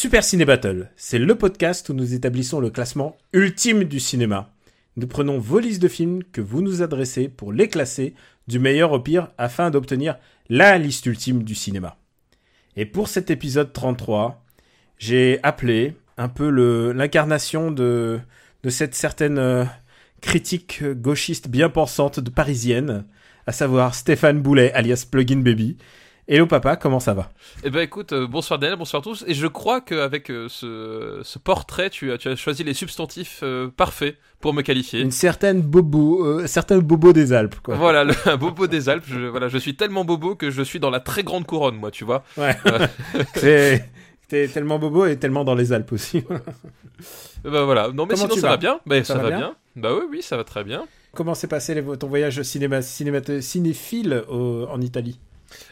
Super 0.00 0.24
Ciné 0.24 0.46
Battle, 0.46 0.90
c'est 0.96 1.18
le 1.18 1.34
podcast 1.34 1.90
où 1.90 1.92
nous 1.92 2.14
établissons 2.14 2.58
le 2.58 2.70
classement 2.70 3.18
ultime 3.34 3.84
du 3.84 4.00
cinéma. 4.00 4.50
Nous 4.96 5.06
prenons 5.06 5.38
vos 5.38 5.58
listes 5.58 5.82
de 5.82 5.88
films 5.88 6.24
que 6.24 6.40
vous 6.40 6.62
nous 6.62 6.80
adressez 6.80 7.28
pour 7.28 7.52
les 7.52 7.68
classer 7.68 8.14
du 8.48 8.58
meilleur 8.58 8.92
au 8.92 9.00
pire 9.00 9.28
afin 9.36 9.68
d'obtenir 9.68 10.16
la 10.48 10.78
liste 10.78 11.04
ultime 11.04 11.42
du 11.42 11.54
cinéma. 11.54 11.98
Et 12.76 12.86
pour 12.86 13.08
cet 13.08 13.30
épisode 13.30 13.74
33, 13.74 14.42
j'ai 14.96 15.38
appelé 15.42 15.92
un 16.16 16.30
peu 16.30 16.48
l'incarnation 16.92 17.70
de, 17.70 18.20
de 18.62 18.70
cette 18.70 18.94
certaine 18.94 19.36
euh, 19.36 19.66
critique 20.22 20.82
gauchiste 20.82 21.48
bien 21.48 21.68
pensante 21.68 22.20
de 22.20 22.30
parisienne, 22.30 23.04
à 23.46 23.52
savoir 23.52 23.94
Stéphane 23.94 24.40
Boulet 24.40 24.72
alias 24.72 25.06
Plugin 25.10 25.42
Baby. 25.42 25.76
Hello 26.32 26.46
papa, 26.46 26.76
comment 26.76 27.00
ça 27.00 27.12
va? 27.12 27.28
Eh 27.64 27.70
ben 27.70 27.80
écoute, 27.80 28.12
euh, 28.12 28.24
bonsoir 28.28 28.60
Daniel, 28.60 28.78
bonsoir 28.78 29.00
à 29.00 29.02
tous. 29.02 29.24
Et 29.26 29.34
je 29.34 29.48
crois 29.48 29.80
qu'avec 29.80 30.30
euh, 30.30 30.46
ce, 30.48 31.18
ce 31.24 31.38
portrait, 31.40 31.90
tu 31.90 32.12
as, 32.12 32.18
tu 32.18 32.28
as 32.28 32.36
choisi 32.36 32.62
les 32.62 32.72
substantifs 32.72 33.40
euh, 33.42 33.66
parfaits 33.76 34.16
pour 34.38 34.54
me 34.54 34.62
qualifier. 34.62 35.00
Une 35.00 35.10
certaine 35.10 35.60
bobo, 35.60 36.24
euh, 36.24 36.46
certain 36.46 36.78
bobo 36.78 37.12
des 37.12 37.32
Alpes, 37.32 37.56
quoi. 37.64 37.74
Voilà, 37.74 38.04
le 38.04 38.14
un 38.26 38.36
bobo 38.36 38.68
des 38.68 38.88
Alpes. 38.88 39.02
Je, 39.08 39.26
voilà, 39.26 39.48
je 39.48 39.58
suis 39.58 39.74
tellement 39.74 40.04
bobo 40.04 40.36
que 40.36 40.52
je 40.52 40.62
suis 40.62 40.78
dans 40.78 40.90
la 40.90 41.00
très 41.00 41.24
grande 41.24 41.46
couronne, 41.46 41.74
moi, 41.74 41.90
tu 41.90 42.04
vois. 42.04 42.22
Ouais. 42.36 42.56
T'es 44.28 44.46
tellement 44.46 44.78
bobo 44.78 45.06
et 45.06 45.16
tellement 45.18 45.42
dans 45.42 45.56
les 45.56 45.72
Alpes 45.72 45.92
aussi. 45.92 46.22
Eh 47.42 47.48
Ben 47.48 47.64
voilà. 47.64 47.88
Non 47.88 48.04
mais 48.04 48.14
Comment 48.14 48.28
sinon 48.28 48.36
ça 48.42 48.48
va 48.50 48.56
bien. 48.58 48.78
Ben 48.84 49.02
Ça 49.02 49.14
ça, 49.14 49.20
va 49.20 49.30
va 49.30 49.36
bien? 49.36 49.38
bien. 49.38 49.54
Bah 49.76 49.88
oui, 49.98 50.04
oui, 50.10 50.22
ça 50.22 50.36
va 50.36 50.44
très 50.44 50.62
bien. 50.62 50.84
Comment 51.14 51.34
s'est 51.34 51.46
passé 51.48 51.74
les- 51.74 51.96
ton 51.98 52.06
voyage 52.08 52.42
cinéma, 52.42 52.82
cinéma, 52.82 53.20
cinéphile 53.40 54.22
au- 54.28 54.66
en 54.70 54.82
Italie? 54.82 55.18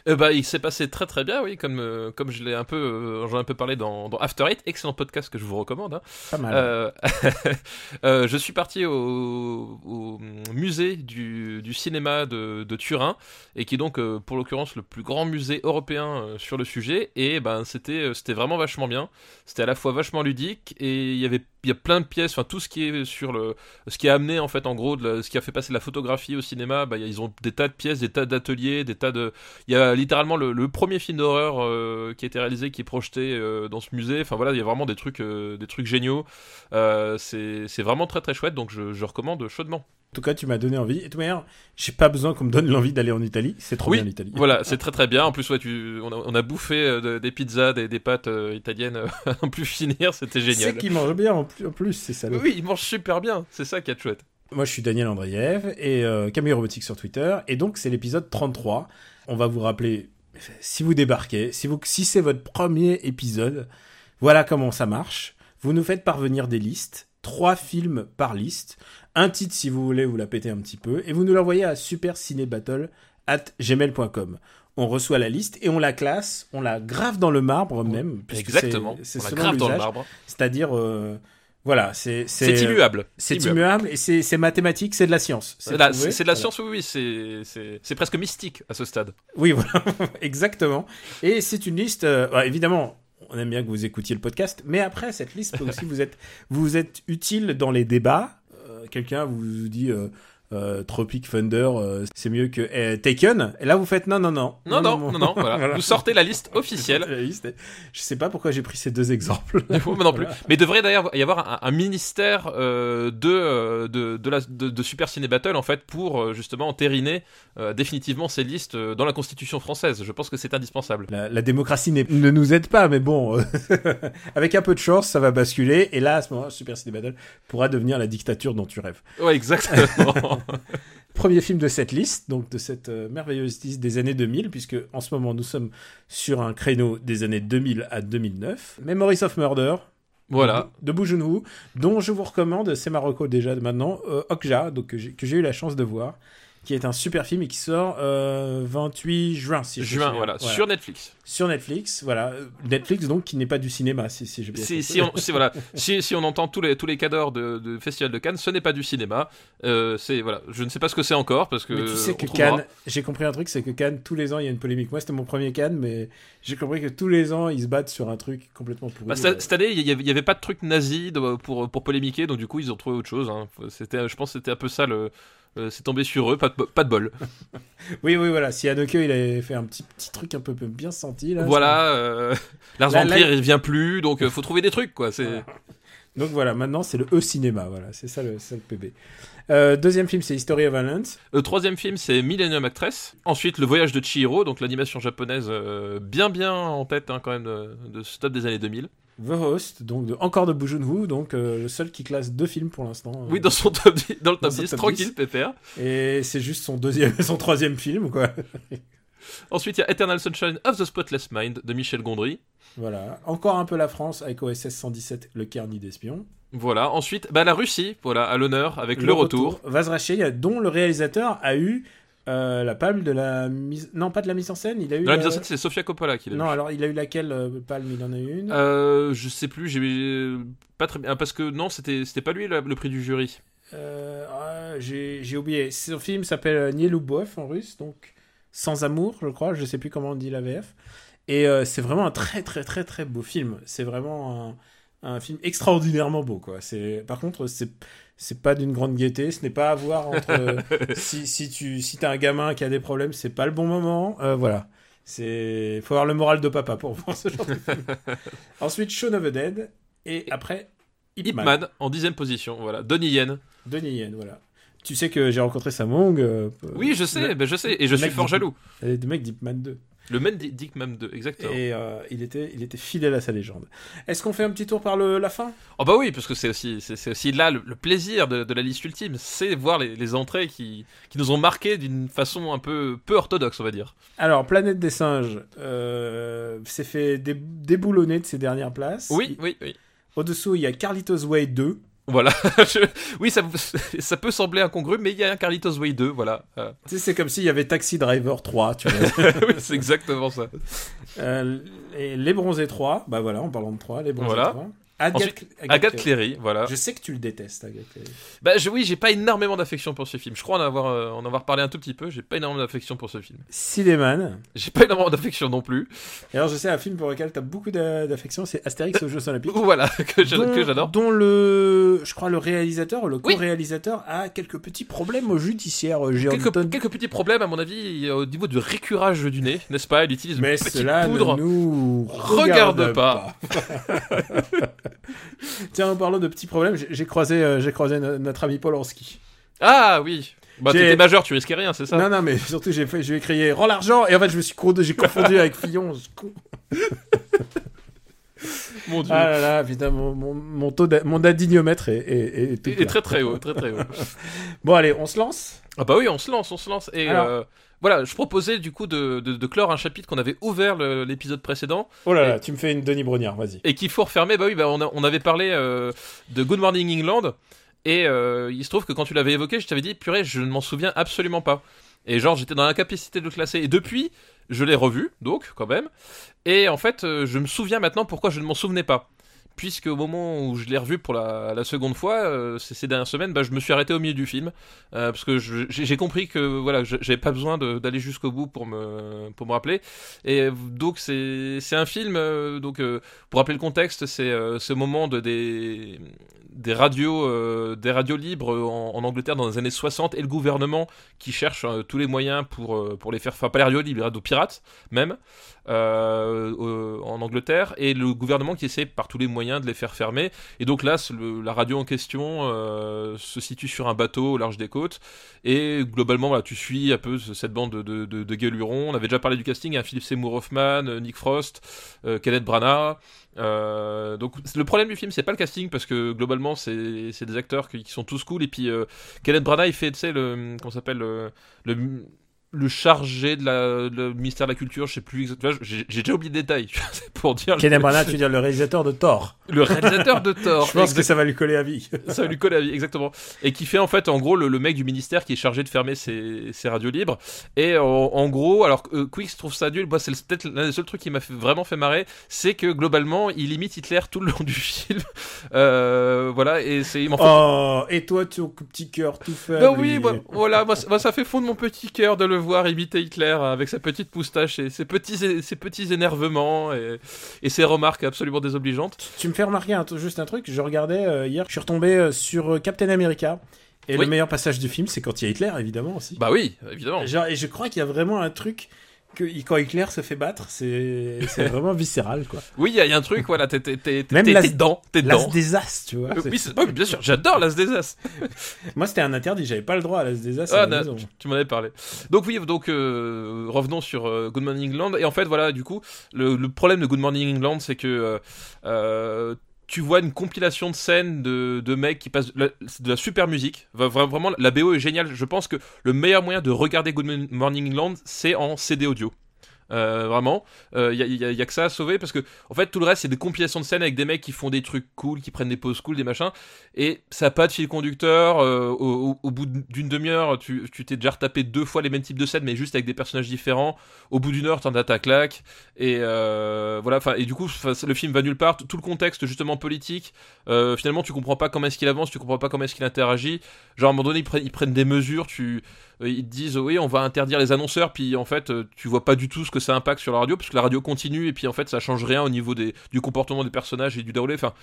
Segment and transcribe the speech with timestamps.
[0.05, 2.63] Eh ben il s'est passé très très bien, oui, comme euh, comme je l'ai un
[2.63, 5.45] peu, euh, j'en ai un peu parlé dans, dans After Eight, excellent podcast que je
[5.45, 5.93] vous recommande.
[5.95, 6.01] hein.
[6.31, 6.53] Pas mal.
[6.55, 6.91] Euh,
[8.05, 10.19] euh, je suis parti au, au
[10.53, 13.15] musée du, du cinéma de, de Turin,
[13.55, 16.65] et qui est donc, euh, pour l'occurrence, le plus grand musée européen euh, sur le
[16.65, 17.11] sujet.
[17.15, 19.09] Et ben, c'était, euh, c'était vraiment vachement bien.
[19.45, 22.05] C'était à la fois vachement ludique, et il y avait, il y a plein de
[22.05, 23.55] pièces, enfin tout ce qui est sur le,
[23.87, 25.73] ce qui a amené en fait, en gros, de la- ce qui a fait passer
[25.73, 26.85] la photographie au cinéma.
[26.85, 29.33] Bah, ils ont des tas de pièces, des tas d'ateliers, des tas de,
[29.69, 32.81] il y a littéralement le, le premier film d'horreur euh, qui a été réalisé, qui
[32.81, 34.19] est projeté euh, dans ce musée.
[34.21, 36.25] Enfin voilà, il y a vraiment des trucs, euh, des trucs géniaux.
[37.17, 39.85] C'est c'est vraiment très très chouette, donc je, je recommande chaudement.
[40.11, 40.97] En tout cas, tu m'as donné envie.
[40.97, 41.45] Et de toute manière,
[41.75, 43.53] j'ai pas besoin qu'on me donne l'envie d'aller en Italie.
[43.59, 44.31] C'est trop Oui, bien l'Italie.
[44.35, 45.23] Voilà, c'est très très bien.
[45.23, 48.25] En plus, ouais, tu, on, a, on a bouffé de- des pizzas, des, des pâtes
[48.27, 50.77] euh, italiennes à en plus finir, c'était C'est génial.
[50.77, 52.27] qu'ils mangent bien en plus, en plus c'est ça.
[52.31, 54.25] Oui, ils mangent super bien, c'est ça qui est chouette.
[54.51, 57.37] Moi, je suis Daniel Andreev et euh, Camille Robotique sur Twitter.
[57.47, 58.87] Et donc, c'est l'épisode 33.
[59.27, 60.09] On va vous rappeler,
[60.59, 63.67] si vous débarquez, si, vous, si c'est votre premier épisode,
[64.21, 65.35] voilà comment ça marche.
[65.61, 68.77] Vous nous faites parvenir des listes, trois films par liste,
[69.13, 71.63] un titre si vous voulez vous la péter un petit peu, et vous nous l'envoyez
[71.65, 72.89] à supercinébattle
[73.27, 74.39] at gmail.com.
[74.77, 78.23] On reçoit la liste et on la classe, on la grave dans le marbre même.
[78.33, 78.95] Exactement.
[79.03, 79.85] c'est- C'est On la selon grave dans le l'usage.
[79.85, 80.05] marbre.
[80.25, 81.17] C'est-à-dire, euh,
[81.65, 82.25] voilà, c'est...
[82.27, 83.05] C'est immuable.
[83.17, 85.55] C'est immuable et c'est mathématique, c'est de la science.
[85.59, 86.35] C'est de la Voilà.
[86.35, 89.13] science, oui, oui, c'est- presque mystique à ce stade.
[89.35, 89.83] Oui, voilà,
[90.21, 90.85] exactement.
[91.21, 92.97] Et c'est une liste, euh, bah, évidemment,
[93.29, 96.01] on aime bien que vous écoutiez le podcast, mais après, cette liste peut aussi vous
[96.01, 96.17] être,
[96.49, 98.39] vous êtes utile dans les débats.
[98.69, 100.07] Euh, Quelqu'un vous dit euh,
[100.51, 103.53] euh, Tropic Thunder, euh, c'est mieux que euh, Taken.
[103.59, 104.55] Et là, vous faites non, non, non.
[104.65, 105.57] Non, non, non, non, voilà.
[105.59, 105.75] Voilà.
[105.75, 107.05] Vous sortez la liste officielle.
[107.07, 107.55] La liste est-
[107.93, 109.63] Je sais pas pourquoi j'ai pris ces deux exemples.
[109.85, 110.25] Moi non plus.
[110.47, 114.69] Mais il devrait d'ailleurs y avoir un, un ministère euh, de, de, de, la, de,
[114.69, 117.23] de Super Ciné Battle en fait pour justement entériner
[117.75, 120.01] définitivement ces listes dans la Constitution française.
[120.03, 121.07] Je pense que c'est indispensable.
[121.09, 123.37] La, la démocratie ne nous aide pas, mais bon,
[124.35, 125.89] avec un peu de chance, ça va basculer.
[125.91, 127.15] Et là, à ce moment, Super Ciné Battle
[127.47, 129.01] pourra devenir la dictature dont tu rêves.
[129.21, 130.38] Ouais, exactement.
[131.13, 134.75] Premier film de cette liste, donc de cette euh, merveilleuse liste des années 2000, puisque
[134.93, 135.69] en ce moment nous sommes
[136.07, 138.79] sur un créneau des années 2000 à 2009.
[138.83, 139.75] Memories of Murder.
[140.29, 140.69] voilà.
[140.81, 141.43] De Joon-ho,
[141.75, 145.51] dont je vous recommande, c'est Marocco déjà maintenant, euh, Okja, donc que j'ai eu la
[145.51, 146.17] chance de voir,
[146.65, 150.37] qui est un super film et qui sort euh, 28 juin, si je Juin, voilà,
[150.39, 151.13] sur Netflix.
[151.23, 152.29] Sur Netflix, voilà.
[152.29, 154.83] Euh, Netflix, donc, qui n'est pas du cinéma, si, si j'ai bien Si, compris.
[154.83, 157.77] si, on, si, voilà, si, si on entend tous les, tous les cadors de, de
[157.79, 159.29] Festival de Cannes, ce n'est pas du cinéma.
[159.63, 161.73] Euh, c'est, voilà, je ne sais pas ce que c'est encore parce que.
[161.73, 162.57] Mais tu sais que trouvera.
[162.57, 164.59] Cannes, j'ai compris un truc, c'est que Cannes, tous les ans, il y a une
[164.59, 164.91] polémique.
[164.91, 166.09] Moi, c'était mon premier Cannes, mais
[166.41, 169.07] j'ai compris que tous les ans, ils se battent sur un truc complètement pourri.
[169.07, 172.27] Bah, cette, cette année, il y avait, pas de truc nazi de- pour, pour polémiquer,
[172.27, 173.29] donc du coup, ils ont trouvé autre chose.
[173.29, 173.47] hein.
[173.69, 175.09] C'était, je pense que c'était un peu ça le.
[175.57, 177.11] Euh, c'est tombé sur eux, pas de, pas de bol.
[178.03, 178.51] Oui, oui, voilà.
[178.51, 181.43] Si Haneke, il avait fait un petit, petit truc un peu peu bien senti, là.
[181.45, 182.35] voilà, euh,
[182.77, 185.11] Lars Là- il- vient plus, donc euh, faut trouver des trucs, quoi.
[185.11, 185.23] C'est.
[185.23, 185.45] Voilà.
[186.15, 187.87] Donc voilà, maintenant, c'est le E-cinéma, voilà.
[187.93, 188.37] C'est ça le,
[188.67, 188.91] PB.
[189.49, 191.17] Euh, deuxième film, c'est History of Violence.
[191.33, 193.15] Le troisième film, c'est Millennium Actress.
[193.25, 197.31] Ensuite, Le Voyage de Chihiro, donc l'animation japonaise euh, bien bien en tête hein, quand
[197.31, 198.89] même de, de ce top des années 2000.
[199.25, 202.69] The Host, donc de, encore de Joon-ho, donc euh, le seul qui classe deux films
[202.69, 203.11] pour l'instant.
[203.15, 205.11] euh, Oui, dans son top 10, dans le top son 10, top tranquille, 10.
[205.11, 205.53] pépère.
[205.79, 208.29] Et c'est juste son deuxième, son troisième film, quoi.
[209.51, 212.39] Ensuite, il y a Eternal Sunshine of the Spotless Mind de Michel Gondry.
[212.77, 213.19] Voilà.
[213.25, 216.25] Encore un peu la France avec OSS 117, le Carni d'espions.
[216.53, 216.89] Voilà.
[216.89, 219.59] Ensuite, bah, la Russie, voilà, à l'honneur avec le, retour.
[219.63, 221.83] Vazrachev, dont le réalisateur a eu
[222.29, 223.89] euh, la palme de la mise.
[223.93, 224.81] Non, pas de la mise en scène.
[224.81, 225.03] Il a eu.
[225.03, 226.49] La mise en scène, c'est Sofia Coppola qui l'a Non, eu.
[226.49, 228.51] alors il a eu laquelle euh, palme Il en a eu une?
[228.51, 230.37] Euh, je sais plus, j'ai
[230.77, 233.41] pas très bien parce que non, c'était c'était pas lui le, le prix du jury.
[233.73, 235.71] Euh, ah, j'ai oublié.
[235.71, 238.13] Son film s'appelle Ni Lubov en russe, donc
[238.51, 239.53] Sans amour, je crois.
[239.53, 240.75] Je sais plus comment on dit la VF.
[241.27, 243.59] Et euh, c'est vraiment un très très très très beau film.
[243.65, 244.57] C'est vraiment
[245.03, 246.61] un, un film extraordinairement beau, quoi.
[246.61, 247.69] C'est par contre c'est
[248.21, 249.31] c'est pas d'une grande gaieté.
[249.31, 250.57] Ce n'est pas à voir entre
[250.95, 253.65] si si tu si t'as un gamin qui a des problèmes, c'est pas le bon
[253.65, 254.17] moment.
[254.21, 254.67] Euh, voilà.
[255.05, 257.83] C'est faut avoir le moral de papa pour voir ce genre de film.
[258.61, 259.71] Ensuite, Shaun of the Dead
[260.05, 260.69] et après
[261.15, 261.45] Ip Ip Man.
[261.45, 262.83] Man en dixième position, voilà.
[262.83, 263.39] Donnie Yen.
[263.65, 264.39] Denis Yen, voilà.
[264.83, 266.19] Tu sais que j'ai rencontré sa Mong.
[266.19, 268.53] euh, Oui, je sais, le- ben, je sais, et je suis fort jaloux.
[268.81, 269.77] Le mec d'Ip Man 2.
[270.09, 271.51] Le même Di- Dick Mam 2, exactement.
[271.51, 273.65] Et euh, il, était, il était fidèle à sa légende.
[274.07, 275.51] Est-ce qu'on fait un petit tour par le, la fin?
[275.77, 278.53] Oh bah oui, parce que c'est aussi, c'est, aussi là le, le plaisir de, de
[278.53, 282.51] la liste ultime, c'est voir les, les entrées qui, qui nous ont marqué d'une façon
[282.53, 283.95] un peu peu orthodoxe, on va dire.
[284.17, 289.09] Alors, Planète des singes euh, s'est fait dé- déboulonner de ses dernières places.
[289.11, 289.75] Oui, oui, oui.
[290.15, 291.79] Au-dessous, il y a Carlitos Way 2.
[292.09, 292.31] Voilà.
[292.57, 292.85] Je-
[293.19, 293.41] Oui, ça,
[293.99, 296.43] ça peut sembler incongru, mais il y a un Carlitos Way 2, voilà.
[296.57, 299.25] Euh, Tu sais, c'est comme s'il y avait Taxi Driver 3, tu vois.
[299.47, 300.47] oui, c'est exactement ça.
[301.19, 301.59] Euh,
[301.97, 304.49] et les Bronzés 3, bah voilà, en parlant de 3, les Bronzés Voilà.
[304.51, 304.67] 3.
[304.99, 306.65] Agathe, Ensuite, Agathe Cléry, voilà.
[306.65, 308.09] Je sais que tu le détestes, Agathe Cléry.
[308.41, 310.35] Bah je, oui, j'ai pas énormément d'affection pour ce film.
[310.35, 312.09] Je crois en avoir, euh, en avoir parlé un tout petit peu.
[312.09, 313.39] J'ai pas énormément d'affection pour ce film.
[313.49, 314.37] Cinéman.
[314.55, 315.87] J'ai pas énormément d'affection non plus.
[316.33, 319.01] Et alors, je sais, un film pour lequel tu as beaucoup d'a- d'affection, c'est Astérix
[319.01, 319.51] aux Jeux Olympiques.
[319.55, 320.89] Voilà, que dont, j'adore.
[320.89, 323.33] dont le, je crois, le réalisateur, le Oui.
[323.35, 326.11] co-réalisateur a quelques petits problèmes judiciaires.
[326.11, 329.87] J'ai Quelques, quelques petits problèmes, à mon avis, au niveau du récurage du nez, n'est-ce
[329.87, 330.03] pas?
[330.03, 331.37] Il utilise Mais une petite cela poudre.
[331.37, 333.33] ne nous Regarde regarde, pas.
[335.73, 339.19] Tiens, en parlant de petits problèmes, j'ai croisé, euh, j'ai croisé no- notre ami Polanski.
[339.59, 341.97] Ah oui Bah t'étais majeur, tu risquais rien, c'est ça?
[341.97, 344.37] Non, non, mais surtout, j'ai fait, je ai crié, rends l'argent, et en fait, je
[344.37, 345.93] me suis confondu, j'ai confondu avec Fillon.
[345.93, 346.31] ce con.
[348.87, 349.13] Mon dieu.
[349.13, 353.37] Ah là là, putain, mon, mon, taux mon adignomètre est, est, est très très haut,
[353.37, 353.77] très très haut.
[354.63, 355.61] Bon, allez, on se lance?
[355.77, 356.89] Ah bah oui, on se lance, on se lance.
[356.93, 357.27] Et Alors.
[357.27, 357.43] euh,
[357.81, 361.41] voilà, je proposais du coup de, de- de clore un chapitre qu'on avait ouvert l'épisode
[361.41, 363.61] précédent Oh là Et- là, tu me fais une Denis Brognard, vas-y.
[363.63, 364.37] et qu'il faut refermer.
[364.37, 365.91] Bah oui, bah on, a- on avait parlé euh,
[366.29, 367.33] de Good Morning England
[367.85, 370.41] et euh, il se trouve que quand tu l'avais évoqué, je t'avais dit purée, je
[370.41, 371.61] ne m'en souviens absolument pas.
[372.05, 373.59] Et genre j'étais dans l'incapacité de le classer.
[373.59, 374.11] Et depuis,
[374.49, 375.87] je l'ai revu, donc quand même.
[376.45, 379.09] Et en fait, euh, je me souviens maintenant pourquoi je ne m'en souvenais pas.
[379.59, 383.33] Puisque au moment où je l'ai revu pour la, seconde fois, euh, ces, dernières semaines,
[383.33, 384.53] bah, je me suis arrêté au milieu du film
[384.93, 389.31] euh, parce que j'ai compris que voilà, j'avais pas besoin d'aller jusqu'au bout pour me
[389.31, 389.81] pour me rappeler.
[390.23, 392.81] Et donc c'est un film euh, donc
[393.29, 395.99] pour rappeler le contexte, c'est ce moment de des
[396.51, 400.87] des radios des radios libres en, Angleterre dans les années 60 et le gouvernement
[401.19, 404.05] qui cherche tous les moyens pour pour les faire enfin pas les radios libres, les
[404.05, 405.17] radios pirates même
[405.67, 409.93] euh, en Angleterre et le gouvernement qui essaie par tous les moyens de les faire
[409.93, 410.31] fermer.
[410.59, 410.95] Et donc là
[411.43, 414.99] la radio en question euh, se situe sur un bateau au large des côtes.
[415.43, 419.19] Et globalement tu suis un peu ce- cette bande de, de, de, on avait déjà
[419.19, 421.61] parlé du casting hein, Philip Seymour Hoffman euh, Nick Frost
[422.21, 422.97] Kenneth Branagh.
[423.35, 427.67] Donc le problème du film c'est pas le casting parce que globalement c'est des acteurs
[427.67, 428.43] qui, sont tous cool.
[428.43, 428.85] Et puis euh,
[429.23, 431.31] Kenneth Branagh il fait tu sais le comment s'appelle le,
[431.63, 432.05] le
[432.51, 436.13] le chargé de la, le ministère de la culture, je sais plus exactement, j'ai déjà
[436.13, 436.67] oublié le détail,
[437.13, 439.37] pour dire Kenneth Branagh, tu veux dire le réalisateur de Thor.
[439.49, 440.65] le réalisateur de Thor.
[440.73, 441.87] Je pense que ça va lui coller à vie.
[442.07, 443.11] Ça lui colle à vie, exactement.
[443.43, 445.63] Et qui fait en fait, en gros, le, le mec du ministère qui est chargé
[445.63, 447.19] de fermer ses, ses radios libres.
[447.55, 450.71] Et en, en gros, alors euh, Quix trouve ça nul, moi c'est peut-être l'un des
[450.71, 454.31] seuls trucs qui m'a vraiment fait marrer, c'est que globalement, il imite Hitler tout le
[454.31, 454.99] long du film.
[455.53, 457.07] Euh, voilà, et c'est.
[457.11, 459.59] Oh, et toi, ton petit cœur tout faible.
[459.59, 462.38] Ben oui, moi, voilà, moi, ça- moi, ça fait fondre mon petit cœur de le
[462.39, 466.99] voir imiter Hitler avec sa petite moustache et ses petits, ses petits énervements et,
[467.43, 468.97] et ses remarques absolument désobligeantes.
[469.17, 470.45] Tu me fais remarquer un, juste un truc.
[470.49, 473.39] Je regardais euh, hier, je suis retombé euh, sur euh, Captain America.
[473.87, 474.05] Et Oui.
[474.05, 476.15] le meilleur passage du film, c'est quand il y a Hitler, évidemment aussi.
[476.19, 477.05] Bah oui, évidemment.
[477.07, 478.69] Genre, et je crois qu'il y a vraiment un truc
[479.15, 482.39] que quand Hitler se fait battre, c'est vraiment viscéral, quoi.
[482.57, 485.27] Oui, il y, y a un truc, voilà, t'es t'es- t'es- dedans, L'as dedans.
[485.33, 486.09] des As, tu vois.
[486.25, 487.97] Oui, bien sûr, j'adore l'As des As.
[488.75, 490.95] Moi, c'était un interdit, j'avais pas le droit à l'As des As Ah, la non,
[491.17, 491.69] tu m'en avais parlé.
[492.09, 494.95] Donc oui, donc euh, revenons sur euh, Good Morning England.
[494.97, 495.81] Et en fait, voilà, du coup,
[496.13, 498.19] le, le problème de Good Morning England, c'est que euh,
[498.65, 499.35] euh,
[499.69, 502.95] tu vois une compilation de scènes de, de mecs qui passent de la, de la
[502.95, 503.67] super musique.
[503.73, 505.13] Vraiment, la BO est géniale.
[505.13, 509.13] Je pense que le meilleur moyen de regarder Good Morning England, c'est en CD audio.
[509.71, 510.43] Euh, vraiment,
[510.75, 512.67] il y, a, y a- y a que ça à sauver parce que en fait
[512.67, 514.87] tout le reste c'est des compilations de scènes avec des mecs qui font des trucs
[514.95, 516.31] cool, qui prennent des pauses cool, des machins,
[516.75, 518.39] et ça a pas de fil conducteur.
[518.39, 522.01] euh, au, au- bout d'une demi-heure, tu tu t'es déjà retapé deux fois les mêmes
[522.01, 523.77] types de scènes, mais juste avec des personnages différents.
[524.11, 525.43] Au bout d'une heure, t'en as ta claque,
[525.77, 526.97] et euh, voilà.
[526.97, 527.47] Enfin, et du coup,
[527.87, 528.57] le film va nulle part.
[528.57, 530.13] Tout le contexte justement politique,
[530.47, 532.85] euh, finalement, tu comprends pas comment est-ce qu'il avance, tu comprends pas comment est-ce qu'il
[532.85, 533.39] interagit.
[533.77, 535.61] Genre à un moment donné, ils prennent, ils prennent des mesures, tu euh,
[536.01, 539.03] ils te disent oui on va interdire les annonceurs puis en fait euh, tu vois
[539.03, 541.27] pas du tout ce que ça impacte sur la radio parce que la radio continue
[541.27, 544.03] et puis en fait ça change rien au niveau des, du comportement des personnages et
[544.03, 544.53] du déroulé enfin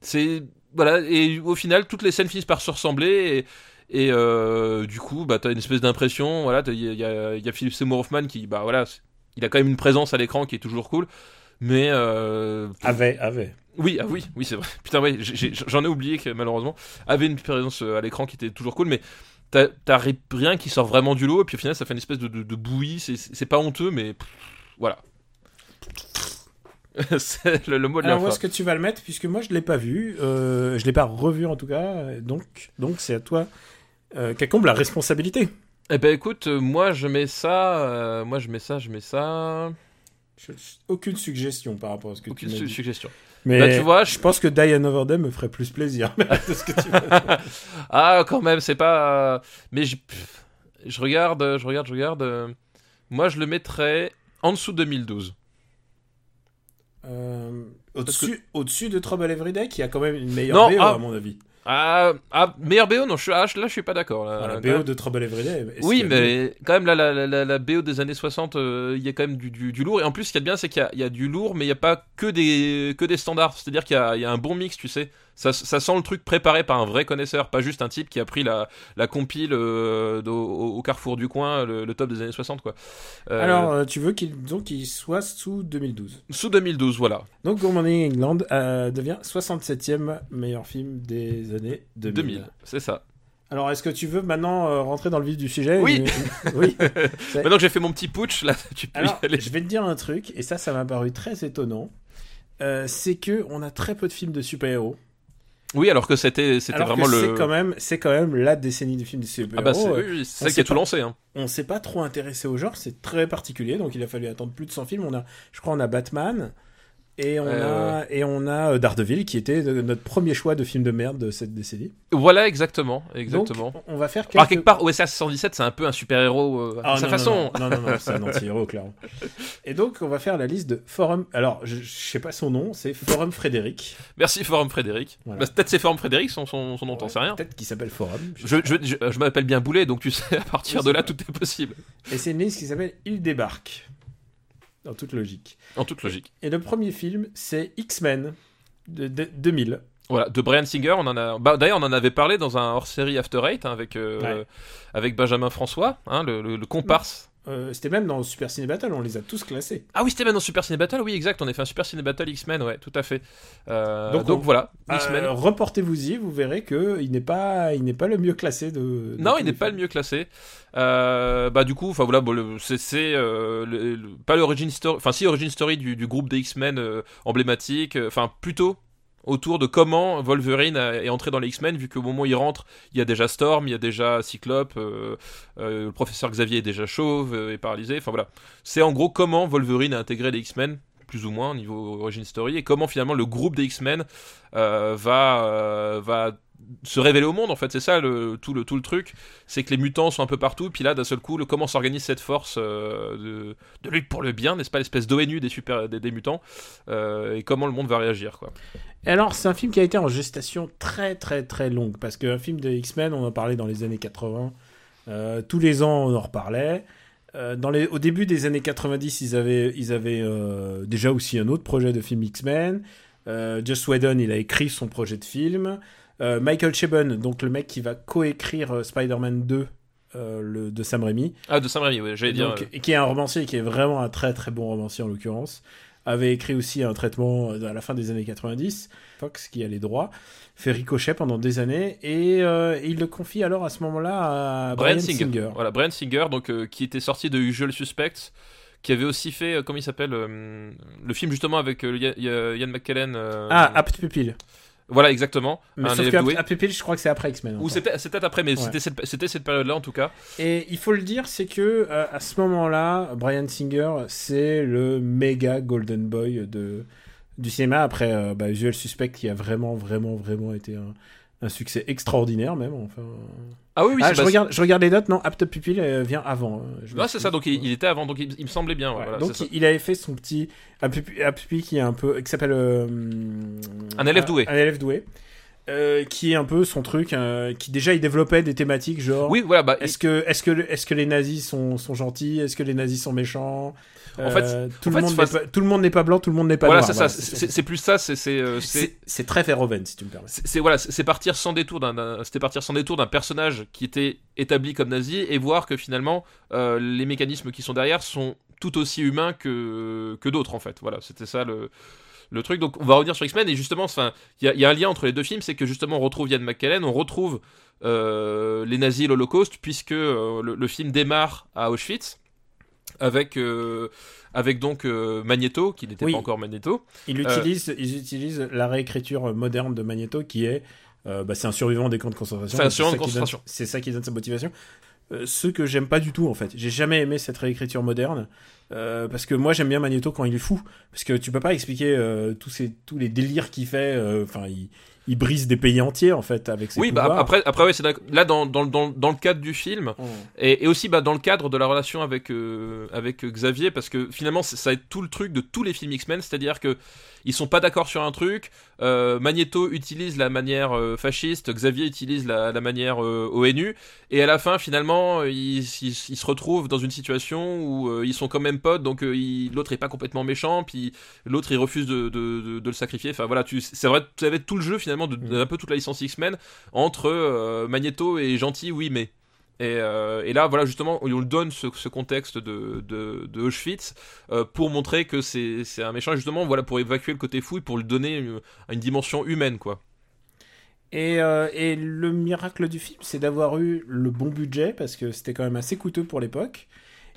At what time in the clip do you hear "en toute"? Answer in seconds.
145.76-146.02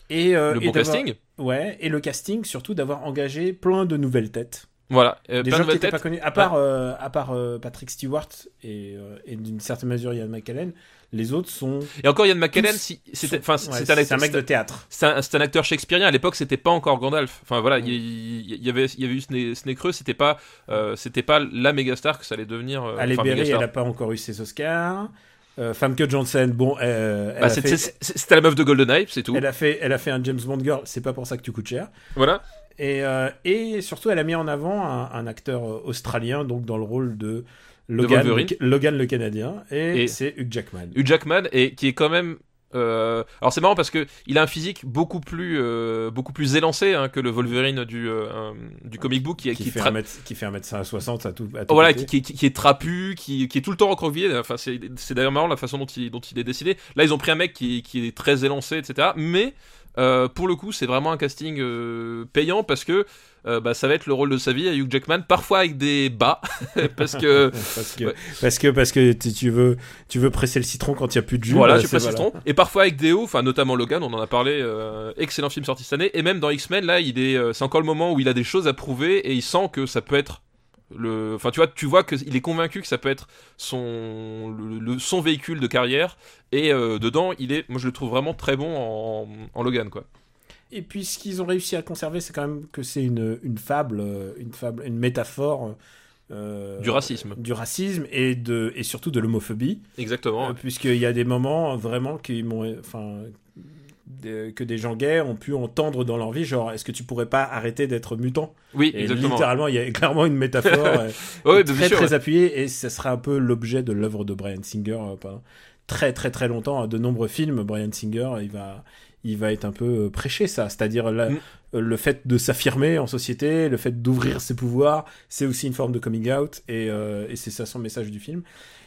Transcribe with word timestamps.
Et 0.10 0.34
le 0.34 0.51
et 0.62 0.65
bon 0.67 0.71
d'avoir- 0.71 0.73
casting, 0.73 1.15
Ouais, 1.39 1.77
et 1.81 1.89
le 1.89 1.99
casting 1.99 2.45
surtout 2.45 2.73
d'avoir 2.75 3.03
engagé 3.05 3.51
plein 3.53 3.86
de 3.86 3.97
nouvelles 3.97 4.31
têtes. 4.31 4.67
voilà. 4.89 5.19
Euh, 5.31 5.41
Des 5.43 5.49
plein 5.49 5.58
gens 5.60 5.63
de 5.65 5.69
qui 5.71 5.75
n'étaient 5.77 5.89
pas 5.89 5.99
connus. 5.99 6.19
À 6.21 6.31
part, 6.31 6.53
euh, 6.53 6.93
à 6.99 7.10
part 7.10 7.31
euh, 7.31 7.58
Patrick 7.58 7.89
Stewart 7.89 8.29
et, 8.63 8.95
et 9.25 9.36
d'une 9.36 9.60
certaine 9.60 9.89
mesure 9.89 10.13
Ian 10.13 10.27
McKellen, 10.27 10.73
les 11.15 11.34
autres 11.34 11.49
sont. 11.49 11.80
Et 12.04 12.08
encore, 12.08 12.25
Ian 12.28 12.36
McKellen, 12.36 12.73
si, 12.75 12.99
enfin, 13.38 13.54
ouais, 13.54 13.58
c'est 13.58 13.89
un, 13.91 14.04
c'est 14.04 14.13
un 14.13 14.17
mec 14.17 14.32
de 14.32 14.41
théâtre. 14.41 14.86
c'est 14.89 15.06
un, 15.06 15.21
c'est 15.21 15.36
un 15.36 15.41
acteur 15.41 15.63
shakespearien. 15.63 16.06
À 16.08 16.12
l'époque, 16.12 16.36
c'était 16.36 16.58
pas 16.58 16.71
encore 16.71 16.99
Gandalf. 16.99 17.39
Enfin 17.43 17.62
voilà, 17.62 17.80
il 17.80 17.88
y, 17.88 18.69
avait, 18.69 18.86
il 18.86 19.01
y 19.01 19.06
avait 19.06 19.13
eu 19.15 19.21
ce 19.21 19.32
nez, 19.34 19.56
ce 19.56 19.65
nez 19.67 19.75
creux. 19.75 19.91
C'était 19.91 20.13
pas, 20.13 20.38
euh, 20.69 20.95
c'était 20.95 21.23
pas 21.23 21.39
la 21.39 21.73
méga 21.73 21.95
star 21.95 22.19
que 22.19 22.25
ça 22.25 22.36
allait 22.36 22.45
devenir. 22.45 22.84
euh, 22.84 22.95
enfin, 22.97 23.23
Berry, 23.23 23.49
elle 23.49 23.60
n'a 23.60 23.67
pas 23.67 23.84
encore 23.84 24.12
eu 24.12 24.17
ses 24.17 24.41
Oscars. 24.41 25.10
Euh, 25.58 25.73
Famke 25.73 26.10
Janssen, 26.10 26.51
bon, 26.51 26.75
euh, 26.82 27.39
Bah, 27.39 27.45
a 27.45 27.49
c'est- 27.49 27.62
fait, 27.62 27.78
c'est- 27.78 27.95
c'est- 28.01 28.17
C'était 28.17 28.36
la 28.36 28.41
meuf 28.41 28.56
de 28.56 28.63
GoldenEye, 28.63 29.06
c'est 29.10 29.23
tout. 29.23 29.38
elle, 29.38 29.45
a 29.45 29.54
fait, 29.54 29.80
elle 29.82 29.93
a 29.93 29.97
fait 29.97 30.12
un 30.12 30.21
James 30.21 30.39
Bond 30.45 30.60
Girl, 30.62 30.82
c'est 30.84 30.99
pas 30.99 31.13
pour 31.13 31.25
ça 31.28 31.38
que 31.38 31.41
tu 31.43 31.54
coûtes 31.54 31.67
cher. 31.69 31.88
Voilà. 32.17 32.41
Et, 32.78 33.06
euh, 33.06 33.30
et 33.45 33.80
surtout, 33.80 34.10
elle 34.10 34.19
a 34.19 34.25
mis 34.25 34.36
en 34.36 34.49
avant 34.49 34.86
un, 34.86 35.10
un 35.13 35.28
acteur 35.28 35.63
australien, 35.88 36.43
donc 36.43 36.65
dans 36.65 36.75
le 36.78 36.84
rôle 36.84 37.17
de 37.17 37.45
Logan, 37.87 38.27
le, 38.27 38.45
Logan 38.59 38.97
le 38.97 39.05
Canadien, 39.05 39.63
et, 39.71 40.03
Et- 40.03 40.07
c'est 40.07 40.33
Hugh 40.37 40.51
Jackman. 40.51 40.87
Hugh 40.95 41.05
Jackman 41.05 41.43
et 41.51 41.75
qui 41.75 41.87
est 41.87 41.93
quand 41.93 42.09
même 42.09 42.37
euh, 42.73 43.23
alors 43.39 43.53
c'est 43.53 43.61
marrant 43.61 43.75
parce 43.75 43.89
que 43.91 44.05
il 44.27 44.37
a 44.37 44.41
un 44.41 44.47
physique 44.47 44.81
beaucoup 44.85 45.21
plus 45.21 45.57
euh, 45.61 46.11
beaucoup 46.11 46.33
plus 46.33 46.55
élancé 46.57 46.93
hein, 46.93 47.07
que 47.07 47.21
le 47.21 47.29
Wolverine 47.29 47.85
du 47.85 48.09
euh, 48.09 48.51
du 48.83 48.97
comic 48.97 49.23
book 49.23 49.37
qui, 49.37 49.49
qui, 49.55 49.63
qui 49.65 49.69
fait 49.71 49.79
tra- 49.79 49.87
un 49.87 49.91
mètre, 49.91 50.09
qui 50.25 50.35
fait 50.35 50.45
1m60 50.45 51.25
à 51.25 51.31
tout, 51.31 51.47
à 51.55 51.63
tout 51.63 51.73
voilà 51.73 51.93
qui, 51.93 52.17
est 52.17 52.55
trapu 52.55 53.13
qui, 53.17 53.43
est 53.43 53.61
tout 53.63 53.71
le 53.71 53.77
temps 53.77 53.87
recroquevillé. 53.87 54.35
Enfin 54.35 54.57
c'est 54.57 55.13
d'ailleurs 55.13 55.31
marrant 55.31 55.47
la 55.47 55.55
façon 55.55 55.77
dont 55.77 55.85
il 55.85 56.09
dont 56.11 56.19
il 56.19 56.37
est 56.37 56.43
décidé. 56.43 56.75
Là 56.97 57.05
ils 57.05 57.13
ont 57.13 57.17
pris 57.17 57.31
un 57.31 57.35
mec 57.35 57.53
qui, 57.53 57.81
qui 57.81 58.07
est 58.07 58.17
très 58.17 58.43
élancé 58.43 58.77
etc 58.77 59.09
mais 59.15 59.53
pour 59.95 60.47
le 60.49 60.55
coup, 60.55 60.73
c'est 60.73 60.87
vraiment 60.87 61.13
un 61.13 61.17
casting 61.17 61.61
payant 62.33 62.63
parce 62.63 62.83
que 62.83 63.05
euh, 63.47 63.60
bah, 63.60 63.73
ça 63.73 63.88
va 63.88 63.93
être 63.93 64.05
le 64.08 64.13
rôle 64.13 64.29
de 64.29 64.38
sa 64.38 64.53
vie 64.53 64.67
à 64.67 64.73
Hugh 64.73 64.91
Jackman, 64.91 65.21
parfois 65.27 65.60
avec 65.60 65.77
des 65.77 66.10
bas, 66.10 66.41
parce 66.97 67.15
que 67.15 67.49
parce 67.75 67.95
que 67.95 68.05
Ouais. 68.05 68.13
parce 68.41 68.58
que 68.60 68.67
parce 68.69 68.91
que 68.91 69.12
tu 69.13 69.49
veux 69.49 69.77
tu 70.10 70.19
veux 70.19 70.29
presser 70.31 70.60
le 70.60 70.65
citron 70.65 70.93
quand 70.93 71.13
il 71.13 71.17
y 71.17 71.19
a 71.19 71.21
plus 71.23 71.38
de 71.39 71.43
jus 71.43 71.53
Voilà, 71.53 71.75
tu 71.79 71.88
c'est- 71.88 71.97
précises 71.97 72.15
ton. 72.15 72.34
Et 72.45 72.53
parfois 72.53 72.84
avec 72.84 72.95
des 72.95 73.12
hauts, 73.12 73.23
enfin 73.23 73.41
notamment 73.43 73.75
Logan, 73.75 74.01
on 74.03 74.13
en 74.13 74.21
a 74.21 74.27
parlé, 74.27 74.51
euh, 74.62 75.12
excellent 75.17 75.49
film 75.49 75.65
sorti 75.65 75.84
cette 75.84 75.93
année. 75.93 76.12
Et 76.13 76.21
même 76.21 76.39
dans 76.39 76.49
X-Men, 76.49 76.86
là, 76.86 76.99
il 76.99 77.19
est, 77.19 77.36
euh, 77.38 77.53
c'est 77.53 77.63
encore 77.63 77.81
le 77.81 77.86
moment 77.88 78.13
où 78.13 78.19
il 78.19 78.27
a 78.27 78.34
des 78.34 78.43
choses 78.43 78.67
à 78.67 78.73
prouver 78.73 79.17
et 79.19 79.34
il 79.34 79.41
sent 79.41 79.69
que 79.71 79.86
ça 79.86 80.01
peut 80.01 80.15
être 80.15 80.41
le, 80.95 81.34
enfin 81.36 81.49
tu 81.49 81.60
vois, 81.60 81.67
tu 81.67 81.88
vois 81.88 82.03
qu'il 82.03 82.36
est 82.36 82.41
convaincu 82.41 82.79
que 82.79 82.88
ça 82.88 82.99
peut 82.99 83.10
être 83.10 83.27
son, 83.58 84.55
le, 84.58 84.79
le- 84.79 84.99
son 84.99 85.19
véhicule 85.21 85.60
de 85.60 85.67
carrière. 85.67 86.17
Et 86.51 86.71
euh, 86.71 86.99
dedans, 86.99 87.31
il 87.39 87.51
est, 87.51 87.67
moi 87.69 87.79
je 87.79 87.88
le 87.88 87.91
trouve 87.91 88.10
vraiment 88.12 88.34
très 88.34 88.55
bon 88.55 88.75
en, 88.77 89.27
en 89.53 89.63
Logan 89.63 89.89
quoi. 89.89 90.03
Et 90.71 90.82
puis 90.82 91.06
ce 91.06 91.17
qu'ils 91.19 91.41
ont 91.41 91.45
réussi 91.45 91.75
à 91.75 91.82
conserver, 91.82 92.19
c'est 92.21 92.34
quand 92.34 92.47
même 92.47 92.65
que 92.71 92.84
c'est 92.84 93.04
une, 93.04 93.39
une 93.43 93.58
fable, 93.58 93.99
euh, 93.99 94.34
une 94.38 94.51
fable, 94.51 94.84
une 94.86 94.97
métaphore 94.97 95.75
euh, 96.32 96.80
Du 96.82 96.89
racisme. 96.89 97.36
du 97.38 97.54
racisme 97.54 98.06
et 98.12 98.36
de 98.36 98.73
et 98.75 98.84
surtout 98.84 99.12
de 99.12 99.19
l'homophobie, 99.19 99.80
Exactement. 99.97 100.49
euh, 100.49 100.54
puisqu'il 100.54 100.97
y 100.97 101.06
a 101.06 101.13
des 101.13 101.23
moments 101.23 101.78
vraiment 101.78 102.17
qui 102.17 102.41
m'ont, 102.43 102.78
enfin, 102.80 103.19
que 104.23 104.63
des 104.63 104.78
gens 104.78 104.95
gays 104.95 105.21
ont 105.21 105.36
pu 105.36 105.54
entendre 105.54 106.04
dans 106.04 106.17
leur 106.17 106.32
vie, 106.32 106.45
genre 106.45 106.71
est-ce 106.71 106.84
que 106.86 106.91
tu 106.91 107.04
pourrais 107.04 107.25
pas 107.28 107.43
arrêter 107.43 107.88
d'être 107.88 108.15
mutant? 108.17 108.54
Oui, 108.73 108.91
Et 108.95 109.01
exactement. 109.04 109.30
littéralement, 109.36 109.67
il 109.67 109.75
y 109.75 109.80
a 109.80 109.89
clairement 109.91 110.25
une 110.25 110.36
métaphore 110.36 110.71
euh, 110.86 111.10
Ouais, 111.45 111.63
très 111.63 111.88
sûr, 111.88 111.97
très 111.97 112.08
ouais. 112.08 112.13
appuyée 112.13 112.60
et 112.62 112.67
ça 112.67 112.89
sera 112.89 113.12
un 113.12 113.17
peu 113.17 113.38
l'objet 113.38 113.84
de 113.84 113.93
l'œuvre 113.93 114.23
de 114.25 114.34
Brian 114.34 114.62
Singer 114.63 114.97
euh, 114.99 115.15
pendant 115.15 115.43
très 115.88 116.13
très 116.13 116.32
très 116.32 116.47
longtemps. 116.47 116.82
À 116.82 116.88
de 116.88 116.97
nombreux 116.97 117.28
films, 117.28 117.63
Brian 117.63 117.91
Singer, 117.91 118.32
il 118.41 118.49
va 118.51 118.84
il 119.25 119.38
va 119.38 119.51
être 119.51 119.65
un 119.65 119.71
peu 119.71 120.05
euh, 120.05 120.09
prêché 120.09 120.47
ça, 120.47 120.69
c'est-à-dire 120.69 121.11
Mm. 121.11 121.17
euh, 121.73 121.79
le 121.81 121.97
fait 121.97 122.25
de 122.25 122.38
s'affirmer 122.38 122.97
en 122.99 123.07
société, 123.07 123.67
le 123.67 123.77
fait 123.77 124.01
d'ouvrir 124.01 124.39
ses 124.39 124.55
pouvoirs, 124.55 125.03
c'est 125.27 125.45
aussi 125.45 125.67
une 125.67 125.73
forme 125.73 125.91
de 125.91 125.99
coming 125.99 126.31
out 126.31 126.61
et, 126.69 126.88
euh, 126.89 127.27
et 127.29 127.35
c'est 127.35 127.51
ça 127.51 127.65
son 127.65 127.79
message 127.79 128.09
du 128.11 128.19
film. 128.19 128.43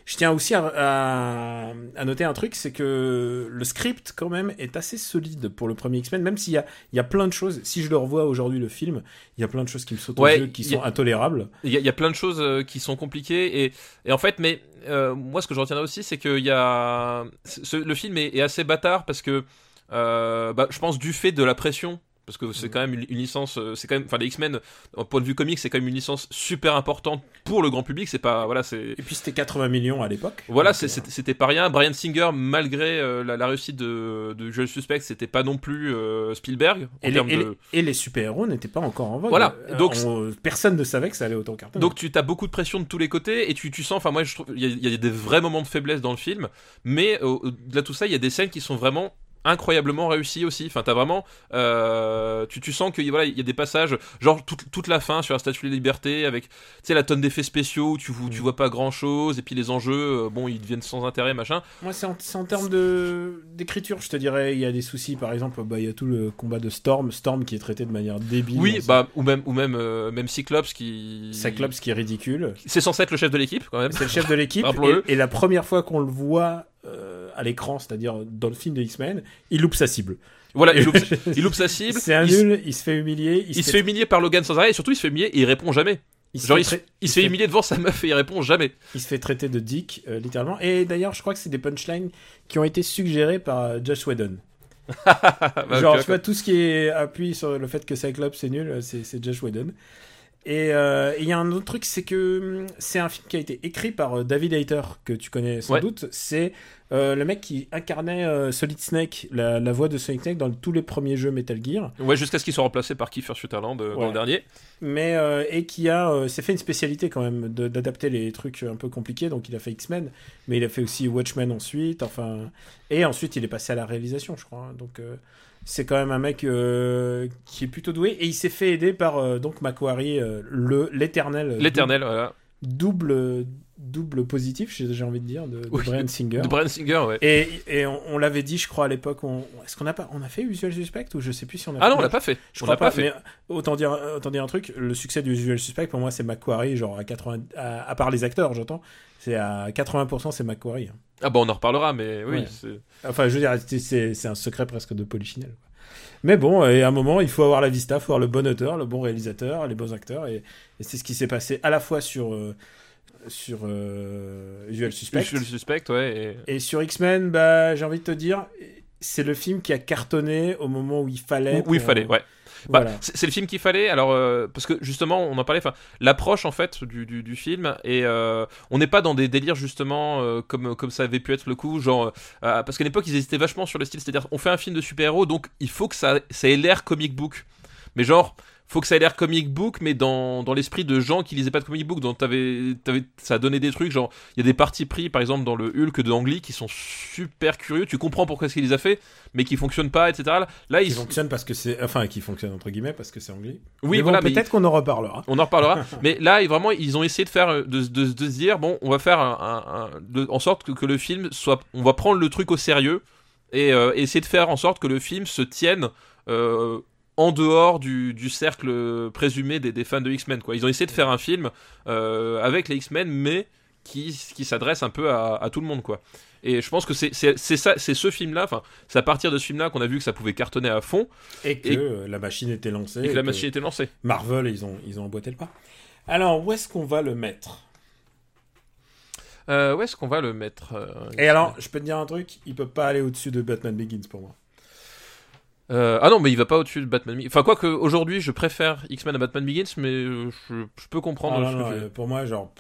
Je 0.07 0.17
tiens 0.17 0.31
aussi 0.33 0.55
à, 0.55 0.65
à- 0.75 1.73
à 1.97 2.05
noter 2.07 2.25
un 2.25 2.33
truc, 2.33 2.55
c'est 2.55 2.73
que 2.73 3.47
le 3.51 3.65
script 3.65 4.15
quand 4.17 4.31
même 4.31 4.55
est 4.59 4.75
assez 4.77 4.97
solide 4.97 5.51
pour 5.51 5.69
le 5.69 5.75
premier 5.75 5.99
X-Men, 5.99 6.23
même 6.23 6.39
s'il 6.39 6.55
y 6.55 6.57
a, 6.57 6.65
il 6.95 6.97
y 6.97 6.99
a 6.99 7.05
plein 7.05 7.27
de 7.29 7.33
choses. 7.35 7.61
Si 7.63 7.83
je 7.83 7.91
le 7.91 7.99
revois 7.99 8.25
aujourd'hui 8.25 8.59
le 8.59 8.69
film, 8.69 9.03
il 9.37 9.43
y 9.43 9.45
a 9.45 9.49
plein 9.49 9.65
de 9.65 9.69
choses 9.69 9.85
qui 9.85 9.93
me 9.93 9.99
sautent 9.99 10.19
Ouais, 10.19 10.37
aux 10.39 10.41
yeux, 10.45 10.47
qui 10.47 10.63
y 10.63 10.65
sont 10.65 10.83
intolérables. 10.83 11.49
Il 11.63 11.73
y, 11.73 11.77
a- 11.77 11.81
il 11.81 11.85
y 11.85 11.91
a 11.91 11.93
plein 11.93 12.09
de 12.11 12.15
choses 12.17 12.43
qui 12.67 12.81
sont 12.81 12.97
compliquées 12.97 13.65
et, 13.65 13.73
et 14.07 14.13
en 14.13 14.19
fait, 14.19 14.37
mais 14.39 14.63
euh, 14.89 15.15
moi 15.15 15.43
ce 15.43 15.47
que 15.47 15.55
je 15.55 15.61
retiendrai 15.61 15.85
aussi, 15.85 16.03
c'est 16.03 16.17
qu'il 16.17 16.39
y 16.39 16.51
a 16.51 17.25
ce- 17.45 17.77
le 17.77 17.95
film 17.95 18.17
est, 18.17 18.35
est 18.35 18.41
assez 18.41 18.65
bâtard 18.65 19.05
parce 19.05 19.21
que 19.21 19.45
euh, 19.93 20.53
bah, 20.53 20.67
je 20.71 20.79
pense 20.79 20.99
du 20.99 21.13
fait 21.13 21.33
de 21.33 21.43
la 21.45 21.55
pression 21.55 22.01
parce 22.27 22.37
que 22.37 22.53
c'est 22.53 22.69
quand 22.69 22.81
même 22.81 22.93
une, 22.93 23.07
licence, 23.09 23.57
euh, 23.57 23.75
c'est 23.75 23.89
quand 23.89 23.95
même, 23.95 24.05
enfin 24.05 24.19
les 24.19 24.27
X-Men, 24.27 24.61
au 24.93 25.05
point 25.07 25.23
de 25.23 25.25
vue 25.25 25.35
comique, 25.35 25.59
c'est 25.59 25.71
quand 25.71 25.79
même 25.79 25.89
une 25.89 25.95
licence 25.95 26.27
super 26.31 26.77
importante 26.77 27.23
pour 27.47 27.63
le 27.63 27.71
grand 27.71 27.83
public. 27.83 28.07
C'est 28.07 28.19
pas, 28.19 28.45
voilà, 28.45 28.63
c'est, 28.63 28.91
Et 28.99 29.03
puis 29.03 29.15
c'était 29.15 29.33
80 29.33 29.69
millions 29.71 30.03
à 30.03 30.09
l'époque. 30.09 30.45
voilà, 30.47 30.73
euh, 30.73 30.89
c'était 30.89 31.33
pas 31.33 31.47
rien. 31.47 31.71
Brian 31.71 31.95
Singer, 31.95 32.29
malgré 32.35 33.01
euh, 33.01 33.25
la, 33.25 33.39
la 33.39 33.47
réussite 33.47 33.77
de, 33.77 34.35
de 34.37 34.45
Usual 34.45 34.69
Suspect, 34.69 35.01
c'était 35.01 35.27
pas 35.27 35.43
non 35.43 35.57
plus 35.57 35.95
euh, 35.95 36.35
Spielberg 36.35 36.89
en 37.03 37.09
Et 37.09 37.11
les, 37.13 37.47
et 37.73 37.81
les 37.81 37.95
super-héros 37.95 38.47
n'étaient 38.47 38.69
pas 38.69 38.81
encore 38.81 39.11
en 39.11 39.19
vogue. 39.21 39.31
Voilà, 39.31 39.57
donc- 39.79 39.95
on- 40.05 40.31
personne 40.43 40.77
ne 40.77 40.85
savait 40.85 41.09
que 41.09 41.17
ça 41.17 41.25
allait 41.25 41.35
autant 41.35 41.57
cartonner. 41.57 41.81
Donc 41.81 41.95
tu 41.95 42.11
as 42.15 42.21
beaucoup 42.21 42.47
de 42.47 42.53
pression 42.53 42.79
de 42.79 42.85
tous 42.85 42.99
les 42.99 43.09
côtés 43.09 43.51
et 43.51 43.55
tu, 43.55 43.71
tu 43.71 43.83
sens, 43.83 43.97
enfin 43.97 44.11
moi 44.11 44.25
je 44.25 44.35
trouve, 44.35 44.49
il 44.55 44.61
y, 44.63 44.67
a- 44.67 44.69
il 44.69 44.87
y 44.91 44.93
a 44.93 44.99
des 44.99 45.09
vrais 45.09 45.41
moments 45.41 45.63
de 45.63 45.67
faiblesse 45.67 46.03
dans 46.03 46.11
le 46.11 46.19
film, 46.19 46.49
mais 46.85 47.19
euh, 47.23 47.39
de 47.69 47.81
tout 47.81 47.95
ça, 47.95 48.05
il 48.05 48.13
y 48.13 48.15
a 48.15 48.19
des 48.19 48.29
scènes 48.29 48.51
qui 48.51 48.61
sont 48.61 48.77
vraiment 48.77 49.15
incroyablement 49.49 50.09
réussies 50.09 50.45
aussi. 50.45 50.67
Enfin, 50.67 50.83
t'as 50.85 50.95
vraiment, 50.95 51.25
euh, 51.55 52.47
tu, 52.47 52.61
tu 52.61 52.73
sens 52.73 52.93
que 52.93 53.03
voilà, 53.09 53.25
il 53.25 53.37
y 53.37 53.41
a 53.41 53.45
des 53.45 53.55
passages, 53.55 53.97
genre 54.21 54.45
toute, 54.45 54.71
toute 54.71 54.87
la 54.87 55.01
fin 55.01 55.23
sur 55.23 55.35
la 55.35 55.39
Statue 55.39 55.67
de 55.67 55.71
la 55.71 55.75
Liberté 55.75 56.27
avec, 56.27 56.49
tu 56.49 56.55
sais, 56.83 56.95
la 56.95 57.03
tonne 57.03 57.21
d'effets 57.21 57.43
spéciaux 57.43 57.93
où 57.93 57.99
tu, 57.99 58.13
Mm. 58.19 58.31
tu 58.31 58.41
vois 58.41 58.57
pas 58.57 58.69
grand 58.69 58.91
chose 58.91 59.39
et 59.39 59.43
puis 59.43 59.55
les 59.55 59.71
enjeux, 59.71 60.27
euh, 60.27 60.29
bon, 60.31 60.49
ils 60.49 60.61
deviennent 60.61 60.83
sans 60.83 61.05
intérêt, 61.07 61.35
machin. 61.35 61.63
Moi, 61.83 61.93
c'est 61.93 62.07
en, 62.07 62.17
en 62.35 62.45
termes 62.45 62.69
de 62.69 63.45
d'écriture, 63.55 64.01
je 64.01 64.09
te 64.09 64.17
dirais, 64.17 64.55
il 64.55 64.59
y 64.59 64.65
a 64.65 64.73
des 64.73 64.83
soucis. 64.83 65.17
Par 65.17 65.33
exemple, 65.33 65.63
bah, 65.65 65.79
il 65.79 65.85
y 65.85 65.89
a 65.89 65.93
tout 65.93 66.07
le 66.07 66.31
combat 66.31 66.59
de 66.59 66.71
Storm, 66.71 67.13
Storm 67.13 67.45
qui 67.45 67.55
est 67.55 67.59
traité 67.59 67.85
de 67.85 67.93
manière 67.93 68.21
débile. 68.21 68.59
Oui, 68.61 68.81
bah 68.87 69.09
ou 69.15 69.23
même 69.23 69.43
ou 69.47 69.53
même 69.53 69.75
euh, 69.75 70.11
même 70.11 70.29
Cyclops 70.29 70.73
qui, 70.73 71.31
Cyclops 71.33 71.81
qui 71.81 71.91
est 71.91 71.95
ridicule. 71.95 72.55
c'est 72.67 72.81
censé 72.81 73.03
être 73.03 73.11
le 73.11 73.17
chef 73.17 73.31
de 73.31 73.39
l'équipe 73.39 73.65
quand 73.71 73.79
même. 73.79 73.93
C'est 73.93 74.05
le 74.05 74.11
chef 74.11 74.29
de 74.29 74.35
l'équipe. 74.35 74.67
Et, 75.07 75.13
et 75.13 75.17
la 75.17 75.29
première 75.29 75.65
fois 75.65 75.83
qu'on 75.83 75.99
le 76.01 76.07
voit 76.07 76.67
euh, 76.89 77.29
à 77.37 77.43
l'écran, 77.43 77.79
c'est-à-dire 77.79 78.15
dans 78.25 78.49
le 78.49 78.55
film 78.55 78.75
de 78.75 78.83
X-Men, 78.83 79.23
il 79.51 79.61
loupe 79.61 79.75
sa 79.75 79.87
cible. 79.87 80.17
Voilà, 80.55 80.75
il 80.75 80.85
loupe, 80.85 80.97
il 81.37 81.43
loupe 81.43 81.55
sa 81.55 81.69
cible. 81.69 82.01
C'est 82.01 82.15
un 82.15 82.25
il, 82.25 82.47
nul, 82.47 82.63
il 82.65 82.75
se 82.75 82.83
fait 82.83 82.97
humilier. 82.99 83.45
il 83.49 83.63
se 83.65 83.71
fait 83.71 83.81
humilier 83.81 84.07
par 84.07 84.21
Logan 84.21 84.43
sans 84.45 84.59
arrêt 84.59 84.71
et 84.71 84.73
surtout 84.73 84.91
il 84.93 84.97
se 84.97 85.03
fait 85.03 85.09
humilier 85.09 85.27
et 85.27 85.41
il 85.41 85.45
répond 85.45 85.73
jamais. 85.73 86.01
il 86.35 86.41
se 86.41 86.47
Genre, 86.47 86.57
fait 86.57 86.63
il 86.63 86.65
se, 86.65 86.75
trai- 86.77 86.85
il 87.03 87.09
se 87.09 87.15
fait 87.21 87.27
humilier 87.27 87.47
devant 87.47 87.63
sa 87.63 87.79
meuf 87.79 88.03
et 88.05 88.09
il 88.09 88.15
répond 88.15 88.43
jamais. 88.43 88.73
il 88.95 89.01
se 89.01 89.07
fait 89.09 89.19
traiter 89.19 89.49
de 89.49 89.61
dick, 89.61 90.03
euh, 90.09 90.19
littéralement. 90.21 90.59
Et 90.61 90.85
d'ailleurs, 90.85 91.15
je 91.15 91.21
crois 91.21 91.35
que 91.35 91.39
c'est 91.41 91.51
des 91.51 91.59
punchlines 91.59 92.11
qui 92.49 92.59
ont 92.59 92.65
été 92.65 92.83
suggérés 92.83 93.39
par 93.39 93.63
euh, 93.65 93.79
Josh 93.85 94.07
Whedon. 94.07 94.37
Bah, 95.69 95.81
Genre, 95.81 95.97
ok, 95.97 96.01
tu 96.01 96.07
vois, 96.07 96.19
tout 96.19 96.33
ce 96.35 96.43
qui 96.43 96.57
est 96.61 96.91
appuyé 96.91 97.35
sur 97.35 97.59
le 97.59 97.67
fait 97.67 97.85
que 97.85 97.95
Cyclops 97.95 98.39
c'est 98.39 98.49
nul, 98.49 98.79
c'est 98.83 99.05
c'est 99.05 99.23
Josh 99.23 99.43
Whedon. 99.43 99.69
Et 100.51 100.73
euh, 100.73 101.13
et 101.19 101.23
il 101.23 101.29
y 101.29 101.33
a 101.33 101.39
un 101.39 101.53
autre 101.53 101.67
truc, 101.67 101.85
c'est 101.85 102.03
que 102.05 102.61
hum, 102.63 102.67
c'est 102.79 102.99
un 102.99 103.11
film 103.11 103.27
qui 103.29 103.37
a 103.37 103.41
été 103.41 103.61
écrit 103.65 103.93
par 103.93 104.21
euh, 104.21 104.25
David 104.25 104.55
Hayter, 104.55 104.81
que 105.05 105.13
tu 105.13 105.29
connais 105.29 105.61
sans 105.61 105.75
Ouais. 105.75 105.81
doute. 105.81 106.07
C'est 106.11 106.55
euh, 106.91 107.15
le 107.15 107.27
mec 107.27 107.43
qui 107.43 107.69
incarnait 107.71 108.25
euh, 108.25 108.51
Solid 108.51 108.79
Snake, 108.81 109.29
la, 109.31 109.61
la 109.61 109.73
voix 109.73 109.89
de 109.89 109.99
Solid 109.99 110.23
Snake 110.23 110.39
dans 110.39 110.51
tous 110.51 110.73
les 110.73 110.81
premiers 110.81 111.19
jeux 111.19 111.31
Metal 111.31 111.63
Gear. 111.63 111.93
Ouais, 111.99 112.17
jusqu'à 112.17 112.39
ce 112.39 112.45
qu'il 112.45 112.55
soit 112.55 112.65
remplacé 112.65 112.95
par 112.95 113.11
Kiefer 113.11 113.35
Sutherland 113.35 113.77
dans 113.79 114.07
le 114.07 114.13
dernier. 114.15 114.43
mais 114.81 115.15
et 115.51 115.67
qui 115.67 115.91
a 115.91 116.27
s'est 116.29 116.41
fait 116.41 116.53
une 116.53 116.59
spécialité 116.59 117.11
quand 117.11 117.21
même 117.21 117.49
d'adapter 117.49 118.09
les 118.09 118.33
trucs 118.33 118.63
un 118.63 118.77
peu 118.77 118.89
compliqués 118.89 119.29
donc 119.29 119.49
il 119.51 119.55
a 119.57 119.59
fait 119.59 119.73
X-Men 119.73 120.11
mais 120.47 120.57
il 120.57 120.65
a 120.65 120.69
fait 120.71 120.83
aussi 120.83 121.09
Watchmen 121.09 121.53
ensuite 121.53 122.03
enfin 122.03 122.51
et 122.89 123.05
ensuite 123.05 123.37
il 123.37 123.45
est 123.45 123.49
passé 123.49 123.73
à 123.73 123.77
la 123.77 123.85
réalisation 123.85 124.35
je 124.39 124.45
crois 124.47 124.73
donc 124.79 125.01
c'est 125.65 125.85
quand 125.85 125.97
même 125.97 126.11
un 126.11 126.19
mec 126.19 126.45
euh, 126.45 127.29
qui 127.45 127.65
est 127.65 127.69
plutôt 127.69 127.93
doué 127.93 128.11
et 128.11 128.27
il 128.27 128.35
s'est 128.35 128.49
fait 128.49 128.73
aider 128.73 128.93
par 128.93 129.19
euh, 129.19 129.39
donc 129.39 129.61
Macquarie 129.61 130.21
euh, 130.21 130.43
le 130.49 130.89
l'éternel 130.93 131.51
euh, 131.51 131.59
L'éternel, 131.59 132.03
voilà. 132.03 132.35
Double 132.63 133.47
double 133.81 134.25
positif 134.27 134.75
j'ai 134.77 135.05
envie 135.05 135.21
de 135.21 135.25
dire 135.27 135.47
de, 135.47 135.61
de 135.61 135.69
Oui, 135.71 135.85
Bryan 135.85 136.09
Singer 136.09 136.41
De 136.41 136.49
Brian 136.49 136.67
Singer, 136.67 136.99
ouais. 137.07 137.19
et, 137.23 137.49
et 137.69 137.87
on, 137.87 138.01
on 138.09 138.19
l'avait 138.19 138.43
dit 138.43 138.59
je 138.59 138.67
crois 138.67 138.87
à 138.87 138.89
l'époque 138.89 139.23
on, 139.23 139.45
est-ce 139.65 139.77
qu'on 139.77 139.87
a 139.87 139.93
pas 139.93 140.11
on 140.13 140.21
a 140.23 140.29
fait 140.29 140.43
Usual 140.43 140.73
Suspect 140.73 141.07
ou 141.15 141.21
je 141.21 141.31
sais 141.31 141.47
plus 141.47 141.59
si 141.59 141.69
on 141.69 141.77
a 141.77 141.79
Ah 141.81 141.85
fait 141.85 141.91
non, 141.91 141.99
on 141.99 142.03
l'a 142.03 142.09
pas 142.09 142.19
fait. 142.21 142.37
je 142.53 142.65
on 142.65 142.67
crois 142.67 142.75
l'a 142.75 142.79
pas, 142.79 142.91
fait. 142.91 143.03
mais 143.03 143.13
autant 143.55 143.77
dire, 143.77 143.97
autant 144.17 144.33
dire 144.33 144.43
un 144.43 144.49
truc, 144.49 144.73
le 144.77 144.95
succès 144.95 145.23
du 145.23 145.31
Usual 145.33 145.61
Suspect, 145.61 145.87
pour 145.87 146.01
moi, 146.01 146.11
c'est 146.11 146.25
Macquarie, 146.25 146.77
genre 146.77 146.99
à 146.99 147.05
80, 147.05 147.39
à, 147.57 147.89
à 147.89 147.95
part 147.95 148.11
les 148.11 148.25
acteurs, 148.25 148.53
j'entends, 148.53 148.83
c'est 149.21 149.37
à 149.37 149.69
80% 149.71 150.33
c'est 150.33 150.43
Macquarie. 150.43 150.89
hein. 150.93 150.97
Ah 151.23 151.31
bah 151.31 151.39
on 151.41 151.49
en 151.49 151.55
reparlera, 151.55 151.93
mais 151.93 152.25
oui. 152.25 152.45
Ouais. 152.65 152.81
Enfin, 153.09 153.29
je 153.29 153.35
veux 153.35 153.41
dire, 153.41 153.57
c'est 153.79 154.27
un 154.27 154.35
secret 154.35 154.67
presque 154.67 154.93
de 154.93 155.05
Polichinelle. 155.05 155.55
Mais 156.25 156.37
bon, 156.37 156.67
et 156.67 156.83
à 156.83 156.89
un 156.89 156.91
moment, 156.91 157.21
il 157.21 157.29
faut 157.29 157.43
avoir 157.45 157.61
la 157.61 157.69
vista, 157.69 157.97
il 157.97 158.01
faut 158.01 158.13
avoir 158.13 158.19
le 158.19 158.27
bon 158.27 158.47
auteur, 158.47 158.77
le 158.77 158.87
bon 158.87 159.01
réalisateur, 159.01 159.67
les 159.67 159.75
bons 159.75 159.93
acteurs, 159.95 160.27
et, 160.27 160.37
et 160.37 160.83
c'est 160.83 160.97
ce 160.97 161.05
qui 161.05 161.15
s'est 161.15 161.27
passé 161.29 161.61
à 161.63 161.71
la 161.71 161.81
fois 161.81 162.01
sur, 162.01 162.35
euh, 162.35 162.55
sur 163.29 163.61
euh, 163.65 164.69
Usual 164.69 164.93
Suspect 164.93 165.23
Je 165.23 165.37
le 165.37 165.45
suspecte, 165.45 165.89
ouais. 165.91 166.37
et- 166.49 166.57
et 166.57 166.59
sur 166.61 166.83
X-Men, 166.83 167.31
bah, 167.31 167.75
j'ai 167.77 167.85
envie 167.85 167.99
de 168.01 168.05
te 168.05 168.11
dire, 168.11 168.47
c'est 169.01 169.23
le 169.23 169.35
film 169.35 169.61
qui 169.63 169.73
a 169.73 169.79
cartonné 169.79 170.57
au 170.57 170.69
moment 170.69 171.03
où 171.03 171.09
il 171.09 171.21
fallait. 171.21 171.63
Où, 171.67 171.75
il 171.75 171.81
fallait, 171.81 172.07
ouais. 172.07 172.21
Bah, 172.69 172.81
Voilà. 172.81 172.97
c'est 173.01 173.27
le 173.27 173.33
film 173.33 173.47
qu'il 173.47 173.59
fallait, 173.59 173.89
alors 173.89 174.11
euh, 174.13 174.47
parce 174.53 174.67
que 174.67 174.75
justement, 174.81 175.23
on 175.25 175.37
en 175.39 175.45
parlait. 175.45 175.61
Enfin, 175.61 175.75
l'approche 176.01 176.45
en 176.45 176.51
fait 176.53 176.85
du, 176.85 177.07
du, 177.07 177.23
du 177.23 177.37
film 177.37 177.77
et 177.85 178.05
euh, 178.05 178.47
on 178.71 178.79
n'est 178.79 178.87
pas 178.87 179.03
dans 179.03 179.15
des 179.15 179.29
délires 179.29 179.55
justement 179.55 180.21
euh, 180.23 180.43
comme 180.43 180.75
comme 180.77 180.91
ça 180.91 181.05
avait 181.05 181.21
pu 181.21 181.33
être 181.33 181.47
le 181.47 181.55
coup, 181.55 181.81
genre 181.81 182.13
parce 182.41 182.79
qu'à 182.79 182.85
l'époque 182.85 183.07
ils 183.07 183.17
hésitaient 183.17 183.39
vachement 183.39 183.67
sur 183.67 183.79
le 183.79 183.85
style, 183.85 184.01
c'est-à-dire 184.01 184.27
on 184.31 184.39
fait 184.39 184.51
un 184.51 184.57
film 184.57 184.75
de 184.77 184.81
super-héros, 184.81 185.27
donc 185.27 185.49
il 185.61 185.71
faut 185.71 185.89
que 185.89 185.97
ça 185.97 186.21
ça 186.31 186.49
ait 186.49 186.57
l'air 186.57 186.85
comic 186.85 187.15
book, 187.15 187.45
mais 187.97 188.05
genre 188.05 188.37
faut 188.71 188.81
que 188.83 188.87
ça 188.87 188.97
ait 188.97 188.99
l'air 188.99 189.17
comic 189.17 189.51
book, 189.53 189.79
mais 189.81 189.95
dans, 189.95 190.43
dans 190.43 190.53
l'esprit 190.53 190.85
de 190.85 191.01
gens 191.01 191.23
qui 191.23 191.35
lisaient 191.35 191.51
pas 191.51 191.61
de 191.61 191.65
comic 191.65 191.87
book. 191.87 192.01
Donc 192.01 192.19
t'avais, 192.19 192.75
t'avais, 192.85 193.03
ça 193.17 193.35
a 193.35 193.39
donné 193.39 193.61
des 193.61 193.71
trucs, 193.73 193.91
genre 193.91 194.11
il 194.37 194.41
y 194.41 194.43
a 194.43 194.45
des 194.45 194.53
parties 194.55 194.85
pris, 194.85 195.09
par 195.09 195.23
exemple 195.23 195.45
dans 195.45 195.57
le 195.57 195.67
Hulk 195.75 196.03
de 196.03 196.13
Ang 196.13 196.27
Lee, 196.29 196.41
qui 196.43 196.53
sont 196.53 196.67
super 196.69 197.57
curieux. 197.57 197.87
Tu 197.87 197.97
comprends 197.99 198.27
pourquoi 198.27 198.49
ce 198.49 198.55
qu'il 198.55 198.63
les 198.65 198.73
a 198.75 198.79
fait, 198.79 199.01
mais 199.33 199.45
qui 199.45 199.57
fonctionnent 199.57 199.91
pas, 199.91 200.11
etc. 200.11 200.45
Là, 200.69 200.83
qui 200.83 200.89
ils, 200.89 200.93
fonctionne 200.95 201.29
parce 201.31 201.45
que 201.45 201.55
c'est 201.55 201.83
enfin 201.83 202.07
qui 202.07 202.21
fonctionne 202.21 202.53
entre 202.53 202.69
guillemets 202.71 202.93
parce 202.93 203.11
que 203.11 203.21
c'est 203.21 203.33
anglais. 203.33 203.59
oui, 203.83 203.97
mais 203.99 204.03
bon, 204.03 204.11
voilà, 204.11 204.21
peut-être 204.21 204.51
qu'on 204.51 204.65
en 204.65 204.71
reparlera. 204.71 205.25
on 205.29 205.39
en 205.39 205.45
reparlera. 205.45 205.79
mais 206.03 206.19
là, 206.21 206.45
vraiment, 206.47 206.71
ils 206.71 206.97
ont 206.99 207.03
essayé 207.03 207.25
de 207.25 207.31
faire, 207.31 207.49
de, 207.49 207.63
de- 207.65 207.85
de 207.87 208.07
se 208.27 208.39
dire, 208.39 208.59
bon, 208.59 208.79
on 208.83 208.91
va 208.91 208.99
faire 208.99 209.19
un, 209.19 209.39
un- 209.41 209.97
un- 209.97 210.01
de- 210.03 210.27
en 210.31 210.39
sorte 210.41 210.63
que, 210.65 210.73
que 210.73 210.85
le 210.85 210.99
film 210.99 211.29
soit, 211.33 211.61
on 211.73 211.83
va 211.83 211.95
prendre 211.95 212.19
le 212.21 212.29
truc 212.29 212.51
au 212.51 212.57
sérieux 212.59 213.03
et 213.53 213.73
euh, 213.73 213.93
essayer 213.95 214.21
de 214.21 214.27
faire 214.27 214.51
en 214.51 214.57
sorte 214.57 214.79
que 214.79 214.87
le 214.87 214.99
film 214.99 215.25
se 215.25 215.41
tienne 215.41 215.89
euh, 216.29 216.81
en 217.19 217.33
dehors 217.33 217.81
du, 217.81 218.15
du 218.15 218.31
cercle 218.31 219.11
présumé 219.11 219.59
des, 219.61 219.73
des 219.73 219.85
fans 219.85 220.01
de 220.01 220.11
X-Men. 220.11 220.41
Quoi. 220.41 220.55
Ils 220.57 220.65
ont 220.65 220.69
essayé 220.69 220.87
de 220.87 220.91
faire 220.93 221.09
un 221.09 221.19
film 221.19 221.51
euh, 221.89 222.41
avec 222.43 222.69
les 222.69 222.77
X-Men, 222.77 223.09
mais 223.11 223.49
qui, 223.85 224.17
qui 224.35 224.45
s'adresse 224.45 224.83
un 224.85 224.91
peu 224.91 225.11
à, 225.11 225.35
à 225.37 225.51
tout 225.51 225.61
le 225.61 225.67
monde, 225.67 225.83
quoi. 225.83 226.01
Et 226.45 226.63
je 226.63 226.69
pense 226.71 226.87
que 226.87 226.95
c'est 226.95 227.13
c'est- 227.13 227.37
c'est 227.37 227.57
ça, 227.57 227.75
c'est 227.77 227.95
ce 227.95 228.13
film-là. 228.13 228.45
Enfin, 228.45 228.63
c'est 228.87 229.01
à 229.01 229.03
partir 229.03 229.33
de 229.33 229.39
ce 229.39 229.47
film-là 229.47 229.71
qu'on 229.71 229.81
a 229.81 229.89
vu 229.89 229.99
que 229.99 230.05
ça 230.05 230.13
pouvait 230.13 230.35
cartonner 230.35 230.69
à 230.69 230.81
fond 230.81 231.09
Et 231.45 231.59
que 231.59 232.05
Et- 232.05 232.09
la 232.09 232.21
machine 232.21 232.51
était 232.51 232.71
lancée. 232.71 233.01
et 233.01 233.07
que 233.07 233.11
et 233.11 233.15
la 233.15 233.25
machine 233.25 233.49
était 233.49 233.59
lancée. 233.61 233.89
Marvel, 234.05 234.47
ils 234.47 234.65
ont 234.65 234.79
ils 234.87 235.01
ont 235.01 235.05
emboîté 235.07 235.31
le 235.33 235.37
pas. 235.37 235.49
Alors 236.07 236.47
où 236.47 236.53
est-ce 236.53 236.69
qu'on 236.69 236.85
va 236.85 237.03
le 237.03 237.17
mettre? 237.17 237.65
Euh, 239.49 239.75
où 239.75 239.83
est-ce 239.83 239.97
qu'on 239.97 240.07
va 240.09 240.21
le 240.21 240.33
mettre 240.35 240.75
euh, 240.75 240.87
Et 241.17 241.27
alors, 241.29 241.55
je 241.59 241.69
peux 241.71 241.81
te 241.81 241.85
dire 241.85 241.97
un 241.97 242.07
truc, 242.07 242.39
il 242.47 242.55
peut 242.55 242.69
pas 242.69 242.87
aller 242.87 243.01
au-dessus 243.01 243.31
de 243.31 243.41
Batman 243.43 243.75
Begins 243.75 244.07
pour 244.09 244.21
moi. 244.21 244.35
Euh, 245.71 245.99
ah 246.01 246.09
non, 246.11 246.19
mais 246.21 246.31
il 246.31 246.37
va 246.37 246.47
pas 246.47 246.59
au-dessus 246.59 246.81
de 246.81 246.87
Batman 246.87 247.17
Begins. 247.17 247.29
Enfin, 247.29 247.43
quoi 247.43 247.57
que 247.57 247.67
aujourd'hui, 247.67 248.21
je 248.21 248.31
préfère 248.33 248.85
X-Men 248.89 249.15
à 249.17 249.19
Batman 249.19 249.45
Begins, 249.45 249.65
mais 249.77 249.89
euh, 249.91 250.31
je, 250.49 250.55
je 250.81 250.89
peux 250.89 251.01
comprendre. 251.01 251.47
Ah, 251.47 251.53
non, 251.53 251.59
non, 251.59 251.71
euh, 251.73 251.89
pour 251.93 252.09
moi, 252.09 252.25
genre. 252.25 252.51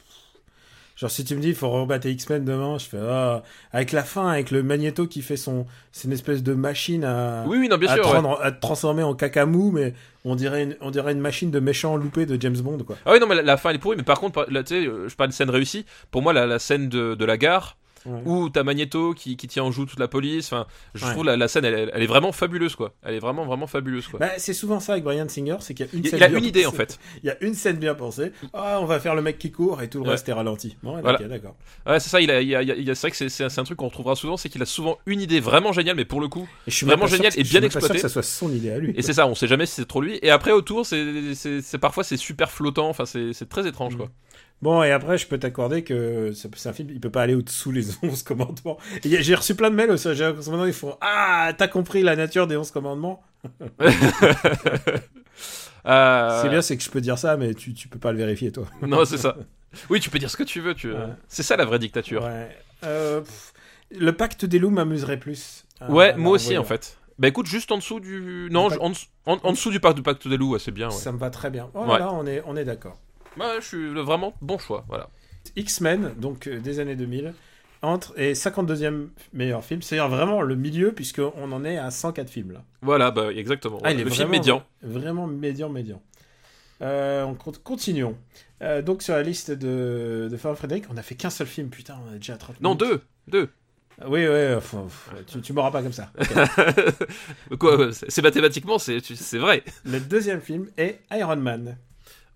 Genre, 0.96 1.10
si 1.10 1.24
tu 1.24 1.36
me 1.36 1.40
dis, 1.40 1.50
il 1.50 1.54
faut 1.54 1.70
rebattre 1.70 2.08
X-Men 2.08 2.44
demain, 2.44 2.76
je 2.76 2.86
fais, 2.86 2.98
ah, 3.00 3.44
avec 3.72 3.92
la 3.92 4.02
fin, 4.02 4.26
avec 4.28 4.50
le 4.50 4.64
Magneto 4.64 5.06
qui 5.06 5.22
fait 5.22 5.36
son, 5.36 5.64
c'est 5.92 6.08
une 6.08 6.12
espèce 6.12 6.42
de 6.42 6.54
machine 6.54 7.04
à, 7.04 7.44
Oui, 7.46 7.56
oui, 7.58 7.68
non, 7.68 7.78
bien 7.78 7.88
à, 7.88 7.94
sûr. 7.94 8.04
ouais. 8.10 8.28
à 8.42 8.50
te 8.50 8.60
transformer 8.60 9.04
en 9.04 9.14
cacamou, 9.14 9.70
mais 9.70 9.94
on 10.24 10.34
dirait 10.34 10.64
une, 10.64 10.76
on 10.80 10.90
dirait 10.90 11.12
une 11.12 11.20
machine 11.20 11.52
de 11.52 11.60
méchant 11.60 11.96
loupé 11.96 12.26
de 12.26 12.36
James 12.42 12.56
Bond, 12.58 12.78
quoi. 12.78 12.96
Ah 13.06 13.12
oui, 13.12 13.20
non, 13.20 13.28
mais 13.28 13.36
la, 13.36 13.42
la 13.42 13.56
fin 13.56 13.70
elle 13.70 13.76
est 13.76 13.78
pourrie. 13.78 13.96
Mais 13.96 14.02
par 14.02 14.18
contre, 14.18 14.44
là, 14.50 14.64
tu 14.64 14.74
sais, 14.74 14.84
je 15.06 15.14
parle 15.14 15.30
de 15.30 15.34
scène 15.34 15.50
réussie. 15.50 15.86
Pour 16.10 16.20
moi, 16.20 16.32
la, 16.32 16.46
la 16.46 16.58
scène 16.58 16.88
de, 16.88 17.14
de 17.14 17.24
la 17.24 17.36
gare 17.36 17.76
Ouais. 18.06 18.20
où 18.24 18.48
t'as 18.48 18.62
Magneto 18.62 19.12
qui, 19.14 19.36
qui 19.36 19.48
tient 19.48 19.64
en 19.64 19.70
joue 19.72 19.84
toute 19.86 19.98
la 19.98 20.08
police. 20.08 20.46
Enfin, 20.52 20.66
je 20.94 21.04
Ouais. 21.04 21.12
trouve 21.12 21.24
la, 21.24 21.36
la 21.36 21.48
scène, 21.48 21.64
elle, 21.64 21.90
est 21.94 22.06
vraiment 22.06 22.32
fabuleuse, 22.32 22.74
quoi. 22.76 22.94
Elle 23.02 23.14
est 23.14 23.18
vraiment, 23.18 23.44
vraiment 23.44 23.66
fabuleuse, 23.66 24.06
quoi. 24.08 24.20
Bah, 24.20 24.30
c'est 24.38 24.52
souvent 24.54 24.80
ça 24.80 24.92
avec 24.92 25.04
Brian 25.04 25.28
Singer, 25.28 25.56
c'est 25.60 25.74
qu'il 25.74 25.86
y 25.86 25.88
a 25.88 25.92
une 25.92 26.04
il, 26.04 26.08
scène 26.08 26.18
il 26.18 26.22
a 26.22 26.28
bien 26.28 26.38
une 26.38 26.44
idée, 26.44 26.62
pensée. 26.64 26.74
en 26.74 26.78
fait. 26.78 26.98
Il 27.22 27.26
y 27.26 27.30
a 27.30 27.36
une 27.44 27.54
scène 27.54 27.76
bien 27.78 27.94
pensée. 27.94 28.32
Ah, 28.54 28.78
on 28.80 28.84
va 28.84 29.00
faire 29.00 29.14
le 29.14 29.22
mec 29.22 29.38
qui 29.38 29.50
court 29.50 29.82
et 29.82 29.88
tout 29.88 29.98
le 29.98 30.04
Ouais. 30.04 30.10
reste 30.10 30.28
est 30.28 30.32
ralenti. 30.32 30.76
Bon, 30.82 31.00
Voilà. 31.00 31.18
d'accord. 31.18 31.56
Ouais, 31.86 31.98
c'est 32.00 32.08
ça. 32.08 32.20
Il 32.20 32.30
a, 32.30 32.40
il 32.40 32.54
a, 32.54 32.62
il 32.62 32.86
c'est 32.96 33.08
vrai 33.08 33.10
que 33.10 33.28
c'est, 33.28 33.58
un 33.58 33.64
truc 33.64 33.78
qu'on 33.78 33.88
retrouvera 33.88 34.14
souvent, 34.16 34.36
c'est 34.36 34.48
qu'il 34.48 34.62
a 34.62 34.66
souvent 34.66 34.98
une 35.06 35.20
idée 35.20 35.40
vraiment 35.40 35.72
géniale, 35.72 35.96
mais 35.96 36.04
pour 36.04 36.20
le 36.20 36.28
coup, 36.28 36.48
Et 36.66 36.70
je 36.70 36.76
suis 36.76 36.86
Vraiment 36.86 37.00
même 37.04 37.10
pas 37.10 37.16
sûr 37.16 37.16
génial 37.18 37.32
que- 37.34 37.40
et 37.40 37.42
bien 37.42 37.60
même 37.60 37.68
pas 37.68 37.72
sûr 37.72 37.78
exploité. 37.80 38.02
que 38.02 38.08
ça 38.08 38.12
soit 38.12 38.22
son 38.22 38.52
idée 38.52 38.70
à 38.70 38.78
lui. 38.78 38.94
et 38.96 39.02
c'est 39.02 39.12
ça. 39.12 39.26
On 39.26 39.34
sait 39.34 39.46
jamais 39.48 39.66
si 39.66 39.74
c'est 39.74 39.86
trop 39.88 40.00
lui. 40.00 40.18
Et 40.22 40.30
après, 40.30 40.52
autour, 40.52 40.86
c'est, 40.86 41.78
parfois 41.80 42.04
c'est 42.04 42.16
super 42.16 42.50
flottant. 42.50 42.88
Enfin, 42.88 43.06
c'est, 43.06 43.32
c'est 43.32 43.48
très 43.48 43.66
étrange, 43.66 43.96
quoi. 43.96 44.08
Bon, 44.60 44.82
et 44.82 44.90
après, 44.90 45.18
je 45.18 45.26
peux 45.28 45.38
t'accorder 45.38 45.84
que 45.84 46.32
c'est 46.34 46.66
un 46.66 46.72
film, 46.72 46.88
il 46.90 47.00
peut 47.00 47.10
pas 47.10 47.22
aller 47.22 47.34
au-dessous 47.34 47.70
les 47.70 47.84
11 48.02 48.22
commandements. 48.24 48.76
J'ai 49.04 49.34
reçu 49.34 49.54
plein 49.54 49.70
de 49.70 49.76
mails 49.76 49.90
aussi. 49.90 50.08
J'ai 50.14 50.32
moment, 50.32 50.66
ils 50.66 50.72
font 50.72 50.96
Ah, 51.00 51.52
t'as 51.56 51.68
compris 51.68 52.02
la 52.02 52.16
nature 52.16 52.46
des 52.46 52.56
11 52.56 52.70
commandements? 52.70 53.22
Euh, 55.86 56.42
C'est 56.42 56.48
bien, 56.50 56.60
c'est 56.60 56.76
que 56.76 56.82
je 56.82 56.90
peux 56.90 57.00
dire 57.00 57.18
ça, 57.18 57.36
mais 57.36 57.54
tu, 57.54 57.72
tu 57.72 57.88
peux 57.88 57.98
pas 57.98 58.12
le 58.12 58.18
vérifier, 58.18 58.52
toi. 58.52 58.66
Non, 58.86 59.04
c'est 59.04 59.16
ça. 59.16 59.36
Oui, 59.88 60.00
tu 60.00 60.10
peux 60.10 60.18
dire 60.18 60.28
ce 60.30 60.36
que 60.36 60.42
tu 60.42 60.60
veux. 60.60 60.74
Tu... 60.74 60.92
Ouais. 60.92 60.98
C'est 61.28 61.42
ça 61.42 61.56
la 61.56 61.64
vraie 61.64 61.78
dictature. 61.78 62.24
Ouais. 62.24 62.48
Euh, 62.84 63.20
pff, 63.20 63.52
le 63.92 64.12
pacte 64.12 64.44
des 64.44 64.58
loups 64.58 64.70
m'amuserait 64.70 65.18
plus. 65.18 65.64
Ouais, 65.88 66.14
moi 66.16 66.32
aussi 66.32 66.58
en 66.58 66.64
fait. 66.64 66.98
Bah 67.18 67.28
écoute, 67.28 67.46
juste 67.46 67.72
en 67.72 67.76
dessous 67.78 68.00
du. 68.00 68.48
Non, 68.50 68.68
je- 68.68 68.78
en, 68.80 68.92
en- 69.26 69.38
en 69.42 69.52
dessous 69.52 69.70
du 69.70 69.80
parc, 69.80 69.94
du 69.94 70.02
pacte 70.02 70.28
des 70.28 70.36
loups, 70.36 70.52
ouais, 70.52 70.58
c'est 70.58 70.72
bien. 70.72 70.90
Ça 70.90 71.10
me 71.12 71.18
va 71.18 71.30
très 71.30 71.48
bien. 71.50 71.70
Oh 71.74 71.86
là 71.86 71.98
là, 71.98 72.12
on 72.12 72.26
est, 72.26 72.42
on 72.46 72.54
est 72.56 72.64
d'accord. 72.64 72.98
Ouais, 73.38 73.56
je 73.60 73.66
suis 73.66 73.88
vraiment 73.94 74.34
bon 74.40 74.58
choix, 74.58 74.84
voilà. 74.88 75.08
X-Men, 75.56 76.14
donc 76.18 76.46
euh, 76.46 76.60
des 76.60 76.78
années 76.80 76.96
2000, 76.96 77.32
entre 77.82 78.18
et 78.18 78.32
52e 78.34 79.08
meilleur 79.32 79.64
film. 79.64 79.82
C'est-à-dire 79.82 80.08
vraiment 80.08 80.42
le 80.42 80.54
milieu, 80.56 80.92
puisqu'on 80.92 81.52
en 81.52 81.64
est 81.64 81.78
à 81.78 81.90
104 81.90 82.28
films 82.28 82.52
là. 82.52 82.64
Voilà, 82.82 83.10
bah 83.10 83.32
exactement. 83.32 83.78
Ah, 83.84 83.92
il 83.92 84.00
est 84.00 84.04
le 84.04 84.10
film 84.10 84.28
vraiment- 84.28 84.30
médian. 84.38 84.62
Vraiment 84.82 85.26
médian, 85.26 85.68
médian. 85.68 86.02
Euh, 86.82 87.24
on 87.24 87.34
con- 87.34 87.52
continuons. 87.64 88.16
Euh, 88.62 88.82
donc 88.82 89.02
sur 89.02 89.14
la 89.14 89.22
liste 89.22 89.50
de, 89.50 90.28
de 90.30 90.36
Farrell 90.36 90.56
Frédéric, 90.56 90.84
on 90.92 90.96
a 90.96 91.02
fait 91.02 91.14
qu'un 91.14 91.30
seul 91.30 91.46
film, 91.46 91.68
putain, 91.70 91.96
on 92.08 92.14
a 92.14 92.18
déjà 92.18 92.36
30 92.36 92.60
Non, 92.60 92.70
minutes. 92.76 92.80
deux 92.80 93.40
Deux 93.40 93.48
Ah 94.00 94.08
Oui, 94.08 94.26
oui, 94.26 94.54
enfin, 94.56 94.86
tu, 95.26 95.40
tu 95.40 95.52
m'auras 95.52 95.70
pas 95.70 95.82
comme 95.82 95.92
ça. 95.92 96.12
Quoi, 97.58 97.76
ouais, 97.76 97.90
c'est 97.92 98.22
mathématiquement, 98.22 98.78
c'est 98.78 98.98
vrai. 99.38 99.62
Le 99.84 100.00
deuxième 100.00 100.40
film 100.40 100.66
est 100.76 101.00
Iron 101.12 101.36
Man, 101.36 101.76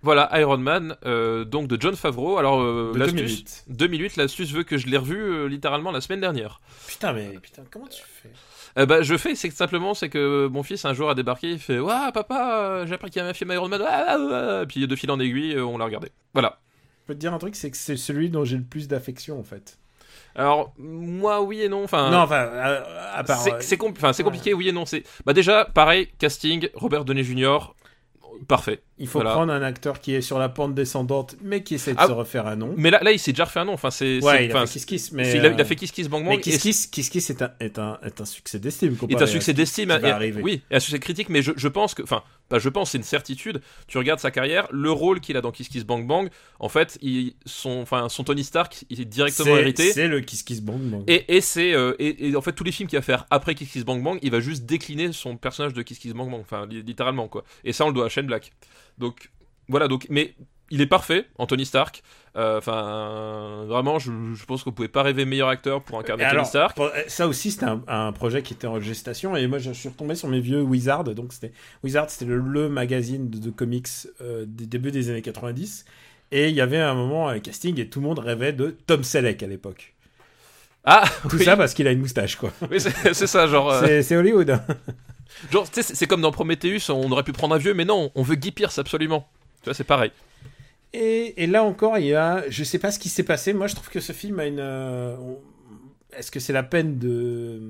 Voilà, 0.02 0.28
Iron 0.40 0.58
Man, 0.58 0.96
euh, 1.06 1.44
donc 1.44 1.68
de 1.68 1.80
John 1.80 1.94
Favreau. 1.94 2.38
Alors, 2.38 2.60
euh, 2.60 2.90
de 2.92 2.98
l'astuce. 2.98 3.64
2008. 3.68 3.78
2008, 3.78 4.16
l'astuce 4.16 4.52
veut 4.52 4.64
que 4.64 4.76
je 4.76 4.88
l'ai 4.88 4.96
revu 4.96 5.16
euh, 5.16 5.46
littéralement 5.46 5.92
la 5.92 6.00
semaine 6.00 6.20
dernière. 6.20 6.60
Putain, 6.88 7.12
mais 7.12 7.38
putain, 7.40 7.62
comment 7.70 7.86
tu 7.86 8.02
fais? 8.02 8.30
Bah, 8.86 9.02
je 9.02 9.16
fais, 9.16 9.34
c'est 9.34 9.48
que 9.48 9.54
simplement, 9.54 9.94
c'est 9.94 10.08
que 10.08 10.48
mon 10.48 10.62
fils 10.62 10.84
un 10.86 10.94
jour 10.94 11.10
a 11.10 11.14
débarqué, 11.14 11.50
il 11.52 11.58
fait 11.58 11.78
Ouah, 11.78 12.10
papa, 12.10 12.58
euh, 12.58 12.86
j'ai 12.86 12.94
appris 12.94 13.10
qu'il 13.10 13.18
y 13.18 13.20
avait 13.20 13.30
un 13.30 13.34
film 13.34 13.52
Iron 13.52 13.68
Man, 13.68 13.82
ah, 13.86 14.04
ah, 14.08 14.60
ah. 14.62 14.66
puis 14.66 14.86
de 14.86 14.96
fil 14.96 15.10
en 15.10 15.20
aiguille, 15.20 15.58
on 15.60 15.76
l'a 15.78 15.84
regardé. 15.84 16.10
Voilà. 16.32 16.58
Je 17.02 17.06
peux 17.08 17.14
te 17.14 17.20
dire 17.20 17.34
un 17.34 17.38
truc, 17.38 17.54
c'est 17.54 17.70
que 17.70 17.76
c'est 17.76 17.96
celui 17.96 18.30
dont 18.30 18.44
j'ai 18.44 18.56
le 18.56 18.62
plus 18.64 18.88
d'affection 18.88 19.38
en 19.38 19.42
fait. 19.44 19.78
Alors, 20.34 20.72
moi, 20.78 21.42
oui 21.42 21.60
et 21.60 21.68
non, 21.68 21.84
enfin. 21.84 22.10
non, 22.10 22.18
enfin, 22.18 22.48
à, 22.54 23.18
à 23.18 23.24
part. 23.24 23.40
C'est- 23.60 23.76
compl- 23.76 24.02
ouais. 24.02 24.24
compliqué, 24.24 24.54
oui 24.54 24.68
et 24.68 24.72
non. 24.72 24.86
C'est 24.86 25.04
bah 25.26 25.34
déjà 25.34 25.66
pareil, 25.66 26.08
casting, 26.18 26.68
Robert 26.74 27.04
Downey 27.04 27.22
Jr. 27.22 27.74
Parfait. 28.48 28.82
Il 29.02 29.08
faut 29.08 29.18
voilà. 29.18 29.32
prendre 29.34 29.52
un 29.52 29.62
acteur 29.62 30.00
qui 30.00 30.14
est 30.14 30.20
sur 30.22 30.38
la 30.38 30.48
pente 30.48 30.74
descendante, 30.74 31.36
mais 31.42 31.62
qui 31.62 31.74
essaie 31.74 31.92
de 31.92 31.98
Ah, 32.00 32.06
se 32.06 32.12
refaire 32.12 32.46
un 32.46 32.56
nom. 32.56 32.72
Mais 32.78 32.90
là, 32.90 33.00
là, 33.02 33.12
il 33.12 33.18
s'est 33.18 33.32
déjà 33.32 33.44
refait 33.44 33.60
un 33.60 33.64
nom. 33.66 33.72
Enfin, 33.74 33.90
c'est. 33.90 34.22
Ouais, 34.22 34.46
il 34.46 34.52
a 34.56 34.64
fait 34.66 34.72
Kiss 34.72 34.84
Kiss, 34.86 35.12
mais. 35.12 35.30
il, 35.32 35.44
a, 35.44 35.48
il 35.48 35.58
a 35.58 35.60
euh, 35.60 35.64
fait 35.64 35.76
Kiss 35.76 35.90
Kiss 35.92 36.08
Bang 36.08 36.22
Bang. 36.24 36.36
Mais 36.36 36.40
Kiss 36.40 36.58
Kiss, 36.58 36.86
Kiss 36.86 37.10
Kiss 37.10 37.28
est 37.30 37.42
un, 37.42 37.50
est 37.60 37.78
un, 37.78 37.98
est 38.04 38.20
un 38.20 38.24
succès 38.24 38.58
d'estime. 38.58 38.96
Il 39.08 39.16
est 39.16 39.20
un 39.22 39.26
succès 39.26 39.52
d'estime, 39.52 39.92
oui, 40.42 40.62
et 40.70 40.76
un 40.76 40.80
succès 40.80 41.00
critique, 41.00 41.28
mais 41.28 41.42
je, 41.42 41.52
je 41.56 41.68
pense 41.68 41.94
que, 41.94 42.02
enfin, 42.02 42.22
pas 42.48 42.58
je 42.58 42.68
pense, 42.68 42.92
c'est 42.92 42.98
une 42.98 43.04
certitude. 43.04 43.60
Tu 43.88 43.98
regardes 43.98 44.20
sa 44.20 44.30
carrière, 44.30 44.68
le 44.70 44.92
rôle 44.92 45.20
qu'il 45.20 45.36
a 45.36 45.40
dans 45.40 45.50
Kiss 45.50 45.68
Kiss 45.68 45.84
Bang 45.84 46.06
Bang, 46.06 46.28
en 46.60 46.68
fait, 46.68 46.96
il, 47.02 47.34
son, 47.44 47.80
enfin, 47.80 48.08
son 48.08 48.24
Tony 48.24 48.44
Stark, 48.44 48.84
il 48.88 49.00
est 49.00 49.04
directement 49.04 49.56
hérité. 49.56 49.92
C'est 49.92 50.06
le 50.06 50.20
Kiss 50.20 50.44
Kiss 50.44 50.62
Bang 50.62 50.78
Bang. 50.78 51.02
Et, 51.08 51.36
et 51.36 51.40
c'est 51.40 51.74
euh, 51.74 51.94
et, 51.98 52.28
et 52.28 52.36
en 52.36 52.40
fait 52.40 52.52
tous 52.52 52.64
les 52.64 52.72
films 52.72 52.88
qu'il 52.88 52.98
va 52.98 53.02
faire 53.02 53.26
après 53.30 53.54
Kiss 53.56 53.70
Kiss 53.70 53.84
Bang 53.84 54.02
Bang, 54.02 54.18
il 54.22 54.30
va 54.30 54.38
juste 54.40 54.64
décliner 54.64 55.12
son 55.12 55.36
personnage 55.36 55.72
de 55.72 55.82
Kiss 55.82 55.98
Kiss 55.98 56.12
Bang 56.12 56.30
Bang, 56.30 56.40
enfin 56.40 56.66
li- 56.66 56.82
littéralement 56.82 57.26
quoi. 57.26 57.42
Et 57.64 57.72
ça 57.72 57.84
on 57.84 57.88
le 57.88 57.94
doit 57.94 58.06
à 58.06 58.08
Shane 58.08 58.26
Black. 58.26 58.52
Donc 58.98 59.30
voilà 59.68 59.88
donc 59.88 60.06
mais 60.10 60.34
il 60.70 60.80
est 60.80 60.86
parfait, 60.86 61.26
Anthony 61.38 61.66
Stark. 61.66 62.02
Euh, 62.34 62.56
Enfin 62.58 63.64
vraiment 63.66 63.98
je, 63.98 64.10
je 64.34 64.44
pense 64.46 64.62
qu'on 64.64 64.72
pouvait 64.72 64.88
pas 64.88 65.02
rêver 65.02 65.26
meilleur 65.26 65.48
acteur 65.48 65.82
pour 65.82 65.98
incarner 65.98 66.24
Tony 66.30 66.46
Stark. 66.46 66.74
pour- 66.76 66.90
ça 67.08 67.26
aussi, 67.28 67.50
c'était 67.50 67.66
un, 67.66 67.82
un 67.88 68.10
projet 68.12 68.42
qui 68.42 68.54
était 68.54 68.66
en 68.66 68.80
gestation. 68.80 69.36
Et 69.36 69.46
moi, 69.46 69.58
je 69.58 69.70
suis 69.72 69.90
retombé 69.90 70.14
sur 70.14 70.28
mes 70.28 70.40
vieux 70.40 70.62
Wizard. 70.62 71.04
Donc, 71.04 71.34
c'était 71.34 71.52
Wizard, 71.84 72.08
c'était 72.08 72.24
le, 72.24 72.38
le 72.38 72.70
magazine 72.70 73.28
de, 73.28 73.36
de 73.38 73.50
comics 73.50 73.86
euh, 74.22 74.44
des 74.48 74.64
débuts 74.66 74.90
des 74.92 75.10
années 75.10 75.20
90. 75.20 75.84
Et 76.30 76.48
il 76.48 76.54
y 76.54 76.62
avait 76.62 76.78
un 76.78 76.94
moment 76.94 77.28
un 77.28 77.38
casting 77.38 77.78
et 77.78 77.88
tout 77.90 78.00
le 78.00 78.06
monde 78.06 78.18
rêvait 78.20 78.54
de 78.54 78.74
Tom 78.86 79.04
Selleck 79.04 79.42
à 79.42 79.46
l'époque. 79.46 79.92
Ah 80.84 81.04
Tout 81.28 81.36
oui, 81.36 81.44
ça 81.44 81.54
parce 81.58 81.74
qu'il 81.74 81.86
a 81.86 81.92
une 81.92 82.00
moustache, 82.00 82.36
quoi. 82.36 82.50
oui, 82.70 82.80
c'est 82.80 83.26
ça 83.26 83.46
genre 83.46 83.70
euh, 83.70 83.82
C'est- 83.84 84.02
C'est 84.02 84.16
Hollywood. 84.16 84.58
Genre 85.50 85.70
tu 85.70 85.82
sais, 85.82 85.94
c'est 85.94 86.06
comme 86.06 86.20
dans 86.22 86.32
Prometheus, 86.32 86.90
on 86.90 87.10
aurait 87.12 87.22
pu 87.24 87.32
prendre 87.32 87.54
un 87.54 87.58
vieux 87.58 87.74
mais 87.74 87.84
non, 87.84 88.10
on 88.14 88.22
veut 88.22 88.34
Guy 88.36 88.50
Pearce 88.52 88.78
absolument. 88.78 89.28
Tu 89.62 89.64
vois 89.66 89.74
c'est 89.74 89.84
pareil. 89.84 90.10
Et, 90.94 91.42
et 91.42 91.46
là 91.46 91.62
encore, 91.64 91.96
il 91.98 92.06
y 92.06 92.14
a, 92.14 92.44
je 92.50 92.64
sais 92.64 92.78
pas 92.78 92.90
ce 92.90 92.98
qui 92.98 93.08
s'est 93.08 93.22
passé. 93.22 93.54
Moi, 93.54 93.66
je 93.66 93.74
trouve 93.74 93.88
que 93.88 94.00
ce 94.00 94.12
film 94.12 94.38
a 94.40 94.46
une. 94.46 94.58
euh, 94.60 95.16
on- 95.18 95.38
Est-ce 96.16 96.30
que 96.30 96.38
c'est 96.38 96.52
la 96.52 96.62
peine 96.62 96.98
de, 96.98 97.62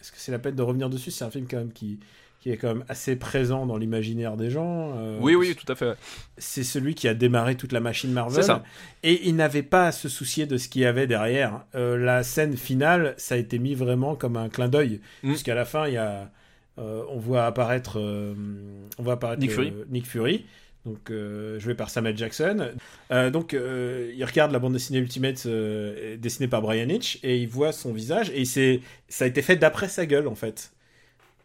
est-ce 0.00 0.12
que 0.12 0.18
c'est 0.18 0.32
la 0.32 0.38
peine 0.38 0.54
de 0.54 0.62
revenir 0.62 0.90
dessus? 0.90 1.10
C'est 1.10 1.24
un 1.24 1.30
film 1.30 1.46
quand 1.50 1.56
même 1.56 1.72
qui, 1.72 1.98
qui 2.42 2.50
est 2.50 2.58
quand 2.58 2.68
même 2.68 2.84
assez 2.90 3.16
présent 3.16 3.64
dans 3.64 3.78
l'imaginaire 3.78 4.36
des 4.36 4.50
gens. 4.50 4.92
euh, 4.98 5.16
Oui 5.22 5.34
oui 5.34 5.56
tout 5.56 5.70
à 5.72 5.76
fait. 5.76 5.94
C'est 6.36 6.62
celui 6.62 6.94
qui 6.94 7.08
a 7.08 7.14
démarré 7.14 7.54
toute 7.56 7.72
la 7.72 7.80
machine 7.80 8.12
Marvel. 8.12 8.34
C'est 8.34 8.42
ça. 8.46 8.62
Et 9.02 9.26
il 9.26 9.36
n'avait 9.36 9.62
pas 9.62 9.86
à 9.86 9.92
se 9.92 10.10
soucier 10.10 10.44
de 10.44 10.58
ce 10.58 10.68
qu'il 10.68 10.82
y 10.82 10.84
avait 10.84 11.06
derrière. 11.06 11.64
Euh, 11.74 11.96
la 11.96 12.22
scène 12.22 12.58
finale, 12.58 13.14
ça 13.16 13.34
a 13.36 13.38
été 13.38 13.58
mis 13.58 13.74
vraiment 13.74 14.14
comme 14.14 14.36
un 14.36 14.50
clin 14.50 14.68
d'œil, 14.68 15.00
Mm. 15.22 15.30
puisqu'à 15.30 15.54
la 15.54 15.64
fin, 15.64 15.86
il 15.88 15.94
y 15.94 15.96
a, 15.96 16.30
on 17.10 17.18
voit 17.18 17.46
apparaître, 17.46 17.98
euh, 17.98 18.34
on 18.98 19.02
voit 19.02 19.14
apparaître 19.14 19.40
Nick 19.40 19.50
euh, 19.50 19.54
Fury. 19.54 19.72
Nick 19.90 20.06
Fury, 20.06 20.46
donc 20.86 21.10
euh, 21.10 21.58
joué 21.58 21.74
par 21.74 21.90
Samuel 21.90 22.16
Jackson. 22.16 22.70
Euh, 23.10 23.30
donc, 23.30 23.52
euh, 23.54 24.12
il 24.16 24.24
regarde 24.24 24.52
la 24.52 24.58
bande 24.58 24.72
dessinée 24.74 24.98
Ultimate 24.98 25.44
euh, 25.46 26.16
dessinée 26.16 26.48
par 26.48 26.62
Brian 26.62 26.88
Hitch 26.88 27.18
et 27.22 27.38
il 27.38 27.48
voit 27.48 27.72
son 27.72 27.92
visage 27.92 28.30
et 28.34 28.44
c'est, 28.44 28.80
ça 29.08 29.24
a 29.24 29.28
été 29.28 29.42
fait 29.42 29.56
d'après 29.56 29.88
sa 29.88 30.06
gueule 30.06 30.28
en 30.28 30.34
fait. 30.34 30.72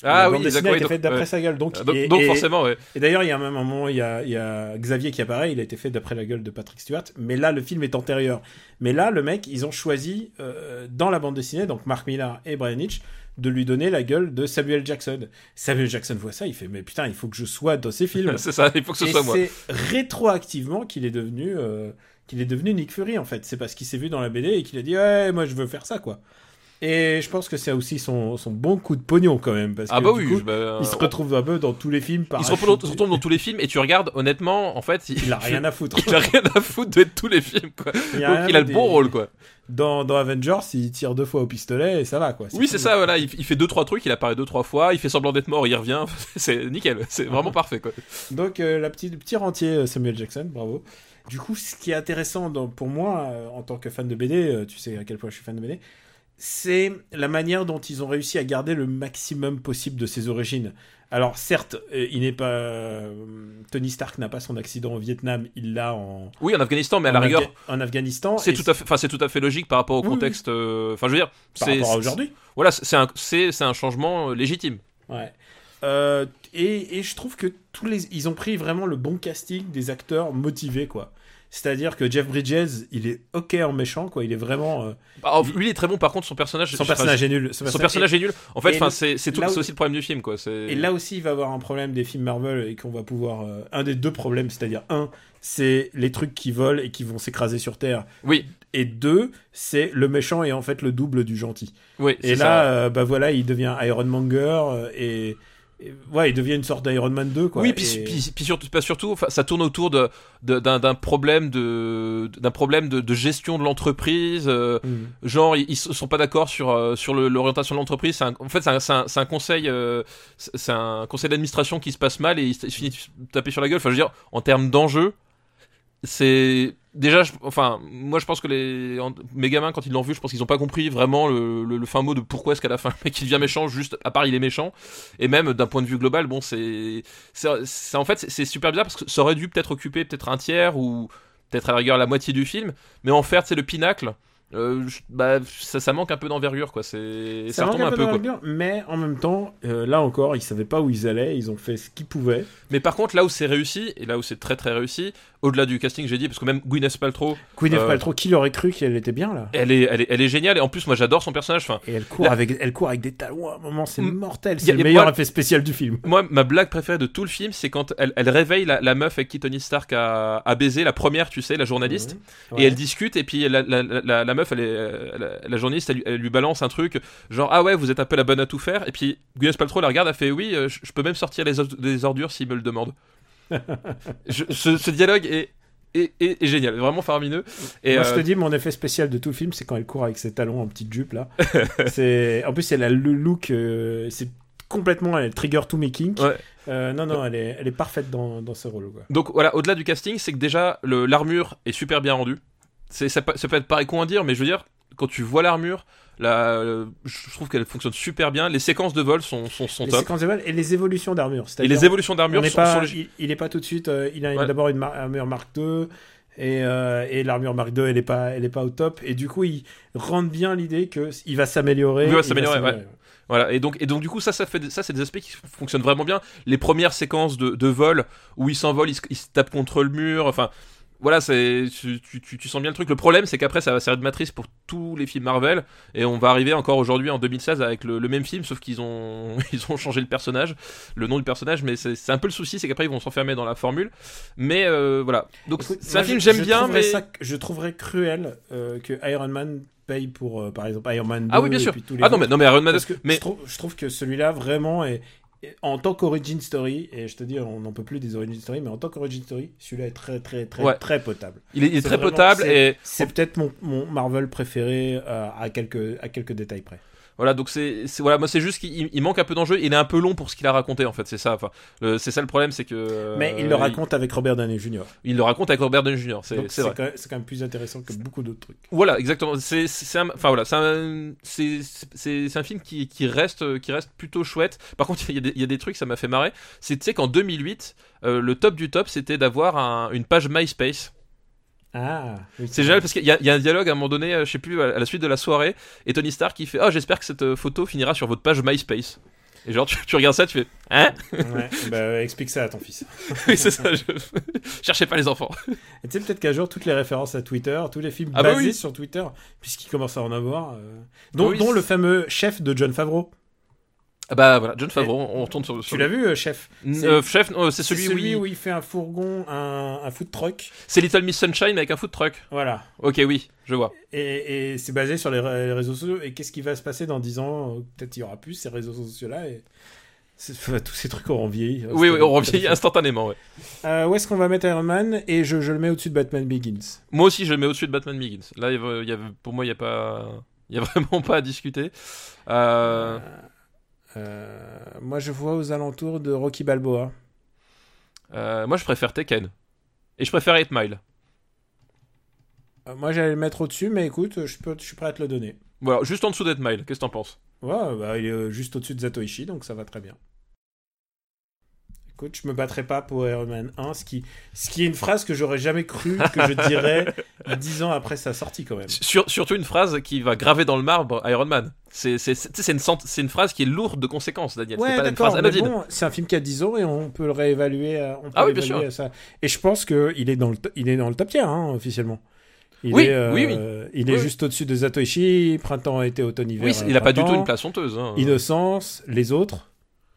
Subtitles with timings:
[0.06, 1.26] Ah la oui bande dessinée a été faite d'après ouais.
[1.26, 1.58] sa gueule.
[1.58, 2.76] Donc, Ah, donc, et- donc et- forcément ouais.
[2.94, 5.12] et d'ailleurs, il y a même un moment, il y a, il y a Xavier
[5.12, 7.62] qui apparaît, il a été fait d'après la gueule de Patrick Stewart, mais là, le
[7.62, 8.42] film est antérieur.
[8.82, 12.42] Mais là, le mec, ils ont choisi, euh, dans la bande dessinée, donc Mark Millar
[12.46, 13.02] et Brian Hitch,
[13.38, 15.28] de lui donner la gueule de Samuel Jackson.
[15.56, 18.08] Samuel Jackson voit ça, il fait, mais putain, il faut que je sois dans ces
[18.08, 18.34] films.
[18.38, 19.36] c'est ça, il faut que ce et soit moi.
[19.36, 21.56] c'est rétroactivement qu'il est devenu...
[21.58, 21.92] euh,
[22.28, 24.48] qu'il est devenu Nick Fury en fait, c'est parce qu'il s'est vu dans la BD
[24.50, 26.22] et qu'il a dit ouais moi je veux faire ça quoi.
[26.86, 29.88] Et je pense que c'est aussi son, son bon coup de pognon quand même parce
[29.90, 31.90] Ah que bah du oui, coup, bah, il se on- retrouve un peu dans tous
[31.90, 32.26] les films.
[32.38, 35.32] Il se retrouve, dans tous les films et tu regardes, honnêtement, en fait, il, Il
[35.32, 35.96] a rien à foutre.
[36.06, 37.94] il a rien à foutre de tous les films, quoi.
[38.14, 39.30] Il a Donc il a le des- bon rôle, quoi.
[39.70, 42.48] Dans, dans Avengers, il tire deux fois au pistolet et ça va quoi.
[42.52, 42.80] Oui, c'est cool.
[42.84, 43.18] ça, voilà.
[43.18, 45.48] Il, il fait deux, trois trucs, il apparaît deux, trois fois, il fait semblant d'être
[45.48, 46.04] mort, il revient.
[46.36, 47.92] c'est nickel, c'est vraiment parfait, quoi.
[48.32, 50.84] Donc euh, la petite, le petit rentier euh, Samuel Jackson, bravo.
[51.30, 54.16] Du coup, ce qui est intéressant dans- pour moi, euh, en tant que fan de
[54.16, 55.80] BD, euh, tu sais à quel point je suis fan de BD,
[56.38, 60.74] c'est la manière dont ils ont réussi à garder le maximum possible de ses origines.
[61.12, 63.14] Alors certes, euh, il n'est pas euh,
[63.72, 67.10] Tony Stark n'a pas son accident au Vietnam, il l'a en, Oui, en Afghanistan, mais
[67.10, 68.38] à la rigueur, Afga- en Afghanistan.
[68.40, 70.48] c'est tout à fait, enfin, c'est tout à fait logique par rapport au Oui, contexte.
[70.48, 72.32] euh, Enfin, je veux dire, par c'est rapport à aujourd'hui.
[72.56, 74.80] Voilà, c'est un, c'est, c'est un changement légitime.
[75.08, 75.32] Ouais.
[75.84, 79.70] Euh, et, et je trouve que tous les, ils ont pris vraiment le bon casting
[79.70, 81.12] des acteurs motivés, quoi.
[81.56, 84.24] C'est-à-dire que Jeff Bridges, il est ok en méchant, quoi.
[84.26, 84.86] Il est vraiment.
[84.86, 86.00] euh, Bah, lui, il est très bon.
[86.00, 87.50] Par contre, son personnage, son personnage est nul.
[87.54, 88.34] son personnage est nul.
[88.56, 90.34] En fait, enfin, c'est, c'est où- aussi le problème du film, quoi.
[90.48, 93.42] Et là aussi, il va avoir un problème des films Marvel et qu'on va pouvoir.
[93.46, 95.12] euh, un des deux problèmes, c'est-à-dire un,
[95.42, 98.06] c'est les trucs qui volent et qui vont s'écraser sur Terre.
[98.24, 101.72] oui, Et deux, c'est le méchant est en fait le double du gentil.
[102.00, 102.18] oui.
[102.24, 105.38] Et là, euh, bah voilà, il devient Iron Monger et, et-
[106.12, 107.62] ouais, il devient une sorte d'Iron Man 2, quoi.
[107.62, 110.10] Oui, puis, Et- puis, puis surtout, pas surtout, ça tourne autour de,
[110.44, 114.46] de- d'un, d'un problème de, d'un problème de, de gestion de l'entreprise.
[114.48, 115.28] euh, Mm.
[115.28, 118.22] genre, ils, ils sont pas d'accord sur euh, sur le- l'orientation de l'entreprise.
[118.22, 120.04] En fait, c'est un, conseil, euh,
[120.38, 123.62] c'est un conseil d'administration qui se passe mal et ils se finissent de taper sur
[123.62, 123.78] la gueule.
[123.78, 125.14] Enfin, je veux dire, en termes d'enjeux,
[126.04, 129.00] c'est déjà, je- enfin, moi je pense que les
[129.34, 131.78] mes gamins quand ils l'ont vu, je pense qu'ils ont pas compris vraiment le, le-
[131.78, 133.98] le fin mot de pourquoi est-ce qu'à la fin le mec il devient méchant, juste
[134.04, 134.74] à part il est méchant.
[135.20, 137.04] Et même d'un point de vue global, bon, c'est,
[137.96, 140.78] en fait c'est- super bizarre parce que ça aurait dû peut-être occuper peut-être un tiers
[140.78, 141.08] ou
[141.50, 144.14] peut-être à la rigueur la moitié du film, mais en faire c'est le pinacle.
[144.56, 146.84] euh, bah, ça, ça manque un peu d'envergure quoi.
[146.84, 148.40] C'est, ça, retombe un peu, quoi.
[148.44, 151.58] mais en même temps, euh, là encore, ils savaient pas où ils allaient, ils ont
[151.58, 152.46] fait ce qu'ils pouvaient.
[152.70, 155.12] Mais par contre, là où c'est réussi et là où c'est très très réussi,
[155.44, 158.50] au-delà du casting, j'ai dit parce que même Gwyneth Paltrow, Gwyneth Euh, Paltrow, qui l'aurait
[158.50, 160.88] cru qu'elle était bien là elle est, elle est, elle est géniale et en plus
[160.88, 161.64] moi j'adore son personnage.
[161.70, 164.60] Enfin, Et elle court, avec, elle court avec des talons à un moment, c'est mortel.
[164.60, 166.00] C'est le meilleur moi- effet spécial du film.
[166.06, 168.96] Moi, ma blague préférée de tout le film, c'est quand elle, elle réveille la, la
[168.96, 172.18] meuf avec qui Tony Stark a, a baisé, la première, tu sais, la journaliste,
[172.52, 172.64] Ouais.
[172.64, 173.64] et elle discute, et puis la,
[174.34, 177.76] meuf, elle est, la, journaliste, elle, lui- elle lui balance un truc, genre, ah ouais,
[177.76, 180.08] vous êtes un peu la bonne à tout faire, et puis Gwyneth Paltrow la regarde,
[180.08, 182.62] elle fait, oui, euh, je, je peux même sortir les, les ordures s'il me le
[182.62, 182.94] demande.
[184.28, 185.50] Je- ce, ce dialogue est,
[185.94, 187.44] est, est- est génial, vraiment faramineux.
[187.84, 189.76] Et, Moi, je euh, te dis, mon effet spécial de tout le film, c'est quand
[189.76, 191.30] elle court avec ses talons en petite jupe là.
[191.88, 194.30] c'est, en plus, elle a le look, euh, c'est
[194.70, 196.20] complètement, elle trigger to me kink.
[196.20, 196.36] Ouais.
[196.68, 198.92] Euh, non, non, elle est, elle est parfaite dans, dans ce rôle.
[198.92, 199.04] Quoi.
[199.10, 202.38] Donc voilà, au-delà du casting, c'est que déjà l'armure est super bien rendue.
[202.90, 205.42] Ça, ça peut être pareil con à dire, mais je veux dire, quand tu vois
[205.44, 205.86] l'armure,
[206.22, 208.50] euh, je trouve qu'elle fonctionne super bien.
[208.50, 210.00] Les séquences de vol sont, sont, sont Les top.
[210.02, 211.46] séquences de vol et les évolutions d'armure.
[211.60, 213.60] Et les évolutions on d'armure n'est sont, pas, sont lég- il, il est pas tout
[213.60, 213.88] de suite.
[213.88, 214.46] euh, il a Ouais.
[214.46, 215.88] d'abord une armure Mark II.
[216.38, 219.00] Et, euh, et l'armure Mark II, elle est pas, elle est pas au top.
[219.04, 222.08] Et du coup, il rentre bien l'idée que il va s'améliorer.
[222.08, 222.60] Il va s'améliorer,
[223.30, 225.32] Voilà, et donc, et donc du coup, ça, ça, fait, ça c'est des aspects qui
[225.52, 226.22] fonctionnent vraiment bien.
[226.48, 228.06] Les premières séquences de, de vol
[228.38, 230.50] où il s'envole, il, se- il se tape contre le mur, enfin.
[231.04, 232.90] Voilà, c'est tu, tu, sens bien le truc.
[232.90, 235.64] Le problème, c'est qu'après, ça va servir de matrice pour tous les films Marvel,
[235.94, 238.82] et on va arriver encore aujourd'hui en 2016 avec le, le même film, sauf qu'ils
[238.82, 240.56] ont ils ont changé le personnage,
[240.96, 243.36] le nom du personnage, mais c'est un peu le souci, c'est qu'après ils vont s'enfermer
[243.36, 243.92] dans la formule.
[244.38, 248.38] Mais euh, voilà, donc c'est un film je- j'aime bien, mais ça- je trouverais cruel
[248.52, 251.60] euh, que Iron Man paye pour, euh, par exemple, Iron Man 2 ah oui bien
[251.60, 251.74] et sûr.
[251.74, 253.40] puis tous les Ah non mais non mais Iron Man, Parce que mais je, trouve,
[253.46, 255.02] je trouve que celui-là vraiment est-
[255.62, 258.62] en tant qu'origin story et je te dis on n'en peut plus des origin story
[258.62, 260.76] mais en tant qu'origin story celui-là est très très très Ouais.
[260.78, 263.86] très potable il est, il est C'est très vraiment- potable et c'est peut-être mon, mon
[263.86, 266.80] Marvel préféré euh, à quelques à quelques détails près
[267.18, 269.60] Voilà, donc c'est voilà, moi c'est juste qu'il il manque un peu d'enjeu.
[269.62, 271.34] Il est un peu long pour ce qu'il a raconté en fait, c'est ça.
[271.34, 271.50] Enfin,
[272.00, 273.16] c'est ça le problème, c'est que.
[273.18, 275.98] mais il euh, le raconte avec Robert Downey Jr Il, le raconte avec Robert Downey
[275.98, 276.20] Jr.
[276.24, 279.36] C'est c'est quand, même- c'est quand même plus intéressant que beaucoup d'autres trucs Voilà, exactement.
[279.38, 279.66] C'est
[279.98, 284.58] un, enfin voilà, c'est un, c'est un film qui qui reste qui reste plutôt chouette.
[284.78, 286.32] Par contre, il y a des, il y a des trucs, ça m'a fait marrer.
[286.62, 290.30] C'est tu sais qu'en 2008, euh, le top du top, c'était d'avoir un- une page
[290.30, 290.94] MySpace.
[291.74, 293.76] Ah oui, C'est génial parce qu'il y, a- il y a un dialogue à un
[293.76, 295.56] moment donné, euh, je sais plus, à la suite de la soirée,
[295.86, 298.42] et Tony Stark qui fait Oh, j'espère que cette euh, photo finira sur votre page
[298.44, 299.00] MySpace.
[299.46, 300.94] Et genre, tu, tu regardes ça, tu fais Hein?
[301.12, 302.86] Ouais, bah, explique ça à ton fils
[303.28, 303.84] Oui, c'est ça, je...
[304.62, 305.30] cherchez pas les enfants.
[305.84, 308.24] Et tu sais, peut-être qu'un jour, toutes les références à Twitter, tous les films Ah
[308.24, 308.54] bah basés oui.
[308.54, 309.04] sur Twitter,
[309.42, 310.80] puisqu'il commence à en avoir, euh,
[311.14, 313.12] dont, Oui, dont c'est- le fameux chef de John Favreau.
[314.10, 316.50] Ah bah voilà, John Favreau, on retourne sur, sur Tu l'as vu, euh, chef?
[316.74, 318.36] C'est- Euh, chef, non, c'est C'est celui, où où il...
[318.36, 320.52] fait un fourgon, un, un food truck.
[320.68, 322.14] C'est Little Miss Sunshine avec un food truck.
[322.30, 322.64] Voilà.
[322.80, 323.72] Ok, oui, je vois.
[323.94, 326.00] Et, et c'est basé sur les, ré- les réseaux sociaux.
[326.04, 327.56] Et qu'est-ce qui va se passer dans 10 ans?
[327.58, 329.26] Euh, Peut-être il y aura plus ces réseaux sociaux-là.
[329.30, 329.42] Et...
[330.32, 331.66] enfin, tous ces trucs auront vieilli.
[331.72, 333.16] Oui, oui, on revient instantanément, ouais.
[333.64, 335.02] Euh, où est-ce qu'on va mettre Iron Man?
[335.08, 336.82] Et je, je le mets au-dessus de Batman Begins.
[336.92, 338.28] Moi aussi, je le mets au-dessus de Batman Begins.
[338.36, 340.12] Là, il y a- pour moi, il y a pas...
[340.50, 341.72] Il y a vraiment pas à discuter.
[342.30, 343.00] Euh...
[343.98, 346.92] Euh, moi, je vois aux alentours de Rocky Balboa.
[348.14, 349.30] euh, moi, je préfère Tekken.
[350.00, 350.80] Et je préfère 8 Mile.
[352.68, 355.02] Euh, moi, j'allais le mettre au-dessus, mais écoute, je, peux, je suis prêt à te
[355.02, 355.38] le donner.
[355.62, 356.66] Voilà, juste en dessous d'8 Mile.
[356.66, 357.20] Qu'est-ce que t'en penses?
[357.42, 359.96] Ouais, bah, il est juste au-dessus de Zatoichi, donc ça va très bien.
[361.96, 364.04] Écoute, je me battrai pas pour Iron Man 1, ce qui,
[364.34, 366.88] ce qui est une phrase que j'aurais jamais cru que je dirais
[367.40, 368.68] 10 ans après sa sortie quand même.
[368.68, 371.54] Sur- Surtout une phrase qui va graver dans le marbre Iron Man.
[371.70, 372.60] C'est une,
[372.98, 374.58] une phrase qui est lourde de conséquences, Daniel.
[374.60, 377.06] c'est Ouais, d'accord, mais bon, c'est un film qui a 10 ans et on peut
[377.06, 377.80] le réévaluer.
[378.04, 378.72] On peut Ah oui, bien sûr.
[378.72, 378.90] ça.
[379.22, 382.00] Et je pense qu'il est dans le, il est dans le top tier, hein, officiellement.
[382.64, 383.38] Il Oui, est, euh, oui, oui.
[383.74, 386.46] Il est Oui, juste au-dessus de Zatoichi, printemps, été, automne, hiver.
[386.46, 387.78] Oui, il a pas du tout une place honteuse.
[387.78, 387.94] Hein.
[387.98, 389.52] Innocence, les autres,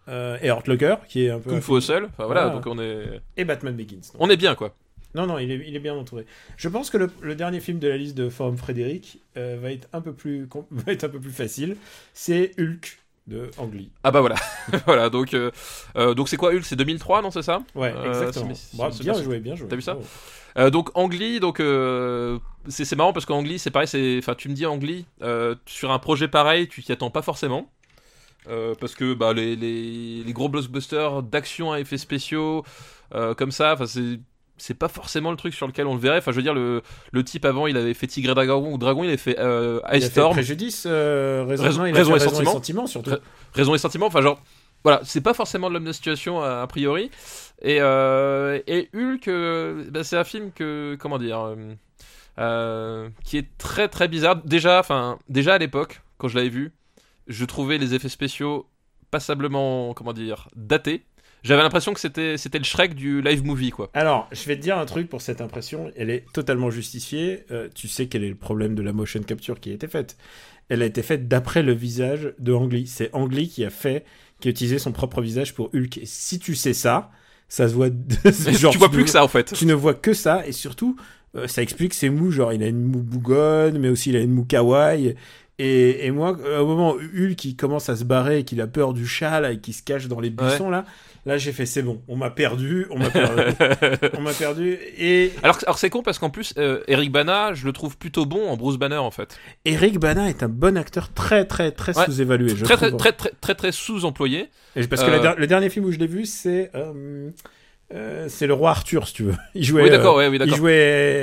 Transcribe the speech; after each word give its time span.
euh, 0.08 0.38
et 0.42 0.48
Hurt 0.48 0.66
Locker, 0.68 0.96
qui 1.08 1.24
est 1.26 1.30
un 1.30 1.38
peu. 1.40 1.50
Kung 1.50 1.60
Fu 1.60 1.72
au. 1.72 1.76
Enfin, 1.78 1.90
voilà, 1.94 2.26
Voilà. 2.26 2.48
donc 2.50 2.66
on 2.66 2.78
est, 2.78 3.20
Et 3.36 3.44
Batman 3.44 3.74
Begins. 3.74 3.96
donc. 4.12 4.20
on 4.20 4.30
est 4.30 4.36
bien 4.36 4.54
quoi. 4.54 4.74
Non, 5.14 5.26
non, 5.26 5.38
il 5.38 5.50
est, 5.50 5.64
il 5.66 5.74
est 5.74 5.80
bien 5.80 5.94
entouré. 5.94 6.26
Je 6.58 6.68
pense 6.68 6.90
que 6.90 6.98
le, 6.98 7.10
le 7.22 7.34
dernier 7.34 7.60
film 7.60 7.78
de 7.78 7.88
la 7.88 7.96
liste 7.96 8.16
de 8.16 8.28
Forum 8.28 8.58
Frédéric 8.58 9.20
euh, 9.38 9.56
va, 9.60 9.72
être 9.72 9.88
un 9.94 10.02
peu 10.02 10.12
plus, 10.12 10.46
va 10.70 10.92
être 10.92 11.04
un 11.04 11.08
peu 11.08 11.20
plus 11.20 11.30
facile. 11.32 11.76
C'est 12.12 12.52
Hulk 12.58 12.98
de 13.26 13.50
Ang 13.58 13.72
Lee. 13.72 13.90
Ah 14.04 14.10
bah 14.10 14.20
voilà, 14.20 14.36
voilà. 14.86 15.08
Donc 15.08 15.32
euh, 15.34 15.50
euh, 15.96 16.12
donc 16.14 16.28
c'est 16.28 16.36
quoi 16.36 16.52
Hulk? 16.52 16.64
C'est 16.64 16.76
2003, 16.76 17.22
non 17.22 17.30
C'est 17.30 17.42
ça? 17.42 17.62
Ouais, 17.74 17.94
exactement. 18.06 18.52
Bravo, 18.74 18.96
bien 19.02 19.14
c'est- 19.14 19.24
joué, 19.24 19.40
bien 19.40 19.54
joué. 19.56 19.68
T'as 19.68 19.76
vu 19.76 19.82
ça? 19.82 19.96
Donc 20.70 20.90
Angly, 20.94 21.38
donc 21.40 21.58
c'est 22.68 22.96
marrant 22.96 23.12
parce 23.12 23.26
qu'Angly, 23.26 23.58
c'est 23.58 23.70
pareil, 23.70 23.88
c'est, 23.88 24.16
enfin 24.18 24.34
tu 24.34 24.48
me 24.48 24.54
dis 24.54 24.64
Angly, 24.66 25.06
euh, 25.22 25.54
sur 25.66 25.90
un 25.92 25.98
projet 25.98 26.28
pareil, 26.28 26.68
tu 26.68 26.82
t'y 26.82 26.92
attends 26.92 27.10
pas 27.10 27.22
forcément. 27.22 27.70
Euh, 28.48 28.74
parce 28.80 28.94
que 28.94 29.14
bah, 29.14 29.32
les, 29.32 29.56
les, 29.56 30.22
les 30.24 30.32
gros 30.32 30.48
blockbusters 30.48 31.22
d'action 31.22 31.72
à 31.72 31.80
effets 31.80 31.98
spéciaux, 31.98 32.64
euh, 33.14 33.34
comme 33.34 33.50
ça, 33.50 33.72
enfin 33.74 33.86
c'est 33.86 34.20
c'est 34.58 34.72
pas 34.74 34.88
forcément 34.88 35.30
le 35.30 35.36
truc 35.36 35.52
sur 35.52 35.66
lequel 35.66 35.86
on 35.86 35.94
le 35.94 36.00
verrait. 36.00 36.16
Enfin, 36.18 36.30
je 36.32 36.36
veux 36.36 36.42
dire, 36.42 36.54
le, 36.54 36.80
le 37.12 37.24
type 37.24 37.44
avant, 37.44 37.66
il 37.66 37.76
avait 37.76 37.92
fait 37.92 38.06
Tigre 38.06 38.30
et 38.30 38.34
Dragon 38.34 38.72
ou 38.72 38.78
Dragon, 38.78 39.04
il 39.04 39.08
avait 39.08 39.16
fait 39.18 39.38
euh, 39.38 39.80
Il 39.92 39.98
Ice 39.98 40.04
a 40.04 40.06
fait 40.06 40.12
Storm. 40.12 40.32
Préjudice, 40.32 40.84
euh, 40.88 41.44
raison, 41.46 41.64
Raison- 41.64 41.84
il 41.86 41.94
a 41.94 41.98
Raison 41.98 42.10
fait 42.12 42.16
et 42.16 42.20
raison 42.20 42.30
Sentiment. 42.34 42.52
sentiments, 42.52 42.86
surtout. 42.86 43.10
Ra- 43.10 43.18
Raison 43.52 43.74
et 43.74 43.78
sentiment. 43.78 44.06
Enfin, 44.06 44.22
genre, 44.22 44.40
voilà, 44.82 45.00
c'est 45.04 45.20
pas 45.20 45.34
forcément 45.34 45.68
de 45.68 45.74
l'homme 45.74 45.84
de 45.84 45.92
situation 45.92 46.40
a, 46.40 46.62
a 46.62 46.66
priori. 46.68 47.10
Et, 47.60 47.78
euh, 47.80 48.58
et 48.66 48.88
Hulk, 48.94 49.28
bah, 49.90 50.04
c'est 50.04 50.16
un 50.16 50.24
film 50.24 50.50
que, 50.52 50.96
comment 50.98 51.18
dire, 51.18 51.54
qui 53.24 53.38
est 53.38 53.48
très 53.58 53.88
très 53.88 54.08
bizarre. 54.08 54.36
Déjà, 54.44 54.78
enfin, 54.80 55.18
déjà 55.28 55.54
à 55.54 55.58
l'époque, 55.58 56.00
quand 56.18 56.28
je 56.28 56.36
l'avais 56.36 56.48
vu, 56.48 56.72
je 57.26 57.44
trouvais 57.44 57.78
les 57.78 57.94
effets 57.94 58.08
spéciaux 58.08 58.66
passablement, 59.10 59.94
comment 59.94 60.12
dire, 60.12 60.48
datés. 60.56 61.04
J'avais 61.42 61.62
l'impression 61.62 61.94
que 61.94 62.00
c'était 62.00 62.36
c'était 62.38 62.58
le 62.58 62.64
Shrek 62.64 62.94
du 62.94 63.22
live 63.22 63.44
movie, 63.44 63.70
quoi. 63.70 63.88
Alors, 63.94 64.28
je 64.32 64.44
vais 64.46 64.56
te 64.56 64.62
dire 64.62 64.78
un 64.78 64.86
truc 64.86 65.08
pour 65.08 65.22
cette 65.22 65.40
impression, 65.40 65.92
elle 65.96 66.10
est 66.10 66.24
totalement 66.32 66.70
justifiée. 66.70 67.44
Euh, 67.52 67.68
tu 67.72 67.86
sais 67.86 68.08
quel 68.08 68.24
est 68.24 68.28
le 68.28 68.34
problème 68.34 68.74
de 68.74 68.82
la 68.82 68.92
motion 68.92 69.22
capture 69.22 69.60
qui 69.60 69.70
a 69.70 69.74
été 69.74 69.86
faite. 69.86 70.16
Elle 70.68 70.82
a 70.82 70.86
été 70.86 71.02
faite 71.02 71.28
d'après 71.28 71.62
le 71.62 71.72
visage 71.72 72.34
de 72.40 72.52
Ang 72.52 72.72
Lee. 72.72 72.88
C'est 72.88 73.14
Ang 73.14 73.32
Lee 73.32 73.48
qui 73.48 73.64
a 73.64 73.70
fait, 73.70 74.04
qui 74.40 74.48
a 74.48 74.50
utilisé 74.50 74.80
son 74.80 74.90
propre 74.90 75.20
visage 75.20 75.54
pour 75.54 75.70
Hulk. 75.72 75.98
Et 75.98 76.06
si 76.06 76.40
tu 76.40 76.56
sais 76.56 76.74
ça, 76.74 77.12
ça 77.48 77.68
se 77.68 77.74
voit. 77.74 77.90
genre, 78.58 78.72
tu 78.72 78.78
vois 78.78 78.90
plus 78.90 79.04
que 79.04 79.10
ça 79.10 79.22
en 79.22 79.28
fait. 79.28 79.52
Tu 79.52 79.66
ne 79.66 79.74
vois 79.74 79.94
que 79.94 80.14
ça, 80.14 80.44
et 80.46 80.52
surtout, 80.52 80.96
euh, 81.36 81.46
ça 81.46 81.62
explique 81.62 81.94
ses 81.94 82.10
mous. 82.10 82.32
Genre, 82.32 82.52
il 82.52 82.62
a 82.64 82.66
une 82.66 82.82
moue 82.82 83.02
bougonne, 83.02 83.78
mais 83.78 83.88
aussi 83.88 84.10
il 84.10 84.16
a 84.16 84.20
une 84.20 84.32
moue 84.32 84.44
kawaii. 84.44 85.14
Et, 85.58 86.06
et 86.06 86.10
moi, 86.10 86.36
au 86.60 86.66
moment 86.66 86.92
où 86.92 86.98
Hulk 86.98 87.42
il 87.46 87.56
commence 87.56 87.88
à 87.88 87.96
se 87.96 88.04
barrer 88.04 88.40
et 88.40 88.44
qu'il 88.44 88.60
a 88.60 88.66
peur 88.66 88.92
du 88.92 89.06
chat 89.06 89.40
là 89.40 89.52
et 89.52 89.58
qu'il 89.58 89.72
se 89.72 89.82
cache 89.82 90.06
dans 90.06 90.20
les 90.20 90.28
buissons 90.28 90.68
là, 90.68 90.84
là 91.24 91.38
j'ai 91.38 91.50
fait 91.52 91.64
c'est 91.64 91.80
bon, 91.80 92.02
on 92.08 92.16
m'a 92.16 92.28
perdu, 92.28 92.86
on 92.90 92.98
m'a 92.98 93.08
perdu, 93.08 93.42
on 94.18 94.20
m'a 94.20 94.32
perdu. 94.34 94.76
Et 94.98 95.32
alors, 95.42 95.56
alors 95.64 95.78
c'est 95.78 95.88
con 95.88 96.02
parce 96.02 96.18
qu'en 96.18 96.28
plus, 96.28 96.52
euh, 96.58 96.82
Eric 96.88 97.10
Bana, 97.10 97.54
je 97.54 97.64
le 97.64 97.72
trouve 97.72 97.96
plutôt 97.96 98.26
bon 98.26 98.46
en 98.50 98.58
Bruce 98.58 98.76
Banner 98.76 98.98
en 98.98 99.10
fait. 99.10 99.38
Eric 99.64 99.98
Bana 99.98 100.28
est 100.28 100.42
un 100.42 100.50
bon 100.50 100.76
acteur 100.76 101.10
très 101.14 101.46
très 101.46 101.70
très 101.72 101.96
Ouais. 101.96 102.04
sous-évalué. 102.04 102.50
Je 102.54 102.62
Très 102.62 102.76
très, 102.76 102.92
très 102.92 103.12
très 103.12 103.30
très 103.40 103.54
très 103.54 103.72
sous-employé. 103.72 104.50
Parce 104.90 105.02
que 105.02 105.10
Euh, 105.10 105.22
la 105.22 105.34
le 105.36 105.46
dernier 105.46 105.70
film 105.70 105.86
où 105.86 105.90
je 105.90 105.98
l'ai 105.98 106.06
vu, 106.06 106.26
c'est 106.26 106.70
euh, 106.74 107.30
euh, 107.94 108.26
c'est 108.28 108.46
le 108.46 108.52
roi 108.52 108.70
Arthur, 108.72 109.08
si 109.08 109.14
tu 109.14 109.22
veux. 109.22 109.34
Il 109.54 109.64
jouait. 109.64 109.84
Oui, 109.84 109.90
d'accord, 109.90 110.16
euh, 110.16 110.18
ouais, 110.18 110.28
oui, 110.28 110.36
il 110.36 110.38
d'accord. 110.40 110.56
jouait. 110.58 110.74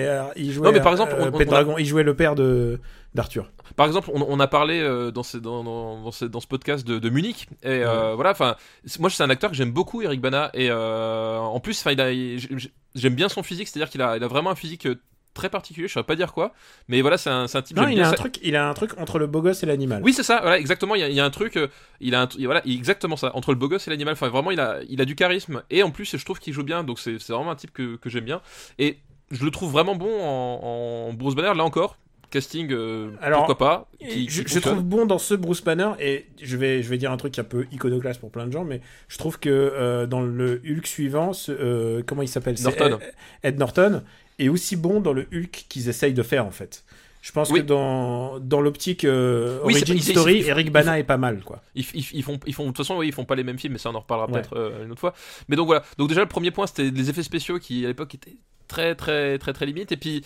euh, 0.07 0.23
Il 0.37 0.51
jouait. 0.53 0.65
Non, 0.65 0.71
mais 0.71 0.81
par 0.81 0.91
exemple, 0.93 1.13
on- 1.19 1.27
on- 1.27 1.31
Pet 1.31 1.47
on 1.47 1.51
a- 1.51 1.55
Dragon. 1.55 1.75
Il 1.77 1.85
jouait 1.85 2.01
le 2.03 2.15
père 2.15 2.33
de 2.33 2.79
d'Arthur. 3.13 3.51
Par 3.75 3.85
exemple, 3.87 4.09
on, 4.13 4.25
on 4.27 4.39
a 4.39 4.47
parlé 4.47 4.79
euh, 4.79 5.11
dans, 5.11 5.23
ce, 5.23 5.37
dans, 5.37 5.63
dans, 5.63 6.01
dans 6.01 6.11
ce, 6.11 6.25
dans 6.25 6.39
ce 6.39 6.47
podcast 6.47 6.85
de, 6.87 6.99
de 6.99 7.09
Munich, 7.09 7.47
et 7.63 7.67
euh, 7.83 8.13
voilà, 8.15 8.31
enfin, 8.31 8.55
moi 8.99 9.09
c'est 9.09 9.23
un 9.23 9.29
acteur 9.29 9.49
que 9.49 9.55
j'aime 9.55 9.71
beaucoup, 9.71 10.01
Eric 10.01 10.21
Bana, 10.21 10.49
et 10.53 10.69
euh, 10.69 11.37
en 11.37 11.59
plus, 11.59 11.83
j'aime 12.95 13.15
bien 13.15 13.29
son 13.29 13.43
physique, 13.43 13.67
c'est-à-dire 13.67 13.89
qu'il 13.89 14.01
a, 14.01 14.17
il 14.17 14.23
a 14.23 14.27
vraiment 14.27 14.51
un 14.51 14.55
physique 14.55 14.87
très 15.33 15.49
particulier, 15.49 15.87
je 15.87 15.93
saurais 15.93 16.05
pas 16.05 16.15
dire 16.15 16.31
quoi, 16.31 16.53
mais 16.87 17.01
voilà, 17.01 17.17
c'est 17.17 17.31
un, 17.31 17.47
type. 17.47 17.75
Non, 17.75 17.87
il 17.87 17.99
a 17.99 18.07
un 18.07 18.11
ça- 18.11 18.17
truc. 18.17 18.37
Il 18.43 18.55
a 18.55 18.69
un 18.69 18.73
truc 18.75 18.91
entre 18.99 19.17
le 19.17 19.25
beau 19.25 19.41
gosse 19.41 19.63
et 19.63 19.65
l'animal. 19.65 20.03
Oui, 20.03 20.13
c'est 20.13 20.21
ça, 20.21 20.39
voilà, 20.41 20.59
exactement. 20.59 20.93
Il 20.93 21.01
y 21.01 21.03
a, 21.03 21.09
il 21.09 21.15
y 21.15 21.19
a 21.19 21.25
un 21.25 21.31
truc, 21.31 21.57
il 21.99 22.13
a 22.13 22.21
un, 22.21 22.29
voilà, 22.45 22.61
exactement 22.67 23.15
ça, 23.17 23.35
entre 23.35 23.51
le 23.51 23.57
beau 23.57 23.67
gosse 23.67 23.87
et 23.87 23.89
l'animal. 23.89 24.13
Enfin, 24.13 24.29
vraiment, 24.29 24.51
il 24.51 24.59
a, 24.59 24.81
il 24.89 25.01
a 25.01 25.05
du 25.05 25.15
charisme. 25.15 25.63
Et 25.71 25.81
en 25.81 25.89
plus, 25.89 26.15
je 26.15 26.23
trouve 26.23 26.37
qu'il 26.39 26.53
joue 26.53 26.61
bien, 26.63 26.83
donc 26.83 26.99
c'est 26.99 27.17
c'est 27.19 27.33
vraiment 27.33 27.49
un 27.49 27.55
type 27.55 27.73
que, 27.73 27.95
que 27.95 28.09
j'aime 28.11 28.25
bien. 28.25 28.41
Et 28.77 28.99
je 29.31 29.43
le 29.43 29.49
trouve 29.49 29.71
vraiment 29.71 29.95
bon 29.95 30.21
en, 30.21 31.07
en 31.09 31.13
Bruce 31.13 31.33
Banner, 31.33 31.57
là 31.57 31.63
encore. 31.63 31.97
Casting, 32.33 32.71
euh, 32.71 33.11
Alors, 33.21 33.45
pourquoi 33.45 33.57
pas. 33.57 33.89
Qui, 33.99 34.27
je, 34.29 34.59
trouve 34.59 34.81
bon 34.83 35.05
dans 35.05 35.17
ce 35.19 35.33
Bruce 35.35 35.63
Banner 35.63 35.91
et 35.99 36.25
je 36.41 36.57
vais 36.57 36.81
je 36.83 36.89
vais 36.89 36.97
dire 36.97 37.11
un 37.11 37.17
truc 37.17 37.37
un 37.39 37.43
peu 37.43 37.65
iconoclaste 37.71 38.19
pour 38.19 38.31
plein 38.31 38.47
de 38.47 38.51
gens 38.51 38.63
mais 38.65 38.81
je 39.07 39.17
trouve 39.17 39.39
que 39.39 39.49
euh, 39.49 40.05
dans 40.07 40.21
le 40.21 40.61
Hulk 40.67 40.87
suivant 40.87 41.31
ce- 41.33 41.51
euh, 41.51 42.01
comment 42.05 42.21
il 42.23 42.27
s'appelle 42.27 42.55
Norton. 42.61 42.97
Ed, 42.99 43.53
Ed 43.53 43.59
Norton 43.59 44.01
est 44.39 44.49
aussi 44.49 44.75
bon 44.75 44.99
dans 44.99 45.13
le 45.13 45.27
Hulk 45.31 45.65
qu'ils 45.69 45.89
essayent 45.89 46.13
de 46.13 46.23
faire 46.23 46.45
en 46.45 46.51
fait 46.51 46.83
je 47.21 47.31
pense 47.31 47.49
Oui. 47.51 47.61
que 47.61 47.65
dans 47.65 48.39
dans 48.39 48.59
l'optique 48.59 49.05
euh, 49.05 49.59
Oui, 49.63 49.75
origin 49.75 49.97
story 49.99 50.43
Eric 50.45 50.71
Bana 50.71 50.99
est 50.99 51.03
pas 51.05 51.17
mal 51.17 51.41
quoi 51.45 51.61
Ils, 51.75 51.85
font, 51.85 52.37
ils 52.45 52.53
font, 52.53 52.63
de 52.63 52.67
toute 52.69 52.77
façon, 52.77 52.97
oui, 52.97 53.07
ils 53.07 53.13
font 53.13 53.23
pas 53.23 53.35
les 53.35 53.45
mêmes 53.45 53.57
films, 53.57 53.73
mais 53.73 53.79
ça 53.79 53.91
on 53.91 53.95
en 53.95 54.01
reparlera 54.01 54.27
Ouais. 54.27 54.33
peut-être 54.41 54.57
euh, 54.57 54.83
une 54.83 54.91
autre 54.91 54.99
fois. 54.99 55.13
Mais 55.47 55.55
donc 55.55 55.67
voilà. 55.67 55.83
Donc 55.97 56.09
déjà 56.09 56.19
le 56.19 56.27
premier 56.27 56.51
point, 56.51 56.67
c'était 56.67 56.89
les 56.91 57.09
effets 57.09 57.23
spéciaux 57.23 57.59
qui 57.59 57.85
à 57.85 57.87
l'époque 57.87 58.13
étaient 58.15 58.35
très, 58.67 58.95
très, 58.95 59.37
très, 59.37 59.53
très 59.53 59.65
limites. 59.65 59.91
Et 59.93 59.97
puis, 59.97 60.23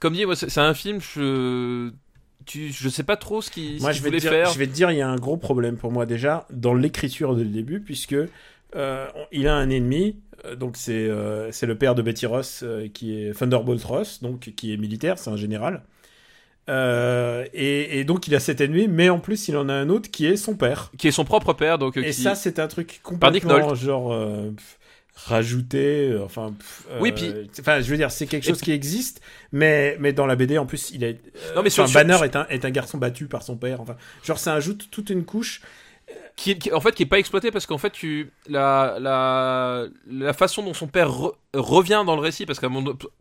comme 0.00 0.14
dit, 0.14 0.24
c'est 0.34 0.58
un 0.58 0.74
film, 0.74 0.98
je, 1.00 1.90
tu, 2.46 2.72
je 2.72 2.88
sais 2.88 3.02
pas 3.04 3.16
trop 3.16 3.40
ce 3.42 3.50
qu'il 3.50 3.76
ce 3.78 3.82
moi 3.82 3.92
qu'il 3.92 3.98
je 3.98 4.04
vais 4.04 4.10
te 4.10 4.16
voulait 4.16 4.20
dire 4.20 4.30
faire. 4.30 4.52
je 4.52 4.58
vais 4.58 4.66
te 4.66 4.72
dire 4.72 4.90
il 4.90 4.96
y 4.98 5.02
a 5.02 5.08
un 5.08 5.16
gros 5.16 5.36
problème 5.36 5.76
pour 5.76 5.92
moi 5.92 6.06
déjà 6.06 6.46
dans 6.50 6.74
l'écriture 6.74 7.36
dès 7.36 7.44
le 7.44 7.50
début 7.50 7.80
puisque 7.80 8.16
euh, 8.76 9.06
il 9.30 9.46
a 9.46 9.54
un 9.54 9.68
ennemi 9.70 10.16
euh, 10.46 10.56
donc 10.56 10.76
c'est 10.78 10.92
euh, 10.94 11.52
c'est 11.52 11.66
le 11.66 11.76
père 11.76 11.94
de 11.94 12.02
Betty 12.02 12.24
Ross 12.26 12.60
euh, 12.62 12.88
qui 12.88 13.14
est 13.22 13.38
Thunderbolt 13.38 13.82
Ross 13.84 14.22
donc 14.22 14.40
qui 14.56 14.72
est 14.72 14.76
militaire 14.78 15.18
c'est 15.18 15.30
un 15.30 15.36
général. 15.36 15.82
Euh, 16.68 17.46
et, 17.52 17.98
et 17.98 18.04
donc 18.04 18.28
il 18.28 18.34
a 18.34 18.40
cet 18.40 18.60
ennemi 18.60 18.86
mais 18.86 19.08
en 19.08 19.18
plus 19.18 19.48
il 19.48 19.56
en 19.56 19.68
a 19.68 19.72
un 19.74 19.88
autre 19.88 20.10
qui 20.10 20.26
est 20.26 20.36
son 20.36 20.54
père. 20.54 20.92
Qui 20.98 21.08
est 21.08 21.12
son 21.12 21.24
propre 21.24 21.52
père, 21.52 21.78
donc 21.78 21.96
euh, 21.96 22.02
et 22.02 22.10
qui- 22.10 22.22
ça 22.22 22.34
c'est 22.34 22.58
un 22.58 22.68
truc 22.68 23.00
complètement 23.02 23.74
genre 23.74 24.12
euh, 24.12 24.50
pff, 24.56 24.78
rajouté 25.26 26.10
euh, 26.10 26.24
enfin 26.24 26.52
pff, 26.58 26.86
Oui, 27.00 27.10
euh, 27.10 27.14
puis- 27.14 27.50
enfin 27.60 27.80
je 27.80 27.90
veux 27.90 27.96
dire 27.96 28.10
c'est 28.10 28.26
quelque 28.26 28.46
chose 28.46 28.60
qui 28.60 28.72
existe 28.72 29.20
mais 29.52 29.96
mais 30.00 30.12
dans 30.12 30.26
la 30.26 30.36
BD 30.36 30.58
en 30.58 30.66
plus 30.66 30.90
il 30.92 31.04
est 31.04 31.18
Non, 31.54 31.62
mais 31.62 31.70
sur- 31.70 31.84
enfin, 31.84 31.90
sur- 31.92 32.00
Banner 32.00 32.14
sur- 32.16 32.24
est 32.24 32.36
un 32.36 32.46
est 32.48 32.64
un 32.64 32.70
garçon 32.70 32.98
battu 32.98 33.26
par 33.26 33.42
son 33.42 33.56
père 33.56 33.80
enfin 33.80 33.96
genre 34.24 34.38
ça 34.38 34.54
ajoute 34.54 34.88
toute 34.90 35.10
une 35.10 35.24
couche 35.24 35.60
qui, 36.36 36.58
qui- 36.58 36.72
en 36.72 36.80
fait 36.80 36.92
qui 36.94 37.02
est 37.02 37.06
pas 37.06 37.18
exploité 37.18 37.50
parce 37.50 37.66
qu'en 37.66 37.76
fait 37.78 37.90
tu 37.90 38.30
la 38.48 38.96
la 38.98 39.84
la 40.10 40.32
façon 40.32 40.62
dont 40.62 40.72
son 40.74 40.86
père 40.86 41.10
re- 41.10 41.32
revient 41.54 42.02
dans 42.06 42.14
le 42.16 42.22
récit 42.22 42.46
parce 42.46 42.58
qu'à 42.60 42.68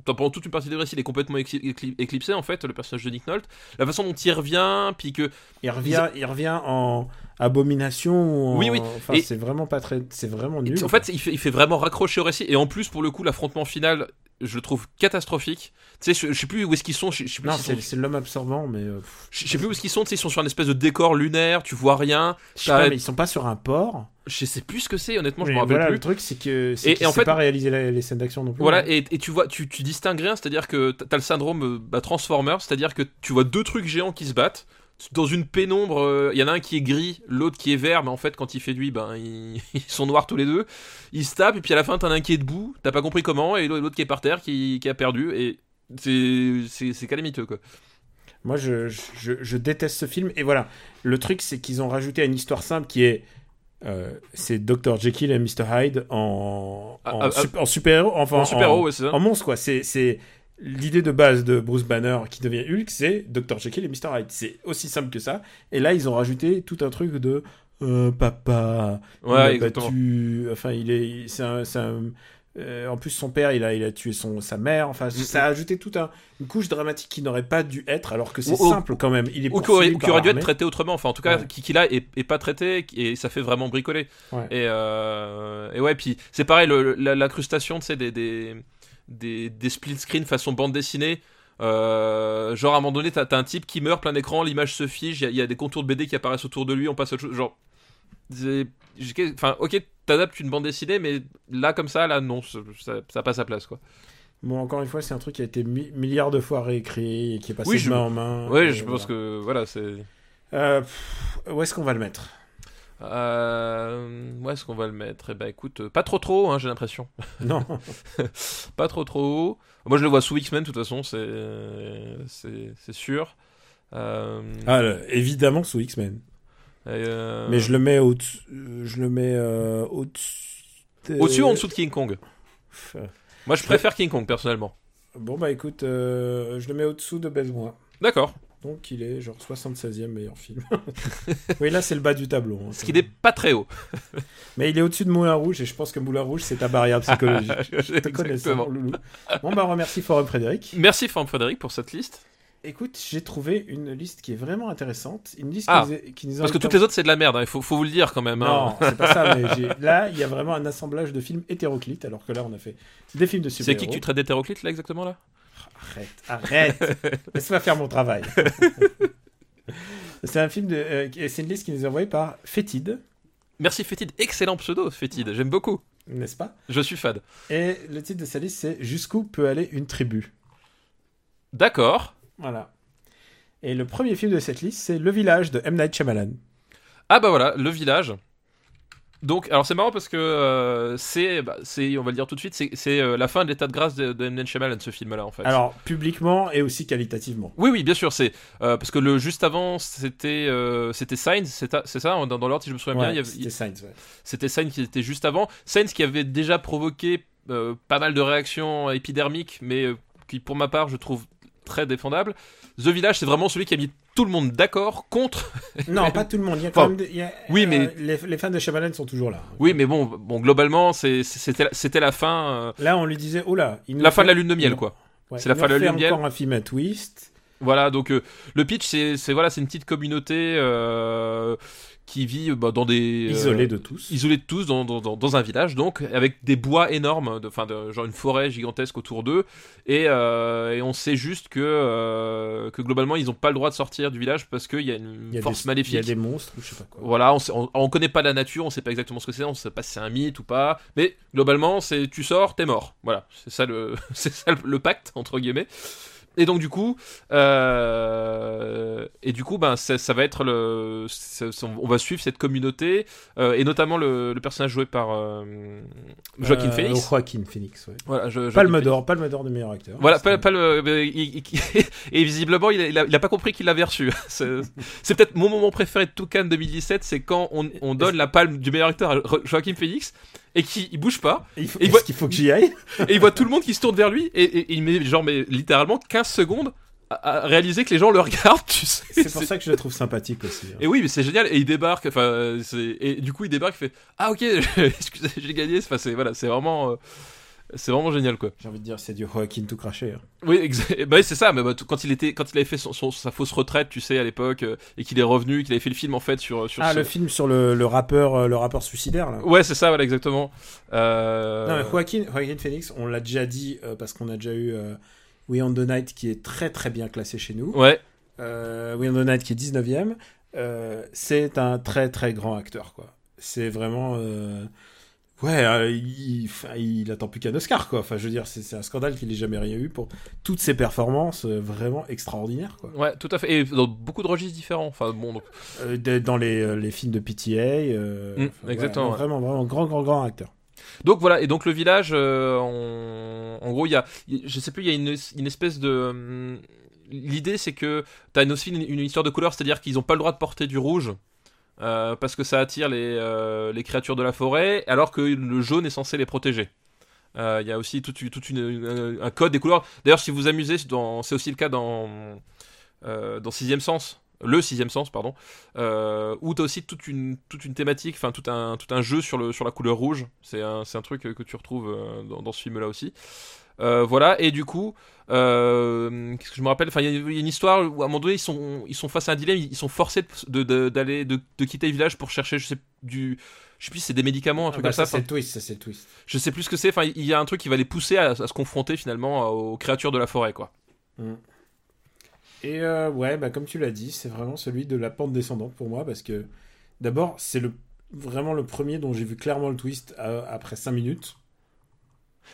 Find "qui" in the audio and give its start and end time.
34.14-34.26, 36.60-36.78, 37.58-37.74, 42.22-42.34, 43.96-44.02, 44.42-44.80, 44.82-44.90, 52.88-53.04, 62.30-62.42, 77.08-77.22, 79.62-79.70, 80.00-80.06, 81.48-81.62, 81.62-81.72, 93.66-93.82, 96.08-96.16, 105.36-105.42, 107.40-107.52, 142.84-142.92, 154.22-154.34, 155.86-155.92, 156.12-156.28, 163.80-163.88, 171.66-171.72, 204.70-204.82, 205.88-206.04, 210.28-210.40, 213.66-213.74, 232.10-232.26, 280.64-280.90, 283.64-283.74, 316.14-316.30, 319.44-319.54, 387.62-387.70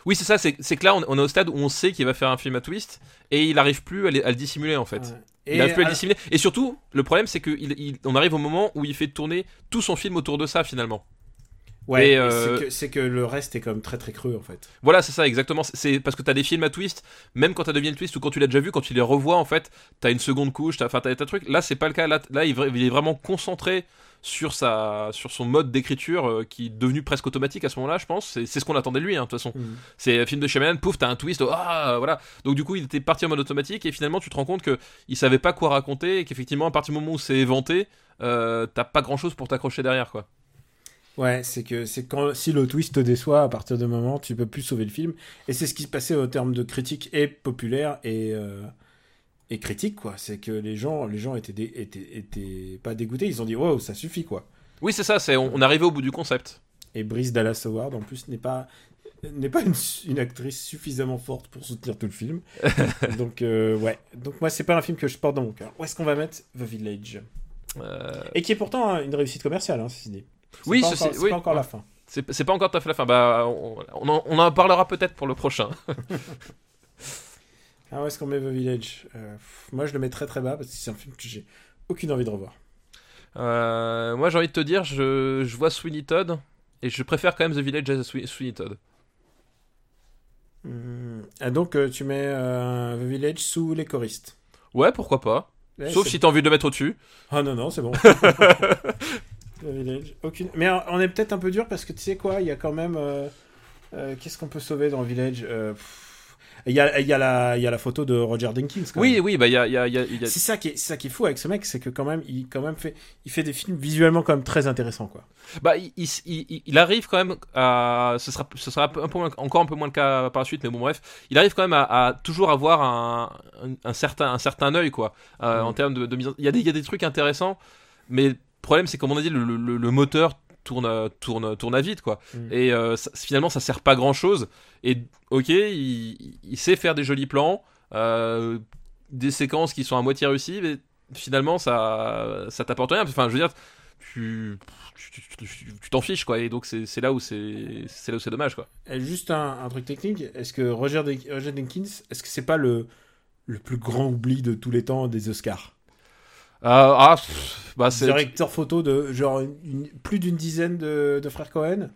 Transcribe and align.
Oui, 0.06 0.16
c'est 0.16 0.26
ça. 0.26 0.38
C'est 0.38 0.54
que 0.54 0.84
là, 0.84 0.94
on, 0.96 1.04
on 1.08 1.18
est 1.18 1.22
au 1.22 1.28
stade 1.28 1.48
où 1.50 1.56
on 1.56 1.70
sait 1.70 1.94
qu'il 1.94 2.06
va 2.06 2.14
faire 2.14 2.30
un 2.30 2.38
film 2.38 2.56
à 2.56 2.62
twist 2.62 3.00
et 3.32 3.46
il 3.46 3.58
arrive 3.58 3.84
plus 3.84 4.06
à, 4.06 4.28
à 4.28 4.30
le 4.30 4.36
dissimuler 4.36 4.76
en 4.76 4.86
fait. 4.86 5.02
Ouais. 5.48 5.54
il 5.56 5.62
arrive 5.62 5.74
plus 5.74 5.84
à 5.84 5.86
le 5.86 5.94
dissimuler. 5.94 6.20
Et 6.32 6.38
surtout, 6.38 6.78
le 6.92 7.04
problème, 7.04 7.28
c'est 7.28 7.40
qu'on 7.40 8.16
arrive 8.16 8.34
au 8.34 8.38
moment 8.38 8.72
où 8.76 8.84
il 8.84 8.94
fait 8.94 9.08
tourner 9.08 9.46
tout 9.70 9.82
son 9.82 9.96
film 9.96 10.18
autour 10.18 10.38
de 10.38 10.46
ça, 10.46 10.64
finalement. 10.66 11.06
Ouais, 11.88 12.16
euh, 12.16 12.70
c'est 12.70 12.90
que, 12.90 13.00
le 13.00 13.26
reste 13.26 13.56
est 13.56 13.62
quand 13.62 13.72
même 13.72 13.82
très 13.82 13.98
très 13.98 14.12
creux 14.12 14.36
en 14.36 14.42
fait. 14.42 14.70
Voilà, 14.82 15.02
c'est 15.02 15.12
ça, 15.12 15.28
exactement. 15.28 15.64
C'est- 15.64 16.00
parce 16.00 16.16
que 16.16 16.24
t'as 16.24 16.34
des 16.34 16.44
films 16.44 16.64
à 16.64 16.70
twist, 16.70 17.04
même 17.36 17.54
quand 17.54 17.64
t'as 17.64 17.74
deviné 17.74 17.92
le 17.92 17.98
twist 17.98 18.16
ou 18.16 18.20
quand 18.20 18.32
tu 18.32 18.40
l'as 18.40 18.48
déjà 18.48 18.60
vu, 18.60 18.72
quand 18.72 18.82
tu 18.82 18.94
les 18.94 19.02
revois, 19.02 19.38
en 19.38 19.46
fait, 19.46 19.72
t'as 20.00 20.12
une 20.12 20.20
seconde 20.20 20.52
couche, 20.52 20.78
t'as, 20.78 20.86
enfin, 20.86 21.02
t'as 21.02 21.16
t'as 21.16 21.26
truc. 21.26 21.48
Là, 21.48 21.62
c'est 21.62 21.76
pas 21.76 21.88
le 21.88 21.94
cas. 21.94 22.08
Là, 22.08 22.22
là 22.32 22.46
il, 22.46 22.84
est 22.84 22.90
vraiment 22.90 23.16
concentré 23.16 23.86
sur 24.22 24.54
sa, 24.54 25.10
sur 25.12 25.30
son 25.30 25.46
mode 25.46 25.72
d'écriture 25.72 26.28
euh, 26.28 26.44
qui 26.44 26.68
est 26.68 26.70
devenu 26.70 27.04
presque 27.04 27.28
automatique 27.28 27.64
à 27.64 27.70
ce 27.70 27.80
moment-là, 27.80 28.00
je 28.00 28.08
pense. 28.08 28.26
C'est, 28.26 28.46
ce 28.48 28.66
qu'on 28.66 28.76
attendait 28.76 29.00
de 29.00 29.06
lui, 29.06 29.16
hein, 29.16 29.26
de 29.26 29.28
toute 29.28 29.40
façon. 29.40 29.54
Mm. 29.56 29.76
C'est 29.98 30.20
un 30.20 30.26
film 30.26 30.42
de 30.42 30.48
Shyamalan, 30.48 30.78
pouf, 30.78 30.98
t'as 30.98 31.08
un 31.08 31.16
twist, 31.16 31.42
oh, 31.42 31.50
ah, 31.52 31.98
voilà. 32.00 32.20
Donc 32.44 32.56
du 32.56 32.64
coup, 32.64 32.76
il 32.76 32.86
était 32.86 33.00
parti 33.00 33.26
en 33.26 33.30
mode 33.30 33.40
automatique 33.40 33.86
et 33.86 33.92
finalement, 33.92 34.20
tu 34.20 34.32
te 34.32 34.36
rends 34.36 34.46
compte 34.46 34.64
que 34.64 34.80
il 35.08 35.16
savait 35.16 35.38
pas 35.38 35.54
quoi 35.54 35.70
raconter 35.70 36.20
et 36.20 36.26
qu'effectivement, 36.26 36.66
à 36.66 36.72
partir 36.72 36.94
du 36.94 37.00
moment 37.00 37.14
où 37.14 37.20
c'est 37.20 37.38
éventé, 37.38 37.88
euh, 38.22 38.66
t'as 38.66 38.84
pas 38.84 39.02
grand-chose 39.04 39.36
pour 39.36 39.48
t'accrocher 39.48 39.84
derrière, 39.84 40.10
quoi. 40.10 40.28
Ouais, 41.18 41.44
c'est 41.44 41.64
que 41.64 41.86
c'est 41.86 42.06
quand 42.08 42.34
si 42.34 42.52
le 42.52 42.68
twist 42.68 42.96
te 42.96 43.00
déçoit, 43.00 43.44
à 43.44 43.50
partir 43.50 43.78
de 43.78 43.86
moment, 43.86 44.20
tu 44.20 44.36
peux 44.36 44.46
plus 44.46 44.62
sauver 44.62 44.84
le 44.84 44.92
film. 44.92 45.14
Et 45.48 45.54
c'est 45.54 45.66
ce 45.68 45.74
qui 45.74 45.84
se 45.84 45.88
passait 45.88 46.16
au 46.16 46.28
terme 46.28 46.54
de 46.54 46.62
critique 46.64 47.10
et 47.14 47.28
populaire 47.28 48.00
et 48.04 48.34
euh, 48.34 48.62
et 49.50 49.60
critique 49.60 49.96
quoi. 49.96 50.16
C'est 50.18 50.40
que 50.40 50.52
les 50.52 50.76
gens 50.76 51.06
les 51.06 51.18
gens 51.18 51.36
étaient 51.36 51.54
dé- 51.54 51.72
étaient 51.76 52.18
étaient 52.18 52.80
pas 52.84 52.96
dégoûtés, 52.96 53.28
ils 53.28 53.42
ont 53.42 53.46
dit 53.46 53.56
wow 53.56 53.80
ça 53.80 53.94
suffit 53.94 54.26
quoi. 54.26 54.46
Oui, 54.82 54.92
c'est 54.92 55.04
ça. 55.04 55.20
C'est 55.20 55.38
on, 55.38 55.52
on 55.56 55.62
arrivé 55.62 55.86
au 55.86 55.92
bout 55.92 56.02
du 56.02 56.12
concept. 56.12 56.62
Et 56.96 57.04
Brice 57.04 57.32
Dallas 57.32 57.62
Howard 57.66 57.94
en 57.96 58.02
plus 58.02 58.28
n'est 58.28 58.38
pas 58.38 58.68
n'est 59.32 59.50
pas 59.50 59.62
une, 59.64 59.74
une 60.08 60.20
actrice 60.20 60.62
suffisamment 60.62 61.18
forte 61.18 61.48
pour 61.48 61.64
soutenir 61.66 61.98
tout 61.98 62.06
le 62.08 62.12
film. 62.12 62.42
Donc 63.18 63.42
euh, 63.42 63.78
ouais, 63.78 63.98
donc 64.14 64.40
moi 64.42 64.50
c'est 64.50 64.64
pas 64.66 64.76
un 64.78 64.82
film 64.82 64.98
que 64.98 65.08
je 65.08 65.18
porte 65.18 65.36
dans 65.36 65.44
mon 65.44 65.54
cœur. 65.54 65.74
Où 65.80 65.84
est-ce 65.86 65.96
qu'on 65.96 66.04
va 66.04 66.16
mettre 66.16 66.40
The 66.58 66.62
Village? 66.62 67.22
Euh, 67.78 68.22
Et 68.36 68.42
qui 68.42 68.52
est 68.52 68.56
pourtant 68.56 68.90
hein, 68.94 69.02
une 69.04 69.16
réussite 69.16 69.42
commerciale, 69.44 69.80
hein, 69.80 69.90
ceci 69.90 70.10
dit. 70.10 70.24
C'est 70.64 70.70
Oui, 70.70 70.82
pas 70.82 70.96
c'est 70.96 71.18
oui. 71.20 71.30
pas 71.30 71.36
encore 71.38 71.54
la 71.54 71.64
fin. 71.64 71.84
C'est 72.08 72.44
pas 72.44 72.54
encore 72.54 72.70
tout 72.72 72.78
à 72.78 72.82
fait 72.82 72.90
la 72.90 72.96
fin. 72.96 73.06
Bah, 73.06 73.46
on, 73.48 73.78
on 73.94 74.10
en, 74.10 74.24
on 74.26 74.40
en 74.40 74.52
parlera 74.52 74.88
peut-être 74.88 75.16
pour 75.16 75.28
le 75.28 75.36
prochain. 75.36 75.70
Ah, 77.92 78.02
où 78.02 78.08
est-ce 78.08 78.18
qu'on 78.20 78.26
met 78.26 78.40
The 78.40 78.46
Village? 78.46 79.08
Euh, 79.16 79.36
Moi, 79.72 79.86
je 79.86 79.94
le 79.94 80.00
mets 80.00 80.10
très 80.10 80.26
très 80.26 80.42
bas 80.42 80.58
parce 80.58 80.70
que 80.70 80.76
c'est 80.76 80.92
un 80.92 80.96
film 80.96 81.16
que 81.16 81.28
j'ai 81.28 81.46
aucune 81.88 82.12
envie 82.12 82.26
de 82.26 82.30
revoir. 82.30 82.54
Euh, 83.38 84.16
moi, 84.18 84.30
j'ai 84.30 84.38
envie 84.38 84.48
de 84.48 84.54
te 84.54 84.60
dire, 84.60 84.84
je, 84.84 85.44
je 85.46 85.58
vois 85.58 85.70
Sweeney 85.70 86.04
Todd 86.04 86.40
et 86.82 86.90
je 86.90 87.04
préfère 87.04 87.36
quand 87.36 87.48
même 87.48 87.56
The 87.56 87.64
Village 87.64 87.90
à 87.90 88.02
Swe- 88.04 88.26
Sweeney 88.26 88.54
Todd. 88.54 88.78
Hum, 90.66 91.24
Ah, 91.40 91.52
donc, 91.52 91.76
euh, 91.76 91.90
tu 91.90 92.04
mets 92.04 92.26
euh, 92.26 92.98
The 92.98 93.04
Village 93.08 93.38
sous 93.40 93.74
les 93.74 93.86
choristes. 93.86 94.38
Ouais, 94.74 94.92
pourquoi 94.92 95.22
pas. 95.22 95.52
Ouais, 95.78 95.90
Sauf 95.92 96.08
si 96.08 96.20
t'as 96.20 96.28
envie 96.28 96.42
de 96.42 96.46
le 96.46 96.52
mettre 96.52 96.66
au-dessus. 96.66 96.98
Ah 97.30 97.44
non, 97.44 97.54
non, 97.56 97.70
c'est 97.70 97.82
bon. 97.82 97.92
Village, 99.64 100.14
aucune. 100.24 100.50
Mais 100.56 100.68
euh, 100.68 100.78
on 100.90 101.00
est 101.00 101.08
peut-être 101.08 101.34
un 101.34 101.38
peu 101.38 101.52
dur 101.52 101.68
parce 101.68 101.86
que 101.86 101.94
tu 101.94 102.00
sais 102.00 102.18
quoi, 102.18 102.42
il 102.42 102.48
y 102.48 102.52
a 102.52 102.56
quand 102.56 102.74
même. 102.74 102.96
euh, 102.98 103.28
euh, 103.94 104.16
Qu'est-ce 104.20 104.38
qu'on 104.38 104.48
peut 104.48 104.60
sauver 104.60 104.90
dans 104.90 105.02
Village 105.04 105.46
Euh, 105.48 105.74
Il 106.68 106.74
y, 106.74 106.80
a, 106.80 107.00
il 107.00 107.06
y, 107.06 107.14
a 107.14 107.18
la- 107.20 107.58
il 107.58 107.62
y 107.64 107.68
a 107.68 107.72
la 107.72 107.78
photo 107.78 108.06
de 108.06 108.18
Roger 108.18 108.48
Jenkins. 108.56 108.82
Quand 108.92 109.00
Oui, 109.00 109.14
même. 109.16 109.24
oui, 109.26 109.38
bah, 109.38 109.46
il 109.46 109.54
y 109.54 109.58
a. 109.58 109.68
il 109.68 109.74
y 109.74 109.78
a- 109.78 109.86
il 109.88 109.94
y 110.24 110.28
C'est 110.28 110.40
ça 110.40 110.58
qui 110.58 110.70
est, 110.70 110.78
ça 110.78 110.98
qui 110.98 111.08
est 111.08 111.10
fou 111.12 111.26
avec 111.26 111.38
ce 111.38 111.48
mec, 111.48 111.64
c'est 111.64 111.80
que 111.80 111.92
quand 111.92 112.06
même, 112.06 112.24
il 112.28 112.48
quand 112.48 112.62
même 112.62 112.76
fait, 112.76 112.96
il 113.24 113.32
fait 113.32 113.44
des 113.44 113.54
films 113.54 113.78
visuellement 113.78 114.24
quand 114.24 114.34
même 114.34 114.44
très 114.44 114.66
intéressants 114.66 115.06
quoi. 115.06 115.26
Bah, 115.62 115.78
il, 115.78 115.92
il- 116.26 116.64
il- 116.66 116.78
arrive 116.80 117.08
quand 117.08 117.18
même 117.24 117.36
à. 117.54 118.16
Ce 118.18 118.32
sera, 118.32 118.50
ce 118.56 118.72
sera 118.72 118.86
un 118.86 118.88
peu, 118.88 119.20
moins- 119.20 119.30
encore 119.38 119.62
un 119.62 119.66
peu 119.68 119.76
moins 119.76 119.88
le 119.88 119.94
cas 119.94 120.30
par 120.32 120.42
la 120.42 120.46
suite, 120.46 120.64
mais 120.64 120.70
bon, 120.72 120.80
bref. 120.80 121.02
Il 121.30 121.38
arrive 121.38 121.54
quand 121.54 121.62
même 121.64 121.74
à, 121.74 121.84
à 122.08 122.14
toujours 122.14 122.50
avoir 122.50 122.82
un, 122.82 123.32
un, 123.64 123.90
un 123.90 123.94
certain, 123.94 124.32
un 124.34 124.40
certain 124.40 124.74
œil, 124.74 124.90
quoi. 124.90 125.14
euh, 125.44 125.62
Mm. 125.62 125.66
En 125.68 125.74
termes 125.74 125.94
de, 125.94 126.06
de 126.08 126.16
mise 126.16 126.28
en- 126.30 126.34
Il 126.40 126.46
y, 126.46 126.48
a 126.48 126.52
des, 126.52 126.62
il 126.62 126.66
y 126.66 126.70
a 126.70 126.74
des 126.74 126.82
trucs 126.84 127.04
intéressants, 127.04 127.60
mais 128.10 128.34
problème, 128.66 128.88
c'est 128.88 128.98
comme 128.98 129.12
on 129.12 129.18
a 129.18 129.22
dit, 129.22 129.30
le, 129.30 129.44
le- 129.44 129.78
le 129.78 129.92
moteur 129.92 130.40
tourne, 130.64 130.86
à- 130.86 131.10
tourne, 131.20 131.56
tourne 131.56 131.76
à 131.76 131.82
vide, 131.82 132.02
quoi. 132.02 132.20
Mm. 132.34 132.52
Et 132.52 132.74
euh, 132.74 132.96
ça- 132.98 133.12
finalement, 133.16 133.50
ça 133.50 133.60
sert 133.60 133.80
pas 133.80 133.96
grand 133.96 134.14
chose. 134.14 134.48
Et 134.84 134.98
ok, 135.30 135.50
il, 135.50 136.38
il 136.44 136.58
sait 136.58 136.76
faire 136.76 136.96
des 136.96 137.04
jolis 137.04 137.28
plans, 137.28 137.64
euh, 137.94 138.60
des 139.12 139.32
séquences 139.32 139.74
qui 139.74 139.84
sont 139.84 139.98
à 139.98 140.02
moitié 140.02 140.28
réussies, 140.28 140.60
mais 140.62 140.78
finalement, 141.14 141.58
ça, 141.60 142.46
ça 142.50 142.66
t'apporte 142.66 142.92
rien. 142.92 143.04
Enfin, 143.04 143.28
je 143.30 143.34
veux 143.34 143.40
dire, 143.40 143.54
tu 144.14 144.58
tu- 145.12 145.22
tu- 145.22 145.46
tu- 145.46 145.74
tu 145.82 145.90
t'en 145.90 146.02
fiches, 146.02 146.26
quoi. 146.26 146.40
Et 146.40 146.50
donc, 146.50 146.66
c'est 146.66 147.02
là 147.02 147.14
où 147.14 147.20
c'est 147.20 147.84
c'est 147.88 148.12
là 148.12 148.16
où 148.18 148.20
c'est 148.20 148.30
dommage, 148.30 148.56
quoi. 148.56 148.68
Et 148.90 149.00
Juste 149.00 149.30
un, 149.32 149.58
un 149.64 149.70
truc 149.70 149.86
technique, 149.86 150.24
est-ce 150.34 150.52
que 150.54 150.68
Roger, 150.68 151.04
De- 151.04 151.32
Roger 151.34 151.54
Jenkins, 151.56 151.84
est-ce 152.10 152.24
que 152.24 152.28
c'est 152.30 152.46
pas 152.46 152.58
le, 152.58 152.88
le 153.46 153.60
plus 153.60 153.78
grand 153.78 154.08
oubli 154.08 154.42
de 154.42 154.54
tous 154.56 154.72
les 154.72 154.84
temps 154.86 155.08
des 155.08 155.30
Oscars? 155.30 155.75
Ah, 156.68 157.14
ah, 157.14 157.16
bah, 157.78 157.92
c'est. 157.92 158.06
Directeur 158.06 158.50
photo 158.52 158.82
de 158.82 159.14
genre 159.14 159.42
plus 160.02 160.18
d'une 160.20 160.36
dizaine 160.36 160.78
de 160.78 161.30
frères 161.30 161.52
Cohen? 161.52 161.90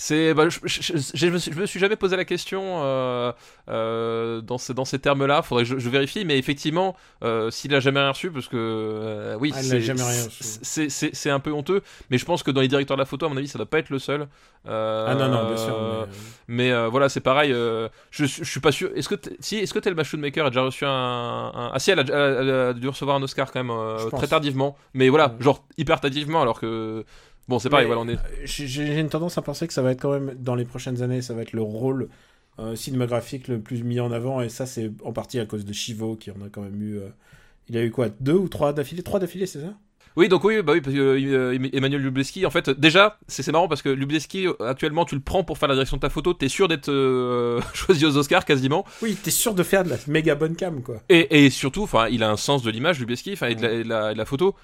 C'est, 0.00 0.32
bah, 0.32 0.48
je, 0.48 0.60
je, 0.62 1.26
me 1.26 1.38
suis, 1.38 1.52
je 1.52 1.58
me 1.60 1.66
suis 1.66 1.80
jamais 1.80 1.96
posé 1.96 2.16
la 2.16 2.24
question 2.24 2.62
euh, 2.84 3.32
euh, 3.68 4.40
dans, 4.40 4.56
ces, 4.56 4.72
dans 4.72 4.84
ces 4.84 5.00
termes-là. 5.00 5.42
Faudrait 5.42 5.64
que 5.64 5.76
je, 5.80 5.88
vérifie, 5.90 6.24
mais 6.24 6.38
effectivement, 6.38 6.94
euh, 7.24 7.50
s'il 7.50 7.74
a 7.74 7.80
jamais 7.80 7.98
rien 7.98 8.10
reçu, 8.12 8.30
parce 8.30 8.46
que 8.46 9.34
oui, 9.40 9.50
Ah, 9.52 9.60
c'est- 9.60 11.30
un 11.30 11.40
peu 11.40 11.50
honteux. 11.50 11.82
Mais 12.10 12.18
je 12.18 12.24
pense 12.24 12.44
que 12.44 12.52
dans 12.52 12.60
les 12.60 12.68
directeurs 12.68 12.96
de 12.96 13.02
la 13.02 13.06
photo, 13.06 13.26
à 13.26 13.28
mon 13.28 13.36
avis, 13.36 13.48
ça 13.48 13.58
doit 13.58 13.66
pas 13.66 13.80
être 13.80 13.90
le 13.90 13.98
seul. 13.98 14.28
Ah 14.66 15.16
non, 15.18 15.28
non, 15.28 15.46
bien 15.48 15.56
sûr. 15.56 16.06
mais- 16.48 16.70
Mais 16.70 16.86
voilà, 16.88 17.08
c'est 17.08 17.20
pareil. 17.20 17.50
je, 17.50 17.90
je 18.24 18.44
suis 18.44 18.60
pas 18.60 18.70
sûr. 18.70 18.90
Est-ce 18.94 19.08
que 19.08 19.16
t'es- 19.16 19.36
si, 19.40 19.56
est-ce 19.56 19.74
que 19.74 19.80
Thelma 19.80 20.04
Schoonmaker 20.04 20.46
a 20.46 20.50
déjà 20.50 20.62
reçu 20.62 20.84
un, 20.84 20.88
un- 20.90 21.70
ah 21.74 21.78
si, 21.80 21.90
elle 21.90 21.98
a, 21.98 22.04
elle 22.70 22.74
dû 22.78 22.86
recevoir 22.88 23.16
un 23.16 23.22
Oscar 23.24 23.50
quand 23.50 23.64
même 23.64 24.08
très 24.16 24.28
tardivement. 24.28 24.76
Mais 24.94 25.08
voilà, 25.08 25.34
genre 25.40 25.64
hyper 25.76 26.00
tardivement, 26.00 26.40
alors 26.40 26.60
que 26.60 27.04
bon, 27.48 27.58
c'est 27.58 27.70
pareil. 27.70 27.86
Voilà, 27.86 28.02
on 28.02 28.08
est. 28.08 28.14
euh, 28.14 28.18
J'ai 28.44 28.98
une 28.98 29.08
tendance 29.08 29.38
à 29.38 29.42
penser 29.42 29.66
que 29.66 29.72
ça 29.72 29.82
va 29.82 29.92
être 29.92 30.00
quand 30.02 30.12
même, 30.12 30.34
dans 30.38 30.54
les 30.54 30.64
prochaines 30.64 31.02
années, 31.02 31.22
ça 31.22 31.34
va 31.34 31.42
être 31.42 31.52
le 31.52 31.62
rôle 31.62 32.08
euh, 32.58 32.76
cinématographique 32.76 33.48
le 33.48 33.60
plus 33.60 33.82
mis 33.82 34.00
en 34.00 34.10
avant, 34.12 34.40
et 34.40 34.48
ça, 34.48 34.66
c'est 34.66 34.90
en 35.04 35.12
partie 35.12 35.38
à 35.40 35.46
cause 35.46 35.64
de 35.64 35.72
Chivo, 35.72 36.16
qui 36.16 36.30
en 36.30 36.40
a 36.44 36.48
quand 36.50 36.62
même 36.62 36.80
eu. 36.82 36.98
euh, 36.98 37.08
il 37.68 37.76
a 37.76 37.84
eu 37.84 37.90
quoi 37.90 38.08
Deux 38.20 38.32
ou 38.34 38.48
trois 38.48 38.72
d'affilée 38.72 39.02
Trois 39.02 39.20
d'affilée, 39.20 39.46
c'est 39.46 39.60
ça? 39.60 39.74
Oui, 40.16 40.28
donc 40.28 40.42
oui, 40.42 40.62
bah 40.62 40.72
oui, 40.72 40.80
parce 40.80 40.96
que 40.96 41.00
euh, 41.00 41.68
Emmanuel 41.72 42.00
Lubleski, 42.02 42.44
en 42.44 42.50
fait, 42.50 42.70
déjà, 42.70 43.18
c'est 43.28 43.52
marrant 43.52 43.68
parce 43.68 43.82
que 43.82 43.88
Lubleski, 43.90 44.46
actuellement, 44.58 45.04
tu 45.04 45.14
le 45.14 45.20
prends 45.20 45.44
pour 45.44 45.58
faire 45.58 45.68
la 45.68 45.74
direction 45.76 45.96
de 45.96 46.00
ta 46.00 46.08
photo, 46.08 46.34
t'es 46.34 46.48
sûr 46.48 46.66
d'être 46.66 46.88
euh, 46.88 47.60
choisi 47.74 48.04
aux 48.04 48.16
Oscars 48.16 48.44
quasiment, 48.44 48.84
Oui, 49.02 49.16
t'es 49.22 49.30
sûr 49.30 49.54
de 49.54 49.62
faire 49.62 49.84
de 49.84 49.90
la 49.90 49.96
méga 50.08 50.34
bonne 50.34 50.56
cam, 50.56 50.82
quoi. 50.82 51.02
et, 51.08 51.44
et 51.44 51.50
surtout, 51.50 51.84
enfin, 51.84 52.08
il 52.08 52.24
a 52.24 52.30
un 52.30 52.36
sens 52.36 52.64
de 52.64 52.70
l'image, 52.70 52.98
Lubleski, 52.98 53.34
enfin, 53.34 53.46
et, 53.48 53.54
la, 53.54 53.72
et 53.72 53.84
de 53.84 54.18
la 54.18 54.24
photo 54.24 54.56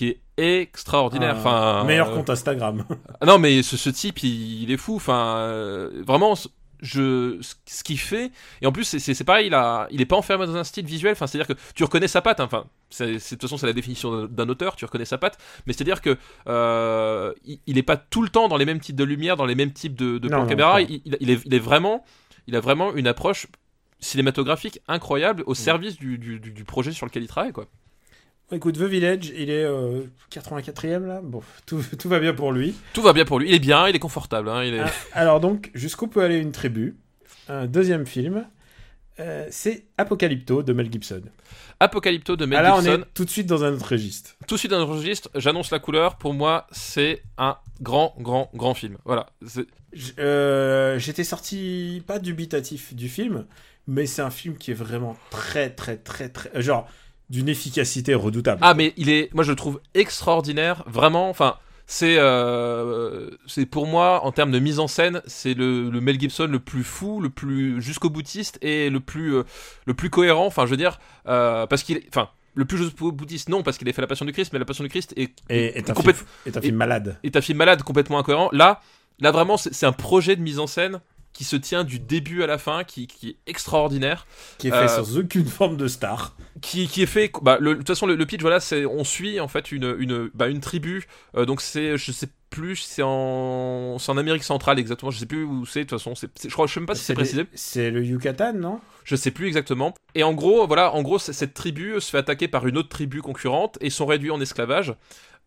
qui 0.00 0.16
est 0.38 0.62
extraordinaire. 0.62 1.36
Un 1.36 1.38
Enfin, 1.38 1.84
meilleur 1.84 2.08
euh, 2.08 2.14
compte 2.16 2.30
Instagram. 2.30 2.84
Ah 3.20 3.26
non, 3.26 3.38
mais 3.38 3.62
ce, 3.62 3.76
ce 3.76 3.90
type, 3.90 4.22
il, 4.22 4.62
il 4.62 4.70
est 4.70 4.78
fou. 4.78 4.96
Enfin, 4.96 5.36
euh, 5.36 6.02
vraiment, 6.06 6.34
ce- 6.34 6.48
je, 6.80 7.36
ce- 7.66 7.84
qu'il 7.84 7.98
fait. 7.98 8.30
Et 8.62 8.66
en 8.66 8.72
plus, 8.72 8.84
c'est- 8.84 8.98
c'est 8.98 9.12
c'est 9.12 9.24
pareil, 9.24 9.48
il, 9.48 9.54
a, 9.54 9.86
il 9.90 10.00
est 10.00 10.06
pas 10.06 10.16
enfermé 10.16 10.46
dans 10.46 10.56
un 10.56 10.64
style 10.64 10.86
visuel. 10.86 11.12
Enfin, 11.12 11.26
c'est-à-dire 11.26 11.54
que 11.54 11.60
tu 11.74 11.84
reconnais 11.84 12.08
sa 12.08 12.22
patte. 12.22 12.40
hein. 12.40 12.44
Enfin, 12.46 12.64
c'est- 12.88 13.18
c'est- 13.18 13.34
de 13.34 13.40
toute 13.40 13.42
façon, 13.50 13.58
c'est 13.58 13.66
la 13.66 13.74
définition 13.74 14.24
d'un- 14.24 14.48
auteur. 14.48 14.74
Tu 14.76 14.86
reconnais 14.86 15.04
sa 15.04 15.18
patte. 15.18 15.36
Mais 15.66 15.74
c'est-à-dire 15.74 16.00
que 16.00 16.16
euh, 16.48 17.34
il, 17.44 17.60
il 17.66 17.76
est 17.76 17.82
pas 17.82 17.98
tout 17.98 18.22
le 18.22 18.30
temps 18.30 18.48
dans 18.48 18.56
les 18.56 18.64
mêmes 18.64 18.80
types 18.80 18.96
de 18.96 19.04
lumière, 19.04 19.36
dans 19.36 19.44
les 19.44 19.54
mêmes 19.54 19.72
types 19.74 19.94
de, 19.94 20.16
de 20.16 20.28
Non, 20.28 20.36
plans 20.36 20.42
non, 20.44 20.48
caméra. 20.48 20.80
Il, 20.80 21.02
il- 21.04 21.16
il 21.20 21.30
est, 21.30 21.40
il 21.44 21.52
est 21.54 21.58
vraiment, 21.58 22.04
il 22.46 22.56
a 22.56 22.60
vraiment 22.60 22.94
une 22.94 23.06
approche 23.06 23.46
cinématographique 23.98 24.80
incroyable 24.88 25.42
Mm. 25.42 25.50
au 25.50 25.54
service 25.54 25.96
du, 25.98 26.16
du, 26.16 26.40
du- 26.40 26.52
du 26.52 26.64
projet 26.64 26.92
sur 26.92 27.04
lequel 27.04 27.22
il 27.22 27.28
travaille, 27.28 27.52
quoi. 27.52 27.66
Écoute, 28.52 28.74
The 28.76 28.82
Village, 28.82 29.32
il 29.36 29.48
est 29.50 29.64
euh, 29.64 30.02
84e 30.32 31.06
là. 31.06 31.20
Bon, 31.22 31.42
tout, 31.66 31.82
tout 31.98 32.08
va 32.08 32.18
bien 32.20 32.34
pour 32.34 32.52
lui. 32.52 32.74
Tout 32.92 33.02
va 33.02 33.12
bien 33.12 33.24
pour 33.24 33.38
lui. 33.38 33.48
Il 33.48 33.54
est 33.54 33.58
bien, 33.60 33.86
il 33.88 33.94
est 33.94 34.00
confortable. 34.00 34.48
hein, 34.48 34.64
il 34.64 34.74
est... 34.74 34.80
Ah, 34.80 34.90
alors 35.12 35.40
donc, 35.40 35.70
jusqu'où 35.74 36.06
peut 36.08 36.22
aller 36.22 36.38
une 36.38 36.52
tribu 36.52 36.96
Un 37.48 37.66
deuxième 37.66 38.06
film, 38.06 38.44
euh, 39.20 39.46
c'est 39.50 39.84
Apocalypto 39.98 40.62
de 40.62 40.72
Mel 40.72 40.90
Gibson. 40.90 41.22
Apocalypto 41.78 42.36
de 42.36 42.44
Mel 42.44 42.58
ah 42.58 42.62
là, 42.62 42.74
on 42.76 42.80
Gibson. 42.82 43.02
est 43.02 43.14
tout 43.14 43.24
de 43.24 43.30
suite 43.30 43.46
dans 43.46 43.64
un 43.64 43.72
autre 43.74 43.88
registre. 43.92 44.36
tout 44.46 44.54
de 44.56 44.58
suite 44.58 44.70
dans 44.72 44.78
le 44.78 44.84
registre, 44.84 45.30
j'annonce 45.36 45.70
la 45.70 45.78
couleur. 45.78 46.16
Pour 46.16 46.34
moi, 46.34 46.66
c'est 46.72 47.22
un 47.38 47.56
grand, 47.80 48.14
grand, 48.18 48.50
grand 48.54 48.74
film. 48.74 48.96
Voilà. 49.04 49.26
Euh, 50.18 50.98
J'étais 50.98 51.24
sorti 51.24 52.02
pas 52.06 52.18
dubitatif 52.18 52.94
du 52.94 53.08
film, 53.08 53.46
mais 53.86 54.06
c'est 54.06 54.22
un 54.22 54.30
film 54.30 54.56
qui 54.56 54.70
est 54.72 54.74
vraiment 54.74 55.16
très, 55.30 55.70
très, 55.70 55.96
très, 55.96 56.28
très. 56.28 56.50
euh, 56.56 56.60
Genre, 56.62 56.88
d'une 57.30 57.48
efficacité 57.48 58.14
redoutable. 58.14 58.60
Ah, 58.62 58.74
mais 58.74 58.92
il 58.96 59.08
est, 59.08 59.32
moi 59.34 59.44
je 59.44 59.50
le 59.50 59.56
trouve 59.56 59.80
extraordinaire. 59.94 60.82
Vraiment, 60.86 61.30
enfin, 61.30 61.56
c'est, 61.86 62.16
euh, 62.18 63.30
c'est 63.46 63.66
pour 63.66 63.86
moi 63.86 64.24
en 64.24 64.32
termes 64.32 64.50
de 64.50 64.58
mise 64.58 64.78
en 64.80 64.88
scène, 64.88 65.22
c'est 65.26 65.54
le, 65.54 65.90
le 65.90 66.00
Mel 66.00 66.20
Gibson 66.20 66.46
le 66.46 66.58
plus 66.58 66.84
fou, 66.84 67.20
le 67.20 67.30
plus 67.30 67.80
jusqu'au 67.80 68.10
boutiste 68.10 68.58
et 68.62 68.90
le 68.90 69.00
plus, 69.00 69.34
euh, 69.36 69.42
le 69.86 69.94
plus 69.94 70.10
cohérent. 70.10 70.46
Enfin, 70.46 70.66
je 70.66 70.70
veux 70.70 70.76
dire, 70.76 70.98
euh, 71.28 71.66
parce 71.66 71.82
qu'il, 71.82 71.96
est- 71.98 72.06
enfin. 72.08 72.28
Le 72.56 72.64
plus 72.64 72.78
jusqu'au 72.78 73.12
boutiste, 73.12 73.48
non, 73.48 73.62
parce 73.62 73.78
qu'il 73.78 73.88
a 73.88 73.92
fait 73.92 74.00
La 74.02 74.08
Passion 74.08 74.26
du 74.26 74.32
Christ, 74.32 74.52
mais 74.52 74.58
La 74.58 74.64
Passion 74.64 74.82
du 74.82 74.90
Christ 74.90 75.14
est, 75.16 75.30
Et 75.48 75.78
est 75.78 75.88
un, 75.88 75.94
film, 75.94 76.12
est 76.44 76.56
un 76.56 76.60
film 76.60 76.74
malade. 76.76 77.16
est 77.22 77.36
un 77.36 77.40
film 77.40 77.56
malade, 77.58 77.84
complètement 77.84 78.18
incohérent. 78.18 78.48
Là, 78.52 78.80
là 79.20 79.30
vraiment, 79.30 79.56
c'est 79.56 79.72
c'est 79.72 79.86
un 79.86 79.92
projet 79.92 80.34
de 80.34 80.42
mise 80.42 80.58
en 80.58 80.66
scène 80.66 81.00
qui 81.32 81.44
se 81.44 81.56
tient 81.56 81.84
du 81.84 81.98
début 82.00 82.42
à 82.42 82.46
la 82.46 82.58
fin, 82.58 82.84
qui, 82.84 83.06
qui 83.06 83.30
est 83.30 83.36
extraordinaire. 83.46 84.26
Qui 84.58 84.68
est 84.68 84.70
fait 84.72 84.76
Euh, 84.76 84.88
sans 84.88 85.16
aucune 85.18 85.46
forme 85.46 85.76
de 85.76 85.88
star. 85.88 86.36
qui, 86.60 86.88
qui 86.88 87.02
est 87.02 87.06
fait 87.06 87.30
bah, 87.42 87.56
le- 87.60 87.72
de 87.72 87.78
toute 87.78 87.86
façon 87.88 88.06
le, 88.06 88.16
le 88.16 88.26
pitch 88.26 88.40
voilà 88.42 88.60
c'est 88.60 88.84
on 88.84 89.04
suit 89.04 89.40
en 89.40 89.48
fait 89.48 89.72
une 89.72 89.96
une 89.98 90.30
bah, 90.34 90.48
une 90.48 90.60
tribu. 90.60 91.06
Euh, 91.36 91.46
donc 91.46 91.60
c'est 91.60 91.96
je 91.96 92.12
sais 92.12 92.28
plus 92.50 92.76
c'est 92.76 93.02
en 93.04 93.96
c'est 94.00 94.10
en 94.10 94.16
Amérique 94.18 94.42
centrale 94.44 94.78
exactement. 94.78 95.10
Je 95.12 95.18
sais 95.18 95.26
plus 95.26 95.44
où 95.44 95.64
c'est 95.66 95.84
de 95.84 95.84
toute 95.88 95.98
façon 95.98 96.14
c'est 96.14 96.28
c'est- 96.36 96.48
je 96.48 96.52
crois 96.54 96.66
je 96.66 96.74
sais 96.74 96.80
même 96.80 96.86
pas 96.86 96.94
si 96.96 97.04
c'est 97.04 97.14
précisé. 97.14 97.46
C'est 97.54 97.90
le 97.90 98.04
Yucatan, 98.04 98.52
non? 98.54 98.80
Je 99.04 99.16
sais 99.16 99.30
plus 99.30 99.46
exactement. 99.46 99.94
Et 100.14 100.22
en 100.24 100.34
gros 100.34 100.66
voilà 100.66 100.92
en 100.92 101.02
gros 101.02 101.18
cette 101.18 101.54
tribu 101.54 102.00
se 102.00 102.10
fait 102.10 102.18
attaquer 102.18 102.48
par 102.48 102.66
une 102.66 102.76
autre 102.76 102.88
tribu 102.88 103.22
concurrente 103.22 103.78
et 103.80 103.88
sont 103.88 104.04
réduits 104.06 104.30
en 104.32 104.40
esclavage 104.40 104.94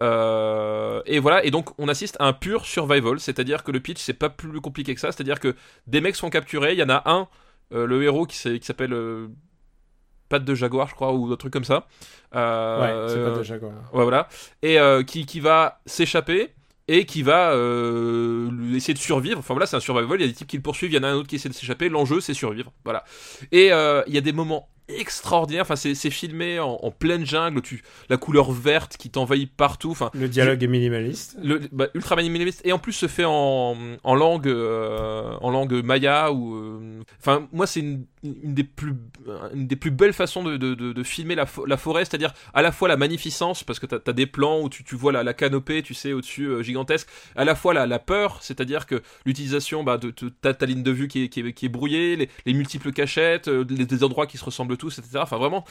Euh, 0.01 1.01
et 1.05 1.19
voilà 1.19 1.45
et 1.45 1.51
donc 1.51 1.69
on 1.79 1.87
assiste 1.87 2.17
à 2.19 2.25
un 2.25 2.33
pur 2.33 2.65
survival 2.65 3.19
c'est-à-dire 3.19 3.63
que 3.63 3.71
le 3.71 3.79
pitch 3.79 3.99
c'est 4.01 4.13
pas 4.13 4.29
plus 4.29 4.59
compliqué 4.59 4.93
que 4.95 4.99
ça 4.99 5.11
c'est-à-dire 5.11 5.39
que 5.39 5.55
des 5.87 6.01
mecs 6.01 6.15
sont 6.15 6.29
capturés 6.29 6.73
il 6.73 6.79
y 6.79 6.83
en 6.83 6.89
a 6.89 7.03
un 7.05 7.27
euh, 7.73 7.85
le 7.85 8.03
héros 8.03 8.25
qui 8.25 8.35
s'appelle 8.35 8.93
euh, 8.93 9.27
patte 10.29 10.43
de 10.45 10.55
jaguar 10.55 10.87
je 10.89 10.95
crois 10.95 11.13
ou 11.13 11.31
un 11.31 11.35
truc 11.37 11.53
comme 11.53 11.63
ça 11.63 11.87
Euh, 12.35 13.05
Ouais, 13.05 13.13
c'est 13.13 13.19
voilà. 14.03 14.27
Et 14.63 14.77
qui, 15.05 15.25
qui 15.25 15.39
va 15.39 15.79
s'échapper 15.85 16.49
et 16.87 17.05
qui 17.05 17.21
va 17.23 17.51
euh, 17.53 18.49
essayer 18.75 18.93
de 18.93 18.99
survivre. 18.99 19.39
Enfin 19.39 19.53
voilà, 19.53 19.65
c'est 19.67 19.75
un 19.77 19.79
survival. 19.79 20.19
Il 20.19 20.21
y 20.21 20.25
a 20.25 20.27
des 20.27 20.33
types 20.33 20.47
qui 20.47 20.57
le 20.57 20.63
poursuivent, 20.63 20.91
il 20.91 20.95
y 20.95 20.99
en 20.99 21.03
a 21.03 21.07
un 21.07 21.15
autre 21.15 21.27
qui 21.27 21.35
essaie 21.35 21.49
de 21.49 21.53
s'échapper. 21.53 21.87
L'enjeu, 21.89 22.19
c'est 22.19 22.33
survivre. 22.33 22.73
Voilà. 22.83 23.05
Et 23.51 23.71
euh, 23.71 24.03
il 24.07 24.13
y 24.13 24.17
a 24.17 24.21
des 24.21 24.33
moments 24.33 24.67
extraordinaires. 24.87 25.63
Enfin, 25.63 25.75
c'est 25.75 26.09
filmé 26.09 26.59
en, 26.59 26.79
en 26.81 26.91
pleine 26.91 27.25
jungle. 27.25 27.61
Tu, 27.61 27.83
la 28.09 28.17
couleur 28.17 28.51
verte 28.51 28.97
qui 28.97 29.09
t'envahit 29.09 29.51
partout. 29.51 29.91
Enfin, 29.91 30.09
Le 30.13 30.27
dialogue 30.27 30.63
est 30.63 30.67
minimaliste. 30.67 31.37
le, 31.41 31.61
bah, 31.71 31.87
ultra 31.93 32.15
minimaliste 32.15 32.61
et 32.65 32.71
en 32.73 32.79
plus 32.79 32.93
se 32.93 33.07
fait 33.07 33.25
en, 33.25 33.75
en 34.03 34.15
langue 34.15 34.47
euh, 34.47 35.33
en 35.41 35.49
langue 35.51 35.73
maya 35.83 36.31
ou 36.31 36.55
euh, 36.55 37.01
enfin 37.19 37.47
moi 37.51 37.67
c'est 37.67 37.79
une, 37.79 38.05
une 38.23 38.53
des 38.53 38.63
plus 38.63 38.93
une 39.53 39.67
des 39.67 39.75
plus 39.75 39.91
belles 39.91 40.13
façons 40.13 40.43
de, 40.43 40.57
de, 40.57 40.73
de, 40.75 40.93
de 40.93 41.03
filmer 41.03 41.35
la, 41.35 41.45
fo- 41.45 41.67
la 41.67 41.77
forêt 41.77 42.05
c'est-à-dire 42.05 42.33
à 42.53 42.61
la 42.61 42.71
fois 42.71 42.87
la 42.87 42.97
magnificence 42.97 43.63
parce 43.63 43.79
que 43.79 43.85
t'as 43.85 43.97
as 44.05 44.13
des 44.13 44.25
plans 44.27 44.61
où 44.61 44.69
tu, 44.69 44.83
tu 44.83 44.95
vois 44.95 45.11
la, 45.11 45.23
la 45.23 45.33
canopée 45.33 45.81
tu 45.81 45.93
sais 45.93 46.13
au-dessus 46.13 46.45
euh, 46.45 46.63
gigantesque 46.63 47.07
à 47.35 47.45
la 47.45 47.55
fois 47.55 47.73
la, 47.73 47.85
la 47.85 47.99
peur 47.99 48.37
c'est-à-dire 48.41 48.85
que 48.85 49.01
l'utilisation 49.25 49.83
bah, 49.83 49.97
de, 49.97 50.11
ta, 50.11 50.65
ligne 50.65 50.83
de 50.83 50.91
vue 50.91 51.07
qui 51.07 51.23
est, 51.23 51.29
qui 51.29 51.41
est, 51.41 51.53
qui 51.53 51.65
est 51.65 51.69
brouillée 51.69 52.15
les, 52.15 52.29
les 52.45 52.53
multiples 52.53 52.91
cachettes 52.91 53.47
les, 53.47 53.85
des 53.85 54.03
endroits 54.03 54.27
qui 54.27 54.37
se 54.37 54.45
ressemblent 54.45 54.72
tous 54.75 54.99
etc 54.99 55.19
enfin 55.21 55.37
vraiment 55.37 55.65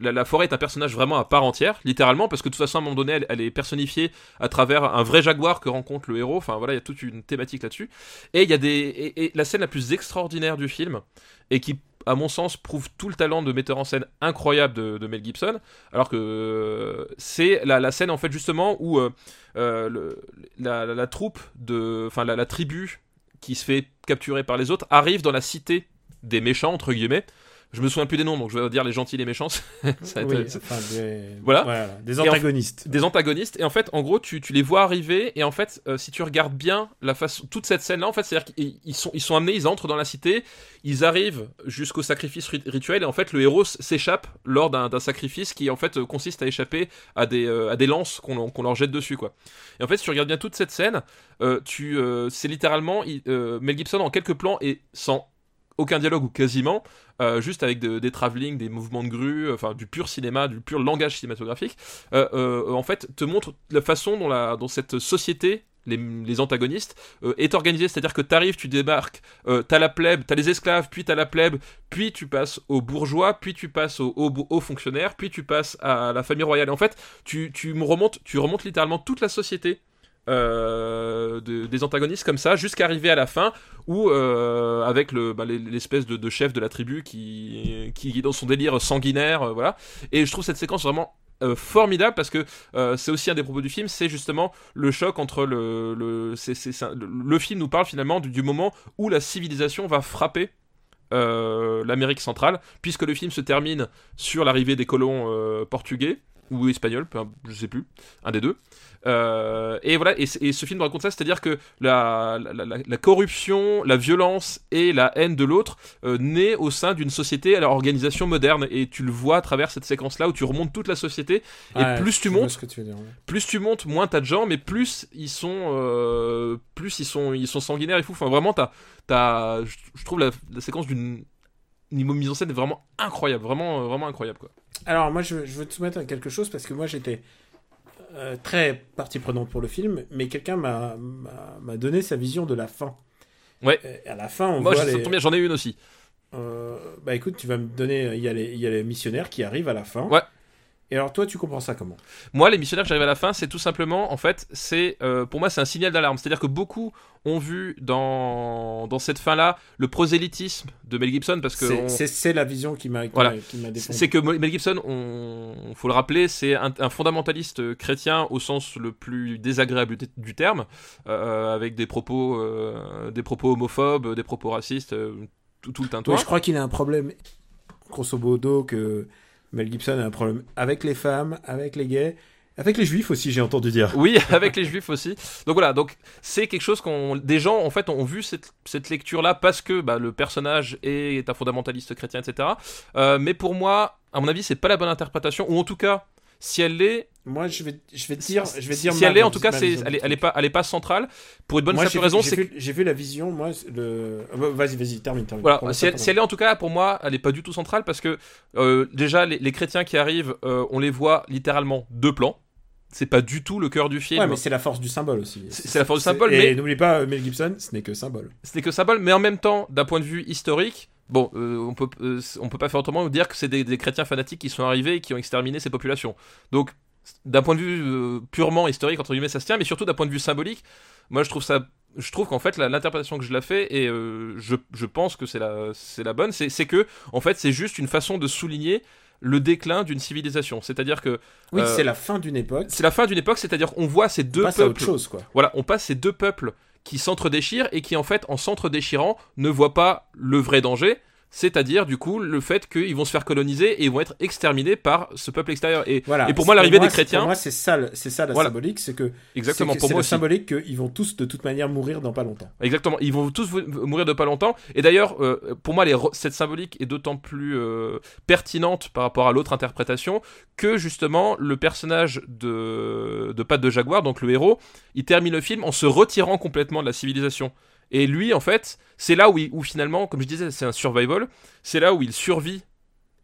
la, 0.00 0.24
forêt 0.24 0.46
est 0.46 0.52
un 0.52 0.58
personnage 0.58 0.94
vraiment 0.94 1.16
à 1.16 1.24
part 1.24 1.44
entière, 1.44 1.80
littéralement, 1.84 2.28
parce 2.28 2.42
que 2.42 2.48
de 2.48 2.54
toute 2.54 2.64
façon, 2.64 2.78
à 2.78 2.80
un 2.80 2.84
moment 2.84 2.96
donné, 2.96 3.20
elle, 3.28 3.40
est 3.40 3.50
personnifiée 3.50 4.12
à 4.40 4.48
travers 4.48 4.84
un 4.84 5.02
vrai 5.02 5.22
jaguar 5.22 5.60
que 5.60 5.68
rencontre 5.68 6.10
le 6.10 6.18
héros. 6.18 6.36
Enfin, 6.36 6.56
voilà, 6.56 6.74
il 6.74 6.76
y 6.76 6.78
a 6.78 6.82
toute 6.82 7.02
une 7.02 7.22
thématique 7.22 7.62
là-dessus. 7.62 7.90
Et 8.32 8.42
il 8.42 8.50
y 8.50 8.54
a 8.54 8.58
des, 8.58 9.12
et, 9.16 9.32
la 9.34 9.44
scène 9.44 9.60
la 9.60 9.66
plus 9.66 9.92
extraordinaire 9.92 10.56
du 10.56 10.68
film, 10.68 11.00
et 11.50 11.60
qui, 11.60 11.80
à 12.06 12.14
mon 12.14 12.28
sens, 12.28 12.56
prouve 12.56 12.88
tout 12.96 13.08
le 13.08 13.14
talent 13.14 13.42
de 13.42 13.52
metteur 13.52 13.78
en 13.78 13.84
scène 13.84 14.04
incroyable 14.20 14.74
de, 14.74 15.06
Mel 15.06 15.24
Gibson, 15.24 15.60
alors 15.92 16.08
que 16.08 16.16
euh, 16.16 17.04
c'est 17.18 17.62
la, 17.64 17.90
scène, 17.90 18.10
en 18.10 18.18
fait, 18.18 18.32
justement, 18.32 18.76
où 18.80 18.98
euh, 18.98 19.10
euh, 19.56 20.14
la, 20.58 21.06
troupe 21.06 21.40
de, 21.56 22.04
enfin, 22.06 22.24
la 22.24 22.46
tribu 22.46 23.00
qui 23.40 23.54
se 23.54 23.64
fait 23.64 23.86
capturer 24.06 24.44
par 24.44 24.56
les 24.56 24.70
autres 24.70 24.86
arrive 24.90 25.22
dans 25.22 25.32
la 25.32 25.40
cité 25.40 25.86
des 26.22 26.40
méchants, 26.40 26.72
entre 26.72 26.92
guillemets. 26.92 27.24
Je 27.74 27.82
me 27.82 27.88
souviens 27.88 28.06
plus 28.06 28.16
des 28.16 28.24
noms, 28.24 28.38
donc 28.38 28.50
je 28.50 28.58
vais 28.58 28.70
dire 28.70 28.82
les 28.82 28.92
gentils 28.92 29.16
et 29.16 29.18
les 29.18 29.26
méchants. 29.26 29.48
Ça 29.50 29.60
va 29.82 30.22
être- 30.22 30.26
Oui, 30.26 30.44
enfin, 30.56 30.76
des... 30.90 31.20
Voilà. 31.42 31.64
Des 32.02 32.18
en- 32.18 32.24
antagonistes. 32.30 32.88
des 32.88 33.04
antagonistes 33.04 33.60
et 33.60 33.64
en 33.64 33.68
fait 33.70 33.90
en 33.92 34.00
gros 34.02 34.18
tu, 34.18 34.40
tu 34.40 34.52
les 34.54 34.62
vois 34.62 34.82
arriver 34.82 35.38
et 35.38 35.44
en 35.44 35.50
fait 35.50 35.82
euh, 35.86 35.98
si 35.98 36.10
tu 36.10 36.22
regardes 36.22 36.54
bien 36.54 36.88
la 37.02 37.14
façon 37.14 37.46
toute 37.46 37.66
cette 37.66 37.82
scène 37.82 38.00
là 38.00 38.08
en 38.08 38.12
fait 38.14 38.22
c'est 38.22 38.36
à 38.36 38.40
dire 38.40 38.54
qu'ils 38.54 38.78
ils 38.84 38.94
sont 38.94 39.10
ils 39.12 39.20
sont 39.20 39.36
amenés 39.36 39.54
ils 39.54 39.68
entrent 39.68 39.86
dans 39.86 39.96
la 39.96 40.06
cité 40.06 40.44
ils 40.82 41.04
arrivent 41.04 41.48
jusqu'au 41.66 42.02
sacrifice 42.02 42.48
rit- 42.48 42.62
rituel 42.66 43.02
et 43.02 43.06
en 43.06 43.12
fait 43.12 43.32
le 43.34 43.42
héros 43.42 43.64
s'échappe 43.64 44.26
lors 44.46 44.70
d'un 44.70 44.88
sacrifice 45.00 45.52
qui 45.52 45.68
en 45.68 45.76
fait 45.76 45.98
euh, 45.98 46.06
consiste 46.06 46.40
à 46.42 46.46
échapper 46.46 46.88
à 47.16 47.26
des 47.26 47.44
euh, 47.46 47.70
à 47.70 47.76
des 47.76 47.86
lances 47.86 48.20
qu'on 48.20 48.62
leur 48.62 48.74
jette 48.76 48.90
dessus 48.90 49.16
quoi 49.18 49.34
et 49.78 49.84
en 49.84 49.86
fait 49.86 49.98
si 49.98 50.04
tu 50.04 50.10
regardes 50.10 50.28
bien 50.28 50.38
toute 50.38 50.54
cette 50.54 50.70
scène 50.70 51.02
euh, 51.42 51.60
tu 51.64 51.98
euh, 51.98 52.30
c'est 52.30 52.48
littéralement 52.48 53.04
il- 53.04 53.20
euh, 53.28 53.58
Mel 53.60 53.76
Gibson 53.76 53.98
en 54.00 54.08
quelques 54.10 54.34
plans 54.34 54.56
et 54.62 54.80
sans 54.94 55.28
aucun 55.78 55.98
dialogue 55.98 56.24
ou 56.24 56.28
quasiment, 56.28 56.82
euh, 57.22 57.40
juste 57.40 57.62
avec 57.62 57.78
de- 57.78 57.98
des 57.98 58.10
travelling, 58.10 58.58
des 58.58 58.68
mouvements 58.68 59.02
de 59.02 59.08
grue, 59.08 59.46
euh, 59.48 59.54
enfin 59.54 59.74
du 59.74 59.86
pur 59.86 60.08
cinéma, 60.08 60.48
du 60.48 60.60
pur 60.60 60.78
langage 60.80 61.18
cinématographique, 61.18 61.76
euh, 62.12 62.70
en 62.72 62.82
fait 62.82 63.08
te 63.16 63.24
montre 63.24 63.54
la 63.70 63.80
façon 63.80 64.18
dont, 64.18 64.28
la, 64.28 64.56
dont 64.56 64.68
cette 64.68 64.98
société, 64.98 65.64
les, 65.86 66.40
antagonistes, 66.40 67.00
est 67.38 67.54
organisée. 67.54 67.88
C'est-à-dire 67.88 68.12
que 68.12 68.20
t'arrives, 68.20 68.56
tu 68.56 68.68
débarques, 68.68 69.22
euh, 69.46 69.62
t'as 69.62 69.78
la 69.78 69.88
plèbe, 69.88 70.22
t'as 70.26 70.34
les 70.34 70.50
esclaves, 70.50 70.88
puis 70.90 71.04
t'as 71.04 71.14
la 71.14 71.24
plèbe, 71.24 71.56
puis 71.88 72.12
tu 72.12 72.26
passes 72.26 72.60
aux 72.68 72.82
bourgeois, 72.82 73.40
puis 73.40 73.54
tu 73.54 73.70
passes 73.70 73.98
aux, 74.00 74.12
aux, 74.16 74.60
fonctionnaires, 74.60 75.14
puis 75.16 75.30
tu 75.30 75.44
passes 75.44 75.78
à 75.80 76.12
la 76.12 76.22
famille 76.22 76.44
royale. 76.44 76.68
Et 76.68 76.70
en 76.70 76.76
fait, 76.76 76.96
tu, 77.24 77.50
tu 77.54 77.72
remontes, 77.80 78.18
tu 78.24 78.38
remontes 78.38 78.64
littéralement 78.64 78.98
toute 78.98 79.20
la 79.20 79.28
société 79.30 79.80
euh, 80.28 81.40
de- 81.40 81.66
des 81.66 81.84
antagonistes 81.84 82.24
comme 82.24 82.38
ça 82.38 82.54
jusqu'à 82.54 82.84
arriver 82.84 83.10
à 83.10 83.14
la 83.14 83.26
fin 83.26 83.52
où 83.86 84.10
euh, 84.10 84.84
avec 84.84 85.14
bah, 85.14 85.44
les- 85.44 85.58
l'espèce 85.58 86.06
de, 86.06 86.30
chef 86.30 86.52
de 86.52 86.60
la 86.60 86.68
tribu 86.68 87.02
qui 87.02 87.92
est 88.04 88.22
dans 88.22 88.32
son 88.32 88.46
délire 88.46 88.80
sanguinaire 88.80 89.42
euh, 89.42 89.52
voilà. 89.52 89.76
Et 90.12 90.26
je 90.26 90.32
trouve 90.32 90.44
cette 90.44 90.56
séquence 90.56 90.82
vraiment 90.82 91.14
formidable 91.54 92.14
parce 92.16 92.30
que 92.30 92.44
c'est 92.96 93.12
aussi 93.12 93.30
un 93.30 93.34
des 93.34 93.44
propos 93.44 93.60
du 93.60 93.68
film 93.68 93.86
c'est 93.86 94.08
justement 94.08 94.52
le 94.74 94.90
choc 94.90 95.20
entre 95.20 95.46
le 95.46 95.94
le 95.94 96.34
le, 96.34 97.38
film 97.38 97.60
nous 97.60 97.68
parle 97.68 97.86
finalement 97.86 98.18
du, 98.18 98.42
moment 98.42 98.74
où 98.98 99.08
la 99.08 99.20
civilisation 99.20 99.86
va 99.86 100.00
frapper 100.00 100.50
l'Amérique 101.12 102.18
centrale 102.18 102.58
puisque 102.82 103.04
le 103.04 103.14
film 103.14 103.30
se 103.30 103.40
termine 103.40 103.86
sur 104.16 104.44
l'arrivée 104.44 104.74
des 104.74 104.84
colons 104.84 105.64
portugais 105.70 106.18
ou 106.50 106.68
espagnols, 106.68 107.06
peu 107.06 107.20
je 107.48 107.52
sais 107.54 107.68
plus, 107.68 107.84
un 108.24 108.30
des 108.30 108.40
deux. 108.40 108.56
Euh, 109.06 109.78
et 109.84 109.96
voilà, 109.96 110.18
et, 110.18 110.26
ce 110.26 110.66
film 110.66 110.80
raconte 110.80 111.02
ça, 111.02 111.10
c'est-à-dire 111.10 111.40
que 111.40 111.58
la, 111.80 112.38
la, 112.42 112.64
la- 112.64 112.78
la 112.84 112.96
corruption, 112.96 113.84
la 113.84 113.96
violence 113.96 114.60
et 114.72 114.92
la 114.92 115.12
haine 115.16 115.36
de 115.36 115.44
l'autre 115.44 115.76
euh, 116.04 116.18
naît 116.18 116.56
au 116.56 116.70
sein 116.70 116.94
d'une 116.94 117.08
société 117.10 117.54
à 117.56 117.60
leur 117.60 117.70
organisation 117.70 118.26
moderne, 118.26 118.66
et 118.70 118.88
tu 118.88 119.04
le 119.04 119.12
vois 119.12 119.36
à 119.36 119.40
travers 119.40 119.70
cette 119.70 119.84
séquence-là 119.84 120.28
où 120.28 120.32
tu 120.32 120.42
remontes 120.44 120.72
toute 120.72 120.88
la 120.88 120.96
société, 120.96 121.42
et 121.76 121.78
Ouais, 121.78 122.00
plus 122.00 122.20
tu 122.20 122.28
montes, 122.28 122.58
tu 122.68 122.80
veux 122.80 122.86
dire, 122.86 122.96
ouais. 122.96 123.04
plus 123.26 123.46
tu 123.46 123.60
montes, 123.60 123.86
moins 123.86 124.08
t'as 124.08 124.20
de 124.20 124.26
gens, 124.26 124.46
mais 124.46 124.58
plus 124.58 125.06
ils 125.12 125.28
sont, 125.30 125.54
euh, 125.72 126.56
plus 126.74 126.98
ils 126.98 127.04
sont, 127.04 127.32
ils 127.34 127.46
sont 127.46 127.60
sanguinaires 127.60 127.98
et 127.98 128.02
fous. 128.02 128.12
Enfin, 128.12 128.28
vraiment, 128.28 128.52
t'as, 128.52 128.72
t'as, 129.06 129.62
je 129.64 130.04
trouve 130.04 130.18
la 130.18 130.30
séquence 130.60 130.86
d'une 130.88 131.24
niveau 131.92 132.14
mise 132.14 132.30
en 132.30 132.34
scène 132.34 132.50
est 132.50 132.54
vraiment 132.54 132.86
incroyable, 132.98 133.44
vraiment, 133.44 133.80
euh, 133.82 133.86
vraiment 133.88 134.06
incroyable 134.08 134.38
quoi. 134.38 134.50
Alors, 134.86 135.10
moi, 135.10 135.22
je, 135.22 135.44
je 135.44 135.52
veux 135.58 135.66
te 135.66 135.74
soumettre 135.74 135.98
à 135.98 136.04
quelque 136.04 136.30
chose 136.30 136.48
parce 136.48 136.64
que 136.66 136.72
moi, 136.74 136.86
j'étais 136.86 137.20
euh, 138.14 138.36
très 138.42 138.84
partie 138.96 139.18
prenante 139.18 139.48
pour 139.48 139.60
le 139.60 139.68
film, 139.68 140.04
mais 140.10 140.28
quelqu'un 140.28 140.56
m'a- 140.56 140.96
donné 141.76 142.00
sa 142.02 142.16
vision 142.16 142.46
de 142.46 142.54
la 142.54 142.68
fin. 142.68 142.94
Ouais. 143.62 143.80
Et 144.04 144.08
à 144.08 144.14
la 144.14 144.28
fin, 144.28 144.48
on 144.48 144.60
Moi, 144.60 144.72
voit 144.74 144.76
ça 144.76 144.86
les... 144.86 145.02
tombe 145.02 145.10
bien, 145.10 145.18
j'en 145.20 145.32
ai 145.32 145.38
une 145.38 145.52
aussi. 145.52 145.76
Euh, 146.34 146.76
bah 147.02 147.14
écoute, 147.14 147.36
tu 147.36 147.46
vas 147.46 147.56
me 147.56 147.66
donner. 147.66 148.14
Il 148.14 148.22
y, 148.22 148.28
a 148.28 148.32
les, 148.32 148.52
il 148.52 148.60
y 148.60 148.66
a 148.66 148.70
les 148.70 148.84
missionnaires 148.84 149.30
qui 149.30 149.42
arrivent 149.42 149.68
à 149.68 149.72
la 149.72 149.84
fin. 149.84 150.02
Ouais. 150.02 150.20
Et 150.90 150.96
alors, 150.96 151.12
toi, 151.12 151.26
tu 151.26 151.36
comprends 151.36 151.60
ça 151.60 151.74
comment? 151.74 151.98
Moi, 152.32 152.48
les 152.48 152.56
missionnaires 152.56 152.86
j'arrive 152.86 153.02
à 153.02 153.06
la 153.06 153.14
fin, 153.14 153.34
c'est 153.34 153.46
tout 153.48 153.58
simplement, 153.58 154.10
en 154.10 154.16
fait, 154.16 154.46
c'est 154.52 154.96
euh, 155.02 155.26
pour 155.26 155.38
moi, 155.38 155.50
c'est 155.50 155.60
un 155.60 155.66
signal 155.66 155.92
d'alarme. 155.92 156.16
C'est-à-dire 156.16 156.40
que 156.40 156.46
beaucoup 156.46 156.92
ont 157.26 157.38
vu 157.38 157.76
dans, 157.80 158.86
dans 158.86 158.98
cette 158.98 159.18
fin-là 159.18 159.58
le 159.76 159.88
prosélytisme 159.88 160.70
de 160.84 160.96
Mel 160.96 161.10
Gibson, 161.10 161.40
parce 161.42 161.56
que 161.56 161.66
C'est 161.88 162.30
on- 162.30 162.34
la 162.34 162.44
vision 162.44 162.74
qui 162.74 162.88
m'a 162.88 163.06
Voilà. 163.08 163.34
c'est 163.76 164.08
que 164.08 164.16
Mel 164.16 164.50
Gibson, 164.50 164.80
on 164.84 165.74
faut 165.74 165.88
le 165.88 165.94
rappeler, 165.94 166.26
c'est 166.26 166.54
un, 166.54 166.72
un 166.78 166.88
fondamentaliste 166.90 167.74
chrétien 167.76 168.26
au 168.30 168.40
sens 168.40 168.76
le 168.76 168.92
plus 168.92 169.38
désagréable 169.38 169.98
du- 170.16 170.34
terme, 170.34 170.64
euh, 171.06 171.54
avec 171.54 171.74
des 171.74 171.86
propos, 171.86 172.40
euh, 172.40 173.10
des 173.10 173.22
propos 173.22 173.52
homophobes, 173.52 174.14
des 174.14 174.22
propos 174.22 174.50
racistes, 174.50 174.94
euh, 174.94 175.12
tout, 175.60 175.72
tout 175.72 175.82
le 175.82 175.88
tintouin. 175.90 176.16
Je 176.16 176.24
crois 176.24 176.40
qu'il 176.40 176.56
a 176.56 176.62
un 176.62 176.68
problème, 176.68 177.12
grosso 177.90 178.16
modo, 178.16 178.64
que 178.64 179.06
Mel 179.52 179.70
Gibson 179.70 179.98
a 179.98 180.04
un 180.04 180.10
problème 180.10 180.42
avec 180.56 180.84
les 180.84 180.94
femmes, 180.94 181.38
avec 181.44 181.76
les 181.76 181.86
gays, 181.86 182.16
avec 182.58 182.76
les 182.76 182.84
juifs 182.84 183.10
aussi, 183.12 183.30
j'ai 183.30 183.40
entendu 183.40 183.70
dire. 183.70 183.92
Oui, 183.94 184.18
avec 184.30 184.56
les 184.56 184.64
juifs 184.64 184.90
aussi. 184.90 185.14
Donc 185.46 185.54
voilà, 185.54 185.72
donc 185.72 185.96
c'est 186.22 186.48
quelque 186.48 186.60
chose 186.60 186.80
qu'on, 186.80 187.16
des 187.16 187.38
gens 187.38 187.58
en 187.62 187.70
fait 187.70 187.88
ont 187.88 188.04
vu 188.04 188.22
cette, 188.22 188.52
cette 188.64 188.90
lecture-là 188.90 189.34
parce 189.34 189.62
que 189.62 189.80
bah, 189.80 189.98
le 189.98 190.12
personnage 190.12 190.76
est 190.82 191.30
un 191.30 191.34
fondamentaliste 191.34 191.94
chrétien, 191.94 192.20
etc. 192.20 192.48
Euh, 192.96 193.18
mais 193.20 193.32
pour 193.32 193.54
moi, 193.54 194.00
à 194.12 194.20
mon 194.20 194.26
avis, 194.26 194.42
c'est 194.42 194.56
pas 194.56 194.68
la 194.68 194.76
bonne 194.76 194.88
interprétation, 194.88 195.46
ou 195.48 195.56
en 195.58 195.64
tout 195.64 195.76
cas, 195.76 196.06
si 196.40 196.62
elle 196.62 196.76
l'est, 196.76 197.08
Moi, 197.24 197.48
je 197.48 197.62
vais, 197.64 197.80
je 197.92 198.06
vais 198.06 198.16
te 198.16 198.24
dire, 198.24 198.44
je 198.46 198.68
vais 198.68 198.74
te 198.74 198.80
dire. 198.80 198.92
si 198.92 199.00
ma- 199.02 199.10
elle 199.10 199.16
est, 199.18 199.22
en 199.22 199.30
tout 199.30 199.40
cas, 199.40 199.52
c'est, 199.52 199.72
elle, 199.84 199.96
est, 199.96 200.00
elle 200.02 200.12
est 200.12 200.16
pas, 200.16 200.32
elle 200.36 200.44
est 200.44 200.50
pas 200.50 200.62
centrale. 200.62 201.08
Pour 201.46 201.58
une 201.58 201.64
bonne 201.64 201.74
Moi, 201.74 201.84
simple 201.84 201.92
j'ai 201.94 201.98
raison, 202.00 202.22
c'est 202.22 202.36
que 202.36 202.48
j'ai 202.56 202.72
vu 202.72 202.84
la 202.84 202.92
vision, 202.92 203.30
moi, 203.30 203.50
le. 203.74 204.22
Bah, 204.36 204.48
vas-y, 204.54 204.76
vas-y, 204.76 205.00
termine, 205.00 205.26
termine. 205.26 205.42
Voilà, 205.42 205.72
si 205.72 205.84
elle, 205.84 205.92
pardon. 205.92 206.02
si 206.04 206.10
elle 206.10 206.16
est 206.18 206.20
en 206.20 206.26
tout 206.28 206.36
cas, 206.36 206.56
pour 206.56 206.70
moi, 206.70 206.98
elle 207.02 207.14
est 207.14 207.18
pas 207.18 207.32
du 207.32 207.42
tout 207.42 207.52
centrale 207.52 207.84
parce 207.84 208.00
que 208.00 208.18
euh, 208.56 208.86
déjà, 208.92 209.26
les, 209.26 209.38
les 209.38 209.52
chrétiens 209.52 209.84
qui 209.84 209.96
arrivent, 209.98 210.34
euh, 210.44 210.64
on 210.70 210.78
les 210.78 210.90
voit 210.90 211.24
littéralement 211.28 211.86
deux 211.90 212.14
plans. 212.14 212.38
c'est 212.90 213.04
pas 213.06 213.20
du 213.20 213.42
tout 213.44 213.60
le 213.60 213.68
cœur 213.68 213.88
du 213.90 214.00
film. 214.00 214.20
Ouais, 214.20 214.26
mais 214.26 214.36
c'est 214.36 214.48
la 214.48 214.58
force 214.58 214.80
du 214.80 214.88
symbole 214.88 215.18
aussi. 215.20 215.44
C'est- 215.50 215.78
la 215.78 215.84
force 215.84 216.00
du 216.00 216.04
symbole, 216.04 216.32
Et 216.32 216.38
mais- 216.38 216.54
n'oublie 216.54 216.76
pas, 216.76 217.04
Mel 217.04 217.22
Gibson, 217.22 217.54
ce 217.58 217.74
n'est 217.74 217.82
que 217.82 217.92
symbole. 217.92 218.30
C'était 218.42 218.62
que 218.62 218.70
symbole, 218.70 219.00
mais 219.00 219.12
en 219.12 219.18
même 219.18 219.36
temps, 219.38 219.66
d'un 219.70 219.84
point 219.84 220.00
de 220.00 220.04
vue 220.06 220.24
historique, 220.26 220.88
bon, 221.08 221.30
euh, 221.34 221.56
on 221.58 221.74
peut, 221.74 221.88
euh, 222.00 222.20
on 222.40 222.48
peut 222.48 222.58
pas 222.58 222.68
faire 222.68 222.80
autrement 222.80 223.08
dire 223.08 223.28
que 223.28 223.36
c'est 223.36 223.48
des, 223.48 223.64
des 223.64 223.78
chrétiens 223.78 224.04
fanatiques 224.04 224.40
qui 224.40 224.50
sont 224.50 224.64
arrivés 224.64 224.96
et 224.96 225.00
qui 225.00 225.14
ont 225.14 225.16
exterminé 225.16 225.60
ces 225.60 225.70
populations. 225.70 226.14
Donc, 226.52 226.70
d'un 227.24 227.42
point 227.42 227.54
de 227.54 227.60
vue 227.60 227.82
euh, 227.82 228.20
purement 228.30 228.68
historique, 228.68 229.00
entre 229.00 229.12
guillemets, 229.12 229.28
ça 229.28 229.40
se 229.40 229.46
tient, 229.46 229.56
mais 229.56 229.64
surtout 229.64 229.84
d'un 229.84 229.94
point 229.94 230.06
de 230.06 230.10
vue 230.10 230.18
symbolique, 230.18 230.62
moi 231.10 231.22
je 231.22 231.30
trouve 231.30 231.42
ça. 231.42 231.66
Je 231.96 232.12
trouve 232.12 232.28
qu'en 232.28 232.38
fait, 232.38 232.58
l'interprétation 232.58 233.18
que 233.18 233.24
je 233.24 233.32
la 233.32 233.40
fais, 233.40 233.74
et 233.74 233.86
je, 233.88 234.56
je 234.74 234.86
pense 234.86 235.16
que 235.16 235.24
c'est 235.24 235.38
la, 235.38 235.70
c'est 235.72 236.04
la 236.04 236.12
bonne, 236.12 236.32
c'est 236.32 236.66
que, 236.66 236.86
en 237.14 237.20
fait, 237.22 237.38
c'est 237.38 237.50
juste 237.50 237.78
une 237.78 237.88
façon 237.88 238.18
de 238.18 238.26
souligner 238.26 238.82
le 239.20 239.40
déclin 239.40 239.82
d'une 239.84 239.98
civilisation. 239.98 240.60
C'est-à-dire 240.60 241.00
que 241.00 241.18
Oui, 241.52 241.62
c'est 241.66 241.82
la 241.82 241.94
fin 241.94 242.18
d'une 242.18 242.36
époque. 242.36 242.66
c'est 242.68 242.82
la 242.82 242.90
fin 242.92 243.06
d'une 243.06 243.18
époque, 243.18 243.38
c'est-à-dire 243.38 243.72
qu'on 243.72 243.86
voit 243.86 244.08
ces 244.10 244.22
On 244.22 244.26
deux 244.26 244.42
passe 244.42 244.60
à 244.60 244.64
autre 244.66 244.74
peuples 244.74 244.84
chose, 244.84 245.08
quoi. 245.08 245.20
voilà, 245.32 245.50
on 245.54 245.62
passe 245.64 245.84
ces 245.84 245.94
deux 245.96 246.12
peuples 246.12 246.52
qui 246.84 246.98
s'entre-déchirent 246.98 247.68
et 247.72 247.82
qui, 247.82 247.96
en 247.96 248.02
fait, 248.02 248.24
en 248.28 248.36
s'entre-déchirant, 248.36 249.18
ne 249.36 249.48
voient 249.48 249.74
pas 249.74 250.08
le 250.14 250.38
vrai 250.38 250.60
danger, 250.60 250.98
c'est-à-dire, 251.30 251.84
du 251.86 251.96
coup, 251.98 252.18
le 252.18 252.40
fait 252.40 252.68
qu'ils 252.68 252.96
vont 252.96 253.04
se 253.04 253.10
faire 253.10 253.24
coloniser 253.24 253.72
et 253.72 253.84
ils 253.84 253.90
vont 253.90 254.00
être 254.00 254.14
exterminés 254.20 254.76
par 254.76 255.08
ce 255.14 255.30
peuple 255.30 255.50
extérieur. 255.50 255.86
Et, 255.86 256.02
Voilà. 256.06 256.28
et 256.30 256.34
pour 256.34 256.46
moi, 256.46 256.54
l'arrivée 256.54 256.78
des 256.78 256.88
chrétiens, 256.88 257.20
Pour 257.20 257.28
moi, 257.28 257.34
c'est 257.34 257.50
ça, 257.50 257.78
c'est 257.92 258.10
ça 258.10 258.26
la 258.26 258.32
Voilà. 258.32 258.48
symbolique, 258.48 258.78
c'est 258.78 258.94
que 258.94 259.12
exactement, 259.36 259.72
c'est 259.72 259.78
que 259.78 259.80
pour 259.82 259.90
moi 259.92 260.02
symbolique 260.02 260.46
qu'ils 260.46 260.76
vont 260.76 260.88
tous 260.88 261.16
de 261.16 261.24
toute 261.24 261.44
manière 261.44 261.68
mourir 261.68 262.00
dans 262.00 262.12
pas 262.12 262.24
longtemps. 262.24 262.50
Exactement, 262.60 262.98
ils 263.00 263.12
vont 263.12 263.30
tous 263.30 263.52
mourir 263.52 264.04
de 264.06 264.12
pas 264.12 264.24
longtemps. 264.24 264.56
Et 264.74 264.82
d'ailleurs, 264.82 265.22
euh, 265.22 265.56
pour 265.62 265.74
moi, 265.74 265.84
les 265.84 265.94
cette 266.12 266.32
symbolique 266.32 266.76
est 266.80 266.86
d'autant 266.86 267.16
plus 267.16 267.56
euh, 267.56 267.98
pertinente 268.26 268.88
par 268.88 269.02
rapport 269.02 269.28
à 269.28 269.32
l'autre 269.32 269.52
interprétation 269.52 270.22
que 270.56 270.76
justement 270.78 271.36
le 271.38 271.56
personnage 271.56 272.22
de, 272.28 273.32
de 273.36 273.42
Pat 273.42 273.60
de 273.60 273.70
Jaguar, 273.70 274.02
donc 274.02 274.22
le 274.22 274.30
héros, 274.30 274.58
il 274.94 275.04
termine 275.04 275.32
le 275.34 275.40
film 275.40 275.64
en 275.64 275.72
se 275.72 275.86
retirant 275.86 276.38
complètement 276.38 276.80
de 276.80 276.86
la 276.86 276.92
civilisation. 276.92 277.52
Et 277.90 278.06
lui, 278.06 278.34
en 278.34 278.40
fait, 278.40 278.78
c'est 278.96 279.16
là 279.16 279.30
où, 279.30 279.38
il- 279.38 279.50
où 279.52 279.62
finalement, 279.62 280.06
comme 280.06 280.20
je 280.22 280.26
disais, 280.26 280.50
c'est 280.50 280.66
un 280.66 280.72
survival, 280.72 281.28
c'est 281.62 281.80
là 281.80 281.94
où 281.94 282.02
il 282.02 282.12
survit. 282.12 282.62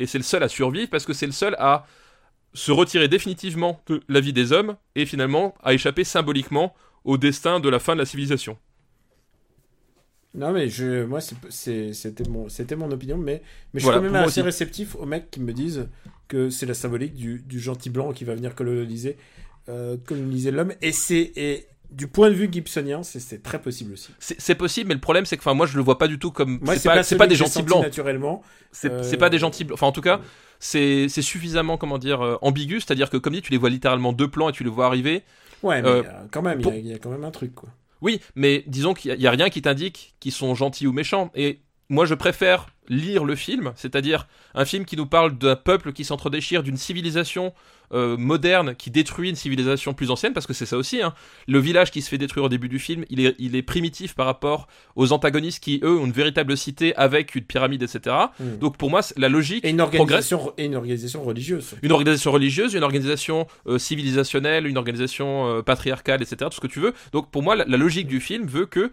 Et 0.01 0.07
c'est 0.07 0.19
le 0.19 0.25
seul 0.25 0.43
à 0.43 0.49
survivre 0.49 0.91
parce 0.91 1.07
que 1.07 1.13
c'est 1.15 1.27
le 1.27 1.33
seul 1.33 1.57
à 1.59 1.87
se 2.55 2.73
retirer 2.73 3.09
définitivement 3.09 3.81
de 3.89 4.03
la 4.09 4.21
vie 4.21 4.33
des 4.33 4.53
hommes 4.53 4.77
et 4.97 5.07
finalement 5.07 5.55
à 5.63 5.75
échapper 5.75 6.05
symboliquement 6.05 6.75
au 7.05 7.19
destin 7.19 7.61
de 7.61 7.69
la 7.69 7.79
fin 7.81 7.95
de 7.95 8.01
la 8.01 8.07
civilisation. 8.07 8.59
Non, 10.35 10.53
mais 10.53 10.69
je, 10.69 11.05
moi, 11.05 11.21
c'était 11.21 12.29
mon, 12.29 12.49
c'était 12.49 12.75
mon 12.75 12.91
opinion, 12.91 13.17
mais, 13.17 13.41
mais 13.73 13.79
je 13.79 13.85
Voilà, 13.85 13.85
suis 13.85 13.93
quand 13.93 14.01
même 14.03 14.17
assez 14.17 14.43
aussi. 14.43 14.43
réceptif 14.43 14.97
aux 14.97 15.07
mecs 15.07 15.31
qui 15.31 15.41
me 15.41 15.53
disent 15.53 15.89
que 16.27 16.51
c'est 16.51 16.67
la 16.67 16.75
symbolique 16.75 17.15
du, 17.15 17.39
du 17.41 17.61
gentil 17.61 17.89
blanc 17.89 18.13
qui 18.13 18.25
va 18.25 18.35
venir 18.35 18.57
coloniser, 18.57 19.17
euh, 19.69 19.97
coloniser 19.97 20.51
l'homme. 20.51 20.73
Et 20.83 20.91
c'est, 20.91 21.33
et 21.37 21.67
du 21.95 22.09
point 22.09 22.29
de 22.29 22.35
vue 22.35 22.49
gibsonien, 22.51 23.03
c'est, 23.03 23.43
très 23.43 23.61
possible 23.61 23.93
aussi. 23.93 24.11
C'est 24.19 24.55
possible, 24.55 24.89
mais 24.89 24.95
le 24.95 25.01
problème 25.01 25.25
c'est 25.27 25.37
que 25.37 25.43
enfin, 25.43 25.55
moi 25.55 25.67
je 25.67 25.77
le 25.77 25.83
vois 25.83 25.99
pas 25.99 26.09
du 26.09 26.19
tout 26.19 26.31
comme. 26.31 26.61
C'est 26.77 26.89
pas, 26.89 27.03
pas 27.19 27.27
des 27.27 27.37
gentils 27.37 27.63
blancs. 27.63 27.83
Naturellement. 27.83 28.43
C'est 28.73 28.91
Euh, 28.91 29.03
c'est 29.03 29.17
pas 29.17 29.31
des 29.31 29.39
gentils 29.39 29.65
blancs. 29.65 29.77
Enfin, 29.79 29.87
en 29.87 29.93
tout 29.93 30.01
cas, 30.01 30.21
c'est 30.59 31.09
suffisamment, 31.09 31.77
comment 31.77 31.99
dire, 31.99 32.21
euh, 32.23 32.37
ambigu. 32.43 32.81
C'est-à-dire 32.81 33.11
que, 33.11 33.17
comme 33.17 33.33
dit, 33.35 33.43
tu 33.43 33.53
les 33.53 33.59
vois 33.59 33.71
littéralement 33.71 34.13
deux 34.13 34.29
plans 34.29 34.49
et 34.49 34.53
tu 34.53 34.65
les 34.65 34.71
vois 34.71 34.87
arriver. 34.87 35.23
Ouais, 35.63 35.81
mais 35.83 35.89
Euh, 35.89 36.03
quand 36.31 36.43
même, 36.43 36.61
il 36.61 36.65
y 36.65 36.69
a- 36.69 36.71
pour- 36.71 36.79
il 36.81 36.87
y, 36.89 36.95
a 36.95 36.99
quand 36.99 37.11
même 37.11 37.25
un 37.25 37.31
truc, 37.31 37.55
quoi. 37.55 37.69
Oui, 38.03 38.21
mais 38.35 38.65
disons 38.67 38.93
qu'il 38.93 39.19
y 39.19 39.27
a- 39.27 39.31
a 39.31 39.33
rien 39.33 39.49
qui 39.49 39.63
t'indique 39.63 40.15
qu'ils 40.21 40.33
sont 40.33 40.55
gentils 40.55 40.87
ou 40.87 40.93
méchants. 40.93 41.31
Et 41.35 41.61
moi, 41.89 42.05
je 42.05 42.15
préfère 42.15 42.67
lire 42.89 43.25
le 43.25 43.35
film, 43.35 43.73
c'est-à-dire 43.77 44.27
un 44.55 44.65
film 44.67 44.85
qui 44.85 44.97
nous 44.97 45.07
parle 45.07 45.39
d'un 45.39 45.57
peuple 45.57 45.93
qui 45.93 46.05
s'entre-déchire, 46.05 46.63
d'une 46.63 46.77
civilisation 46.77 47.55
euh, 47.95 48.17
moderne 48.17 48.75
qui 48.75 48.91
détruit 48.91 49.31
une 49.31 49.37
civilisation 49.37 49.95
plus 49.95 50.11
ancienne, 50.11 50.33
parce 50.33 50.47
que 50.47 50.53
c'est 50.53 50.67
ça 50.67 50.77
aussi. 50.77 51.01
Hein. 51.01 51.15
Le 51.47 51.59
village 51.59 51.91
qui 51.91 52.03
se 52.03 52.09
fait 52.09 52.19
détruire 52.19 52.45
au 52.45 52.49
début 52.49 52.69
du 52.69 52.79
film, 52.79 53.05
il 53.09 53.25
est, 53.25 53.35
il 53.39 53.57
est 53.57 53.63
primitif 53.63 54.15
par 54.15 54.27
rapport 54.27 54.67
aux 54.97 55.13
antagonistes 55.13 55.63
qui, 55.63 55.81
eux, 55.83 55.99
ont 55.99 56.07
une 56.07 56.13
véritable 56.13 56.57
cité 56.57 56.95
avec 56.97 57.35
une 57.35 57.45
pyramide, 57.45 57.83
etc. 57.83 58.17
Mm. 58.39 58.59
Donc 58.59 58.77
pour 58.77 58.91
moi, 58.91 59.01
la 59.17 59.29
logique 59.29 59.65
Et 59.65 59.71
une 59.71 59.77
progresse. 59.77 60.01
organisation, 60.33 60.53
et 60.59 60.65
une 60.67 60.75
organisation 60.75 61.23
religieuse. 61.23 61.75
Une 61.83 61.93
organisation 61.93 62.33
religieuse, 62.33 62.75
une 62.75 62.83
organisation 62.83 63.47
euh, 63.67 63.79
civilisationnelle, 63.79 64.67
une 64.67 64.79
organisation 64.79 65.49
euh, 65.49 65.63
patriarcale, 65.63 66.23
etc. 66.23 66.37
Tout 66.51 66.57
ce 66.57 66.61
que 66.61 66.67
tu 66.67 66.81
veux. 66.81 66.95
Donc 67.13 67.31
pour 67.31 67.43
moi, 67.43 67.57
la, 67.57 67.65
la 67.65 67.77
logique 67.77 68.07
du 68.07 68.21
film 68.21 68.47
veut 68.47 68.67
que 68.67 68.91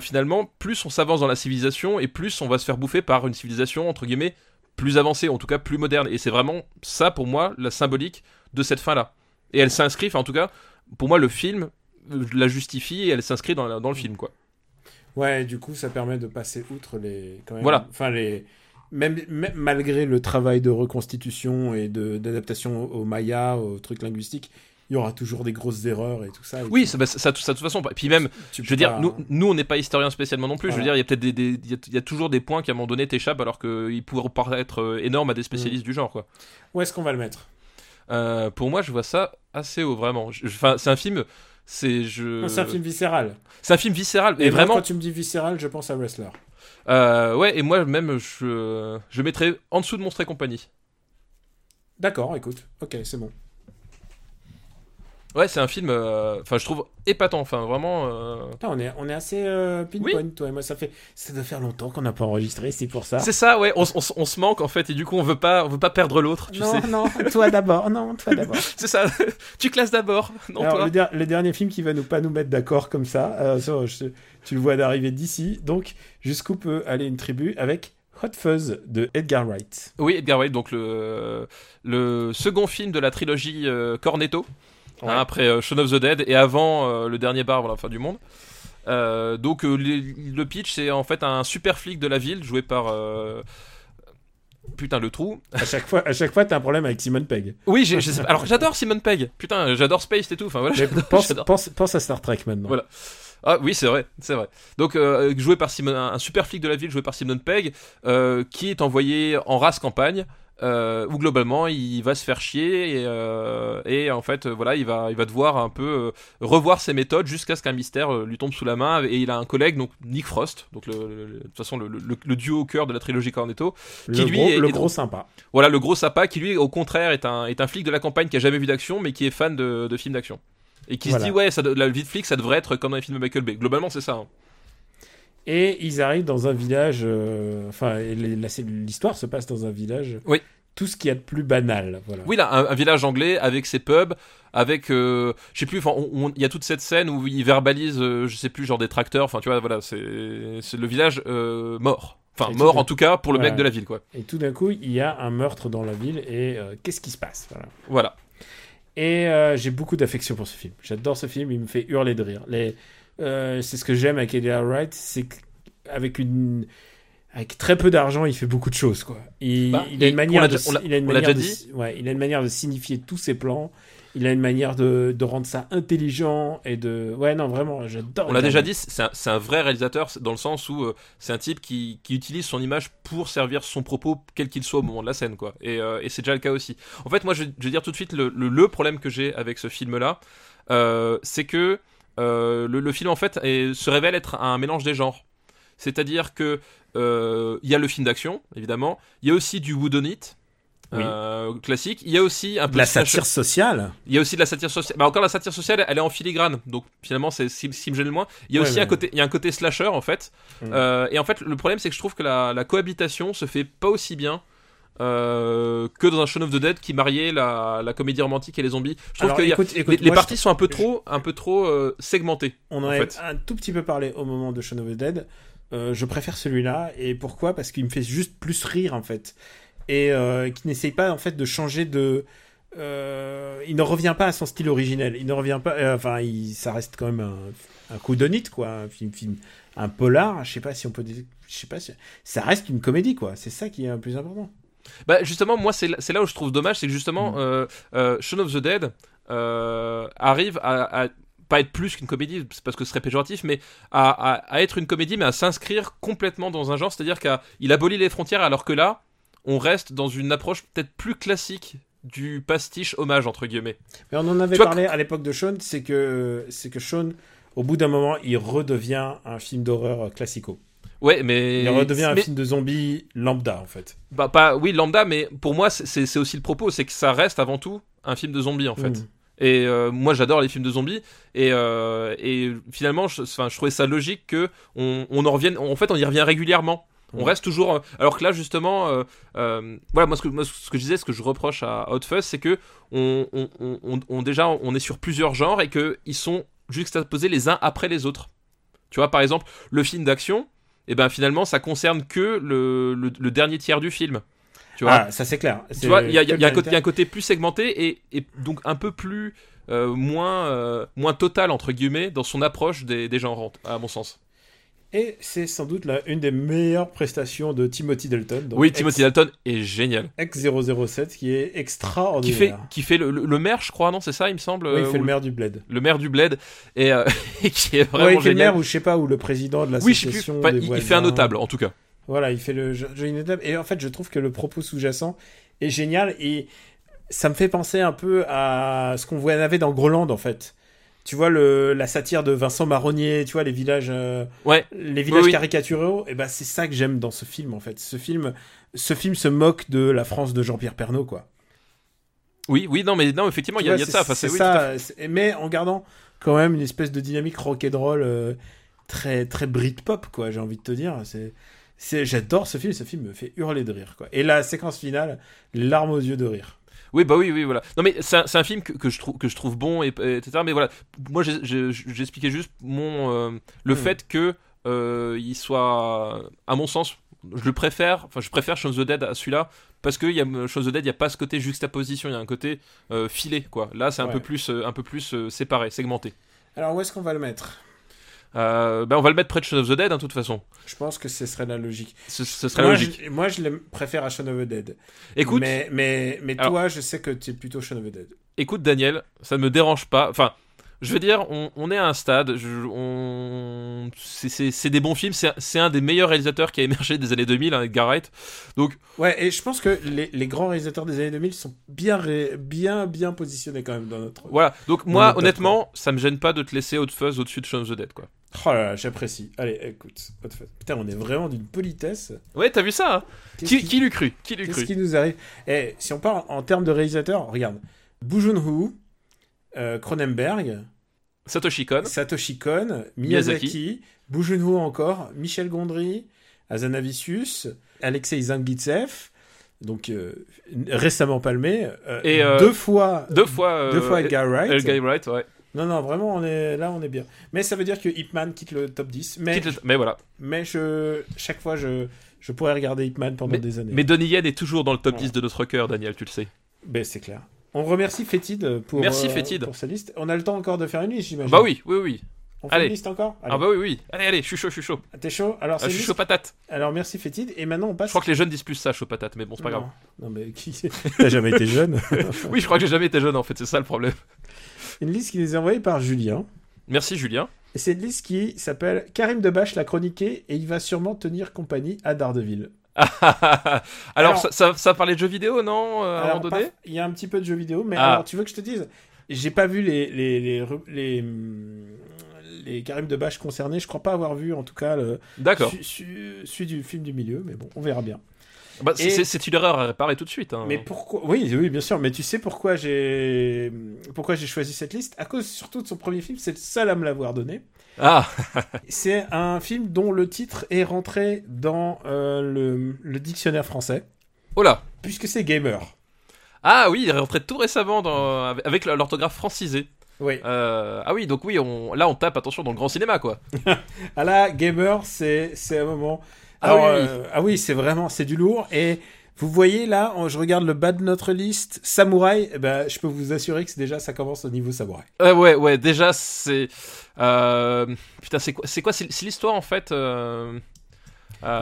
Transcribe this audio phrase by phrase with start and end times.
[0.00, 3.26] finalement, plus on s'avance dans la civilisation et plus on va se faire bouffer par
[3.26, 4.34] une civilisation entre guillemets
[4.76, 6.08] plus avancée, en tout cas plus moderne.
[6.10, 9.14] Et c'est vraiment ça pour moi la symbolique de cette fin-là.
[9.52, 10.50] Et elle s'inscrit, enfin en tout cas,
[10.98, 11.70] pour moi le film
[12.12, 14.30] euh, la justifie et elle s'inscrit dans, le film quoi.
[15.16, 17.40] Ouais, du coup, ça permet de passer outre les.
[17.46, 17.86] Quand même, Voilà.
[17.90, 18.44] Enfin, les.
[18.90, 24.50] Même, même malgré le travail de reconstitution et de d'adaptation aux Mayas, aux trucs linguistiques,
[24.94, 26.60] il y aura toujours des grosses erreurs et tout ça.
[26.60, 27.82] et Oui, ça, bah, ça, ça, de toute façon.
[27.90, 30.56] Et puis même, tu Je veux dire, nous, nous on n'est pas historiens spécialement non
[30.56, 30.70] plus.
[30.70, 32.40] Je veux dire, il y a peut-être des, y a- il y a toujours des
[32.40, 35.42] points qui à un moment donné t'échappent alors qu'ils pourraient paraître euh, énormes à des
[35.42, 36.26] spécialistes du genre, quoi.
[36.72, 37.48] Où est-ce qu'on va le mettre?
[38.10, 40.30] Euh, pour moi, je vois ça assez haut, vraiment.
[40.44, 41.24] Enfin, c'est un film,
[41.66, 42.44] c'est je.
[42.44, 43.34] Un film viscéral.
[43.62, 44.74] C'est un film viscéral, et, vraiment.
[44.74, 46.28] quand tu me dis viscéral, je pense à Wrestler.
[46.88, 50.68] euh, ouais, et moi même, je, je mettrais en dessous de Monstre et compagnie.
[51.98, 52.66] D'accord, écoute.
[52.80, 53.30] Ok, c'est bon.
[55.34, 57.40] Ouais, c'est un film, euh, enfin, je trouve épatant.
[57.40, 58.06] Enfin, vraiment.
[58.06, 60.62] euh, Putain, on est, on est assez euh, pinpoint, toi et moi.
[60.62, 63.18] Ça fait, ça doit faire longtemps qu'on n'a pas enregistré, c'est pour ça.
[63.18, 63.72] C'est ça, ouais.
[63.74, 66.22] On, se manque en fait, et du coup, on veut pas, on veut pas perdre
[66.22, 66.50] l'autre.
[66.58, 66.86] Non, sais.
[66.86, 67.90] non, toi d'abord.
[67.90, 68.56] Non, toi d'abord.
[68.56, 69.06] C'est ça.
[69.58, 70.30] tu classes d'abord.
[70.54, 70.84] Non, Alors, toi.
[70.84, 73.58] le, der- le dernier film qui va nous pas nous mettre d'accord comme ça, euh,
[73.58, 74.04] ça, je-
[74.44, 75.58] tu le vois d'arriver d'ici.
[75.64, 79.94] Donc, jusqu'où peut aller une tribu avec Hot Fuzz de Edgar Wright.
[79.98, 81.48] Oui, Edgar Wright, donc le,
[81.82, 83.96] le second film de la trilogie euh,
[85.02, 87.88] Hein, après euh, Shaun of the Dead et avant euh, Le Dernier Bar la fin
[87.88, 88.16] du monde.
[88.86, 92.62] Euh, donc les- le pitch, c'est en fait un super flic de la ville joué
[92.62, 92.92] par...
[94.78, 95.40] Putain, le trou.
[95.52, 97.54] À chaque fois, à chaque fois, t'as un problème avec Simon Pegg.
[97.66, 97.86] Oui,
[98.26, 99.30] alors j'adore Simon Pegg.
[99.36, 100.46] Putain, j'adore Space et tout.
[100.46, 100.74] Enfin voilà.
[101.10, 101.44] Pense, j'adore.
[101.44, 102.68] pense, pense à Star Trek maintenant.
[102.68, 102.86] Voilà.
[103.42, 104.48] Ah oui, c'est vrai, c'est vrai.
[104.78, 107.74] Donc euh, joué par Simon, un super flic de la ville joué par Simon Pegg,
[108.06, 110.24] euh, qui est envoyé en race campagne,
[110.62, 114.84] euh, où globalement il va se faire chier et, euh, et en fait voilà, il
[114.86, 118.24] va, il va devoir un peu euh, revoir ses méthodes jusqu'à ce qu'un mystère euh,
[118.24, 119.02] lui tombe sous la main.
[119.04, 121.76] Et il a un collègue, donc Nick Frost, donc le, le- le- de toute façon
[121.76, 123.74] le, le- le duo au cœur de la trilogie Cornetto,
[124.06, 125.26] Le, Qui, lui, gros, est- le est gros sympa.
[125.52, 127.98] voilà le gros sapa qui lui au contraire est un, est un flic de la
[127.98, 130.38] campagne qui a jamais vu d'action mais qui est fan de, de films d'action.
[130.86, 131.24] Et qui Voilà.
[131.24, 133.16] se dit ouais, ça, la vie de flic ça devrait être comme dans les films
[133.16, 133.56] de Michael Bay.
[133.56, 134.12] Globalement c'est ça.
[134.12, 134.26] hein.
[135.46, 137.00] Et ils arrivent dans un village.
[137.04, 140.18] euh, Enfin, l'histoire se passe dans un village.
[140.26, 140.40] Oui.
[140.74, 142.00] Tout ce qu'il y a de plus banal.
[142.06, 142.22] Voilà.
[142.26, 144.14] Oui, là, un, un village anglais avec ses pubs,
[144.52, 145.80] avec, euh, je sais plus,
[146.34, 148.88] il y a toute cette scène où il verbalise, euh, je sais plus, genre des
[148.88, 152.18] tracteurs, enfin, tu vois, voilà, c'est le village euh, mort.
[152.36, 153.50] Enfin, Et mort en tout cas pour le Voilà.
[153.52, 154.00] mec de la ville, quoi.
[154.18, 156.18] Et tout d'un coup, il y a un meurtre dans la ville.
[156.26, 157.66] Et euh, qu'est-ce qui se passe Voilà.
[157.88, 158.16] Voilà.
[158.96, 160.72] Et j'ai beaucoup d'affection pour ce film.
[160.82, 162.42] J'adore ce film, il me fait hurler de rire.
[162.48, 162.74] Les,
[163.18, 165.26] c'est ce que j'aime avec Edgar Wright, c'est
[165.84, 166.66] qu'avec une
[167.32, 169.18] avec très peu d'argent, il fait beaucoup de choses quoi.
[169.40, 171.68] Il, Bah, il a une manière de, il a une manière de- dit.
[171.74, 173.72] ouais, il a une manière de signifier tous ses plans.
[174.16, 178.28] Il a une manière de, de rendre ça intelligent et de ouais non vraiment j'adore.
[178.28, 181.32] On l'a déjà dit, c'est un, un vrai réalisateur dans le sens où euh, c'est
[181.32, 184.82] un type qui, qui utilise son image pour servir son propos, quel qu'il soit au
[184.84, 185.56] moment de la scène, quoi.
[185.60, 186.76] Et, euh, et c'est déjà le cas aussi.
[187.04, 189.08] En fait, moi, je, je vais dire tout de suite le, le, le problème que
[189.10, 190.20] j'ai avec ce film-là,
[190.70, 191.78] euh, c'est que euh,
[192.18, 195.24] le, le film, en fait, est- se révèle être un mélange des genres.
[195.78, 196.60] C'est-à-dire que
[196.96, 198.98] euh, il y a le film d'action, évidemment.
[199.22, 200.18] Il y a aussi du whodunit.
[200.92, 201.02] Oui.
[201.02, 202.02] euh, classique.
[202.04, 203.90] Il y a aussi un peu de la satire sociale.
[204.06, 204.96] il y a aussi de la satire sociale.
[204.96, 207.96] Bah encore la satire sociale, elle est en filigrane, donc finalement c'est ce qui me
[207.96, 208.28] gêne le moins.
[208.48, 210.30] Il y a Ouais, aussi un côté, il y a un côté slasher en fait.
[210.62, 213.46] Euh, et en fait, le problème c'est que je trouve que la, la cohabitation se
[213.46, 214.40] fait pas aussi bien.
[215.00, 218.62] Euh, que dans un Shaun of the Dead qui mariait la, la comédie romantique et
[218.62, 218.96] les zombies.
[219.12, 221.32] Je trouve Alors, que a- écoute, les, parties je- sont un peu trop, un peu
[221.32, 222.54] trop euh, segmentées.
[222.70, 223.18] On en en a fait.
[223.22, 225.26] un tout petit peu parlé au moment de Shaun of the Dead.
[225.72, 226.92] Euh, je préfère celui-là.
[226.96, 227.56] Et pourquoi?
[227.56, 229.34] Parce qu'il me fait juste plus rire, en fait.
[229.88, 232.24] Et euh, qui n'essaye pas, en fait, de changer de...
[232.76, 235.16] il ne revient pas à son style originel.
[235.18, 235.94] Il ne revient pas...
[235.94, 238.68] enfin, il, ça reste quand même un, un coup d'onite, quoi.
[238.68, 239.36] Un film, film...
[239.76, 241.04] Un polar, je sais pas si on peut...
[241.04, 241.90] Je sais pas si...
[242.22, 243.34] Ça reste une comédie, quoi.
[243.34, 244.50] C'est ça qui est le plus important.
[245.06, 247.38] Bah justement, moi c'est là, où je trouve dommage, c'est que justement Mm.
[247.38, 248.92] euh, euh, Shaun of the Dead
[249.30, 251.08] euh, arrive à, à
[251.48, 253.60] pas être plus qu'une comédie, c'est parce que ce serait péjoratif, mais
[253.90, 257.72] à, à- à être une comédie, mais à s'inscrire complètement dans un genre, c'est-à-dire qu'il
[257.72, 259.02] abolit les frontières, alors que là,
[259.44, 263.76] on reste dans une approche peut-être plus classique du pastiche hommage entre guillemets.
[264.10, 267.12] Mais on en avait Tu parlé à l'époque de Shaun, c'est que, c'est que Shaun,
[267.56, 270.58] au bout d'un moment, il redevient un film d'horreur classico.
[271.04, 273.96] Ouais, mais Il redevient un film de zombies lambda, en fait.
[274.10, 277.38] bah, pas oui lambda, mais pour moi c'est- aussi le propos, c'est que ça reste
[277.38, 278.90] avant tout un film de zombies en fait.
[278.90, 279.06] Mm.
[279.38, 281.00] Et euh, moi, j'adore les films de zombies.
[281.34, 285.58] Et, euh, et finalement, je, enfin, je trouvais ça logique que on, on en revienne.
[285.58, 286.86] En fait, on y revient régulièrement.
[287.12, 287.24] On Mm.
[287.24, 287.74] reste toujours.
[287.74, 290.96] euh, Alors que là, justement, euh, voilà, moi ce, que, moi, ce que je disais,
[290.96, 292.58] ce que je reproche à Hot Fuzz, c'est que
[292.92, 296.44] on, on, on, on- on- déjà, on est sur plusieurs genres et que ils sont
[296.70, 298.30] juxtaposés les uns après les autres.
[298.90, 300.46] Tu vois, par exemple, le film d'action,
[300.88, 304.20] et ben finalement, ça concerne que le, le, le dernier tiers du film.
[304.76, 305.62] Tu vois, Ah, ça c'est clair.
[305.80, 307.20] tu vois, il y a, y y un côté, il y a un côté plus
[307.22, 309.34] segmenté et, et donc un peu plus
[309.70, 313.88] euh, moins, euh, moins total entre guillemets dans son approche des, des genres, à mon
[313.88, 314.20] sens.
[314.96, 318.46] Et c'est sans doute là, une des meilleures prestations de Timothy Dalton.
[318.48, 320.08] donc oui, Timothy ex- Dalton est génial.
[320.18, 322.38] Ex-007, qui est Qui extraordinaire.
[322.38, 324.68] fait, qui fait le, le- le maire, je crois, non, c'est ça, il me semble.
[324.68, 325.62] Oui, il euh, fait ou le maire du bled.
[325.68, 326.38] le maire du bled
[326.76, 327.04] et, euh,
[327.42, 328.52] et qui est vraiment Ouais, il fait le génial.
[328.52, 330.16] maire ou je sais pas, ou le président de oui, je sais plus.
[330.18, 331.72] l'association des il, fait un notable en tout cas.
[332.06, 333.42] Voilà, il fait le jo- joli notable.
[333.44, 335.16] Et en fait, je trouve que le propos sous-jacent
[335.60, 336.46] est génial et
[337.10, 340.54] ça me fait penser un peu à ce qu'on voit avait dans Groland, en fait.
[341.04, 344.64] Tu vois le, la satire de Vincent Marronnier, tu vois les villages, euh, Ouais.
[344.72, 345.32] les villages oui.
[345.32, 346.04] caricaturaux.
[346.08, 347.78] Et ben c'est ça que j'aime dans ce film en fait.
[347.78, 348.32] Ce film,
[348.74, 351.28] ce film se moque de la France de Jean-Pierre Pernaut quoi.
[352.48, 354.02] Oui, oui, non, mais non, effectivement, il y, a- de ça.
[354.02, 354.72] Enfin, c'est oui, ça.
[355.08, 355.84] Mais en gardant
[356.20, 358.34] quand même une espèce de dynamique rock'n'roll euh,
[358.86, 360.30] très très Britpop quoi.
[360.30, 361.00] J'ai envie de te dire.
[361.04, 361.32] C'est
[361.76, 362.72] c'est j'adore ce film.
[362.72, 364.08] Ce film me fait hurler de rire quoi.
[364.12, 365.18] Et la séquence finale,
[365.52, 366.58] larmes aux yeux de rire.
[366.94, 367.60] Oui, bah oui, oui, voilà.
[367.76, 370.16] Non, mais c'est un, film que, que je trouve, que je trouve bon, et, et-
[370.16, 370.40] etc.
[370.44, 370.70] Mais voilà,
[371.10, 373.30] moi, j'expliquais juste mon, euh,
[373.64, 373.76] le Hmm.
[373.76, 374.34] fait que
[374.66, 376.96] euh, il soit, à mon sens,
[377.34, 379.50] je le préfère, enfin, je préfère Shaun the Dead à celui-là,
[379.82, 382.08] parce que il y a, Shaun the Dead, il n'y a pas ce côté juxtaposition,
[382.08, 383.68] il y a un côté euh, filé, quoi.
[383.74, 384.12] Là, c'est un Ouais.
[384.12, 386.14] peu plus, un peu plus séparé, segmenté.
[386.56, 387.58] Alors où est-ce qu'on va le mettre?
[388.36, 390.12] Euh, ben, on va le mettre près de Shaun of the Dead, hein, de toute
[390.12, 390.40] façon.
[390.66, 391.94] Je pense que ce serait la logique.
[392.08, 393.00] Ce, ce serait moi, logique.
[393.04, 394.76] Je, moi, je le préfère à Shaun of the Dead.
[395.16, 397.92] Écoute, mais mais mais Alors- toi, je sais que tu es plutôt Shaun of the
[397.92, 398.08] Dead.
[398.36, 400.10] écoute Daniel, ça ne me dérange pas.
[400.10, 400.32] Enfin,
[400.82, 402.36] je veux dire, on, on est à un stade,
[402.98, 403.90] on...
[403.96, 406.98] c'est- c'est c'est des bons films, c'est c'est un des meilleurs réalisateurs qui a émergé
[406.98, 408.10] des années 2000, hein, Wright.
[408.56, 411.96] Donc, Ouais, et je pense que les, les grands réalisateurs des années 2000 sont bien
[411.96, 414.26] ré- bien bien positionnés quand même dans notre.
[414.28, 414.54] voilà.
[414.68, 417.40] Donc, moi, le top, honnêtement, ça me gêne pas de te laisser Hot Fuzz au-dessus
[417.40, 418.06] de Shaun of the Dead, quoi.
[418.46, 419.30] Oh là là, j'apprécie.
[419.38, 420.08] Allez, écoute.
[420.58, 422.12] Putain, on est vraiment d'une politesse.
[422.34, 423.04] Ouais, t'as vu ça hein
[423.38, 425.14] Qu'est-ce qui, qui- qui l'eût cru Qui l'eût Qu'est-ce cru qui nous arrive
[425.46, 427.58] Eh, si on parle en termes de réalisateurs, regarde.
[428.06, 428.72] Joon-ho,
[429.56, 430.58] euh, Cronenberg,
[431.26, 431.82] Satoshi Kon.
[431.84, 434.42] Satoshi Kon, Miyazaki, Miyazaki.
[434.56, 436.06] Encore, Michel Gondry,
[436.50, 437.48] Azanavicius,
[437.82, 439.10] Alexei Zanguitsev,
[439.60, 440.26] donc euh,
[440.68, 443.70] récemment palmé, euh, Et, euh, deux fois, Deux fois.
[443.72, 444.52] deux fois Edgar Wright.
[444.52, 445.24] Edgar Wright, ouais.
[445.54, 447.04] Non, non, vraiment, on est là, on est bien.
[447.32, 449.18] Mais ça veut dire que Ip Man quitte le top 10.
[449.20, 449.96] Mais, Quitte le- Mais voilà.
[450.18, 451.86] mais je, chaque fois, je,
[452.20, 453.72] je pourrais regarder Ip Man pendant des années.
[453.72, 455.00] Mais Donnie Yen est toujours dans le top Ouais.
[455.02, 456.26] 10 de notre cœur, Daniel, tu le sais.
[456.66, 457.20] Ben, c'est clair.
[457.54, 459.44] On remercie Fétide pour, Merci, euh, Fétide.
[459.44, 459.92] pour sa liste.
[459.96, 461.30] On a le temps encore de faire une liste, j'imagine.
[461.30, 462.02] Bah oui, oui, oui.
[462.42, 462.64] On fait Allez.
[462.66, 463.16] une liste encore?
[463.22, 463.80] Ah bah oui, oui.
[463.92, 464.78] Allez, allez, je suis chaud, je suis chaud.
[465.00, 465.36] T'es chaud?
[465.40, 466.34] Alors, Ah, c'est je suis chaud patate.
[466.48, 467.32] Alors, merci Fétide.
[467.38, 467.88] Et maintenant, on passe.
[467.88, 469.62] Je crois que les jeunes disent plus ça, chaud patate, mais bon, c'est pas grave.
[469.62, 470.52] Non, non, mais qui
[470.98, 471.80] T'as jamais été jeune
[472.28, 473.94] Oui, je crois que j'ai jamais été jeune en fait, c'est ça le problème.
[474.80, 476.24] Une liste qui nous est envoyée par Julien.
[476.68, 477.28] Merci Julien.
[477.54, 481.32] Et c'est une liste qui s'appelle Karim Debache l'a chroniqué et il va sûrement tenir
[481.32, 482.50] compagnie à Daredevil.
[483.00, 483.62] alors,
[483.94, 486.28] Alors- ça, ça, ça parlait de jeux vidéo, non euh, Alors,
[486.64, 487.92] il y a un petit peu de jeux vidéo, mais Ah.
[487.92, 488.68] alors tu veux que je te dise
[489.08, 491.04] J'ai pas vu les les les les,
[492.44, 493.60] les Karim Debache concernés.
[493.60, 494.98] Je crois pas avoir vu en tout cas le
[495.62, 498.00] celui du film du milieu, mais bon, on verra bien.
[498.62, 500.32] Bah, c'est- Et- c'est c'est une erreur à réparer tout de suite.
[500.32, 500.44] hein.
[500.46, 501.78] Mais pourquoi Oui, oui, bien sûr.
[501.78, 503.52] Mais tu sais pourquoi j'ai
[503.94, 504.94] pourquoi j'ai choisi cette liste?
[504.98, 506.18] À cause surtout de son premier film.
[506.18, 507.42] C'est le seul à me l'avoir donné.
[507.80, 508.08] Ah,
[508.68, 513.84] C'est un film dont le titre est rentré dans euh, le, le dictionnaire français,
[514.36, 514.62] oh là.
[514.82, 515.60] puisque c'est Gamer.
[516.44, 518.26] Ah oui, il est rentré tout récemment dans...
[518.44, 519.66] avec l'orthographe francisée.
[519.98, 520.20] Oui.
[520.24, 521.74] Euh, Ah oui, donc oui, on...
[521.74, 523.18] là on tape attention dans le grand cinéma quoi.
[523.96, 526.00] Ah là, Gamer, c'est un moment.
[526.44, 526.70] Ah Alors, oui.
[526.88, 528.46] euh, ah oui, c'est vraiment c'est du lourd.
[528.52, 528.80] Et
[529.16, 532.28] vous voyez là, je regarde le bas de notre liste, Samouraï.
[532.34, 534.84] eh ben, je peux vous assurer que déjà ça commence au niveau Samouraï.
[535.02, 536.48] Euh, ouais, ouais, déjà c'est.
[536.98, 537.66] Euh...
[538.02, 539.72] Putain, c'est quoi, c'est quoi C'est l'histoire en fait.
[539.72, 540.38] euh,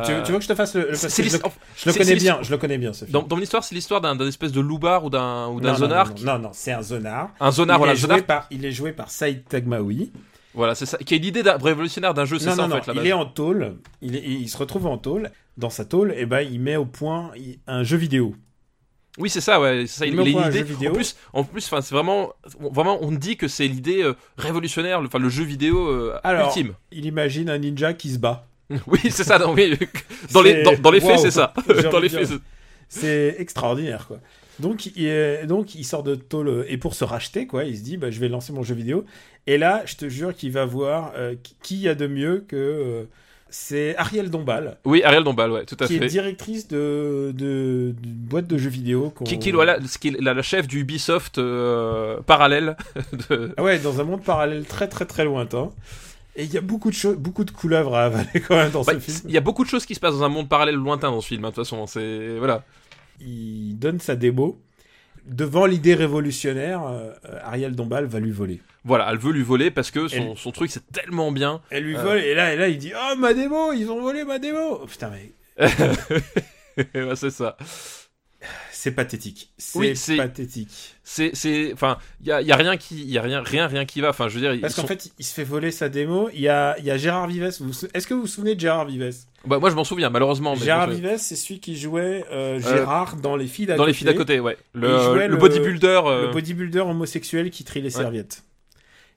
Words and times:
Tu, 0.05 0.13
tu 0.25 0.33
veux 0.33 0.39
que 0.39 0.45
je 0.45 0.49
te 0.49 0.55
fasse 0.55 0.75
le, 0.75 0.83
le- 0.83 0.87
parce 0.89 1.09
c'est 1.09 1.23
que 1.23 1.29
je, 1.29 1.37
le, 1.39 1.43
je 1.77 1.99
connais 1.99 2.15
bien, 2.15 2.39
je 2.43 2.51
le 2.51 2.59
connais 2.59 2.79
bien 2.79 2.93
ce 2.93 3.01
film. 3.05 3.13
Dans, 3.13 3.23
dans 3.23 3.37
mon 3.37 3.43
histoire, 3.43 3.65
c'est 3.65 3.75
l'histoire 3.75 4.01
d'un 4.01 4.17
espèce 4.29 4.53
de 4.53 4.61
loupard 4.61 5.05
ou 5.05 5.11
d'un 5.11 5.49
ou 5.49 5.61
d'un 5.61 5.69
non, 5.69 5.73
non, 5.73 5.79
zonard. 5.79 6.09
non, 6.21 6.33
non, 6.35 6.39
non, 6.39 6.51
c'est 6.53 6.73
un 6.73 6.83
zonard. 6.83 7.31
Un 7.41 7.51
zonard, 7.51 7.77
il, 7.77 7.79
voilà, 7.79 7.93
est 7.95 7.97
zonard. 7.97 8.19
joué 8.19 8.27
par, 8.27 8.47
il 8.51 8.65
est 8.65 8.71
joué 8.73 8.93
par 8.93 9.11
Saïd 9.11 9.45
Tagmaoui. 9.49 10.13
Voilà, 10.55 10.75
c'est 10.75 10.87
ça. 10.87 10.99
Qui 10.99 11.15
a 11.15 11.17
une 11.17 11.25
idée 11.25 11.43
d'un- 11.43 11.57
révolutionnaire 11.57 12.15
d'un 12.15 12.25
jeu, 12.25 12.39
c'est 12.39 12.51
ça 12.51 12.57
non, 12.57 12.65
en 12.65 12.69
non, 12.69 12.83
fait. 12.83 12.93
il 12.95 13.07
est 13.07 13.13
en 13.13 13.25
tôle. 13.27 13.77
Il, 14.03 14.17
est- 14.17 14.23
il 14.25 14.49
se 14.49 14.57
retrouve 14.59 14.87
en 14.87 14.99
tôle. 14.99 15.31
Dans 15.59 15.71
sa 15.71 15.85
tôle, 15.85 16.15
et 16.17 16.25
ben, 16.25 16.41
il 16.41 16.61
met 16.61 16.77
au 16.77 16.87
point 16.87 17.31
un 17.67 17.83
jeu 17.83 17.97
vidéo. 17.99 18.35
Oui, 19.19 19.29
c'est 19.29 19.43
ça, 19.43 19.61
ouais. 19.61 19.83
c'est 19.87 19.99
Ça, 19.99 20.07
Il 20.07 20.13
il, 20.13 20.17
met 20.17 20.23
au 20.23 20.27
il 20.27 20.31
a 20.31 20.33
point 20.33 20.41
une 20.43 20.47
un 20.47 20.51
idée. 20.51 20.59
jeu 20.61 20.65
vidéo. 20.65 20.91
En 20.91 20.95
plus, 20.95 21.17
en 21.35 21.45
plus, 21.45 21.67
enfin, 21.67 21.83
c'est 21.83 21.95
vraiment, 21.95 22.33
on- 22.61 22.71
vraiment, 22.71 22.99
on 23.03 23.13
dit 23.13 23.37
que 23.37 23.49
c'est 23.49 23.69
l'idée 23.69 24.03
euh, 24.03 24.15
révolutionnaire, 24.39 25.01
le- 25.03 25.09
enfin, 25.09 25.19
le 25.19 25.29
jeu 25.29 25.45
vidéo 25.45 25.89
euh, 25.89 26.19
Alors, 26.25 26.47
ultime. 26.49 26.73
Il 26.91 27.05
imagine 27.05 27.51
un 27.51 27.59
ninja 27.59 27.93
qui 27.93 28.11
se 28.11 28.19
bat. 28.19 28.47
Oui, 28.87 29.01
c'est 29.11 29.25
ça. 29.25 29.39
Non, 29.39 29.53
oui. 29.53 29.77
Dans 30.33 30.41
les, 30.41 30.63
dans, 30.63 30.73
dans 30.79 30.91
les 30.91 31.01
faits, 31.03 31.19
c'est 31.19 31.31
ça. 31.31 31.53
Dans 31.93 32.01
les 32.01 32.09
faits. 32.09 32.31
C'est 32.89 33.37
extraordinaire, 33.39 34.07
quoi. 34.07 34.19
Donc 34.63 34.87
il, 34.97 35.47
donc, 35.47 35.75
il 35.75 35.85
sort 35.85 36.03
de 36.03 36.15
tôle. 36.15 36.65
Et 36.69 36.79
pour 36.79 36.95
se 36.95 37.05
racheter, 37.05 37.47
quoi, 37.47 37.65
il 37.65 37.77
se 37.77 37.83
dit, 37.83 37.97
bah, 37.99 38.11
je 38.11 38.19
vais 38.21 38.29
lancer 38.29 38.53
mon 38.53 38.63
jeu 38.63 38.75
vidéo. 38.75 39.05
Et 39.47 39.59
là, 39.59 39.83
je 39.85 39.97
te 39.97 40.09
jure 40.09 40.35
qu'il 40.35 40.53
va 40.53 40.65
voir 40.65 41.13
euh, 41.17 41.35
qui- 41.43 41.57
qui 41.63 41.77
y 41.81 41.89
a 41.89 41.95
de 41.95 42.07
mieux 42.07 42.45
que. 42.49 42.57
euh, 42.57 43.05
c'est 43.55 43.95
Ariel 43.99 44.31
Dombal, 44.31 44.79
Oui, 44.87 45.03
Ariel 45.03 45.25
Dombal, 45.25 45.51
ouais, 45.53 45.65
tout 45.67 45.77
à 45.81 45.87
qui 45.87 45.99
fait. 45.99 46.07
est 46.07 46.09
directrice 46.09 46.69
de, 46.69 47.33
de, 47.37 47.95
d'une 48.01 48.13
boîte 48.15 48.47
de 48.47 48.57
jeux 48.57 48.71
vidéo. 48.71 49.13
Qui, 49.27 49.39
qui, 49.39 49.51
voilà, 49.51 49.77
ce 49.87 49.99
qui 49.99 50.09
est 50.09 50.21
la, 50.23 50.33
la 50.33 50.41
chef 50.41 50.67
du 50.67 50.81
Ubisoft 50.81 51.37
euh, 51.37 52.19
parallèle. 52.23 52.77
de- 53.29 53.53
Ah 53.59 53.63
ouais, 53.63 53.79
dans 53.79 54.01
un 54.01 54.05
monde 54.05 54.23
parallèle 54.25 54.65
très 54.65 54.89
très 54.89 55.05
très 55.05 55.25
lointain. 55.27 55.71
Et 56.35 56.45
il 56.45 56.51
y 56.55 56.57
a 56.57 56.63
beaucoup 56.63 56.89
de 56.89 56.95
choses, 56.95 57.17
beaucoup 57.17 57.45
de 57.45 57.51
couleuvres 57.51 57.95
à 57.95 58.05
avaler 58.05 58.41
quand 58.49 58.57
même 58.57 58.71
dans 58.71 58.85
Bah, 58.85 58.95
ce 58.95 59.01
film. 59.01 59.19
Il 59.27 59.33
y 59.35 59.37
a 59.37 59.43
beaucoup 59.43 59.65
de 59.65 59.69
choses 59.69 59.85
qui 59.85 59.95
se 59.95 60.01
passent 60.01 60.15
dans 60.17 60.25
un 60.25 60.31
monde 60.31 60.49
parallèle 60.49 60.77
lointain 60.77 61.11
dans 61.11 61.21
ce 61.21 61.27
film. 61.27 61.45
hein, 61.45 61.51
De 61.51 61.55
toute 61.55 61.65
façon, 61.65 61.87
c'est 61.87 62.39
voilà. 62.39 62.65
Il 63.25 63.79
donne 63.79 64.01
sa 64.01 64.17
démo. 64.17 64.59
Devant 65.25 65.67
l'idée 65.67 65.95
révolutionnaire, 65.95 66.83
euh, 66.85 67.13
Ariel 67.45 67.77
Dombal 67.77 68.07
va 68.07 68.19
lui 68.19 68.33
voler. 68.33 68.61
Voilà, 68.85 69.09
elle 69.13 69.19
veut 69.19 69.31
lui 69.33 69.45
voler 69.45 69.71
parce 69.71 69.93
que 69.93 70.09
son, 70.09 70.31
Elle- 70.33 70.37
son 70.37 70.51
truc 70.51 70.69
c'est 70.71 70.91
tellement 70.91 71.31
bien. 71.31 71.61
Elle 71.71 71.85
lui 71.85 71.97
Euh. 71.97 72.03
vole 72.03 72.19
et 72.19 72.35
là, 72.35 72.53
et 72.53 72.57
là 72.57 72.67
il 72.69 72.79
dit 72.79 72.93
Oh 72.97 73.15
ma 73.17 73.33
démo, 73.33 73.73
ils 73.73 73.89
ont 73.89 74.01
volé 74.01 74.25
ma 74.25 74.41
démo 74.41 74.81
Oh, 74.83 74.87
Putain, 74.87 75.11
mais 75.11 75.33
c'est 77.15 77.31
ça. 77.31 77.57
C'est 78.83 78.91
pathétique. 78.91 79.53
C'est 79.59 79.79
Oui, 79.79 79.95
pathétique. 80.17 80.69
C'est, 81.05 81.31
c'est, 81.35 81.73
enfin, 81.73 81.99
il 82.21 82.27
y 82.27 82.33
a, 82.33 82.43
y 82.43 82.51
a 82.51 82.57
rien 82.57 82.77
qui, 82.77 83.05
y 83.05 83.17
a 83.17 83.23
rien, 83.23 83.41
rien, 83.41 83.69
rien 83.69 83.85
qui 83.85 84.01
va. 84.01 84.11
Enfin, 84.11 84.29
je 84.29 84.35
veux 84.37 84.41
dire, 84.41 84.61
Parce 84.61 84.75
qu'en 84.75 84.83
sont- 84.83 84.89
fait, 84.89 85.09
il 85.21 85.25
se 85.25 85.33
fait 85.35 85.45
voler 85.45 85.71
sa 85.71 85.89
démo. 85.89 86.29
Il 86.35 86.41
y 86.41 86.49
a, 86.49 86.77
il 86.81 86.85
y 86.85 86.91
a 86.91 86.97
Gérard 86.97 87.29
Vives. 87.29 87.45
Est-ce 87.45 88.07
que 88.09 88.15
vous 88.15 88.23
vous 88.23 88.27
souvenez 88.27 88.57
de 88.57 88.61
Gérard 88.61 88.87
Vives? 88.87 89.15
Bah, 89.45 89.61
moi 89.61 89.71
je 89.71 89.77
m'en 89.77 89.85
souviens 89.85 90.11
malheureusement. 90.11 90.55
mais 90.57 90.65
Gérard 90.65 90.91
je- 90.91 90.97
Vives, 90.97 91.15
c'est 91.19 91.37
celui 91.37 91.61
qui 91.61 91.77
jouait 91.77 92.25
euh, 92.33 92.61
Gérard 92.61 93.17
dans 93.17 93.37
Les 93.37 93.47
filles 93.47 93.67
d'à 93.67 93.77
dans 93.77 93.85
les 93.85 93.93
côté, 93.93 93.99
filles 93.99 94.07
d'à 94.07 94.15
côté, 94.15 94.41
ouais. 94.41 94.57
le 94.73 95.27
le- 95.29 95.37
bodybuilder. 95.37 96.01
euh, 96.05 96.27
Le 96.27 96.33
bodybuilder 96.33 96.81
homosexuel 96.81 97.51
qui 97.51 97.63
trie 97.63 97.83
les 97.83 97.91
serviettes. 97.91 98.43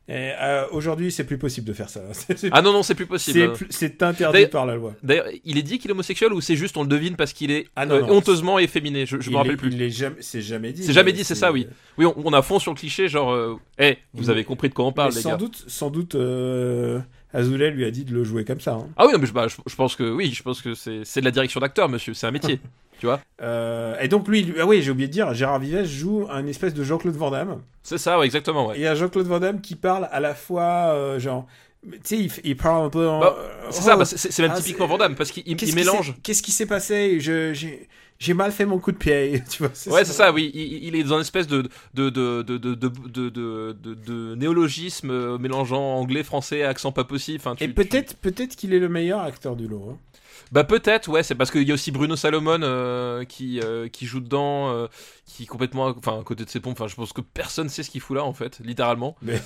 Euh, 0.07 0.65
Aujourd'hui, 0.71 1.11
c'est 1.11 1.23
plus 1.23 1.37
possible 1.39 1.67
de 1.67 1.73
faire 1.73 1.89
ça. 1.89 2.01
Ah 2.51 2.61
non 2.61 2.71
non, 2.73 2.83
c'est 2.83 2.93
plus 2.95 3.07
possible. 3.07 3.53
c'est 3.69 4.03
interdit 4.03 4.45
par 4.47 4.65
la 4.67 4.75
loi. 4.75 4.93
D'ailleurs, 5.01 5.25
il 5.43 5.57
est 5.57 5.63
dit 5.63 5.79
qu'il 5.79 5.89
est 5.89 5.93
homosexuel 5.93 6.31
ou 6.33 6.41
c'est 6.41 6.55
juste 6.55 6.77
on 6.77 6.83
le 6.83 6.87
devine 6.89 7.15
parce 7.15 7.33
qu'il 7.33 7.49
est 7.51 7.67
Ah 7.75 7.85
non, 7.87 7.95
euh, 7.95 8.01
honteusement 8.03 8.59
efféminé. 8.59 9.05
Je, 9.07 9.19
je 9.19 9.31
me 9.31 9.37
rappelle 9.37 9.57
plus. 9.57 9.71
c'est 10.19 10.41
jamais 10.41 10.71
dit. 10.73 10.83
C'est 10.83 10.93
jamais 10.93 11.11
mais 11.11 11.17
dit, 11.17 11.23
c'est 11.23 11.33
ça, 11.35 11.51
oui. 11.51 11.67
Oui, 11.97 12.05
on, 12.05 12.13
on 12.23 12.33
a 12.33 12.41
fond 12.43 12.59
sur 12.59 12.71
le 12.71 12.77
cliché, 12.77 13.07
genre, 13.07 13.31
euh, 13.31 13.55
vous 14.13 14.25
Il- 14.25 14.31
avez 14.31 14.43
compris 14.43 14.69
de 14.69 14.73
quoi 14.75 14.85
on 14.85 14.91
parle, 14.91 15.13
les 15.13 15.21
sans 15.21 15.31
gars. 15.31 15.37
doute, 15.37 15.63
sans 15.67 15.89
doute, 15.89 16.13
euh, 16.15 16.99
Azoulay 17.33 17.71
lui 17.71 17.83
a 17.85 17.91
dit 17.91 18.05
de 18.05 18.13
le 18.13 18.23
jouer 18.23 18.45
comme 18.45 18.59
ça. 18.61 18.73
hein. 18.73 18.87
Ah 18.97 19.05
oui, 19.07 19.13
non, 19.13 19.19
mais 19.19 19.25
je, 19.27 19.33
bah, 19.33 19.47
je, 19.47 19.55
je 19.67 19.75
pense 19.75 19.95
que 19.95 20.09
oui, 20.09 20.31
je 20.33 20.43
pense 20.43 20.61
que 20.61 20.73
c'est 20.75 21.19
de 21.19 21.25
la 21.25 21.31
direction 21.31 21.59
d'acteur, 21.59 21.89
monsieur, 21.89 22.13
c'est 22.13 22.27
un 22.27 22.31
métier. 22.31 22.59
tu 22.99 23.05
vois. 23.05 23.19
Euh, 23.41 23.99
et 23.99 24.07
donc 24.07 24.27
lui, 24.27 24.53
ah 24.59 24.65
oui, 24.65 24.81
j'ai 24.81 24.91
oublié 24.91 25.07
de 25.07 25.13
dire, 25.13 25.33
Gérard 25.33 25.59
Vivès 25.59 25.87
joue 25.87 26.27
un 26.29 26.45
espèce 26.47 26.73
de 26.73 26.83
Jean-Claude 26.83 27.15
Van 27.15 27.31
Damme. 27.31 27.61
C'est 27.83 27.97
ça, 27.97 28.17
ouais, 28.17 28.25
exactement. 28.25 28.67
Ouais. 28.67 28.79
Et 28.79 28.87
a 28.87 28.95
Jean-Claude 28.95 29.27
Van 29.27 29.39
Damme 29.39 29.61
qui 29.61 29.75
parle 29.75 30.07
à 30.11 30.19
la 30.19 30.33
fois, 30.33 30.93
euh, 30.93 31.19
genre, 31.19 31.45
tu 31.83 32.29
sais, 32.29 32.41
il, 32.43 32.57
parle 32.57 32.85
un 32.85 32.89
peu 32.89 33.07
en. 33.07 33.19
Bah, 33.19 33.35
euh, 33.37 33.67
c'est 33.69 33.83
ça, 33.83 33.97
oh, 33.99 34.03
c'est 34.05 34.39
même 34.39 34.51
ah, 34.53 34.59
typiquement 34.59 34.87
Van 34.87 34.97
Damme, 34.97 35.15
parce 35.15 35.31
qu'il 35.31 35.55
qu 35.55 35.75
mélange. 35.75 36.15
Qu'est-ce 36.23 36.41
qui 36.41 36.51
s'est 36.51 36.65
passé? 36.65 37.19
J'ai 38.17 38.33
mal 38.33 38.53
fait 38.53 38.65
mon 38.65 38.79
coup 38.79 38.93
de 38.93 38.97
pied, 38.97 39.43
tu 39.49 39.63
vois. 39.63 39.93
Ouais, 39.93 40.05
c'est 40.05 40.13
ça, 40.13 40.31
oui. 40.31 40.49
Il, 40.53 40.95
est 40.95 41.03
dans 41.03 41.15
une 41.15 41.21
espèce 41.21 41.47
de, 41.47 41.67
de, 41.93 42.09
de, 42.09 42.41
de 42.41 44.35
néologisme 44.35 45.37
mélangeant 45.37 45.97
anglais, 45.97 46.23
français, 46.23 46.63
accent 46.63 46.93
pas 46.93 47.03
possible. 47.03 47.43
Et 47.59 47.67
peut-être 47.67 48.15
peut-être 48.15 48.55
qu'il 48.55 48.73
est 48.73 48.79
le 48.79 48.89
meilleur 48.89 49.19
acteur 49.19 49.57
du 49.57 49.67
lot. 49.67 49.89
Hein. 49.91 49.97
Bah 50.51 50.63
peut-être, 50.63 51.09
ouais, 51.09 51.23
c'est 51.23 51.35
parce 51.35 51.51
qu'il 51.51 51.67
y 51.67 51.71
a 51.71 51.73
aussi 51.73 51.91
Bruno 51.91 52.15
Salomon 52.15 52.59
euh, 52.61 53.23
qui, 53.23 53.59
euh, 53.59 53.87
qui 53.87 54.05
joue 54.05 54.19
dedans, 54.19 54.71
euh, 54.71 54.87
qui 55.25 55.43
est 55.43 55.45
complètement, 55.47 55.87
enfin, 55.97 56.19
à 56.19 56.23
côté 56.23 56.45
de 56.45 56.49
ses 56.49 56.59
pompes. 56.59 56.79
Enfin, 56.79 56.87
je 56.87 56.95
pense 56.95 57.13
que 57.13 57.21
personne 57.21 57.69
sait 57.69 57.83
ce 57.83 57.89
qu'il 57.89 58.01
fout 58.01 58.15
là, 58.15 58.23
en 58.23 58.33
fait, 58.33 58.59
littéralement. 58.63 59.15
Mais 59.21 59.41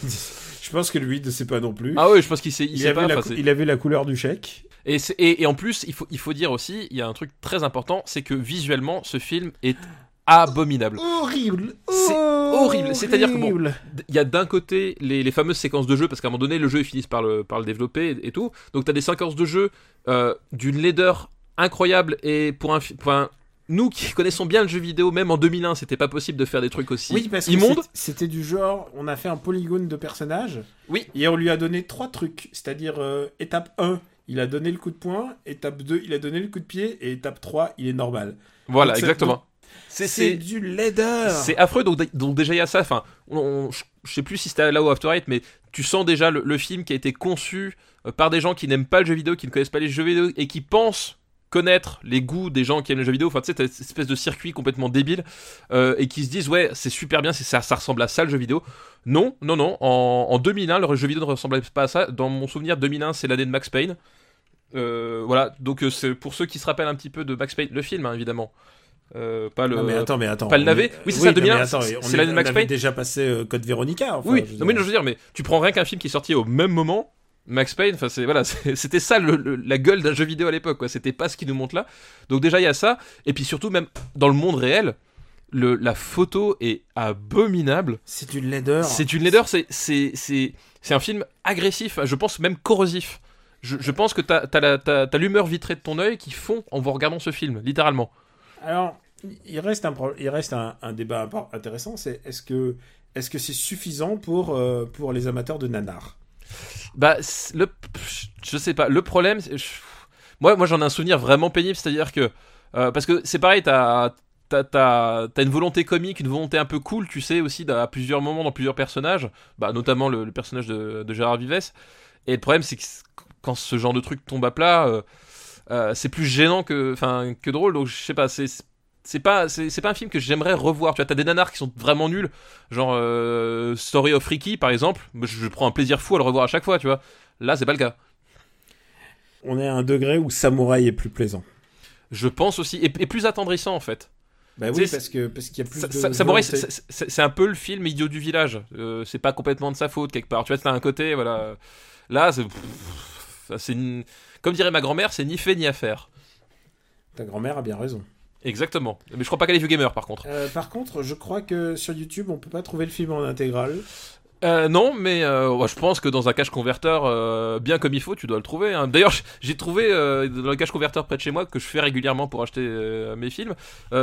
je 0.61 0.69
pense 0.69 0.91
que 0.91 0.99
lui 0.99 1.21
ne 1.21 1.29
sait 1.29 1.47
pas 1.47 1.59
non 1.59 1.73
plus. 1.73 1.93
Ah 1.97 2.09
oui, 2.09 2.21
je 2.21 2.27
pense 2.27 2.41
qu'il 2.41 2.51
sait, 2.51 2.65
il, 2.65 2.71
il, 2.71 2.79
sait 2.79 2.89
a 2.89 2.93
pas. 2.93 3.07
la, 3.07 3.21
il 3.35 3.49
a 3.49 3.53
vu 3.53 3.65
la 3.65 3.77
couleur 3.77 4.05
du 4.05 4.15
chèque. 4.15 4.65
Et, 4.85 4.97
et, 5.17 5.41
et 5.41 5.45
en 5.45 5.53
plus, 5.53 5.83
il 5.87 5.93
faut, 5.93 6.07
il 6.09 6.19
faut 6.19 6.33
dire 6.33 6.51
aussi, 6.51 6.87
il 6.89 6.97
y 6.97 7.01
a 7.01 7.07
un 7.07 7.13
truc 7.13 7.31
très 7.41 7.63
important, 7.63 8.01
c'est 8.05 8.21
que 8.21 8.33
visuellement, 8.33 9.01
ce 9.03 9.19
film 9.19 9.51
est 9.61 9.77
abominable. 10.29 10.99
Horrible. 10.99 11.73
C'est 11.89 12.15
horrible. 12.15 12.95
C'est-à-dire 12.95 13.31
que 13.31 13.37
bon. 13.37 13.71
Il 14.07 14.15
y 14.15 14.19
a 14.19 14.23
d'un 14.23 14.45
côté 14.45 14.95
les, 14.99 15.23
les 15.23 15.31
fameuses 15.31 15.57
séquences 15.57 15.87
de 15.87 15.95
jeu, 15.95 16.07
parce 16.07 16.21
qu'à 16.21 16.27
un 16.27 16.31
moment 16.31 16.39
donné, 16.41 16.57
le 16.59 16.67
jeu, 16.67 16.79
ils 16.79 16.85
finissent 16.85 17.07
par 17.07 17.21
le, 17.21 17.43
par 17.43 17.59
le 17.59 17.65
développer 17.65 18.11
et, 18.21 18.27
et 18.27 18.31
tout. 18.31 18.51
Donc, 18.73 18.85
tu 18.85 18.91
as 18.91 18.93
des 18.93 19.01
séquences 19.01 19.35
de 19.35 19.45
jeu 19.45 19.71
euh, 20.07 20.33
d'une 20.51 20.77
laideur 20.77 21.29
incroyable. 21.57 22.17
Et 22.23 22.51
pour 22.53 22.73
un, 22.75 22.79
pour 22.99 23.11
un- 23.11 23.29
nous 23.71 23.89
qui 23.89 24.11
connaissons 24.13 24.45
bien 24.47 24.63
le 24.63 24.67
jeu 24.67 24.79
vidéo, 24.79 25.11
même 25.11 25.29
en 25.29 25.37
2001, 25.37 25.75
c'était 25.75 25.97
pas 25.97 26.07
possible 26.07 26.37
de 26.39 26.45
faire 26.45 26.61
des 26.61 26.69
trucs 26.71 26.89
aussi 26.89 27.13
Oui, 27.13 27.27
parce 27.29 27.45
que 27.45 27.51
immondes. 27.51 27.81
c'était 27.93 28.27
du 28.27 28.43
genre, 28.43 28.89
on 28.95 29.07
a 29.07 29.15
fait 29.15 29.29
un 29.29 29.37
polygone 29.37 29.87
de 29.87 29.95
personnages. 29.95 30.61
Oui. 30.89 31.05
Et 31.13 31.27
on 31.27 31.35
lui 31.35 31.49
a 31.51 31.57
donné 31.57 31.83
trois 31.83 32.07
trucs. 32.07 32.49
C'est-à-dire, 32.51 32.95
euh, 32.97 33.27
étape 33.39 33.71
1, 33.77 33.99
il 34.27 34.39
a 34.39 34.47
donné 34.47 34.71
le 34.71 34.77
coup 34.79 34.89
de 34.89 34.95
poing. 34.95 35.35
Étape 35.45 35.83
2, 35.83 36.01
il 36.03 36.13
a 36.13 36.17
donné 36.19 36.39
le 36.39 36.47
coup 36.47 36.59
de 36.59 36.63
pied. 36.65 36.97
Et 37.01 37.11
étape 37.11 37.41
3, 37.41 37.73
il 37.77 37.87
est 37.87 37.93
normal. 37.93 38.35
Voilà, 38.67 38.93
Donc, 38.93 38.99
exactement. 39.03 39.43
C'est 40.07 40.35
du 40.35 40.59
laideur. 40.59 41.31
C'est 41.31 41.57
affreux, 41.57 41.83
donc, 41.83 41.99
donc 42.15 42.35
déjà 42.35 42.53
il 42.53 42.57
y 42.57 42.61
a 42.61 42.67
ça. 42.67 42.81
Enfin, 42.81 43.03
on- 43.29 43.69
je 44.03 44.13
sais 44.13 44.23
plus 44.23 44.37
si 44.37 44.49
c'était 44.49 44.71
là 44.71 44.81
ou 44.81 44.89
After 44.89 45.09
Eight, 45.09 45.25
mais 45.27 45.41
tu 45.71 45.83
sens 45.83 46.05
déjà 46.05 46.31
le, 46.31 46.41
le 46.45 46.57
film 46.57 46.83
qui 46.83 46.93
a 46.93 46.95
été 46.95 47.11
conçu 47.13 47.75
euh, 48.07 48.11
par 48.11 48.29
des 48.29 48.39
gens 48.41 48.53
qui 48.55 48.67
n'aiment 48.67 48.85
pas 48.85 49.01
le 49.01 49.05
jeu 49.05 49.13
vidéo, 49.13 49.35
qui 49.35 49.45
ne 49.45 49.51
connaissent 49.51 49.69
pas 49.69 49.79
les 49.79 49.89
jeux 49.89 50.03
vidéo 50.03 50.29
et 50.37 50.47
qui 50.47 50.61
pensent 50.61 51.17
connaître 51.49 51.99
les 52.03 52.21
goûts 52.21 52.51
des 52.51 52.63
gens 52.63 52.81
qui 52.83 52.91
aiment 52.91 52.99
les 52.99 53.05
jeux 53.05 53.11
vidéo. 53.11 53.27
Enfin, 53.27 53.41
tu 53.41 53.47
sais, 53.47 53.53
t'as 53.55 53.67
cette 53.67 53.81
espèce 53.81 54.05
de 54.07 54.13
circuit 54.15 54.51
complètement 54.51 54.87
débile 54.87 55.23
euh, 55.71 55.95
et 55.97 56.07
qui 56.07 56.23
se 56.23 56.29
disent 56.29 56.47
ouais, 56.47 56.69
c'est 56.73 56.91
super 56.91 57.21
bien, 57.23 57.33
ça, 57.33 57.61
ça 57.61 57.75
ressemble 57.75 58.01
à 58.03 58.07
ça 58.07 58.23
le 58.23 58.29
jeu 58.29 58.37
vidéo. 58.37 58.63
Non, 59.05 59.35
non, 59.41 59.55
non. 59.57 59.75
En, 59.81 60.27
en 60.29 60.37
2001, 60.39 60.79
le 60.79 60.95
jeu 60.95 61.07
vidéo 61.07 61.21
ne 61.21 61.25
ressemblait 61.29 61.61
pas 61.73 61.83
à 61.83 61.87
ça. 61.87 62.05
Dans 62.07 62.29
mon 62.29 62.47
souvenir, 62.47 62.77
2001, 62.77 63.13
c'est 63.13 63.27
l'année 63.27 63.45
de 63.45 63.51
Max 63.51 63.69
Payne. 63.69 63.95
Euh, 64.75 65.23
voilà, 65.25 65.55
donc 65.59 65.81
euh, 65.83 65.89
c'est 65.89 66.13
pour 66.13 66.35
ceux 66.35 66.45
qui 66.45 66.59
se 66.59 66.65
rappellent 66.67 66.87
un 66.87 66.95
petit 66.95 67.09
peu 67.09 67.25
de 67.25 67.33
Max 67.33 67.55
Payne, 67.55 67.69
le 67.71 67.81
film 67.81 68.05
hein, 68.05 68.13
évidemment. 68.13 68.51
Euh, 69.15 69.49
pas 69.49 69.67
le. 69.67 69.75
Non, 69.75 69.83
mais 69.83 69.93
attends, 69.95 70.17
mais 70.17 70.27
attends. 70.27 70.47
pas 70.47 70.57
le 70.57 70.63
navet. 70.63 70.85
est- 70.85 70.91
Oui, 71.05 71.11
c'est 71.13 71.19
ça, 71.21 71.25
non, 71.27 71.31
2001, 71.33 71.55
mais 71.55 71.61
attends, 71.61 71.81
c'est- 71.81 72.17
l'année 72.17 72.29
de 72.29 72.35
Max 72.35 72.51
Payne. 72.51 72.67
déjà 72.67 72.91
passé 72.91 73.21
euh, 73.21 73.43
Code 73.45 73.65
Veronica. 73.65 74.17
enfin, 74.17 74.29
oui, 74.29 74.43
je 74.45 74.53
veux 74.53 74.57
non, 74.59 74.65
mais 74.65 74.73
dire. 74.73 74.81
je 74.81 74.85
veux 74.85 74.91
dire, 74.91 75.03
mais 75.03 75.17
tu 75.33 75.41
prends 75.43 75.59
rien 75.59 75.71
qu'un 75.71 75.85
film 75.85 75.99
qui 75.99 76.07
est 76.07 76.11
sorti 76.11 76.35
au 76.35 76.45
même 76.45 76.71
moment. 76.71 77.11
Max 77.47 77.73
Payne, 77.73 77.95
enfin 77.95 78.09
c'est 78.09 78.25
voilà, 78.25 78.43
c'est- 78.43 78.75
c'était 78.75 78.99
ça 78.99 79.17
le- 79.17 79.35
le- 79.35 79.55
la 79.55 79.77
gueule 79.79 80.03
d'un 80.03 80.13
jeu 80.13 80.25
vidéo 80.25 80.47
à 80.47 80.51
l'époque, 80.51 80.77
quoi. 80.77 80.87
C'était 80.89 81.11
pas 81.13 81.27
ce 81.29 81.37
qui 81.37 81.47
nous 81.47 81.55
montre 81.55 81.73
là. 81.73 81.87
Donc 82.29 82.41
déjà 82.41 82.59
il 82.59 82.63
y 82.63 82.67
a 82.67 82.73
ça, 82.75 82.99
et 83.25 83.33
puis 83.33 83.43
surtout 83.43 83.71
même 83.71 83.87
dans 84.15 84.27
le 84.27 84.35
monde 84.35 84.55
réel, 84.55 84.93
le, 85.51 85.73
la 85.75 85.95
photo 85.95 86.55
est 86.61 86.83
abominable. 86.95 87.97
C'est 88.05 88.33
une 88.35 88.49
laideur. 88.51 88.85
C'est 88.85 89.13
une 89.13 89.23
laideur, 89.23 89.47
c'est 89.47 89.65
c'est 89.69 90.11
c'est 90.13 90.53
c'est 90.81 90.93
un 90.93 90.99
film 90.99 91.25
agressif, 91.43 91.99
je 92.03 92.15
pense 92.15 92.37
même 92.39 92.55
corrosif. 92.57 93.19
Je, 93.61 93.75
je 93.79 93.91
pense 93.91 94.13
que 94.13 94.21
t'as- 94.21 94.47
t'as 94.47 95.17
l'humeur 95.17 95.45
vitrée 95.45 95.75
de 95.75 95.81
ton 95.81 95.99
œil 95.99 96.17
qui 96.17 96.31
fond 96.31 96.63
en 96.71 96.79
vous 96.79 96.91
regardant 96.93 97.19
ce 97.19 97.31
film, 97.31 97.61
littéralement. 97.65 98.09
Alors, 98.61 98.99
il 99.45 99.59
reste 99.59 99.85
un, 99.85 99.93
il 100.17 100.29
reste 100.29 100.53
un, 100.53 100.93
débat 100.93 101.29
intéressant. 101.53 101.97
C'est 101.97 102.21
est-ce 102.25 102.41
que 102.41 102.75
est-ce 103.15 103.29
que 103.29 103.37
c'est 103.37 103.53
suffisant 103.53 104.17
pour 104.17 104.55
euh, 104.55 104.85
pour 104.85 105.13
les 105.13 105.27
amateurs 105.27 105.59
de 105.59 105.67
nanar? 105.67 106.17
Bah, 106.95 107.17
le, 107.53 107.67
je 108.43 108.57
sais 108.57 108.73
pas. 108.73 108.89
Le 108.89 109.01
problème, 109.01 109.39
moi, 110.39 110.55
moi, 110.55 110.65
j'en 110.65 110.81
ai 110.81 110.85
un 110.85 110.89
souvenir 110.89 111.19
vraiment 111.19 111.49
pénible, 111.49 111.75
c'est-à-dire 111.75 112.11
que 112.11 112.31
euh, 112.75 112.91
parce 112.91 113.05
que 113.05 113.21
c'est 113.23 113.39
pareil, 113.39 113.63
t'as 113.63 114.13
t'as 114.49 115.29
une 115.37 115.49
volonté 115.49 115.83
comique, 115.83 116.19
une 116.19 116.27
volonté 116.27 116.57
un 116.57 116.65
peu 116.65 116.79
cool, 116.79 117.07
tu 117.07 117.21
sais 117.21 117.39
aussi, 117.39 117.69
à 117.69 117.85
plusieurs 117.87 118.21
moments 118.21 118.43
dans 118.43 118.51
plusieurs 118.51 118.73
personnages, 118.73 119.29
bah 119.59 119.71
notamment 119.73 120.09
le, 120.09 120.31
personnage 120.31 120.65
de, 120.65 121.03
de 121.03 121.13
Gérard 121.13 121.37
Vives. 121.37 121.71
Et 122.25 122.31
le 122.33 122.39
problème, 122.39 122.63
c'est 122.63 122.75
que 122.75 122.83
quand 123.41 123.55
ce 123.55 123.77
genre 123.77 123.93
de 123.93 124.01
truc 124.01 124.25
tombe 124.25 124.43
à 124.45 124.51
plat, 124.51 124.87
euh, 124.87 125.01
euh, 125.71 125.93
c'est 125.93 126.09
plus 126.09 126.25
gênant 126.25 126.63
que, 126.63 126.93
enfin, 126.93 127.33
que 127.41 127.49
drôle. 127.51 127.73
Donc 127.73 127.87
je 127.87 127.95
sais 127.95 128.13
pas, 128.13 128.27
c'est 128.27 128.45
c'est 129.03 129.19
pas 129.19 129.47
c'est 129.49 129.69
c'est 129.69 129.81
pas 129.81 129.91
un 129.91 129.93
film 129.93 130.09
que 130.09 130.19
j'aimerais 130.19 130.53
revoir. 130.53 130.93
Tu 130.93 130.99
vois, 131.01 131.05
t'as 131.05 131.15
des 131.15 131.23
nanars 131.23 131.51
qui 131.51 131.57
sont 131.57 131.71
vraiment 131.77 132.09
nuls, 132.09 132.29
genre 132.71 132.91
euh, 132.93 133.75
Story 133.75 134.13
of 134.13 134.25
Ricky 134.25 134.57
par 134.57 134.69
exemple. 134.71 135.01
Je, 135.21 135.27
je 135.27 135.47
prends 135.47 135.67
un 135.67 135.71
plaisir 135.71 136.01
fou 136.01 136.15
à 136.15 136.19
le 136.19 136.23
revoir 136.23 136.43
à 136.43 136.47
chaque 136.47 136.63
fois, 136.63 136.79
tu 136.79 136.87
vois. 136.87 137.01
Là, 137.39 137.55
c'est 137.55 137.65
pas 137.65 137.71
le 137.73 137.77
cas. 137.79 137.95
On 139.43 139.57
est 139.57 139.67
à 139.67 139.73
un 139.73 139.83
degré 139.83 140.17
où 140.17 140.29
Samouraï 140.29 140.87
est 140.87 140.91
plus 140.91 141.09
plaisant. 141.09 141.43
Je 142.11 142.27
pense 142.27 142.59
aussi, 142.59 142.77
et, 142.77 142.91
et 142.99 143.05
plus 143.05 143.25
attendrissant 143.25 143.75
en 143.75 143.79
fait. 143.79 144.09
Bah 144.57 144.71
oui, 144.71 144.87
parce 144.91 145.07
que 145.07 145.27
parce 145.27 145.47
qu'il 145.49 145.63
y 145.63 145.67
a 145.67 145.69
plus 145.71 145.81
de 145.81 145.87
Sa- 145.93 146.11
Samouraï, 146.11 146.43
c'est- 146.43 147.21
un 147.21 147.29
peu 147.29 147.47
le 147.47 147.53
film 147.53 147.87
idiot 147.87 148.09
du 148.09 148.19
village. 148.19 148.61
Euh, 148.77 149.05
c'est 149.05 149.19
pas 149.19 149.31
complètement 149.31 149.71
de 149.71 149.77
sa 149.77 149.87
faute 149.87 150.11
quelque 150.11 150.27
part. 150.27 150.43
Tu 150.43 150.51
vois, 150.51 150.57
t'as 150.61 150.71
un 150.73 150.79
côté, 150.81 151.15
voilà. 151.15 151.55
Là, 152.09 152.33
c'est, 152.33 152.43
c'est 153.57 153.71
une- 153.73 154.03
comme 154.41 154.53
dirait 154.53 154.71
ma 154.71 154.81
grand-mère, 154.81 155.11
c'est 155.13 155.25
ni 155.25 155.37
fait 155.37 155.55
ni 155.55 155.67
à 155.67 155.73
faire. 155.73 156.09
Ta 157.15 157.23
grand-mère 157.25 157.57
a 157.57 157.61
bien 157.61 157.77
raison. 157.77 158.01
Exactement. 158.43 158.97
Mais 159.11 159.19
je 159.23 159.25
crois 159.25 159.37
pas 159.37 159.45
qu'elle 159.45 159.55
est 159.57 159.59
vieux 159.59 159.67
gamer 159.67 159.91
par 159.93 160.05
contre. 160.05 160.23
Euh, 160.27 160.47
par 160.47 160.69
contre, 160.69 161.03
je 161.03 161.13
crois 161.13 161.41
que 161.41 161.75
sur 161.75 161.93
YouTube, 161.93 162.29
on 162.29 162.37
peut 162.37 162.49
pas 162.49 162.61
trouver 162.61 162.85
le 162.85 162.91
film 162.91 163.11
en 163.11 163.23
intégrale. 163.23 163.75
Euh, 164.45 164.69
non, 164.69 164.93
mais 164.97 165.21
euh, 165.23 165.49
ouais, 165.49 165.67
je 165.67 165.75
pense 165.75 165.99
que 165.99 166.07
dans 166.07 166.29
un 166.29 166.33
cache 166.33 166.49
converteur 166.49 167.03
euh, 167.05 167.59
bien 167.59 167.77
comme 167.77 167.93
il 167.93 168.01
faut, 168.01 168.15
tu 168.15 168.25
dois 168.25 168.37
le 168.37 168.43
trouver. 168.43 168.73
hein. 168.73 168.87
D'ailleurs, 168.87 169.11
j'ai 169.41 169.57
trouvé 169.57 169.89
dans 169.89 170.49
le 170.49 170.55
cache 170.55 170.71
converteur 170.71 171.05
près 171.05 171.17
de 171.17 171.21
chez 171.21 171.31
moi 171.31 171.45
que 171.45 171.59
je 171.59 171.65
fais 171.65 171.81
régulièrement 171.81 172.29
pour 172.29 172.41
acheter 172.41 172.61
mes 173.17 173.29
films. 173.29 173.55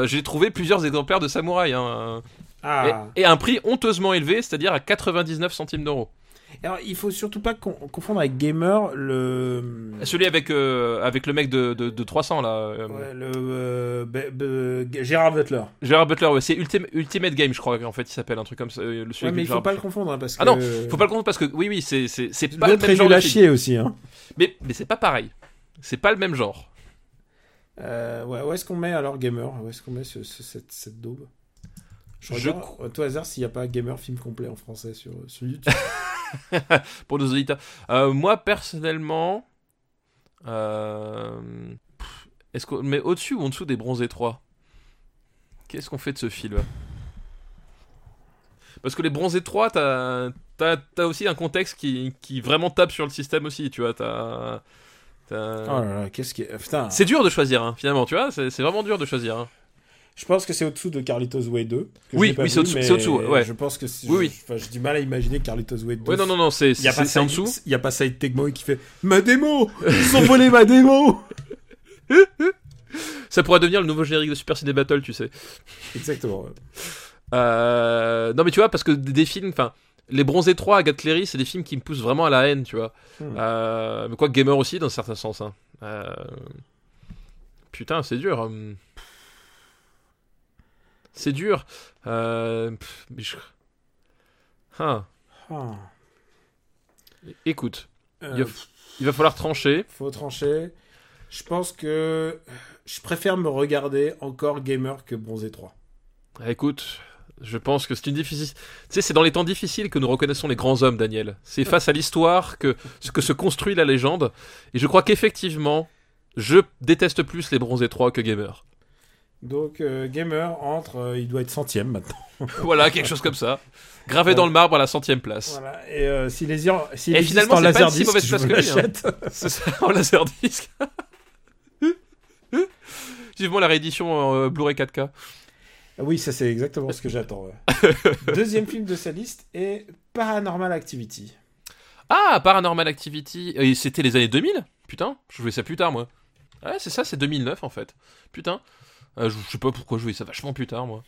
j'ai 0.05 0.23
trouvé 0.23 0.51
plusieurs 0.51 0.85
exemplaires 0.85 1.21
de 1.21 1.29
Samouraï. 1.29 1.73
hein. 1.73 2.21
Ah. 2.63 3.07
Et, 3.17 3.21
et 3.23 3.25
à 3.25 3.31
un 3.31 3.37
prix 3.39 3.61
honteusement 3.65 4.13
élevé, 4.13 4.43
c'est-à-dire 4.43 4.73
à 4.75 4.81
99 4.81 5.53
centimes 5.53 5.85
d'euros. 5.85 6.11
Alors, 6.63 6.79
il 6.85 6.97
faut 6.97 7.11
surtout 7.11 7.41
pas 7.41 7.55
con- 7.55 7.77
confondre 7.93 8.21
avec 8.21 8.37
Gamer 8.39 8.95
le. 8.95 9.93
Celui 10.05 10.27
avec, 10.27 10.51
euh, 10.51 11.03
avec 11.03 11.27
le 11.27 11.33
mec 11.33 11.49
de, 11.51 11.75
de, 11.75 11.91
de 11.91 12.03
300 12.05 12.41
là. 12.43 12.49
euh, 12.49 12.89
Ouais, 12.89 13.15
le 13.15 13.31
euh, 13.37 14.05
be- 14.07 14.31
be- 14.31 15.03
Gérard 15.03 15.33
Butler. 15.33 15.63
Gérard 15.83 16.07
Butler, 16.07 16.29
ouais, 16.29 16.41
c'est 16.41 16.55
Ultim- 16.55 16.87
Ultimate 16.93 17.35
Game, 17.35 17.53
je 17.53 17.61
crois, 17.61 17.83
en 17.85 17.93
fait, 17.93 18.03
il 18.03 18.13
s'appelle 18.13 18.39
un 18.39 18.45
truc 18.45 18.59
comme 18.59 18.71
ça. 18.71 18.83
Le 18.83 19.05
Ouais, 19.23 19.33
mais 19.33 19.43
il 19.43 19.47
faut 19.49 19.61
pas 19.61 19.73
le 19.73 19.79
confondre 19.81 20.13
hein, 20.13 20.19
parce 20.19 20.37
que. 20.37 20.43
Ah 20.43 20.47
non, 20.47 20.59
Faut 20.91 20.97
pas 20.97 21.05
le 21.05 21.09
comprendre 21.09 21.25
parce 21.25 21.39
que, 21.39 21.45
oui, 21.53 21.69
oui, 21.69 21.83
c'est 21.83 22.09
pas 22.59 22.69
le 22.69 22.77
même 22.77 22.97
genre 22.97 23.09
de 23.09 23.21
film. 23.21 23.53
aussi. 23.53 23.77
Hein. 23.77 23.95
Mais, 24.39 24.57
mais 24.67 24.73
c'est 24.73 24.87
pas 24.87 24.97
pareil. 24.97 25.31
C'est 25.81 25.97
pas 25.99 26.11
le 26.13 26.17
même 26.19 26.35
genre. 26.35 26.71
Ouais, 27.79 28.41
où 28.47 28.53
est-ce 28.53 28.65
qu'on 28.65 28.77
met 28.77 28.93
alors 28.93 29.19
Gamer? 29.19 29.53
Où 29.63 29.69
est-ce 29.69 29.83
qu'on 29.83 29.91
met 29.93 30.05
ce- 30.05 30.23
ce- 30.23 30.43
cette, 30.43 30.73
cette 30.73 31.01
daube? 31.01 31.27
Je 32.29 32.35
Je 32.35 32.49
regarde 32.51 32.85
à 32.85 32.89
tout 32.89 33.03
hasard 33.03 33.25
s'il 33.27 33.43
n'y 33.43 33.47
a 33.47 33.49
pas 33.49 33.67
Gamer 33.67 33.99
film 34.01 34.19
complet 34.19 34.49
en 34.49 34.57
français 34.57 34.95
sur, 34.95 35.13
sur 35.29 35.47
YouTube. 35.47 35.73
pour 37.09 37.19
nos 37.19 37.31
auditeurs. 37.31 37.59
Euh, 37.91 38.13
moi, 38.13 38.37
personnellement, 38.39 39.47
euh, 40.47 41.41
est-ce 42.53 42.67
qu'on 42.67 42.83
met 42.83 43.01
au-dessus 43.01 43.35
ou 43.35 43.43
en 43.43 43.49
dessous 43.49 43.65
des 43.65 43.77
bronzés 43.77 44.09
3 44.09 44.43
Qu'est-ce 45.69 45.89
qu'on 45.91 45.99
fait 45.99 46.13
de 46.13 46.19
ce 46.19 46.29
film 46.29 46.63
Parce 48.83 48.95
que 48.95 49.03
les 49.03 49.11
bronzés 49.11 49.43
3, 49.43 49.71
t'as 49.71 50.31
t'as 50.57 50.77
t'as 50.77 51.05
aussi 51.05 51.29
un 51.29 51.35
contexte 51.35 51.77
qui, 51.77 52.13
qui 52.23 52.41
vraiment 52.41 52.71
tape 52.71 52.91
sur 52.93 53.05
le 53.05 53.11
système 53.11 53.47
aussi, 53.47 53.71
tu 53.71 53.83
vois. 53.83 53.95
T'as. 53.95 54.61
oh 55.31 55.35
là 55.35 56.03
là, 56.03 56.11
qu'est-ce 56.11 56.35
qui. 56.35 56.45
Putain, 56.45 56.91
C'est 56.91 57.05
dur 57.05 57.23
de 57.25 57.31
choisir, 57.31 57.63
hein, 57.63 57.75
finalement, 57.77 58.05
tu 58.05 58.15
vois. 58.15 58.31
C'est 58.31 58.51
c'est 58.51 58.63
vraiment 58.63 58.83
dur 58.83 58.99
de 58.99 59.05
choisir. 59.07 59.37
hein. 59.39 59.49
Je 60.17 60.25
pense 60.25 60.47
que 60.47 60.53
c'est 60.53 60.65
au-dessous 60.65 60.91
de 60.91 61.01
Carlitos 61.01 61.43
Way 61.49 61.65
2. 61.67 61.77
que 61.77 61.87
je 62.13 62.17
Oui, 62.19 62.35
oui, 62.39 62.51
c'est 62.51 62.61
au-dessous- 62.61 63.21
ouais. 63.21 63.45
Je 63.45 63.53
pense 63.53 63.77
que. 63.79 63.87
Oui, 64.09 64.17
oui. 64.17 64.33
je- 64.35 64.43
Enfin, 64.45 64.57
j'ai 64.57 64.71
du 64.71 64.81
mal 64.81 64.97
à 64.97 65.01
imaginer 65.01 65.39
Carlitos 65.41 65.85
Way 65.85 65.97
2. 65.97 66.11
Ouais, 66.11 66.17
non, 66.17 66.27
non, 66.27 66.37
non, 66.37 66.51
c'est 66.51 66.73
en 67.19 67.25
dessous. 67.27 67.47
Il 67.67 67.73
y 67.73 67.75
a 67.75 67.79
pas 67.79 67.91
Saïd 67.91 68.19
Tegmo 68.19 68.51
qui 68.51 68.65
fait 68.65 68.81
Ma 69.03 69.21
démo 69.21 69.71
Ils 69.87 70.17
ont 70.17 70.23
volé 70.23 70.51
ma 70.51 70.65
démo 70.65 71.21
Ça 73.29 73.43
pourrait 73.43 73.61
devenir 73.61 73.81
le 73.83 73.87
nouveau 73.87 74.05
générique 74.05 74.31
de 74.31 74.35
Super 74.35 74.57
Ciné 74.57 74.73
Battle, 74.73 75.03
tu 75.03 75.13
sais. 75.13 75.29
Exactement. 75.95 76.43
ouais. 76.45 76.51
Euh, 77.35 78.33
non 78.35 78.45
mais 78.45 78.53
tu 78.53 78.61
vois 78.61 78.69
parce 78.69 78.85
que 78.85 78.93
des 78.93 79.27
films, 79.27 79.49
enfin 79.49 79.73
les 80.09 80.23
Bronzés 80.23 80.55
3, 80.55 80.79
Agathe 80.79 80.99
Cléry, 80.99 81.27
c'est 81.27 81.37
des 81.37 81.45
films 81.45 81.65
qui 81.65 81.77
me 81.77 81.83
poussent 81.83 82.01
vraiment 82.01 82.25
à 82.25 82.31
la 82.31 82.47
haine, 82.49 82.63
tu 82.63 82.77
vois. 82.77 82.95
Hmm. 83.21 83.35
Euh, 83.37 84.09
mais 84.09 84.15
quoi 84.17 84.29
Gamer 84.29 84.57
aussi 84.57 84.79
dans 84.79 84.87
un 84.87 84.91
certain 84.91 85.17
sens. 85.17 85.41
Hein. 85.41 85.53
Euh, 85.83 86.05
Putain, 87.73 88.03
c'est 88.05 88.17
dur. 88.17 88.49
C'est 91.17 91.33
dur. 91.33 91.67
Euh, 92.07 92.71
pff, 92.71 93.07
mais 93.11 93.23
je-. 93.23 93.37
Écoute, 97.45 97.89
Euh, 98.23 98.33
il, 98.37 98.45
va... 98.45 98.51
il 99.01 99.07
va 99.07 99.13
falloir 99.13 99.35
trancher. 99.35 99.85
faut 99.89 100.11
trancher. 100.11 100.71
Je 101.31 101.43
pense 101.43 101.73
que 101.73 102.39
je 102.85 103.01
préfère 103.01 103.37
me 103.37 103.49
regarder 103.49 104.15
encore 104.21 104.61
Gamer 104.61 105.05
que 105.05 105.15
Bronzé 105.17 105.51
3. 105.51 105.75
Ah, 106.41 106.51
Écoute, 106.51 107.01
je 107.41 107.59
pense 107.59 107.87
que 107.87 107.95
c'est 107.95 108.07
une 108.07 108.15
difficile. 108.15 108.55
Tu 108.55 108.61
sais, 108.91 109.03
c'est 109.03 109.13
dans 109.15 109.23
les 109.23 109.33
temps 109.33 109.45
difficiles 109.45 109.91
que 109.91 109.99
nous 109.99 110.09
reconnaissons 110.09 110.47
les 110.49 110.57
grands 110.57 110.83
hommes, 110.83 110.97
Daniel. 110.97 111.37
C'est 111.43 111.65
face 111.65 111.89
à 111.89 111.93
l'histoire 111.93 112.59
que 112.59 112.77
que 113.13 113.21
se 113.21 113.33
construit 113.33 113.75
la 113.75 113.85
légende. 113.85 114.33
Et 114.75 114.79
je 114.79 114.87
crois 114.87 115.03
qu'effectivement, 115.03 115.89
je 116.37 116.59
déteste 116.81 117.23
plus 117.23 117.51
les 117.51 117.59
Bronzés 117.59 117.89
3 117.89 118.13
que 118.13 118.21
Gamer. 118.21 118.65
Donc 119.43 119.81
euh, 119.81 120.09
Gamer 120.09 120.63
entre, 120.63 120.97
euh, 120.97 121.19
il 121.19 121.29
doit 121.29 121.43
être 121.43 121.51
centième 121.51 121.89
maintenant. 121.89 122.17
voilà, 122.63 122.91
quelque 122.91 123.07
chose 123.07 123.21
comme 123.21 123.35
ça. 123.35 123.61
Gravé 124.09 124.35
dans 124.35 124.47
le 124.47 124.53
marbre 124.53 124.77
à 124.77 124.79
la 124.79 124.87
centième 124.87 125.21
place. 125.21 125.59
Voilà. 125.59 125.81
Et 125.91 126.07
euh, 126.07 126.29
si 126.29 126.47
les 126.47 126.67
ir- 126.67 126.89
Et 127.09 127.23
finalement, 127.23 127.55
en 127.55 127.63
c'est 127.63 127.73
pas 127.73 127.83
une 127.83 127.91
si 127.91 128.05
mauvaise 128.05 128.29
place 128.29 128.47
que 128.47 128.53
hein. 128.53 128.57
l'achète. 128.57 129.07
C'est 129.31 129.49
ça, 129.49 129.63
en 129.83 129.91
laserdisc. 129.91 130.71
Vivement 133.39 133.59
la 133.61 133.67
réédition 133.67 134.35
euh, 134.35 134.49
Blu-ray 134.49 134.75
4K. 134.75 135.11
Ah 135.99 136.03
Oui, 136.03 136.19
ça 136.19 136.33
c'est 136.33 136.51
exactement 136.51 136.91
ce 136.93 137.03
que 137.03 137.09
j'attends. 137.09 137.47
ouais. 137.47 137.93
Deuxième 138.35 138.67
film 138.67 138.85
de 138.85 138.97
sa 138.97 139.13
liste 139.13 139.47
est 139.53 139.87
Paranormal 140.15 140.73
Activity. 140.73 141.35
Ah, 142.09 142.41
Paranormal 142.43 142.89
Activity. 142.89 143.53
Et 143.57 143.75
c'était 143.75 144.03
les 144.03 144.17
années 144.17 144.29
2000 144.29 144.65
Putain, 144.89 145.19
je 145.31 145.43
jouais 145.43 145.51
ça 145.51 145.63
plus 145.63 145.77
tard, 145.77 145.93
moi. 145.93 146.09
Ouais, 146.65 146.77
c'est 146.79 146.91
ça, 146.91 147.05
c'est 147.05 147.17
2009 147.17 147.65
en 147.65 147.69
fait. 147.71 147.95
Putain. 148.33 148.61
Euh, 149.19 149.31
je 149.31 149.37
je 149.47 149.51
sais 149.53 149.59
pas 149.59 149.73
pourquoi 149.73 149.99
je 149.99 150.03
jouais 150.03 150.13
ça 150.13 150.25
vachement 150.25 150.53
plus 150.53 150.67
tard, 150.67 150.87
moi. 150.87 151.03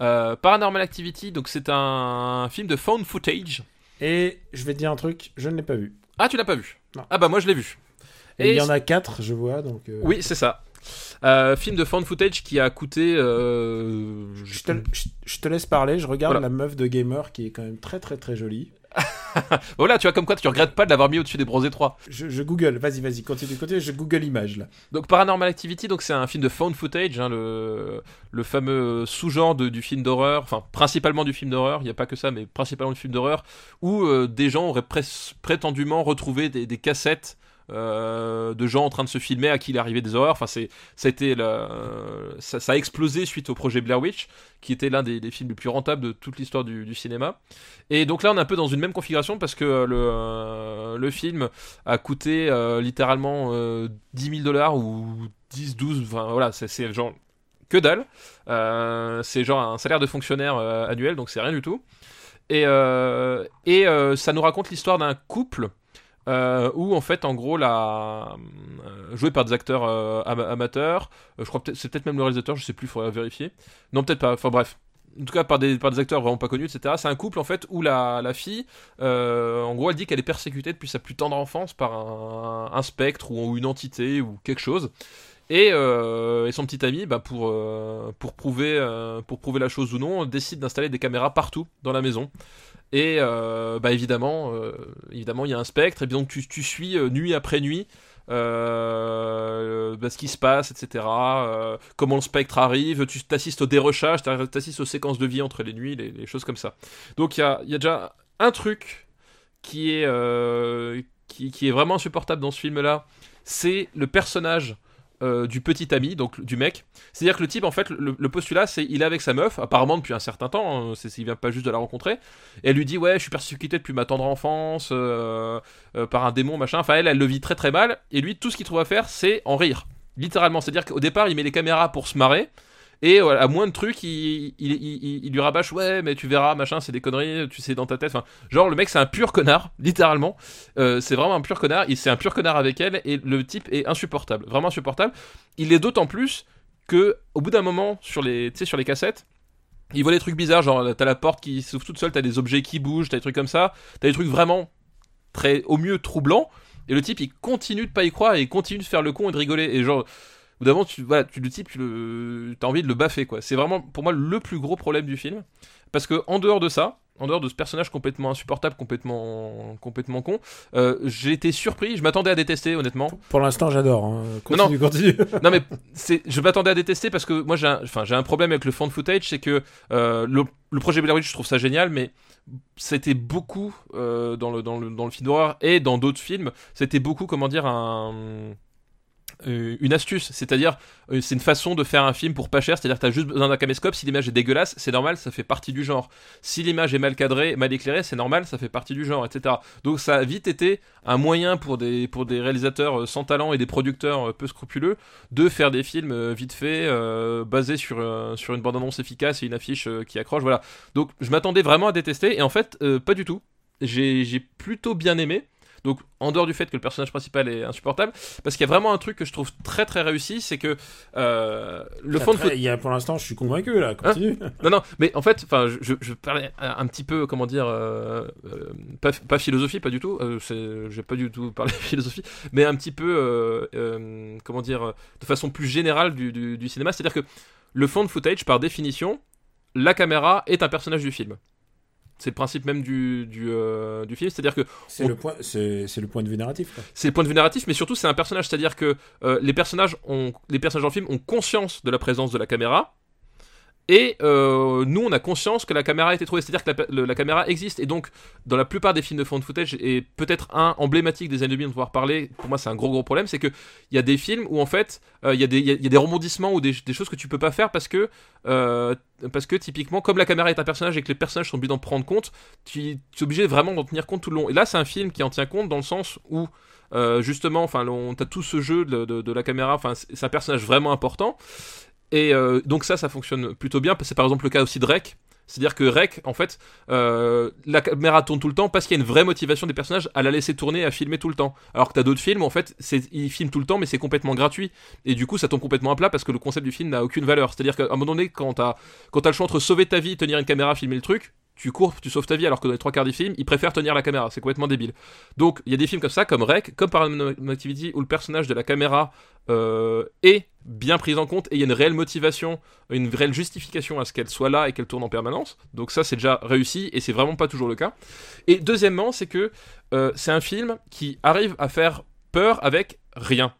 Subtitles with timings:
[0.00, 3.62] Euh, Paranormal Activity, donc c'est un film de found footage.
[4.00, 5.94] Et je vais te dire un truc, je ne l'ai pas vu.
[6.18, 7.04] Ah, tu l'as pas vu Non.
[7.10, 7.78] Ah bah moi je l'ai vu.
[8.38, 9.88] Et, Et il y en a quatre, je vois, donc...
[9.88, 10.62] euh, Oui, c'est ça.
[11.56, 13.14] Film de found footage qui a coûté.
[13.16, 16.48] Je te, je- je te laisse parler, je regarde Voilà.
[16.48, 18.70] la meuf de Gamer qui est quand même très très très jolie.
[19.78, 21.98] voilà, tu vois, comme quoi tu regrettes pas de l'avoir mis au-dessus des Bronzés 3.
[22.08, 24.66] Je, je google, vas-y, vas-y, continue, continue, je google image là.
[24.92, 29.54] Donc Paranormal Activity, donc c'est un film de found footage, hein, le, le fameux sous-genre
[29.54, 32.46] du film d'horreur, enfin principalement du film d'horreur, il n'y a pas que ça, mais
[32.46, 33.44] principalement du film d'horreur,
[33.82, 35.02] où euh, des gens auraient pré-
[35.42, 37.36] prétendument retrouvé des, des cassettes
[37.72, 40.32] euh, de gens en train de se filmer à qui il arrivait des horreurs.
[40.32, 44.28] Enfin, c'est, ça a ça, a explosé suite au projet Blair Witch,
[44.60, 47.38] qui était l'un des, films les plus rentables de toute l'histoire du, cinéma.
[47.90, 51.10] Et donc là, on est un peu dans une même configuration parce que le, euh,
[51.10, 51.48] film
[51.84, 57.12] a coûté euh, littéralement euh, 10 000 dollars ou 10, 12, enfin voilà, c'est, genre
[57.68, 58.04] que dalle.
[59.24, 61.82] C'est genre un salaire de fonctionnaire annuel, donc c'est rien du tout.
[62.48, 65.70] Et, et ça nous raconte l'histoire d'un couple
[66.28, 68.36] euh, où en fait en gros la
[68.84, 72.16] euh, joué par des acteurs euh, ama- amateurs euh, je crois peut-être c'est peut-être même
[72.16, 73.52] le réalisateur je sais plus faudrait vérifier.
[73.92, 74.78] Non peut-être pas enfin bref.
[75.20, 77.38] En tout cas par des, par des acteurs vraiment pas connus etc c'est un couple
[77.38, 78.66] en fait où la, la fille
[79.00, 81.92] euh, en gros elle dit qu'elle est persécutée depuis sa plus tendre enfance par
[82.74, 84.90] un, spectre ou, une entité ou quelque chose.
[85.48, 87.54] Et, son petit ami, bah, pour,
[88.18, 88.84] pour, prouver,
[89.28, 92.30] pour prouver la chose ou non, décide d'installer des caméras partout dans la maison.
[92.92, 94.72] Et euh, bah, évidemment, euh,
[95.10, 97.86] évidemment, il y a un spectre, et donc tu, suis euh, nuit après nuit
[98.28, 98.34] bah,
[100.10, 101.04] ce qui se passe, etc.
[101.96, 105.62] comment le spectre arrive, tu t'assistes au dérochage, t'as- t'assistes aux séquences de vie entre
[105.62, 106.74] les nuits, les, choses comme ça.
[107.16, 109.06] Donc il y a, déjà un truc
[109.62, 110.08] qui est,
[111.28, 113.06] qui, qui est vraiment insupportable dans ce film-là,
[113.44, 114.76] c'est le personnage
[115.22, 116.84] euh, du petit ami, donc du mec.
[117.12, 119.96] C'est-à-dire que le type, en fait, le, postulat, c'est il est avec sa meuf, apparemment
[119.96, 122.12] depuis un certain temps, hein, c'est, il vient pas juste de la rencontrer,
[122.62, 125.60] et elle lui dit ouais, je suis persécuté depuis ma tendre enfance euh,
[125.96, 126.78] euh, par un démon, machin.
[126.78, 128.84] Enfin, elle, elle le vit très très mal, et lui, tout ce qu'il trouve à
[128.84, 129.86] faire, c'est en rire.
[130.16, 132.50] Littéralement, c'est-à-dire qu'au départ, il met les caméras pour se marrer,
[133.02, 136.80] et voilà, à moins de trucs, il, il, lui rabâche ouais, mais tu verras, machin,
[136.80, 138.10] c'est des conneries, tu sais dans ta tête.
[138.14, 140.36] Enfin, genre le mec, c'est un pur connard, littéralement.
[140.78, 141.84] Euh, c'est vraiment un pur connard.
[141.88, 145.12] Il c'est un pur connard avec elle, et le type est insupportable, vraiment insupportable.
[145.58, 146.46] Il est d'autant plus
[146.86, 149.26] que au bout d'un moment, sur les, sur les cassettes.
[149.94, 152.38] Il voit des trucs bizarres, genre t'as la porte qui s'ouvre toute seule, t'as des
[152.38, 154.70] objets qui bougent, t'as des trucs comme ça, t'as des trucs vraiment
[155.32, 156.50] très, au mieux troublants,
[156.88, 159.12] et le type il continue de pas y croire et il continue de faire le
[159.12, 160.04] con et de rigoler, et genre,
[160.56, 162.94] au bout d'un moment, tu, voilà, tu, le type, tu le, t'as envie de le
[162.94, 163.42] baffer, quoi.
[163.42, 165.44] C'est vraiment, pour moi, le plus gros problème du film.
[165.92, 170.22] Parce que, en dehors de ça, en dehors de ce personnage complètement insupportable, complètement, complètement
[170.22, 170.38] con,
[170.74, 173.10] euh, j'ai été surpris, je m'attendais à détester, honnêtement.
[173.28, 174.04] Pour l'instant, j'adore.
[174.04, 174.24] Hein.
[174.44, 175.16] Continue, continue.
[175.42, 175.62] Non mais
[176.26, 178.72] je m'attendais à détester parce que moi j'ai, un, enfin j'ai un problème avec le
[178.72, 179.62] fan footage, c'est que
[179.92, 182.10] euh, le, le projet Blair Witch, je trouve ça génial, mais
[182.76, 186.50] c'était beaucoup euh, dans le dans le dans le film d'horreur et dans d'autres films,
[186.74, 188.54] c'était beaucoup comment dire un
[189.44, 190.78] une astuce, c'est-à-dire
[191.12, 193.48] euh, c'est une façon de faire un film pour pas cher, c'est-à-dire t'as juste besoin
[193.48, 196.08] d'un caméscope, si l'image est dégueulasse, c'est normal, ça fait partie du genre.
[196.40, 199.56] Si l'image est mal cadrée, mal éclairée, c'est normal, ça fait partie du genre, etc.
[199.84, 203.52] Donc ça a vite été un moyen pour des, pour des réalisateurs euh, sans talent
[203.52, 204.96] et des producteurs euh, peu scrupuleux
[205.32, 209.42] de faire des films euh, vite faits, euh, basés sur, euh, sur une bande-annonce efficace
[209.42, 210.62] et une affiche euh, qui accroche, voilà.
[210.94, 213.42] Donc je m'attendais vraiment à détester, et en fait, euh, pas du tout.
[213.82, 215.44] J'ai j'ai plutôt bien aimé.
[215.86, 218.10] Donc, en dehors du fait que le personnage principal est insupportable,
[218.42, 220.76] parce qu'il y a vraiment un truc que je trouve très très réussi, c'est que
[221.16, 223.94] euh, le fond de Après, il y a, pour l'instant, je suis convaincu là.
[223.94, 224.36] Continue.
[224.64, 227.66] non, non, mais en fait, enfin, je, je, je parlais un petit peu, comment dire,
[227.68, 230.18] euh, euh, pas, pas philosophie, pas du tout.
[230.40, 233.68] C'est- j'ai pas du tout parlé philosophie, mais un petit peu,
[234.42, 236.92] comment dire, de façon plus générale du, du, du cinéma.
[236.92, 237.26] C'est-à-dire que
[237.74, 239.20] le fond de footage, par définition,
[239.76, 241.36] la caméra est un personnage du film.
[242.18, 245.34] C'est le principe même du, du, euh, du film, c'est-à-dire que c'est on- le point,
[245.40, 246.78] c'est le point de vue narratif.
[246.94, 249.52] C'est le point de vue narratif, mais surtout c'est un personnage, c'est-à-dire que euh, les
[249.52, 252.94] personnages ont, les personnages en film ont conscience de la présence de la caméra.
[253.88, 257.14] Et euh, nous, on a conscience que la caméra a été trouvée, c'est-à-dire que la,
[257.14, 257.78] caméra existe.
[257.78, 258.08] Et donc,
[258.44, 261.68] dans la plupart des films de found footage, et peut-être un emblématique des années 2000
[261.68, 263.46] dont on va reparler, pour moi c'est un gros gros problème, c'est que
[263.92, 265.70] il y a des films où en fait, euh, il y, a des- il y
[265.70, 268.10] a- y a des rebondissements ou des, choses que tu peux pas faire parce que,
[268.46, 268.94] euh,
[269.32, 271.68] parce que typiquement, comme la caméra est un personnage et que les personnages sont obligés
[271.68, 272.32] d'en prendre compte,
[272.64, 274.48] tu, es obligé vraiment d'en tenir compte tout le long.
[274.48, 276.48] Et là, c'est un film qui en tient compte dans le sens où
[276.92, 279.74] euh, justement, enfin, on- t'as tout ce jeu de, de- de la caméra.
[279.74, 281.36] Enfin, c'est un personnage vraiment important.
[282.12, 283.96] Et euh, donc ça, ça fonctionne plutôt bien.
[284.02, 285.16] C'est par exemple le cas aussi de Rec.
[285.46, 286.58] C'est-à-dire que Rec, en fait,
[286.90, 289.74] euh, la caméra tourne tout le temps parce qu'il y a une vraie motivation des
[289.74, 291.54] personnages à la laisser tourner, à filmer tout le temps.
[291.72, 292.74] Alors que t'as d'autres films, en fait,
[293.12, 294.72] ils filment tout le temps, mais c'est complètement gratuit.
[295.04, 297.04] Et du coup, ça tombe complètement à plat parce que le concept du film n'a
[297.04, 297.54] aucune valeur.
[297.54, 298.74] C'est-à-dire qu'à un moment donné, quand t'as
[299.12, 302.10] le choix entre sauver ta vie, tenir une caméra, filmer le truc, tu cours, tu
[302.10, 304.02] sauves ta vie, alors que dans les trois quarts des films, ils préfèrent tenir la
[304.02, 304.28] caméra.
[304.30, 304.92] C'est complètement débile.
[305.36, 308.06] Donc, il y a des films comme ça, comme Rec, comme Paranormal Activity, où le
[308.06, 309.10] personnage de la caméra
[309.48, 312.60] euh, est bien pris en compte et il y a une réelle motivation,
[312.90, 315.56] une réelle justification à ce qu'elle soit là et qu'elle tourne en permanence.
[315.72, 317.94] Donc ça, c'est déjà réussi et c'est vraiment pas toujours le cas.
[318.46, 319.52] Et deuxièmement, c'est que
[319.94, 322.02] euh, c'est un film qui arrive à faire
[322.32, 323.54] peur avec rien.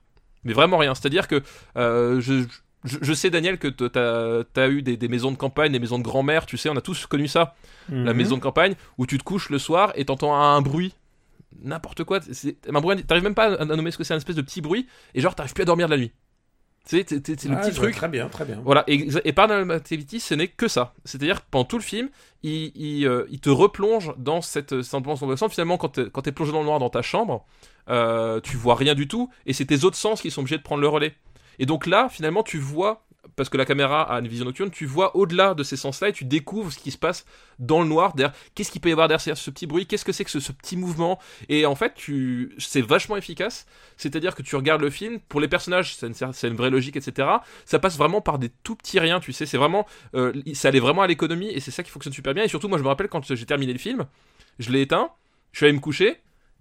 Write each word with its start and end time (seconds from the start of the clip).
Mais 0.45 0.53
vraiment 0.53 0.79
rien. 0.79 0.95
C'est-à-dire 0.95 1.29
que 1.29 1.43
euh, 1.77 2.21
je, 2.21 2.45
je, 2.85 2.99
je 3.03 3.13
sais, 3.13 3.31
Daniel, 3.31 3.59
que 3.59 3.69
tu 3.69 3.85
as, 4.61 4.69
eu 4.69 4.83
des, 4.83 4.97
des 4.97 5.09
maisons 5.09 5.31
de 5.33 5.37
campagne, 5.37 5.73
des 5.73 5.79
maisons 5.79 5.99
de 5.99 6.05
grand-mère, 6.05 6.47
tu 6.47 6.57
sais, 6.57 6.69
on 6.69 6.77
a 6.77 6.81
tous 6.81 7.07
connu 7.07 7.27
ça. 7.29 7.55
La 7.89 8.13
Mhm. 8.13 8.17
maison 8.17 8.37
de 8.37 8.43
campagne 8.43 8.75
où 8.99 9.07
tu 9.07 9.19
te 9.19 9.25
couches 9.25 9.51
le 9.51 9.59
soir 9.59 9.93
et 9.97 10.05
t'entends 10.05 10.35
un 10.35 10.61
bruit. 10.61 10.95
N'importe 11.63 12.05
quoi. 12.05 12.21
c'est- 12.33 12.57
Un 12.69 12.81
bruit, 12.81 13.03
t'arrives 13.05 13.25
même 13.25 13.35
pas 13.35 13.55
à 13.55 13.63
à 13.63 13.65
nommer 13.65 13.91
ce 13.91 13.99
que 13.99 14.05
c'est, 14.05 14.15
un 14.15 14.19
espèce 14.19 14.37
de 14.37 14.43
petit 14.43 14.61
bruit, 14.61 14.87
et 15.15 15.21
genre 15.21 15.35
t'arrives 15.35 15.55
plus 15.55 15.63
à 15.63 15.65
dormir 15.67 15.87
de 15.87 15.93
la 15.93 15.99
nuit. 15.99 16.13
C'est 16.85 17.11
le 17.11 17.17
Ah, 17.57 17.57
petit 17.63 17.75
truc. 17.75 17.97
Très 17.97 18.09
bien, 18.09 18.29
très 18.29 18.45
bien. 18.45 18.61
Voilà, 18.65 18.85
et, 18.87 19.09
et 19.25 19.33
Paranormal 19.33 19.77
Activity, 19.77 20.21
ce 20.21 20.35
n'est 20.35 20.47
que 20.47 20.69
ça. 20.69 20.95
C'est-à-dire 21.05 21.41
que 21.41 21.47
pendant 21.51 21.65
tout 21.65 21.79
le 21.79 21.83
film, 21.83 22.11
il, 22.45 22.71
il, 22.77 23.07
euh, 23.09 23.27
il 23.31 23.41
te 23.41 23.51
replonge 23.51 24.13
dans 24.19 24.41
cette 24.41 24.83
cette 24.83 24.95
ambiance 24.95 25.21
angoissante. 25.21 25.51
Finalement, 25.51 25.79
quand 25.79 25.89
t'es 25.89 26.05
quand 26.13 26.23
t'es 26.23 26.31
plongé 26.31 26.53
dans 26.53 26.61
le 26.61 26.67
noir 26.67 26.79
dans 26.79 26.91
ta 26.91 27.03
chambre, 27.03 27.45
euh, 27.89 28.41
tu 28.41 28.57
vois 28.57 28.77
rien 28.77 28.95
du 28.95 29.09
tout, 29.09 29.31
et 29.47 29.53
c'est 29.53 29.65
tes 29.65 29.83
autres 29.85 29.97
sens 29.97 30.21
qui 30.21 30.31
sont 30.31 30.43
obligés 30.43 30.59
de 30.59 30.63
prendre 30.63 30.81
le 30.83 30.89
relais. 30.89 31.15
Et 31.59 31.67
donc 31.67 31.87
là, 31.87 32.09
finalement, 32.09 32.43
tu 32.43 32.59
vois, 32.59 33.07
parce 33.37 33.49
que 33.49 33.57
la 33.57 33.65
caméra 33.65 34.03
a 34.03 34.19
une 34.21 34.29
vision 34.29 34.47
nocturne, 34.47 34.71
tu 34.71 34.87
vois 34.87 35.17
au-delà 35.17 35.55
de 35.55 35.63
ces 35.63 35.77
sens-là 35.77 36.09
et 36.09 36.13
tu 36.13 36.25
découvres 36.25 36.73
ce 36.73 36.79
qui 36.79 36.91
se 36.91 36.99
passe 36.99 37.27
dans 37.59 37.83
le 37.83 37.89
noir. 37.89 38.15
Derrière, 38.15 38.35
qu'est-ce 38.55 38.71
qu'il 38.71 38.81
peut 38.81 38.89
y 38.89 38.93
avoir 38.93 39.09
derrière 39.09 39.37
ce 39.37 39.51
petit 39.51 39.67
bruit? 39.67 39.87
Qu'est-ce 39.87 40.05
que 40.05 40.13
c'est 40.13 40.25
que 40.25 40.31
ce, 40.31 40.53
petit 40.53 40.77
mouvement? 40.77 41.19
Et 41.49 41.67
en 41.67 41.75
fait, 41.75 41.95
tu, 41.95 42.55
c'est 42.59 42.81
vachement 42.81 43.17
efficace. 43.17 43.67
C'est-à-dire 43.97 44.35
que 44.35 44.43
tu 44.43 44.57
regardes 44.57 44.81
le 44.81 44.91
film, 44.91 45.21
pour 45.21 45.41
les 45.41 45.49
personnages, 45.49 45.95
c'est 45.97 46.07
une, 46.07 46.15
c'est 46.15 46.49
une 46.49 46.57
vraie 46.57 46.71
logique, 46.71 46.97
etc. 46.97 47.29
Ça 47.65 47.79
passe 47.79 47.99
vraiment 47.99 48.21
par 48.21 48.39
des 48.39 48.51
tout 48.63 48.75
petits 48.75 48.99
riens, 48.99 49.21
tu 49.21 49.33
sais. 49.33 49.47
C'est 49.47 49.59
vraiment, 49.59 49.87
euh, 50.15 50.33
ça 50.55 50.69
allait 50.69 50.81
vraiment 50.81 51.03
à 51.03 51.07
l'économie 51.07 51.51
et 51.51 51.61
c'est 51.61 51.71
ça 51.71 51.83
qui 51.83 51.91
fonctionne 51.91 52.15
super 52.15 52.35
bien. 52.35 52.45
Et 52.45 52.49
surtout, 52.49 52.69
moi, 52.69 52.79
je 52.79 52.83
me 52.83 52.89
rappelle 52.89 53.09
quand 53.09 53.35
j'ai 53.35 53.47
terminé 53.47 53.73
le 53.73 53.79
film, 53.79 54.07
je 54.59 54.71
l'ai 54.71 54.83
éteint, 54.83 55.11
je 55.53 55.59
suis 55.59 55.67
allé 55.67 55.75
me 55.75 55.81
coucher. 55.81 56.19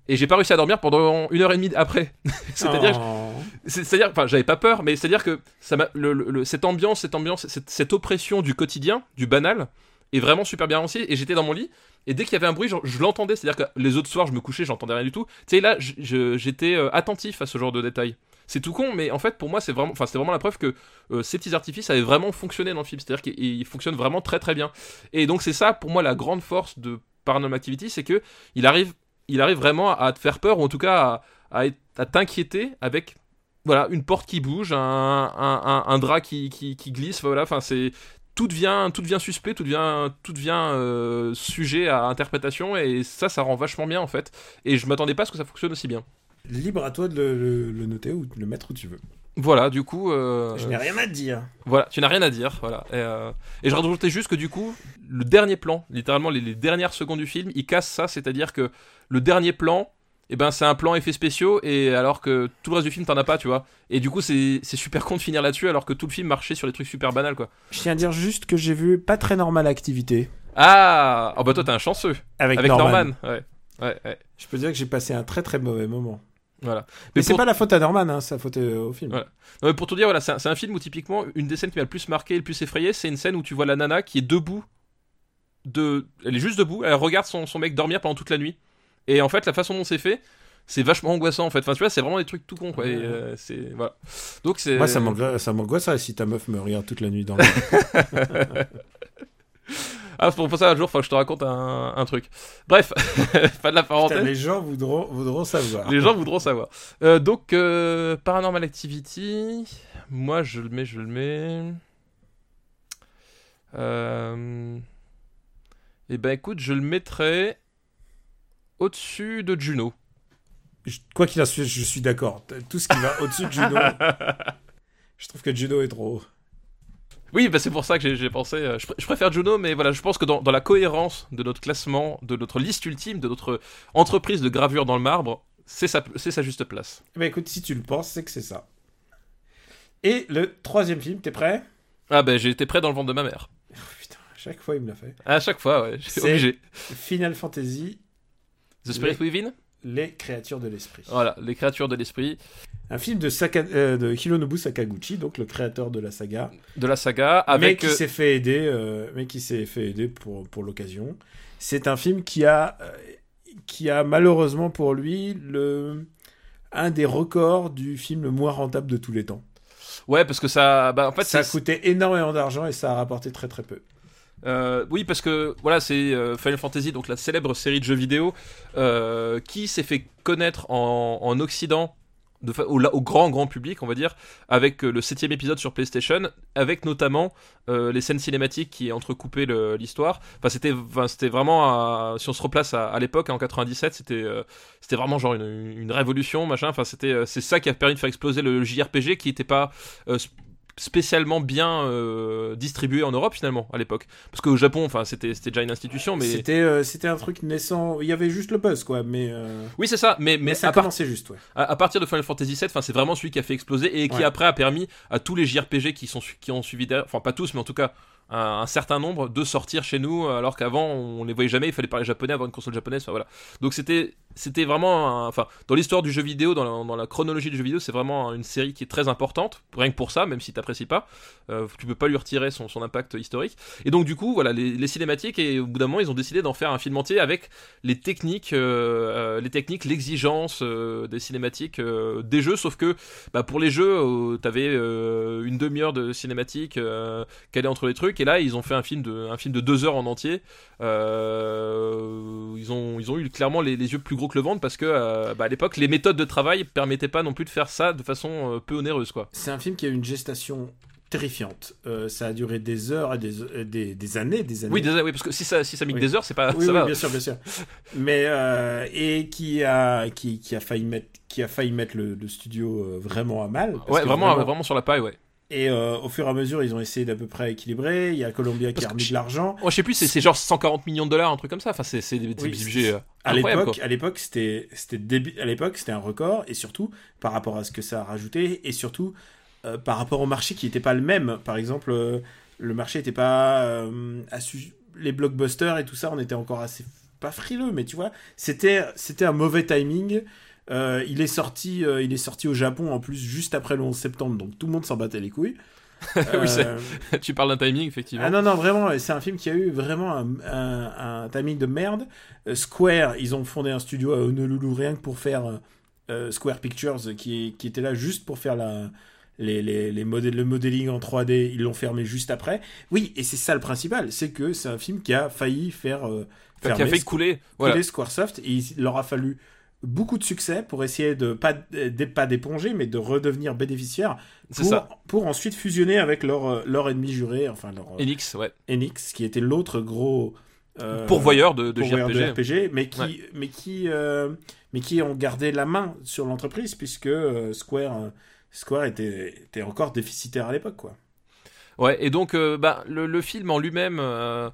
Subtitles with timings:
[0.07, 2.14] Et j'ai pas réussi à dormir pendant une heure et demie après.
[2.56, 3.32] C'est-à-dire, que- Oh.
[3.65, 6.99] c'est- c'est-à-dire, enfin, j'avais pas peur, mais c'est-à-dire que ça m'a, le- le- cette ambiance,
[7.02, 9.68] cette ambiance, cette, cette oppression du quotidien, du banal,
[10.14, 11.06] est vraiment super bien réussie.
[11.10, 11.72] Et j'étais dans mon lit,
[12.07, 13.36] et dès qu'il y avait un bruit, je, je l'entendais.
[13.36, 15.26] C'est-à-dire que les autres soirs, je me couchais, j'entendais rien du tout.
[15.48, 18.15] Tu sais, là, j'étais euh, attentif à ce genre de détails.
[18.48, 20.60] C'est tout con, mais en fait, pour moi, c'est vraiment, enfin, c'est vraiment la preuve
[20.60, 20.76] que
[21.11, 22.99] euh, ces petits artifices avaient vraiment fonctionné dans le film.
[22.99, 24.72] C'est-à-dire qu'ils ils fonctionnent vraiment très très bien.
[25.14, 28.22] Et donc, c'est ça, pour moi, la grande force de Paranormal Activity, c'est que
[28.53, 28.94] il arrive,
[29.27, 31.22] il arrive vraiment à te faire peur, ou en tout cas
[31.52, 31.64] à,
[31.97, 33.15] à t'inquiéter avec
[33.65, 35.31] voilà, une porte qui bouge, un,
[35.88, 37.91] un, drap qui, qui, glisse, voilà, enfin c'est
[38.35, 43.30] tout devient tout devient suspect, tout devient tout devient euh, sujet à interprétation et ça
[43.30, 44.31] ça rend vachement bien en fait.
[44.65, 46.03] Et je m'attendais pas à ce que ça fonctionne aussi bien.
[46.49, 48.99] Libre à toi de le- le noter ou de le mettre où tu veux.
[49.38, 51.41] Voilà, du coup euh, Je n'ai rien à dire.
[51.66, 52.86] voilà, tu n'as rien à dire, voilà.
[52.91, 53.32] Et, euh,
[53.64, 54.74] et je rajoutais juste que du coup,
[55.10, 58.72] le dernier plan, littéralement les, les dernières secondes du film, il casse ça, c'est-à-dire que
[59.10, 59.90] le dernier plan,
[60.30, 63.06] eh ben c'est un plan effets spéciaux et alors que tout le reste du film
[63.06, 63.66] t'en as pas, tu vois.
[63.90, 66.28] Et du coup, c'est c'est super con de finir là-dessus alors que tout le film
[66.30, 67.49] marchait sur des trucs super banals quoi.
[67.72, 71.53] Je tiens à dire juste que j'ai vu pas très normal activité Ah, oh bah
[71.53, 72.91] toi t'es un chanceux avec, avec Norman.
[73.06, 73.12] Norman.
[73.24, 73.44] Ouais.
[73.82, 74.18] Ouais, ouais.
[74.38, 76.22] Je peux dire que j'ai passé un très très mauvais moment.
[76.65, 76.85] Voilà.
[77.15, 79.11] Mais, c'est pour- pas la faute à Norman, hein, c'est la faute euh, au film.
[79.11, 79.23] Non,
[79.63, 81.77] mais pour tout dire, voilà, c'est un, un film où typiquement une des scènes qui
[81.77, 83.75] m'a le plus marqué et le plus effrayé, c'est une scène où tu vois la
[83.75, 84.63] nana qui est debout.
[85.65, 86.05] De...
[86.25, 88.55] Elle est juste debout, elle regarde son, son mec dormir pendant toute la nuit.
[89.07, 90.21] Et en fait, la façon dont c'est fait,
[90.67, 91.59] c'est vachement angoissant en fait.
[91.59, 92.85] Enfin, tu vois, c'est vraiment des trucs tout cons quoi.
[92.85, 93.03] Et, Ouais.
[93.03, 93.95] euh, c'est voilà.
[94.43, 94.77] Donc c'est.
[94.77, 97.43] Moi, ça m'angoisse ça m'angoisserait si ta meuf me regarde toute la nuit dans le...
[100.19, 102.29] Ah, pour, pour ça, un jour, faut que je te raconte un, un truc.
[102.67, 102.93] Bref,
[103.61, 104.23] pas de la Putain, parenthèse.
[104.23, 105.89] les gens voudront, voudront savoir.
[105.89, 106.67] Les gens voudront savoir.
[107.03, 109.65] Euh, donc, euh, Paranormal Activity.
[110.09, 111.73] Moi, je le mets, je le mets.
[113.75, 114.77] Euh...
[116.09, 117.57] Eh ben, écoute, je le mettrai
[118.79, 119.93] au-dessus de Juno.
[121.15, 122.45] Quoi qu'il en soit, je suis d'accord.
[122.69, 123.75] Tout ce qui va au-dessus de Juno,
[125.17, 126.23] je trouve que Juno est trop haut.
[127.36, 128.56] Oui, bah c'est pour ça que j'ai- pensé.
[128.56, 131.28] euh, je, pr- je préfère Juno, mais voilà, je pense que dans, dans la cohérence
[131.34, 133.60] de notre classement, de notre liste ultime, de notre
[133.94, 136.02] entreprise de gravure dans le marbre, c'est sa,
[136.41, 137.03] juste place.
[137.16, 138.68] Ben écoute, si tu le penses, c'est que c'est ça.
[140.03, 141.64] Et le troisième film, t'es prêt?
[142.10, 143.49] Ah ben, j'ai été prêt dans le ventre de ma mère.
[143.72, 145.14] Oh, Putain, à chaque fois il me l'a fait.
[145.26, 146.60] À chaque fois, ouais, j'ai obligé.
[146.72, 147.99] Final Fantasy,
[148.86, 149.52] The Spirit Within?
[149.86, 151.03] Les créatures de l'esprit.
[151.07, 152.38] Voilà, les créatures de l'esprit
[152.90, 156.88] Un film de, Saka- euh, de Hironobu Sakaguchi, donc le créateur de la saga, de
[156.88, 157.80] la saga, mais avec...
[157.80, 161.16] qui euh, s'est fait aider, euh, mais qui s'est fait aider pour, pour l'occasion.
[161.60, 162.91] C'est un film qui a, euh,
[163.66, 166.06] qui a malheureusement pour lui le,
[166.72, 169.44] un des records du film le moins rentable de tous les temps.
[170.07, 170.91] Ouais, parce que ça...
[170.94, 173.82] Bah, en fait, ça a coûté énormément d'argent et ça a rapporté très très peu.
[174.45, 177.95] Euh, oui, parce que voilà, c'est euh, Final Fantasy, donc la célèbre série de jeux
[177.95, 178.34] vidéo,
[178.78, 181.95] euh, qui s'est fait connaître en, en Occident,
[182.68, 184.16] au, grand grand public, on va dire,
[184.49, 187.34] avec le septième épisode sur PlayStation, avec notamment
[187.68, 189.48] les scènes cinématiques qui entrecoupaient
[189.80, 190.20] l'histoire.
[190.38, 194.26] Enfin, c'était, vraiment, si on se replace à, l'époque, en 97, c'était,
[194.80, 196.68] c'était vraiment genre une, une révolution, machin.
[196.68, 199.72] Enfin, c'était, c'est ça qui a permis de faire exploser le JRPG, qui n'était pas
[200.77, 205.49] spécialement bien euh, distribué en Europe finalement à l'époque parce qu'au Japon enfin c'était c'était
[205.52, 208.02] déjà une institution mais C'était euh, c'était un truc naissant.
[208.02, 210.53] Il y avait juste le buzz quoi, mais euh, oui c'est ça mais mais mais
[210.56, 211.38] ça à, par- commençait juste ouais.
[211.56, 214.02] à- à partir de Final Fantasy VII enfin c'est vraiment celui qui a fait exploser
[214.02, 214.23] et qui Ouais.
[214.26, 217.31] après a permis à tous les JRPG qui sont qui ont suivi derrière enfin pas
[217.34, 217.93] tous mais en tout cas
[218.30, 221.73] un, un certain nombre de sortir chez nous, alors qu'avant on les voyait jamais, il
[221.73, 223.03] fallait parler japonais avoir une console japonaise.
[223.03, 223.27] Enfin voilà.
[223.61, 227.49] Donc c'était c'était vraiment, enfin dans l'histoire du jeu vidéo, dans la, dans la chronologie
[227.49, 230.26] du jeu vidéo, c'est vraiment une série qui est très importante, rien que pour ça,
[230.26, 231.07] même si t'apprécies pas,
[231.49, 233.57] euh, tu peux pas lui retirer son, son impact historique.
[233.86, 236.41] Et donc du coup voilà les, cinématiques et au bout d'un moment ils ont décidé
[236.41, 237.49] d'en faire un film entier avec
[237.84, 242.95] les techniques, euh, euh, les techniques, l'exigence euh, des cinématiques des jeux, sauf que
[243.34, 246.80] bah, pour les jeux, t'avais une demi-heure de cinématique
[247.52, 249.60] calée entre les trucs, et là ils ont fait un film de, un film de
[249.60, 250.41] deux heures en entier.
[250.80, 250.86] Ils,
[252.72, 254.85] ont, ils ont eu clairement les, les yeux plus gros que le ventre parce que
[254.85, 257.93] euh, bah, à l'époque les méthodes de travail permettaient pas non plus de faire ça
[257.93, 259.30] de façon euh, peu onéreuse quoi.
[259.31, 260.69] C'est un film qui a eu une gestation
[261.10, 261.73] terrifiante.
[261.85, 264.73] Euh, ça a duré des heures et des, euh, des, des années, des années.
[264.73, 265.93] Oui, désolé, oui, parce que si ça, si ça Oui.
[265.93, 266.85] des heures, c'est pas, oui, ça oui, va.
[266.85, 267.38] bien sûr, bien sûr.
[267.95, 272.15] Mais euh, et qui a qui, qui a failli mettre qui a failli mettre le,
[272.15, 273.76] le studio vraiment à mal.
[273.88, 275.14] Ouais, que vraiment, vraiment, sur la paille, ouais.
[275.51, 278.11] Et euh, au fur et à mesure, ils ont essayé d'à peu près équilibrer.
[278.13, 279.55] Il y a Columbia qui a remis je- de l'argent.
[279.61, 281.69] Oh, je sais plus, c'est genre 140 millions de dollars, un truc comme ça.
[281.69, 283.84] Enfin, c'est des, des Oui, budgets euh, À l'époque, quoi.
[283.84, 286.89] à l'époque, c'était, début- à l'époque, c'était un record, et surtout
[287.19, 289.13] par rapport à ce que ça a rajouté, et surtout
[289.65, 291.38] euh, par rapport au marché qui n'était pas le même.
[291.45, 292.19] Par exemple, euh,
[292.57, 293.85] le marché n'était pas
[294.31, 296.85] assu- les blockbusters et tout ça, on était encore assez
[297.19, 300.23] pas frileux, mais tu vois, c'était, c'était un mauvais timing.
[300.71, 303.83] Euh, il est sorti, euh, il est sorti au Japon en plus juste après le
[303.83, 305.55] 11 septembre, donc tout le monde s'en battait les couilles.
[306.15, 306.77] Oui, Euh,
[307.21, 308.25] tu parles d'un timing, effectivement.
[308.27, 311.57] ah non, non, vraiment, c'est un film qui a eu vraiment un, un- un timing
[311.57, 312.05] de merde.
[312.53, 315.59] Square, ils ont fondé un studio à Honolulu rien que pour faire
[316.31, 318.91] Square Pictures, qui, qui était là juste pour faire la,
[319.39, 321.51] les, les, les modé- le modeling en 3D.
[321.53, 322.61] Ils l'ont fermé juste après.
[322.91, 326.07] Oui, et c'est ça le principal, c'est que c'est un film qui a failli faire.
[326.07, 326.27] euh,
[326.61, 327.39] qui a fait couler.
[327.57, 327.73] Voilà.
[327.73, 328.39] couler Squaresoft.
[328.39, 329.37] Et il leur a fallu
[329.86, 334.18] beaucoup de succès pour essayer de pas, pas d'éponger, mais de redevenir bénéficiaire
[334.53, 334.90] pour, ça.
[335.07, 338.52] pour ensuite fusionner avec leur, euh, leur ennemi juré, enfin leur, euh, Enix, ouais.
[338.70, 340.34] Enix, qui était l'autre gros
[340.82, 342.20] euh, Pourvoyeur de, de pourvoyeur JRPG.
[342.20, 343.30] de RPG, mais qui, Ouais.
[343.34, 344.34] mais qui, euh,
[344.74, 347.10] mais qui ont gardé la main sur l'entreprise puisque
[347.53, 348.12] Square,
[348.52, 350.98] Square était, était encore déficitaire à l'époque, quoi.
[351.77, 354.49] Ouais, et donc euh, bah, le, le film en lui-même, euh,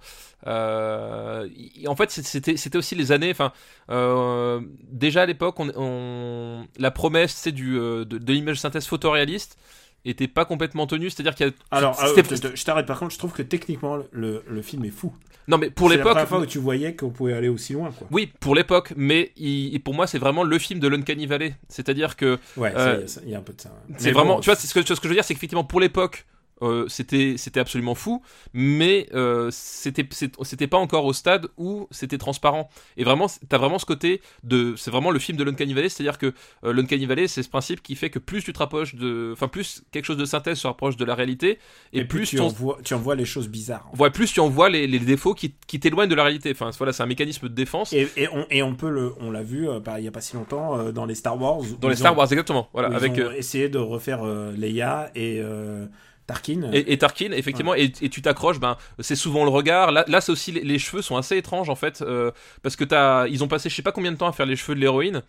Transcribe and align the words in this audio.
euh, 0.48 1.48
en 1.88 1.96
fait, 1.96 2.12
c'était 2.12 2.58
c'était 2.58 2.78
aussi 2.78 2.96
les 2.96 3.12
années. 3.12 3.32
Enfin, 3.32 3.52
euh, 3.90 4.62
déjà 4.92 5.24
à 5.24 5.26
l'époque, 5.26 5.60
on, 5.60 5.72
on- 5.76 6.68
la 6.78 6.92
promesse, 6.92 7.34
c'est 7.34 7.52
du 7.52 7.74
de, 7.76 8.04
de 8.04 8.34
l'image 8.34 8.60
synthèse 8.60 8.86
photoréaliste 8.88 9.58
était 10.04 10.28
pas 10.28 10.46
complètement 10.46 10.88
tenue. 10.88 11.10
C'est-à-dire 11.12 11.36
qu'il 11.36 11.46
y 11.48 11.50
a 11.50 11.54
Alors, 11.70 11.96
c'était- 11.96 12.36
je, 12.56 12.64
t'arrête 12.66 12.88
par 12.88 12.98
contre, 13.00 13.14
je 13.14 13.20
trouve 13.20 13.34
que 13.34 13.44
techniquement 13.44 14.00
le, 14.12 14.44
le 14.48 14.62
film 14.64 14.84
est 14.86 14.90
fou. 14.90 15.14
non 15.48 15.60
mais 15.60 15.70
pour 15.70 15.90
C'est 15.90 15.98
la 15.98 15.98
l'époque, 15.98 16.14
première 16.14 16.28
fois 16.28 16.40
où 16.40 16.46
tu 16.48 16.58
voyais 16.58 16.96
qu'on 16.96 17.12
pouvait 17.12 17.34
aller 17.34 17.50
aussi 17.50 17.74
loin, 17.74 17.92
quoi. 17.92 18.08
oui, 18.10 18.32
pour 18.40 18.56
l'époque, 18.56 18.94
mais 18.98 19.32
il- 19.38 19.80
pour 19.80 19.94
moi, 19.94 20.08
c'est 20.08 20.18
vraiment 20.18 20.44
le 20.44 20.58
film 20.58 20.80
de 20.80 20.88
l'Uncanny 20.88 21.28
Valley. 21.28 21.56
C'est-à-dire 21.70 22.16
que 22.16 22.40
Ouais, 22.58 22.74
Euh, 22.76 23.06
il 23.24 23.30
y 23.30 23.36
a 23.36 23.38
un 23.38 23.42
peu 23.44 23.54
de 23.54 23.62
ça. 23.62 23.70
C'est 23.98 24.12
vraiment, 24.12 24.40
tu 24.40 24.46
vois, 24.50 24.56
ce 24.56 24.74
que, 24.74 24.82
ce 24.84 24.94
que 24.94 25.04
je 25.04 25.08
veux 25.10 25.14
dire, 25.14 25.24
c'est 25.24 25.36
qu'effectivement 25.36 25.64
pour 25.64 25.80
l'époque, 25.80 26.26
euh, 26.62 26.86
c'était 26.88 27.36
c'était 27.38 27.60
absolument 27.60 27.96
fou, 27.96 28.22
mais 28.54 29.08
euh, 29.14 29.50
c'était 29.52 30.68
pas 30.68 30.78
encore 30.78 31.06
au 31.06 31.14
stade 31.14 31.48
où 31.58 31.88
c'était 31.92 32.18
transparent. 32.18 32.70
Et 32.98 33.04
vraiment, 33.04 33.28
t'as 33.50 33.58
vraiment 33.58 33.80
ce 33.80 33.86
côté 33.86 34.22
de, 34.44 34.76
c'est 34.76 34.92
vraiment 34.92 35.12
le 35.12 35.20
film 35.20 35.38
de 35.38 35.44
l'Uncanny 35.44 35.74
Valley, 35.74 35.90
c'est-à-dire 35.90 36.18
que 36.18 36.34
euh, 36.64 36.74
l'Uncanny 36.74 37.06
Valley, 37.06 37.28
c'est 37.28 37.44
ce 37.44 37.50
principe 37.50 37.82
qui 37.82 37.96
fait 37.96 38.10
que 38.10 38.20
plus 38.20 38.44
tu 38.44 38.54
te 38.54 38.60
rapproches 38.60 38.96
de, 38.96 39.32
enfin 39.34 39.48
plus 39.48 39.84
quelque 39.92 40.06
chose 40.06 40.18
de 40.18 40.26
synthèse 40.26 40.60
se 40.60 40.68
rapproche 40.68 40.98
de 40.98 41.06
la 41.06 41.16
réalité, 41.16 41.60
et, 41.94 42.00
et 42.00 42.06
plus, 42.06 42.28
tu, 42.28 42.36
tu 42.36 42.42
en 42.42 42.48
vois, 42.48 42.78
tu 42.84 42.94
en 42.94 43.00
vois 43.00 43.16
les 43.16 43.26
choses 43.26 43.48
bizarres. 43.48 43.88
en 43.92 43.96
vois, 43.96 44.10
plus 44.10 44.32
tu 44.32 44.40
en 44.40 44.50
vois 44.50 44.70
les, 44.70 44.88
les 44.88 45.00
défauts 45.00 45.34
qui, 45.34 45.54
qui 45.68 45.80
t'éloignent 45.80 46.10
de 46.10 46.16
la 46.16 46.24
réalité. 46.24 46.52
Enfin, 46.52 46.70
voilà, 46.78 46.94
c'est 46.94 47.04
un 47.04 47.08
mécanisme 47.08 47.48
de 47.48 47.54
défense. 47.54 47.94
Et, 47.94 48.08
et 48.18 48.28
on, 48.30 48.46
et 48.50 48.64
on 48.64 48.76
peut 48.76 48.90
le, 48.90 49.14
on 49.20 49.32
l'a 49.32 49.44
vu 49.44 49.68
euh, 49.70 49.80
il 49.98 50.04
y 50.04 50.08
a 50.08 50.12
pas 50.12 50.22
si 50.22 50.36
longtemps 50.36 50.92
dans 50.92 51.06
les 51.06 51.16
Star 51.16 51.40
Wars. 51.42 51.62
dans 51.80 51.90
les 51.90 51.96
Star 51.96 52.14
ont- 52.14 52.18
Wars, 52.18 52.32
exactement. 52.32 52.70
Voilà, 52.74 52.96
avec 52.96 53.18
essayé 53.38 53.70
de 53.70 53.78
refaire 53.78 54.24
Leia 54.24 55.12
et 55.16 55.42
Tarkin. 56.34 56.72
Et, 56.74 56.94
et 56.94 56.98
Tarkin, 56.98 57.32
effectivement, 57.32 57.76
et, 57.76 57.92
et 58.02 58.10
tu 58.10 58.22
t'accroches, 58.22 58.60
ben, 58.60 58.78
c'est 59.00 59.16
souvent 59.16 59.44
le 59.44 59.50
regard. 59.50 59.92
Là, 59.92 60.06
là 60.08 60.22
c'est 60.22 60.32
aussi 60.32 60.52
les, 60.52 60.62
les 60.62 60.80
cheveux 60.80 61.02
sont 61.02 61.18
assez 61.18 61.38
étranges 61.38 61.70
en 61.70 61.76
fait, 61.76 62.02
euh, 62.02 62.32
parce 62.62 62.76
que 62.76 62.84
t'as, 62.84 63.28
ils 63.28 63.44
ont 63.44 63.48
passé 63.48 63.70
je 63.70 63.76
sais 63.76 63.82
pas 63.82 63.92
combien 63.92 64.12
de 64.12 64.18
temps 64.18 64.28
à 64.28 64.32
faire 64.32 64.46
les 64.46 64.56
cheveux 64.56 64.76
de 64.76 64.80
l'héroïne. 64.80 65.24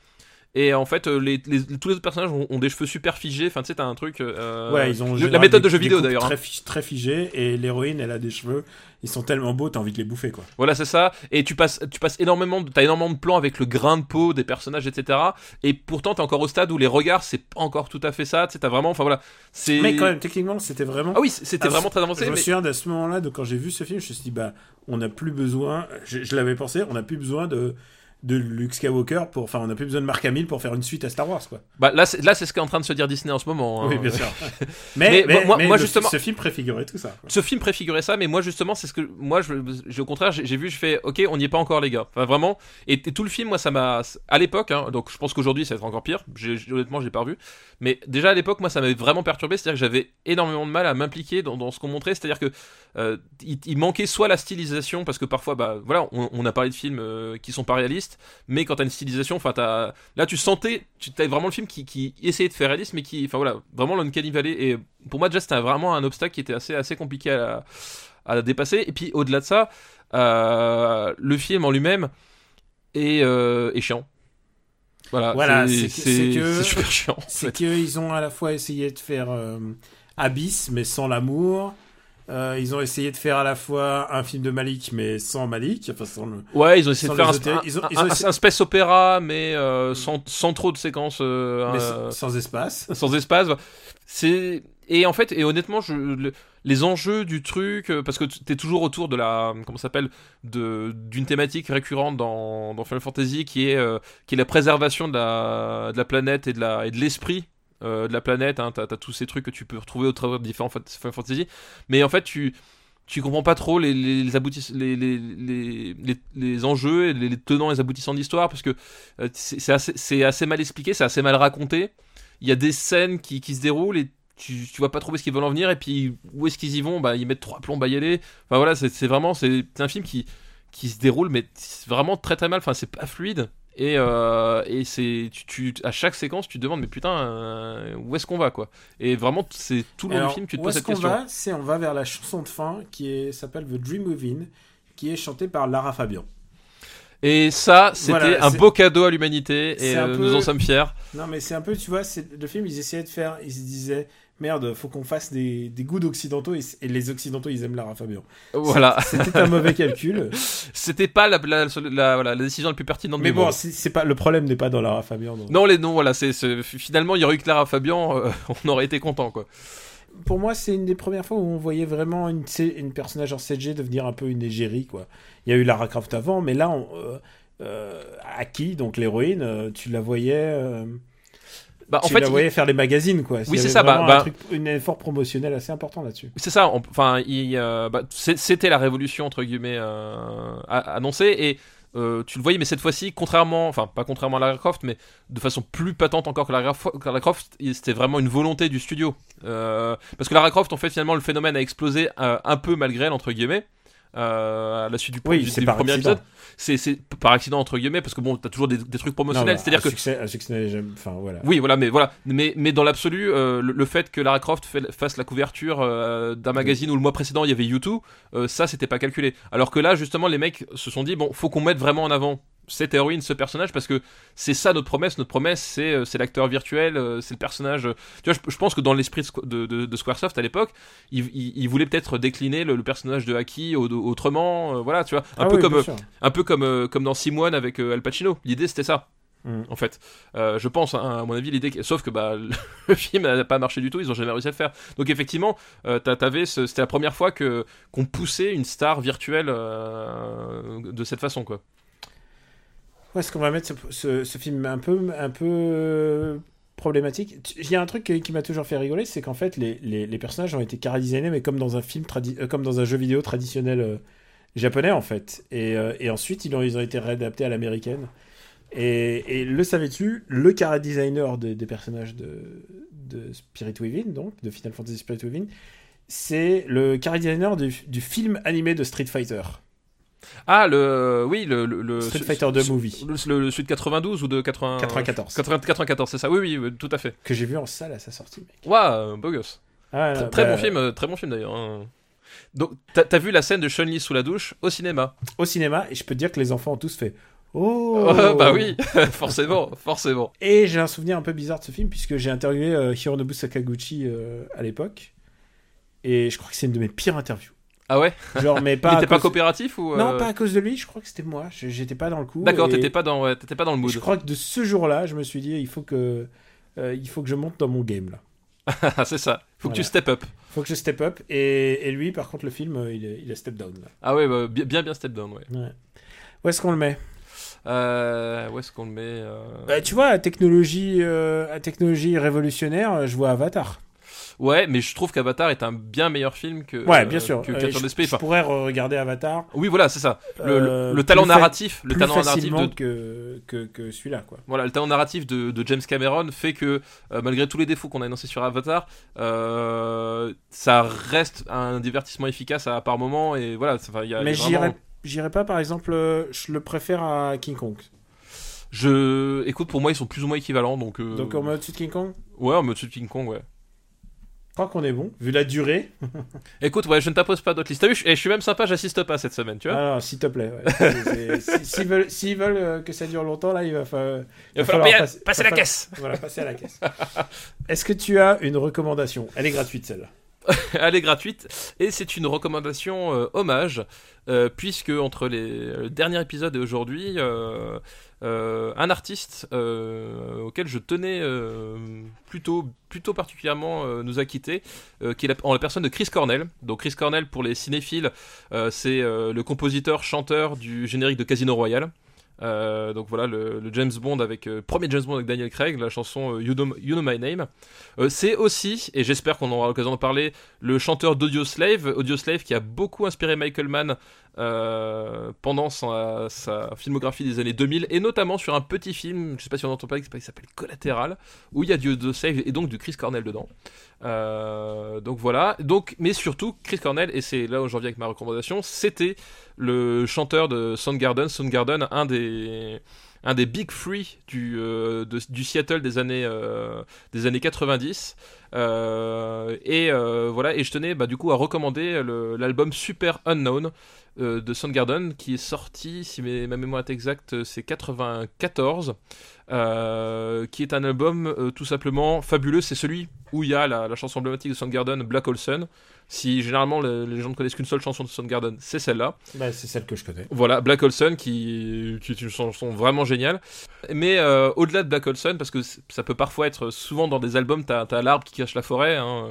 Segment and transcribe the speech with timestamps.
[0.55, 3.16] Et en fait, euh, les, les- tous les autres personnages ont, ont des cheveux super
[3.16, 3.47] figés.
[3.47, 4.20] Enfin, tu sais, t'as un truc.
[4.20, 6.24] euh, ouais, ils ont la méthode de jeu vidéo d'ailleurs.
[6.24, 6.29] hein.
[6.29, 8.62] Très, fi- très figées et l'héroïne, elle a des cheveux.
[9.03, 10.45] Ils sont tellement beaux, t'as envie de les bouffer, quoi.
[10.59, 11.12] Voilà, c'est ça.
[11.31, 14.35] Et tu passes, tu passes énormément, t'as énormément de plans avec le grain de peau
[14.35, 15.19] des personnages, etc.
[15.62, 18.27] Et pourtant, t'es encore au stade où les regards, c'est pas encore tout à fait
[18.27, 18.47] ça.
[18.47, 19.23] Tu sais, t'as vraiment, enfin voilà,
[19.53, 19.81] c'est.
[19.81, 21.15] Mais quand même, techniquement, c'était vraiment.
[21.16, 22.27] Ah oui, c'était Ah, vraiment très avancé.
[22.27, 24.12] Je me mais- souviens de ce moment-là, de quand j'ai vu ce film, je me
[24.15, 24.53] suis dit, bah,
[24.87, 25.87] on n'a plus besoin.
[26.05, 27.74] Je, je l'avais pensé, on n'a plus besoin de
[28.23, 30.82] de Luke Skywalker pour, enfin, on n'a plus besoin de Mark Hamill pour faire une
[30.82, 31.61] suite à Star Wars, quoi.
[31.81, 33.49] Bah, là, c'est, là, c'est ce qu'est en train de se dire Disney en ce
[33.49, 33.82] moment.
[33.82, 33.89] hein.
[33.90, 34.27] Oui, bien sûr.
[34.97, 37.16] Mais mais, mais, moi- mais moi, le- justement- ce film préfigurait tout ça.
[37.20, 37.28] quoi.
[37.31, 39.55] ce film préfigurait ça, mais moi justement, c'est ce que moi, je,
[39.86, 42.07] j'ai- au contraire, j'ai vu, je fais, ok, on n'y est pas encore les gars.
[42.15, 45.19] Enfin vraiment, et, et tout le film, moi, ça m'a, à l'époque, hein, donc je
[45.19, 46.24] pense qu'aujourd'hui, ça va être encore pire.
[46.36, 47.36] J'ai, j'ai- honnêtement, j'ai pas revu,
[47.81, 50.86] mais déjà à l'époque, moi, ça m'avait vraiment perturbé, c'est-à-dire que j'avais énormément de mal
[50.86, 52.53] à m'impliquer dans, dans ce qu'on montrait, c'est-à-dire que
[52.97, 56.52] euh, il, il manquait soit la stylisation, parce que parfois, bah voilà, on, on a
[56.52, 60.27] parlé de films euh, qui sont pas réalistes, mais quand t'as une stylisation, enfin, là,
[60.27, 63.24] tu sentais, tu avais vraiment le film qui, qui essayait de faire réaliste, mais qui,
[63.24, 64.51] enfin voilà, vraiment l'Uncanny Valley.
[64.52, 64.78] Et
[65.09, 67.64] pour moi, déjà, c'était vraiment un obstacle qui était assez, assez compliqué à,
[68.27, 68.85] à dépasser.
[68.86, 69.70] Et puis, au-delà de ça,
[70.14, 72.09] euh, le film en lui-même
[72.94, 74.06] est, euh, est chiant.
[75.10, 75.89] Voilà, Voilà, c'est,
[76.62, 77.16] super chiant.
[77.19, 79.28] en C'est qu'ils ont à la fois essayé de faire
[80.16, 81.74] Abyss, mais sans l'amour.
[82.32, 85.46] Euh, ils ont essayé de faire à la fois un film de Malik, mais sans
[85.46, 85.90] Malik.
[85.92, 86.42] Enfin, sans le...
[86.54, 87.32] Ouais, ils ont essayé de faire un,
[87.64, 90.78] ils ont- ils un- ont essayé- un space opéra, mais euh, sans, sans trop de
[90.78, 92.88] séquences, euh, mais sans- sans espace.
[92.92, 93.48] sans espace.
[94.06, 96.32] C'est et en fait et honnêtement, je, le-
[96.64, 100.09] les enjeux du truc, parce que tu- t'es toujours autour de la comment s'appelle
[100.44, 103.78] de d'une thématique récurrente dans, dans Final Fantasy qui est
[104.26, 107.44] qui est la préservation de la de la planète et de l'esprit.
[107.82, 110.38] Euh, de la planète, hein, t'as tous ces trucs que tu peux retrouver au travers
[110.38, 111.46] de différents Final Fantasy,
[111.88, 112.54] mais en fait tu
[113.20, 114.36] comprends pas trop les, les,
[116.64, 118.74] enjeux et les, tenants et les aboutissants d'histoire parce que
[119.20, 121.90] euh, c'est assez, mal expliqué, c'est assez mal raconté.
[122.40, 125.14] Il y a des scènes qui, se déroulent et tu, tu vois pas trop où
[125.14, 127.00] est-ce qu'ils veulent en venir et puis où est-ce qu'ils y vont?
[127.00, 130.04] Bah ils mettent trois plombs à y aller enfin voilà c'est vraiment c'est un film
[130.04, 130.26] qui
[130.70, 131.46] qui se déroule mais
[131.86, 132.59] vraiment très très mal.
[132.59, 136.62] Enfin c'est pas fluide et, euh, et c'est tu, tu à chaque séquence tu te
[136.62, 138.70] demandes mais putain euh, où est-ce qu'on va quoi?
[139.01, 140.93] Et vraiment c'est tout le long du film tu te où poses est-ce cette qu'on
[140.93, 141.09] question.
[141.09, 141.24] va?
[141.28, 144.47] C'est on va vers la chanson de fin qui s'appelle The Dream Within,
[144.97, 146.24] qui est chantée par Lara Fabian.
[147.23, 150.61] et ça c'était Voilà, un beau cadeau à l'humanité et euh, peu- nous en sommes
[150.61, 150.85] fiers.
[151.15, 152.03] Non, mais c'est un peu, tu vois,
[152.40, 154.09] le film, ils essayaient de faire, ils se disaient,
[154.40, 157.94] merde, faut qu'on fasse des, des goûts d'occidentaux, et, et les occidentaux, ils aiment Lara
[157.94, 158.22] Fabian.
[158.52, 160.30] voilà C'était un mauvais calcul.
[160.32, 164.04] c'était pas la, la, la, voilà, la décision la plus pertinente Mais bon, c'est pas
[164.04, 165.36] le problème n'est pas dans Lara Fabian.
[165.36, 165.46] non.
[165.48, 166.32] Non, les noms, voilà, c'est
[166.62, 168.30] finalement, il y aurait eu Clara Fabian, euh,
[168.64, 169.46] on aurait été content, quoi.
[170.26, 172.44] Pour moi, c'est une des premières fois où on voyait vraiment une,
[172.92, 175.06] personnage en CG devenir un peu une égérie, quoi.
[175.46, 177.18] Il y a eu Lara Croft avant, mais là, on, euh,
[177.62, 178.02] euh,
[178.38, 180.84] Aki, donc l'héroïne, euh, tu la voyais, euh,
[181.93, 183.43] Bah, en tu fait, la il- voyais faire des magazines, quoi.
[183.43, 186.32] Y c'est ça, bah- vraiment bah- un, truc, un effort promotionnel assez important là-dessus.
[186.36, 186.69] c'est ça.
[186.69, 190.16] on- Enfin, il, euh, bah, c'était la révolution entre guillemets euh,
[190.69, 191.59] a- annoncée et
[191.94, 194.97] euh, tu le voyais, mais cette fois-ci, contrairement, enfin pas contrairement à Lara Croft, mais
[195.28, 196.73] de façon plus patente encore que Lara,
[197.20, 199.14] Croft, c'était vraiment une volonté du studio.
[199.43, 203.12] Parce que Lara Croft, en fait, finalement, le phénomène a explosé un peu malgré elle
[203.12, 203.66] entre guillemets.
[204.16, 206.12] Euh, à la suite du, Oui, du- c'est du par premier accident.
[206.12, 206.26] épisode,
[206.56, 209.80] c'est par accident entre guillemets parce que bon, t'as toujours des, des trucs promotionnels, c'est-à-dire
[209.82, 211.40] que succès, un succès enfin voilà.
[211.44, 214.64] Oui, voilà, mais voilà, mais, mais dans l'absolu, euh, le, le fait que Lara Croft
[214.66, 218.01] fait- fasse la couverture euh, d'un magazine où le mois précédent il y avait U2,
[218.34, 219.34] euh, ça c'était pas calculé.
[219.51, 222.10] Alors que là, justement, les mecs se sont dit bon, faut qu'on mette vraiment en
[222.10, 224.01] avant cette héroïne, ce personnage, parce que
[224.34, 225.18] c'est ça notre promesse.
[225.18, 227.86] Notre promesse, c'est euh, c'est l'acteur virtuel, euh, c'est le personnage.
[227.86, 230.39] euh, Tu vois, je, je pense que dans l'esprit de, Squ- de, de- de Squaresoft
[230.39, 230.70] à l'époque,
[231.10, 235.05] ils il, il voulaient peut-être décliner le, le personnage de Haki au- autrement, euh, voilà,
[235.05, 235.82] tu vois, un Ah peu oui, comme
[236.22, 238.39] un peu comme euh, comme dans Simoine avec euh, Al Pacino.
[238.44, 239.09] L'idée c'était ça
[239.44, 239.62] Mm.
[239.70, 239.98] en fait.
[240.36, 241.82] Je pense, hein, à mon avis, l'idée.
[241.82, 242.36] Sauf que bah,
[242.89, 244.70] le film n'a pas marché du tout, ils ont jamais réussi à le faire.
[244.97, 249.47] Donc effectivement, t'a- t'avais ce- c'était la première fois que qu'on poussait une star virtuelle
[249.47, 251.60] de cette façon, quoi.
[253.14, 256.39] Où est-ce qu'on va mettre ce, film un peu, un peu euh,
[256.76, 259.74] problématique Il y a un truc qui, m'a toujours fait rigoler, c'est qu'en fait, les,
[259.82, 262.05] les, personnages ont été cara-designés, mais comme dans un film,
[262.39, 263.97] euh, comme dans un jeu vidéo traditionnel euh,
[264.56, 265.44] japonais, en fait.
[265.51, 268.09] Et, ensuite, ils ont, ils ont été réadaptés à l'américaine.
[268.72, 274.72] Et, le savais-tu, le cara-designer de- des personnages de, de Spirit Within, donc, de Final
[274.72, 275.47] Fantasy Spirit Within,
[276.09, 279.43] c'est le cara-designer du film animé de Street Fighter.
[280.47, 281.24] Ah, le.
[281.28, 281.66] Oui, le.
[281.66, 283.05] le, le- Street Fighter 2 ce- movie.
[283.07, 284.78] Le, le- celui de 92 ou de 80...
[284.81, 285.35] 94.
[285.35, 287.15] 80 94, c'est ça, oui, oui, tout à fait.
[287.24, 288.51] Que j'ai vu en salle à sa sortie, mec.
[288.66, 289.61] Waouh, beau gosse.
[289.93, 291.55] Ah, Très, là, très bah, bon film, euh, très bon film d'ailleurs.
[291.55, 291.86] hein.
[292.55, 295.15] Donc, t'as vu la scène de Chun-Li sous la douche au cinéma?
[295.39, 297.15] Au cinéma, et je peux te dire que les enfants ont tous fait
[297.55, 298.74] Oh Oh, Bah oui,
[299.12, 300.32] forcément, forcément.
[300.40, 303.35] Et j'ai un souvenir un peu bizarre de ce film, puisque j'ai interviewé euh, Hironobu
[303.35, 305.12] Sakaguchi euh, à l'époque.
[306.05, 307.53] Et je crois que c'est une de mes pires interviews.
[307.94, 309.02] Ah ouais Genre, mais pas.
[309.02, 309.93] était coopératif ou.
[309.93, 311.47] euh, Non, pas à cause de lui, je crois que c'était moi.
[311.51, 312.43] J'étais pas dans le coup.
[312.43, 313.90] D'accord, et t'étais pas, dans, ouais, pas dans le mood.
[313.90, 316.27] Je crois que de ce jour-là, je me suis dit, il faut que.
[316.78, 319.05] euh, il faut que je monte dans mon game là.
[319.05, 319.43] C'est ça.
[319.59, 320.23] Faut que tu step up.
[320.24, 321.20] Il faut que je step up.
[321.28, 323.73] Et, et lui, par contre, le film, euh, il, est- il a step down.
[323.74, 323.89] Là.
[324.02, 325.43] Ah ouais, bah, bien, bien, step down, ouais.
[325.51, 325.73] Ouais.
[326.44, 326.97] Où est-ce qu'on le met?
[327.66, 332.19] Euh, où est-ce qu'on le met euh Bah, Tu vois, à technologie, euh, à technologie
[332.19, 333.81] révolutionnaire, euh, je vois Avatar.
[334.38, 336.84] Ouais, mais je trouve qu'Avatar est un bien meilleur film que.
[336.86, 337.42] Ouais, bien sûr.
[337.42, 338.09] Que Euh, je, Space.
[338.10, 340.18] je pourrais regarder Avatar Oui, voilà, c'est ça.
[340.44, 344.38] Le, le- euh, le talent narratif, le talent narratif de, que, que, que celui-là, quoi.
[344.46, 346.80] Voilà, le talent narratif de, de James Cameron fait que,
[347.12, 348.86] euh, malgré tous les défauts qu'on a énoncés sur Avatar,
[350.50, 353.76] ça reste un divertissement efficace à par moment et voilà.
[354.04, 355.92] y a- Mais vraiment- j'irais pas, par exemple,
[356.30, 357.76] je le préfère à King Kong.
[358.70, 360.98] Je, écoute, pour moi, ils sont plus ou moins équivalents, donc.
[361.00, 362.12] euh, Donc on met au-dessus de King Kong?
[362.38, 363.42] Ouais, on met au-dessus de King Kong, ouais.
[364.53, 365.89] Je crois qu'on est bon, vu la durée.
[366.61, 367.81] Écoute, ouais, je ne t'impose pas d'autres listes.
[367.81, 369.79] T'as vu, je, et je suis même sympa, j'assiste pas cette semaine, tu vois.
[369.79, 370.53] Alors, s'il te plaît.
[370.81, 371.41] ouais.
[372.09, 374.19] S'ils veulent, euh, que ça dure longtemps, là, il va, fa-
[374.55, 375.91] il va falloir passer- passer la falloir- caisse.
[375.97, 376.79] Voilà, passer à la caisse.
[377.70, 379.27] Est-ce que tu as une recommandation?
[379.37, 380.09] Elle est gratuite, celle-là.
[380.74, 381.47] Elle est gratuite
[381.79, 383.87] et c'est une recommandation euh, hommage
[384.29, 387.15] euh, puisque entre les le dernier épisode et aujourd'hui,
[388.23, 391.77] un artiste euh, auquel je tenais euh,
[392.27, 394.62] plutôt plutôt particulièrement euh, nous a quitté,
[395.03, 396.47] euh, qui est en la personne de Chris Cornell.
[396.62, 398.11] Donc Chris Cornell pour les cinéphiles,
[398.53, 401.90] euh, c'est euh, le compositeur chanteur du générique de Casino Royale.
[402.43, 405.89] Euh, donc voilà le, James Bond avec euh, premier James Bond avec Daniel Craig, la
[405.90, 407.47] chanson euh, you, know, My Name.
[407.99, 412.16] Euh, c'est aussi, et j'espère qu'on aura l'occasion de parler, le chanteur d'Audio Slave, Audio
[412.16, 413.97] Slave qui a beaucoup inspiré Michael Mann
[414.38, 416.28] euh, pendant sa,
[416.76, 419.72] filmographie des années 2000 et notamment sur un petit film, je sais pas si on
[419.72, 421.18] entend parler, qui s'appelle Collateral,
[421.52, 423.48] où il y a du Audio Slave et donc du Chris Cornell dedans.
[424.04, 427.98] Euh, donc voilà, donc mais surtout Chris Cornell et c'est là où j'en viens avec
[427.98, 429.16] ma recommandation, c'était
[429.56, 432.80] le chanteur de Soundgarden, Soundgarden, un des
[433.24, 435.05] un des big three du, euh,
[435.43, 436.82] Seattle des années euh,
[437.12, 438.16] des années 90
[438.55, 442.03] Euh, et euh, voilà et je tenais bah, du coup à recommander
[442.39, 443.70] l'album Super Unknown
[444.19, 448.94] de Soundgarden qui est sorti si ma mémoire est exacte c'est 94
[449.51, 452.61] euh, qui est un album tout simplement fabuleux.
[452.61, 455.66] C'est celui où il y a la, la chanson emblématique de Soundgarden Black Hole Sun
[456.09, 459.51] si généralement le- les gens ne connaissent qu'une seule chanson de Soundgarden c'est celle-là Bah,
[459.53, 460.27] c'est celle que je connais.
[460.31, 463.41] voilà, Black Hole Sun qui, qui est une chanson vraiment géniale.
[463.93, 465.59] Mais euh, au-delà de Black Hole Sun, parce que
[465.89, 468.97] ça peut parfois être souvent dans des albums, t'as as, l'arbre qui cache la forêt,
[468.97, 469.27] hein,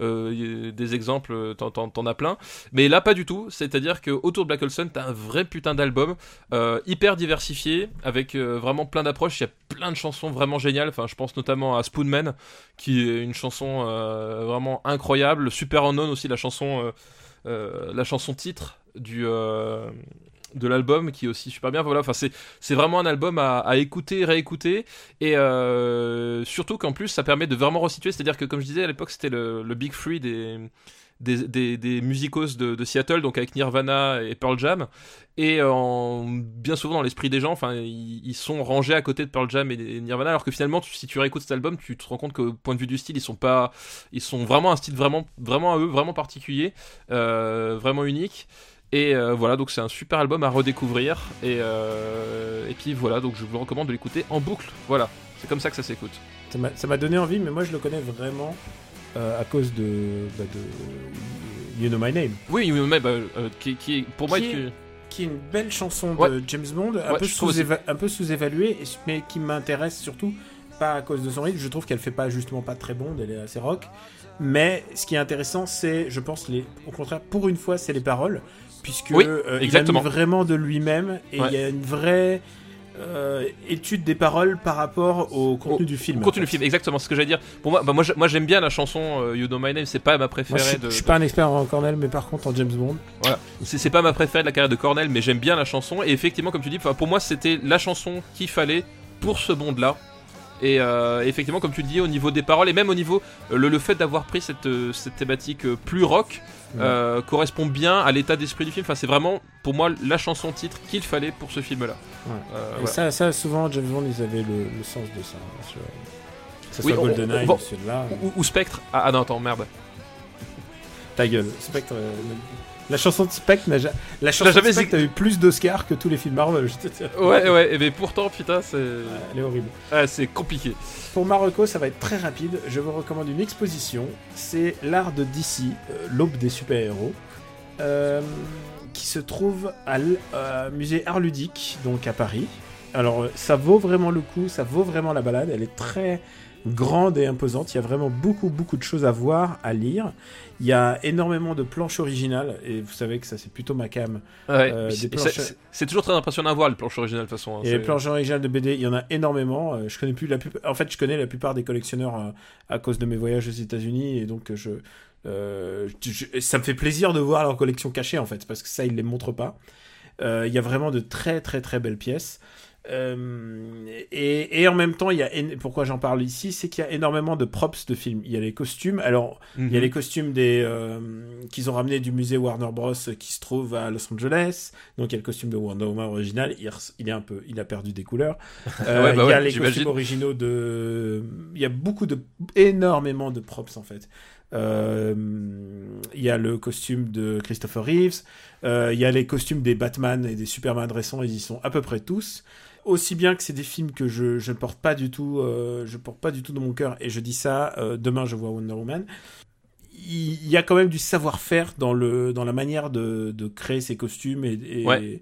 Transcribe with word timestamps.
euh, 0.00 0.32
euh, 0.32 0.72
des 0.72 0.94
exemples, 0.94 1.54
t'en- 1.54 1.70
as 2.06 2.14
plein. 2.14 2.36
Mais 2.72 2.88
là, 2.88 3.00
pas 3.00 3.14
du 3.14 3.24
tout. 3.26 3.46
C'est-à-dire 3.50 4.00
que 4.00 4.10
autour 4.10 4.44
de 4.44 4.48
Black 4.48 4.62
Hole 4.62 4.70
Sun, 4.70 4.90
t'as 4.90 5.04
un 5.06 5.12
vrai 5.12 5.44
putain 5.44 5.74
d'album 5.76 6.16
euh, 6.52 6.80
hyper 6.86 7.14
diversifié, 7.16 7.90
avec 8.02 8.34
vraiment 8.34 8.86
plein 8.86 9.02
d'approches. 9.04 9.38
Il 9.40 9.44
y 9.44 9.46
a 9.46 9.50
plein 9.68 9.90
de 9.92 9.96
chansons 9.96 10.30
vraiment 10.30 10.58
géniales. 10.58 10.88
Enfin, 10.88 11.06
je 11.06 11.14
pense 11.14 11.36
notamment 11.36 11.76
à 11.76 11.82
Spoonman, 11.84 12.34
qui 12.76 13.08
est 13.08 13.22
une 13.22 13.34
chanson 13.34 13.84
vraiment 14.44 14.80
incroyable. 14.84 15.50
Super 15.50 15.84
Unknown 15.84 16.10
aussi, 16.12 16.28
la 16.28 16.36
chanson, 16.36 16.84
euh, 16.84 16.92
euh, 17.46 17.92
la 17.94 18.04
chanson 18.04 18.34
titre 18.34 18.78
du. 18.94 19.24
euh, 19.26 19.90
de 20.54 20.68
l'album 20.68 21.12
qui 21.12 21.24
est 21.24 21.28
aussi 21.28 21.50
super 21.50 21.72
bien 21.72 21.80
voilà 21.80 22.00
enfin 22.00 22.12
c'est 22.12 22.30
c'est 22.60 22.74
vraiment 22.74 23.00
un 23.00 23.06
album 23.06 23.38
à, 23.38 23.64
écouter 23.78 24.26
réécouter 24.26 24.84
et 25.22 25.32
surtout 26.44 26.76
qu'en 26.76 26.92
plus 26.92 27.08
ça 27.08 27.22
permet 27.22 27.46
de 27.46 27.56
vraiment 27.56 27.80
resituer 27.80 28.12
c'est 28.12 28.20
à 28.20 28.24
dire 28.24 28.36
que 28.36 28.44
comme 28.44 28.60
je 28.60 28.66
disais 28.66 28.84
à 28.84 28.86
l'époque 28.86 29.08
c'était 29.08 29.30
le, 29.30 29.62
le 29.62 29.74
big 29.74 29.92
three 29.92 30.20
des 30.20 30.58
des, 31.22 32.00
musicos 32.02 32.56
de, 32.56 32.84
Seattle, 32.84 33.22
donc 33.22 33.38
avec 33.38 33.54
Nirvana 33.54 34.22
et 34.22 34.34
Pearl 34.34 34.58
Jam, 34.58 34.86
et 35.36 35.62
en, 35.62 36.24
bien 36.26 36.76
souvent 36.76 36.94
dans 36.94 37.02
l'esprit 37.02 37.30
des 37.30 37.40
gens, 37.40 37.52
enfin 37.52 37.74
ils, 37.74 38.34
sont 38.34 38.62
rangés 38.64 38.94
à 38.94 39.02
côté 39.02 39.24
de 39.24 39.30
Pearl 39.30 39.48
Jam 39.48 39.70
et, 39.70 40.00
Nirvana, 40.00 40.30
alors 40.30 40.44
que 40.44 40.50
finalement 40.50 40.80
tu- 40.80 40.92
si 40.92 41.06
tu 41.06 41.18
réécoutes 41.18 41.42
cet 41.42 41.52
album, 41.52 41.76
tu 41.76 41.96
te 41.96 42.04
rends 42.06 42.18
compte 42.18 42.32
qu'au 42.32 42.52
point 42.52 42.74
de 42.74 42.80
vue 42.80 42.86
du 42.86 42.98
style, 42.98 43.16
ils 43.16 43.22
sont 43.22 43.34
pas, 43.36 43.72
ils 44.12 44.20
sont 44.20 44.44
vraiment 44.44 44.72
un 44.72 44.76
style 44.76 44.94
vraiment, 44.94 45.26
vraiment 45.38 45.74
à 45.74 45.78
eux, 45.78 45.86
vraiment 45.86 46.12
particulier, 46.12 46.74
euh, 47.10 47.78
vraiment 47.80 48.04
unique. 48.04 48.48
Et 48.94 49.14
euh, 49.14 49.32
voilà, 49.32 49.56
donc 49.56 49.70
c'est 49.70 49.80
un 49.80 49.88
super 49.88 50.18
album 50.18 50.42
à 50.42 50.50
redécouvrir. 50.50 51.18
Et, 51.42 51.58
euh, 51.60 52.68
et 52.68 52.74
puis 52.74 52.92
voilà, 52.92 53.20
donc 53.20 53.34
je 53.36 53.44
vous 53.44 53.58
recommande 53.58 53.86
de 53.86 53.92
l'écouter 53.92 54.26
en 54.28 54.38
boucle. 54.38 54.70
Voilà, 54.86 55.08
c'est 55.38 55.48
comme 55.48 55.60
ça 55.60 55.70
que 55.70 55.76
ça 55.76 55.82
s'écoute. 55.82 56.12
Ça 56.74 56.86
m'a 56.86 56.96
donné 56.98 57.16
envie, 57.16 57.38
mais 57.38 57.50
moi 57.50 57.64
je 57.64 57.72
le 57.72 57.78
connais 57.78 58.00
vraiment 58.00 58.54
euh, 59.16 59.40
à 59.40 59.44
cause 59.44 59.72
de, 59.74 60.26
bah, 60.38 60.44
de 60.54 61.82
You 61.84 61.88
Know 61.90 61.98
My 61.98 62.12
Name, 62.12 62.30
Oui, 62.50 62.70
oui, 62.72 62.80
mais 62.86 63.00
bah, 63.00 63.10
euh, 63.10 63.48
qui, 63.60 63.74
pour 64.16 64.28
moi, 64.28 64.38
Qui 64.38 64.46
est- 64.46 64.50
tu- 64.52 64.68
qui 65.10 65.22
est 65.22 65.26
une 65.26 65.38
belle 65.52 65.70
chanson 65.70 66.14
Ouais. 66.16 66.30
de 66.30 66.42
James 66.46 66.66
Bond, 66.74 66.92
un 66.96 67.12
Ouais, 67.12 67.18
peu 67.18 67.26
un 67.86 67.94
sous-évaluée, 68.08 68.78
mais 69.06 69.22
qui 69.28 69.38
m'intéresse 69.40 69.98
surtout 69.98 70.32
pas 70.78 70.94
à 70.94 71.02
cause 71.02 71.22
de 71.22 71.28
son 71.30 71.42
rythme. 71.42 71.58
Je 71.58 71.68
trouve 71.68 71.84
qu'elle 71.84 71.98
fait 71.98 72.10
pas 72.10 72.30
justement 72.30 72.62
pas 72.62 72.74
très 72.74 72.94
Bond, 72.94 73.16
elle 73.22 73.30
est 73.30 73.36
assez 73.40 73.58
rock. 73.58 73.86
Mais 74.40 74.84
ce 74.94 75.04
qui 75.06 75.14
est 75.14 75.18
intéressant, 75.18 75.66
c'est, 75.66 76.08
je 76.10 76.18
pense, 76.20 76.48
les, 76.48 76.64
au 76.86 76.90
contraire, 76.90 77.20
pour 77.20 77.48
une 77.48 77.56
fois, 77.56 77.76
c'est 77.76 77.92
les 77.92 78.00
paroles, 78.00 78.40
puisque 78.82 79.10
Oui, 79.10 79.24
euh, 79.26 79.58
il 79.62 79.76
a 79.76 79.82
mis 79.82 80.00
vraiment 80.00 80.44
de 80.46 80.54
lui-même 80.54 81.20
et 81.32 81.40
Ouais. 81.40 81.48
il 81.50 81.54
y 81.60 81.62
a 81.62 81.68
une 81.68 81.82
vraie 81.82 82.40
euh, 83.02 83.44
étude 83.68 84.04
des 84.04 84.14
paroles 84.14 84.58
par 84.62 84.76
rapport 84.76 85.36
au 85.36 85.56
contenu 85.56 85.86
du 85.86 85.96
film. 85.96 86.20
Contenu 86.20 86.42
en 86.42 86.44
du 86.44 86.50
film, 86.50 86.62
exactement 86.62 86.98
ce 86.98 87.08
que 87.08 87.14
j'allais 87.14 87.26
dire. 87.26 87.40
Pour 87.62 87.72
moi, 87.72 87.82
bah, 87.84 87.92
moi, 87.92 88.04
je- 88.04 88.12
moi 88.16 88.28
j'aime 88.28 88.46
bien 88.46 88.60
la 88.60 88.70
chanson 88.70 89.00
euh, 89.22 89.36
You 89.36 89.46
Know 89.48 89.58
My 89.58 89.74
Name, 89.74 89.86
c'est 89.86 89.98
pas 89.98 90.12
ma 90.12 90.18
Moi, 90.18 90.28
préférée 90.28 90.58
je, 90.60 90.64
suis- 90.64 90.78
de. 90.78 90.90
je 90.90 90.94
suis 90.94 91.02
pas 91.04 91.16
un 91.16 91.22
expert 91.22 91.48
en 91.48 91.64
Cornell, 91.64 91.96
mais 91.96 92.08
par 92.08 92.28
contre 92.28 92.46
en 92.48 92.54
James 92.54 92.68
Bond, 92.72 92.96
Voilà. 93.22 93.38
C'est 93.64 93.90
pas 93.90 94.02
ma 94.02 94.12
préférée 94.12 94.42
de 94.42 94.46
la 94.48 94.52
carrière 94.52 94.68
de 94.68 94.76
Cornell, 94.76 95.08
mais 95.08 95.20
j'aime 95.22 95.38
bien 95.38 95.56
la 95.56 95.64
chanson. 95.64 96.02
Et 96.04 96.10
effectivement, 96.10 96.50
comme 96.50 96.62
tu 96.62 96.70
dis, 96.70 96.78
pour 96.78 97.06
moi, 97.06 97.20
c'était 97.20 97.58
la 97.62 97.78
chanson 97.78 98.22
qu'il 98.34 98.48
fallait 98.48 98.84
pour 99.20 99.38
ce 99.38 99.52
Bond-là. 99.52 99.96
Et 100.64 100.78
euh, 100.80 101.22
effectivement, 101.26 101.58
comme 101.58 101.72
tu 101.72 101.82
le 101.82 101.88
dis, 101.88 102.00
au 102.00 102.06
niveau 102.06 102.30
des 102.30 102.42
paroles 102.42 102.68
et 102.68 102.72
même 102.72 102.88
au 102.88 102.94
niveau 102.94 103.20
euh, 103.50 103.56
le, 103.56 103.68
le 103.68 103.78
fait 103.80 103.96
d'avoir 103.96 104.22
pris 104.24 104.40
cette, 104.40 104.66
euh, 104.66 104.92
cette 104.92 105.16
thématique 105.16 105.64
euh, 105.66 105.76
plus 105.84 106.04
rock 106.04 106.40
euh, 106.80 107.20
correspond 107.22 107.66
bien 107.66 108.00
à 108.00 108.10
l'état 108.12 108.36
d'esprit 108.36 108.64
du 108.64 108.70
film. 108.72 108.84
Enfin, 108.84 108.94
c'est 108.94 109.06
vraiment 109.06 109.40
pour 109.62 109.74
moi 109.74 109.90
la 110.04 110.16
chanson 110.18 110.52
titre 110.52 110.78
qu'il 110.88 111.02
fallait 111.02 111.32
pour 111.32 111.50
ce 111.52 111.60
film-là. 111.60 111.94
Ouais. 112.26 112.32
Euh, 112.54 112.70
voilà. 112.76 112.86
ça, 112.86 113.10
ça, 113.10 113.32
souvent, 113.32 113.70
James 113.70 113.84
Bond, 113.84 114.04
ils 114.06 114.22
avaient 114.22 114.42
le, 114.42 114.64
le 114.78 114.82
sens 114.84 115.02
de 115.16 115.22
ça. 115.22 115.36
hein, 115.36 115.62
sur- 115.68 115.80
Que 116.70 116.76
ce 116.76 116.82
Oui, 116.86 116.92
soit 116.94 117.02
on- 117.02 117.06
GoldenEye 117.06 117.46
on- 117.48 117.54
ou 117.54 117.58
celui-là. 117.58 118.06
Ou, 118.22 118.26
ou- 118.28 118.32
ou 118.36 118.44
Spectre. 118.44 118.80
Ah, 118.92 119.02
ah 119.06 119.12
non, 119.12 119.22
attends, 119.22 119.38
merde. 119.40 119.66
Ta 121.16 121.28
gueule. 121.28 121.46
Spectre. 121.60 121.94
La 122.92 122.96
chanson 122.98 123.24
de 123.24 123.32
Spectre 123.32 123.68
n'a 123.68 123.78
ja- 123.78 123.90
la 124.20 124.30
chanson 124.30 124.50
de 124.50 124.54
jamais 124.54 124.72
Spectre 124.72 124.94
a 124.96 125.00
eu 125.00 125.08
plus 125.08 125.38
d'Oscars 125.40 125.86
que 125.88 125.94
tous 125.94 126.08
les 126.08 126.16
films 126.16 126.36
Marvel. 126.36 126.68
Je 126.68 126.74
te 126.74 126.86
dis. 126.88 127.10
Ouais, 127.20 127.48
ouais, 127.50 127.76
mais 127.80 127.90
pourtant, 127.90 128.28
putain, 128.30 128.60
c'est 128.62 128.76
Elle 129.32 129.40
est 129.40 129.42
horrible. 129.42 129.68
c'est 130.06 130.26
compliqué. 130.28 130.72
Pour 131.14 131.26
Marocco, 131.26 131.66
ça 131.66 131.78
va 131.78 131.88
être 131.88 131.98
très 131.98 132.16
rapide. 132.18 132.58
Je 132.68 132.78
vous 132.80 132.92
recommande 132.92 133.28
une 133.28 133.40
exposition. 133.40 134.06
C'est 134.36 134.76
l'art 134.82 135.12
de 135.12 135.24
DC, 135.24 135.62
euh, 135.90 136.06
l'aube 136.14 136.36
des 136.36 136.48
super-héros, 136.48 137.12
euh, 137.80 138.20
qui 138.92 139.06
se 139.06 139.18
trouve 139.18 139.72
à 139.86 139.96
l- 139.96 140.16
euh, 140.34 140.70
musée 140.70 141.02
Art 141.06 141.18
Ludique, 141.20 141.78
donc 141.84 142.06
à 142.06 142.12
Paris. 142.12 142.46
Alors, 142.94 143.26
ça 143.34 143.56
vaut 143.56 143.78
vraiment 143.78 144.10
le 144.10 144.20
coup, 144.20 144.48
ça 144.48 144.62
vaut 144.64 144.82
vraiment 144.82 145.12
la 145.14 145.22
balade. 145.22 145.50
Elle 145.52 145.62
est 145.62 145.74
très 145.76 146.20
grande 146.66 147.18
et 147.18 147.26
imposante. 147.26 147.72
Il 147.74 147.76
y 147.76 147.78
a 147.78 147.82
vraiment 147.82 148.08
beaucoup, 148.10 148.48
beaucoup 148.48 148.76
de 148.76 148.82
choses 148.82 149.04
à 149.04 149.10
voir, 149.10 149.58
à 149.62 149.72
lire. 149.72 150.12
Il 150.60 150.66
y 150.66 150.72
a 150.72 150.98
énormément 151.04 151.54
de 151.54 151.62
planches 151.62 151.98
originales, 151.98 152.58
et 152.64 152.80
vous 152.80 152.92
savez 152.92 153.18
que 153.18 153.26
ça, 153.26 153.36
c'est 153.38 153.52
plutôt 153.52 153.74
ma 153.74 153.88
cam. 153.88 154.20
Ouais, 154.48 154.70
Euh, 154.72 154.90
c'est- 154.90 155.08
planches- 155.08 155.86
toujours 155.86 156.02
très 156.04 156.12
impressionnant 156.12 156.50
à 156.50 156.54
voir 156.54 156.68
les 156.68 156.76
planches 156.76 156.98
originales 156.98 157.24
de 157.24 157.28
toute 157.30 157.38
façon. 157.38 157.56
hein, 157.56 157.60
Et 157.64 157.70
les 157.72 157.78
planches 157.80 158.06
originales 158.06 158.40
de 158.40 158.48
BD, 158.48 158.74
il 158.74 158.80
y 158.80 158.86
en 158.86 158.94
a 158.94 159.04
énormément. 159.10 159.74
Euh, 159.74 159.88
je 159.88 159.98
connais 159.98 160.12
plus 160.12 160.26
la 160.28 160.38
plupart. 160.38 160.70
En 160.70 160.74
fait, 160.74 160.90
je 160.92 160.96
connais 160.98 161.16
la 161.16 161.26
plupart 161.26 161.54
des 161.54 161.64
collectionneurs 161.64 162.14
euh, 162.16 162.30
à 162.68 162.78
cause 162.78 162.98
de 162.98 163.06
mes 163.06 163.16
voyages 163.16 163.48
aux 163.48 163.52
États-Unis 163.52 164.18
et 164.18 164.26
donc 164.26 164.52
je, 164.54 164.70
euh, 165.26 165.88
ça 166.40 166.58
me 166.58 166.62
fait 166.62 166.74
plaisir 166.74 167.12
de 167.12 167.20
voir 167.20 167.42
leur 167.44 167.56
collection 167.56 167.90
cachée 167.90 168.18
en 168.18 168.26
fait 168.26 168.46
parce 168.46 168.62
que 168.62 168.68
ça 168.68 168.84
ils 168.84 168.94
les 168.94 169.02
montrent 169.02 169.32
pas. 169.32 169.58
Euh, 170.20 170.44
Il 170.46 170.52
y 170.52 170.58
a 170.58 170.60
vraiment 170.60 170.90
de 170.90 171.00
très 171.00 171.40
très 171.40 171.60
très 171.60 171.80
belles 171.80 171.96
pièces. 171.98 172.38
Euh, 172.90 173.86
et, 174.10 174.60
et 174.62 174.66
en 174.68 174.74
même 174.74 174.94
temps, 174.94 175.10
il 175.10 175.18
y 175.18 175.22
a 175.22 175.30
pourquoi 175.60 175.84
j'en 175.84 175.98
parle 175.98 176.20
ici, 176.22 176.52
c'est 176.52 176.68
qu'il 176.68 176.82
y 176.82 176.86
a 176.86 176.90
énormément 176.90 177.36
de 177.36 177.44
props 177.44 177.86
de 177.86 177.94
films. 177.94 178.22
Il 178.24 178.32
y 178.32 178.36
a 178.36 178.40
les 178.40 178.52
costumes. 178.54 178.98
Alors, 178.98 179.38
il 179.56 179.64
y 179.64 179.66
a 179.68 179.70
Mhm. 179.78 179.80
les 179.82 179.90
costumes 179.90 180.32
des 180.32 180.62
euh, 180.64 180.98
qu'ils 181.50 181.70
ont 181.70 181.74
ramenés 181.74 182.00
du 182.00 182.10
musée 182.10 182.36
Warner 182.36 182.70
Bros 182.72 182.92
qui 183.18 183.32
se 183.32 183.40
trouve 183.40 183.74
à 183.74 183.90
Los 183.90 184.12
Angeles. 184.12 184.72
Donc 184.98 185.12
il 185.12 185.12
y 185.12 185.14
a 185.14 185.18
le 185.18 185.22
costume 185.22 185.50
de 185.50 185.56
Wonder 185.56 185.84
Woman 185.84 186.06
original. 186.06 186.56
Il, 186.58 187.08
est 187.08 187.12
un 187.12 187.20
peu, 187.20 187.42
il 187.48 187.60
a 187.60 187.64
perdu 187.64 187.92
des 187.92 188.04
couleurs. 188.04 188.36
Euh, 188.88 189.04
Ouais, 189.04 189.12
bah 189.14 189.22
il 189.24 189.30
y 189.30 189.32
a 189.32 189.36
ouais, 189.38 189.44
les 189.44 189.52
costumes 189.54 189.86
originaux 189.86 190.32
de. 190.32 191.22
Il 191.54 191.60
y 191.60 191.64
a 191.64 191.68
beaucoup 191.68 192.06
de, 192.06 192.18
énormément 192.56 193.30
de 193.30 193.38
props 193.40 193.76
en 193.76 193.82
fait. 193.82 194.08
Il 194.52 196.20
y 196.20 196.30
a 196.30 196.36
le 196.38 196.58
costume 196.58 197.10
de 197.10 197.38
Christopher 197.42 197.84
Reeves. 197.84 198.22
Il 198.64 198.98
y 198.98 199.04
a 199.04 199.10
les 199.10 199.26
costumes 199.26 199.62
des 199.62 199.74
Batman 199.74 200.24
et 200.26 200.34
des 200.34 200.46
Superman 200.46 200.90
récents. 200.90 201.22
Ils 201.22 201.34
y 201.34 201.40
sont 201.40 201.60
à 201.62 201.70
peu 201.70 201.80
près 201.80 202.00
tous 202.00 202.44
aussi 202.84 203.14
bien 203.14 203.34
que 203.34 203.42
c'est 203.42 203.52
des 203.52 203.62
films 203.62 203.92
que 203.92 204.08
je 204.08 204.38
je 204.38 204.52
porte 204.52 204.78
pas 204.80 204.94
du 204.94 205.10
tout 205.10 205.38
euh, 205.40 205.86
je 205.86 205.96
porte 205.98 206.18
pas 206.20 206.30
du 206.30 206.42
tout 206.42 206.52
dans 206.52 206.60
mon 206.62 206.72
cœur 206.72 206.96
et 207.00 207.10
je 207.10 207.20
dis 207.20 207.32
ça 207.34 207.74
euh, 207.78 207.96
demain 207.96 208.24
je 208.26 208.36
vois 208.36 208.50
Wonder 208.50 208.74
Woman 208.74 209.04
il 209.94 210.48
y 210.48 210.56
a 210.56 210.62
quand 210.62 210.74
même 210.74 210.88
du 210.88 210.98
savoir-faire 210.98 211.74
dans 211.78 211.92
le 211.92 212.32
dans 212.32 212.44
la 212.44 212.52
manière 212.52 212.90
de, 212.90 213.30
de 213.32 213.46
créer 213.48 213.80
ses 213.80 213.96
costumes 213.96 214.44
et 214.44 214.58
et, 214.64 214.86
Ouais. 214.86 215.20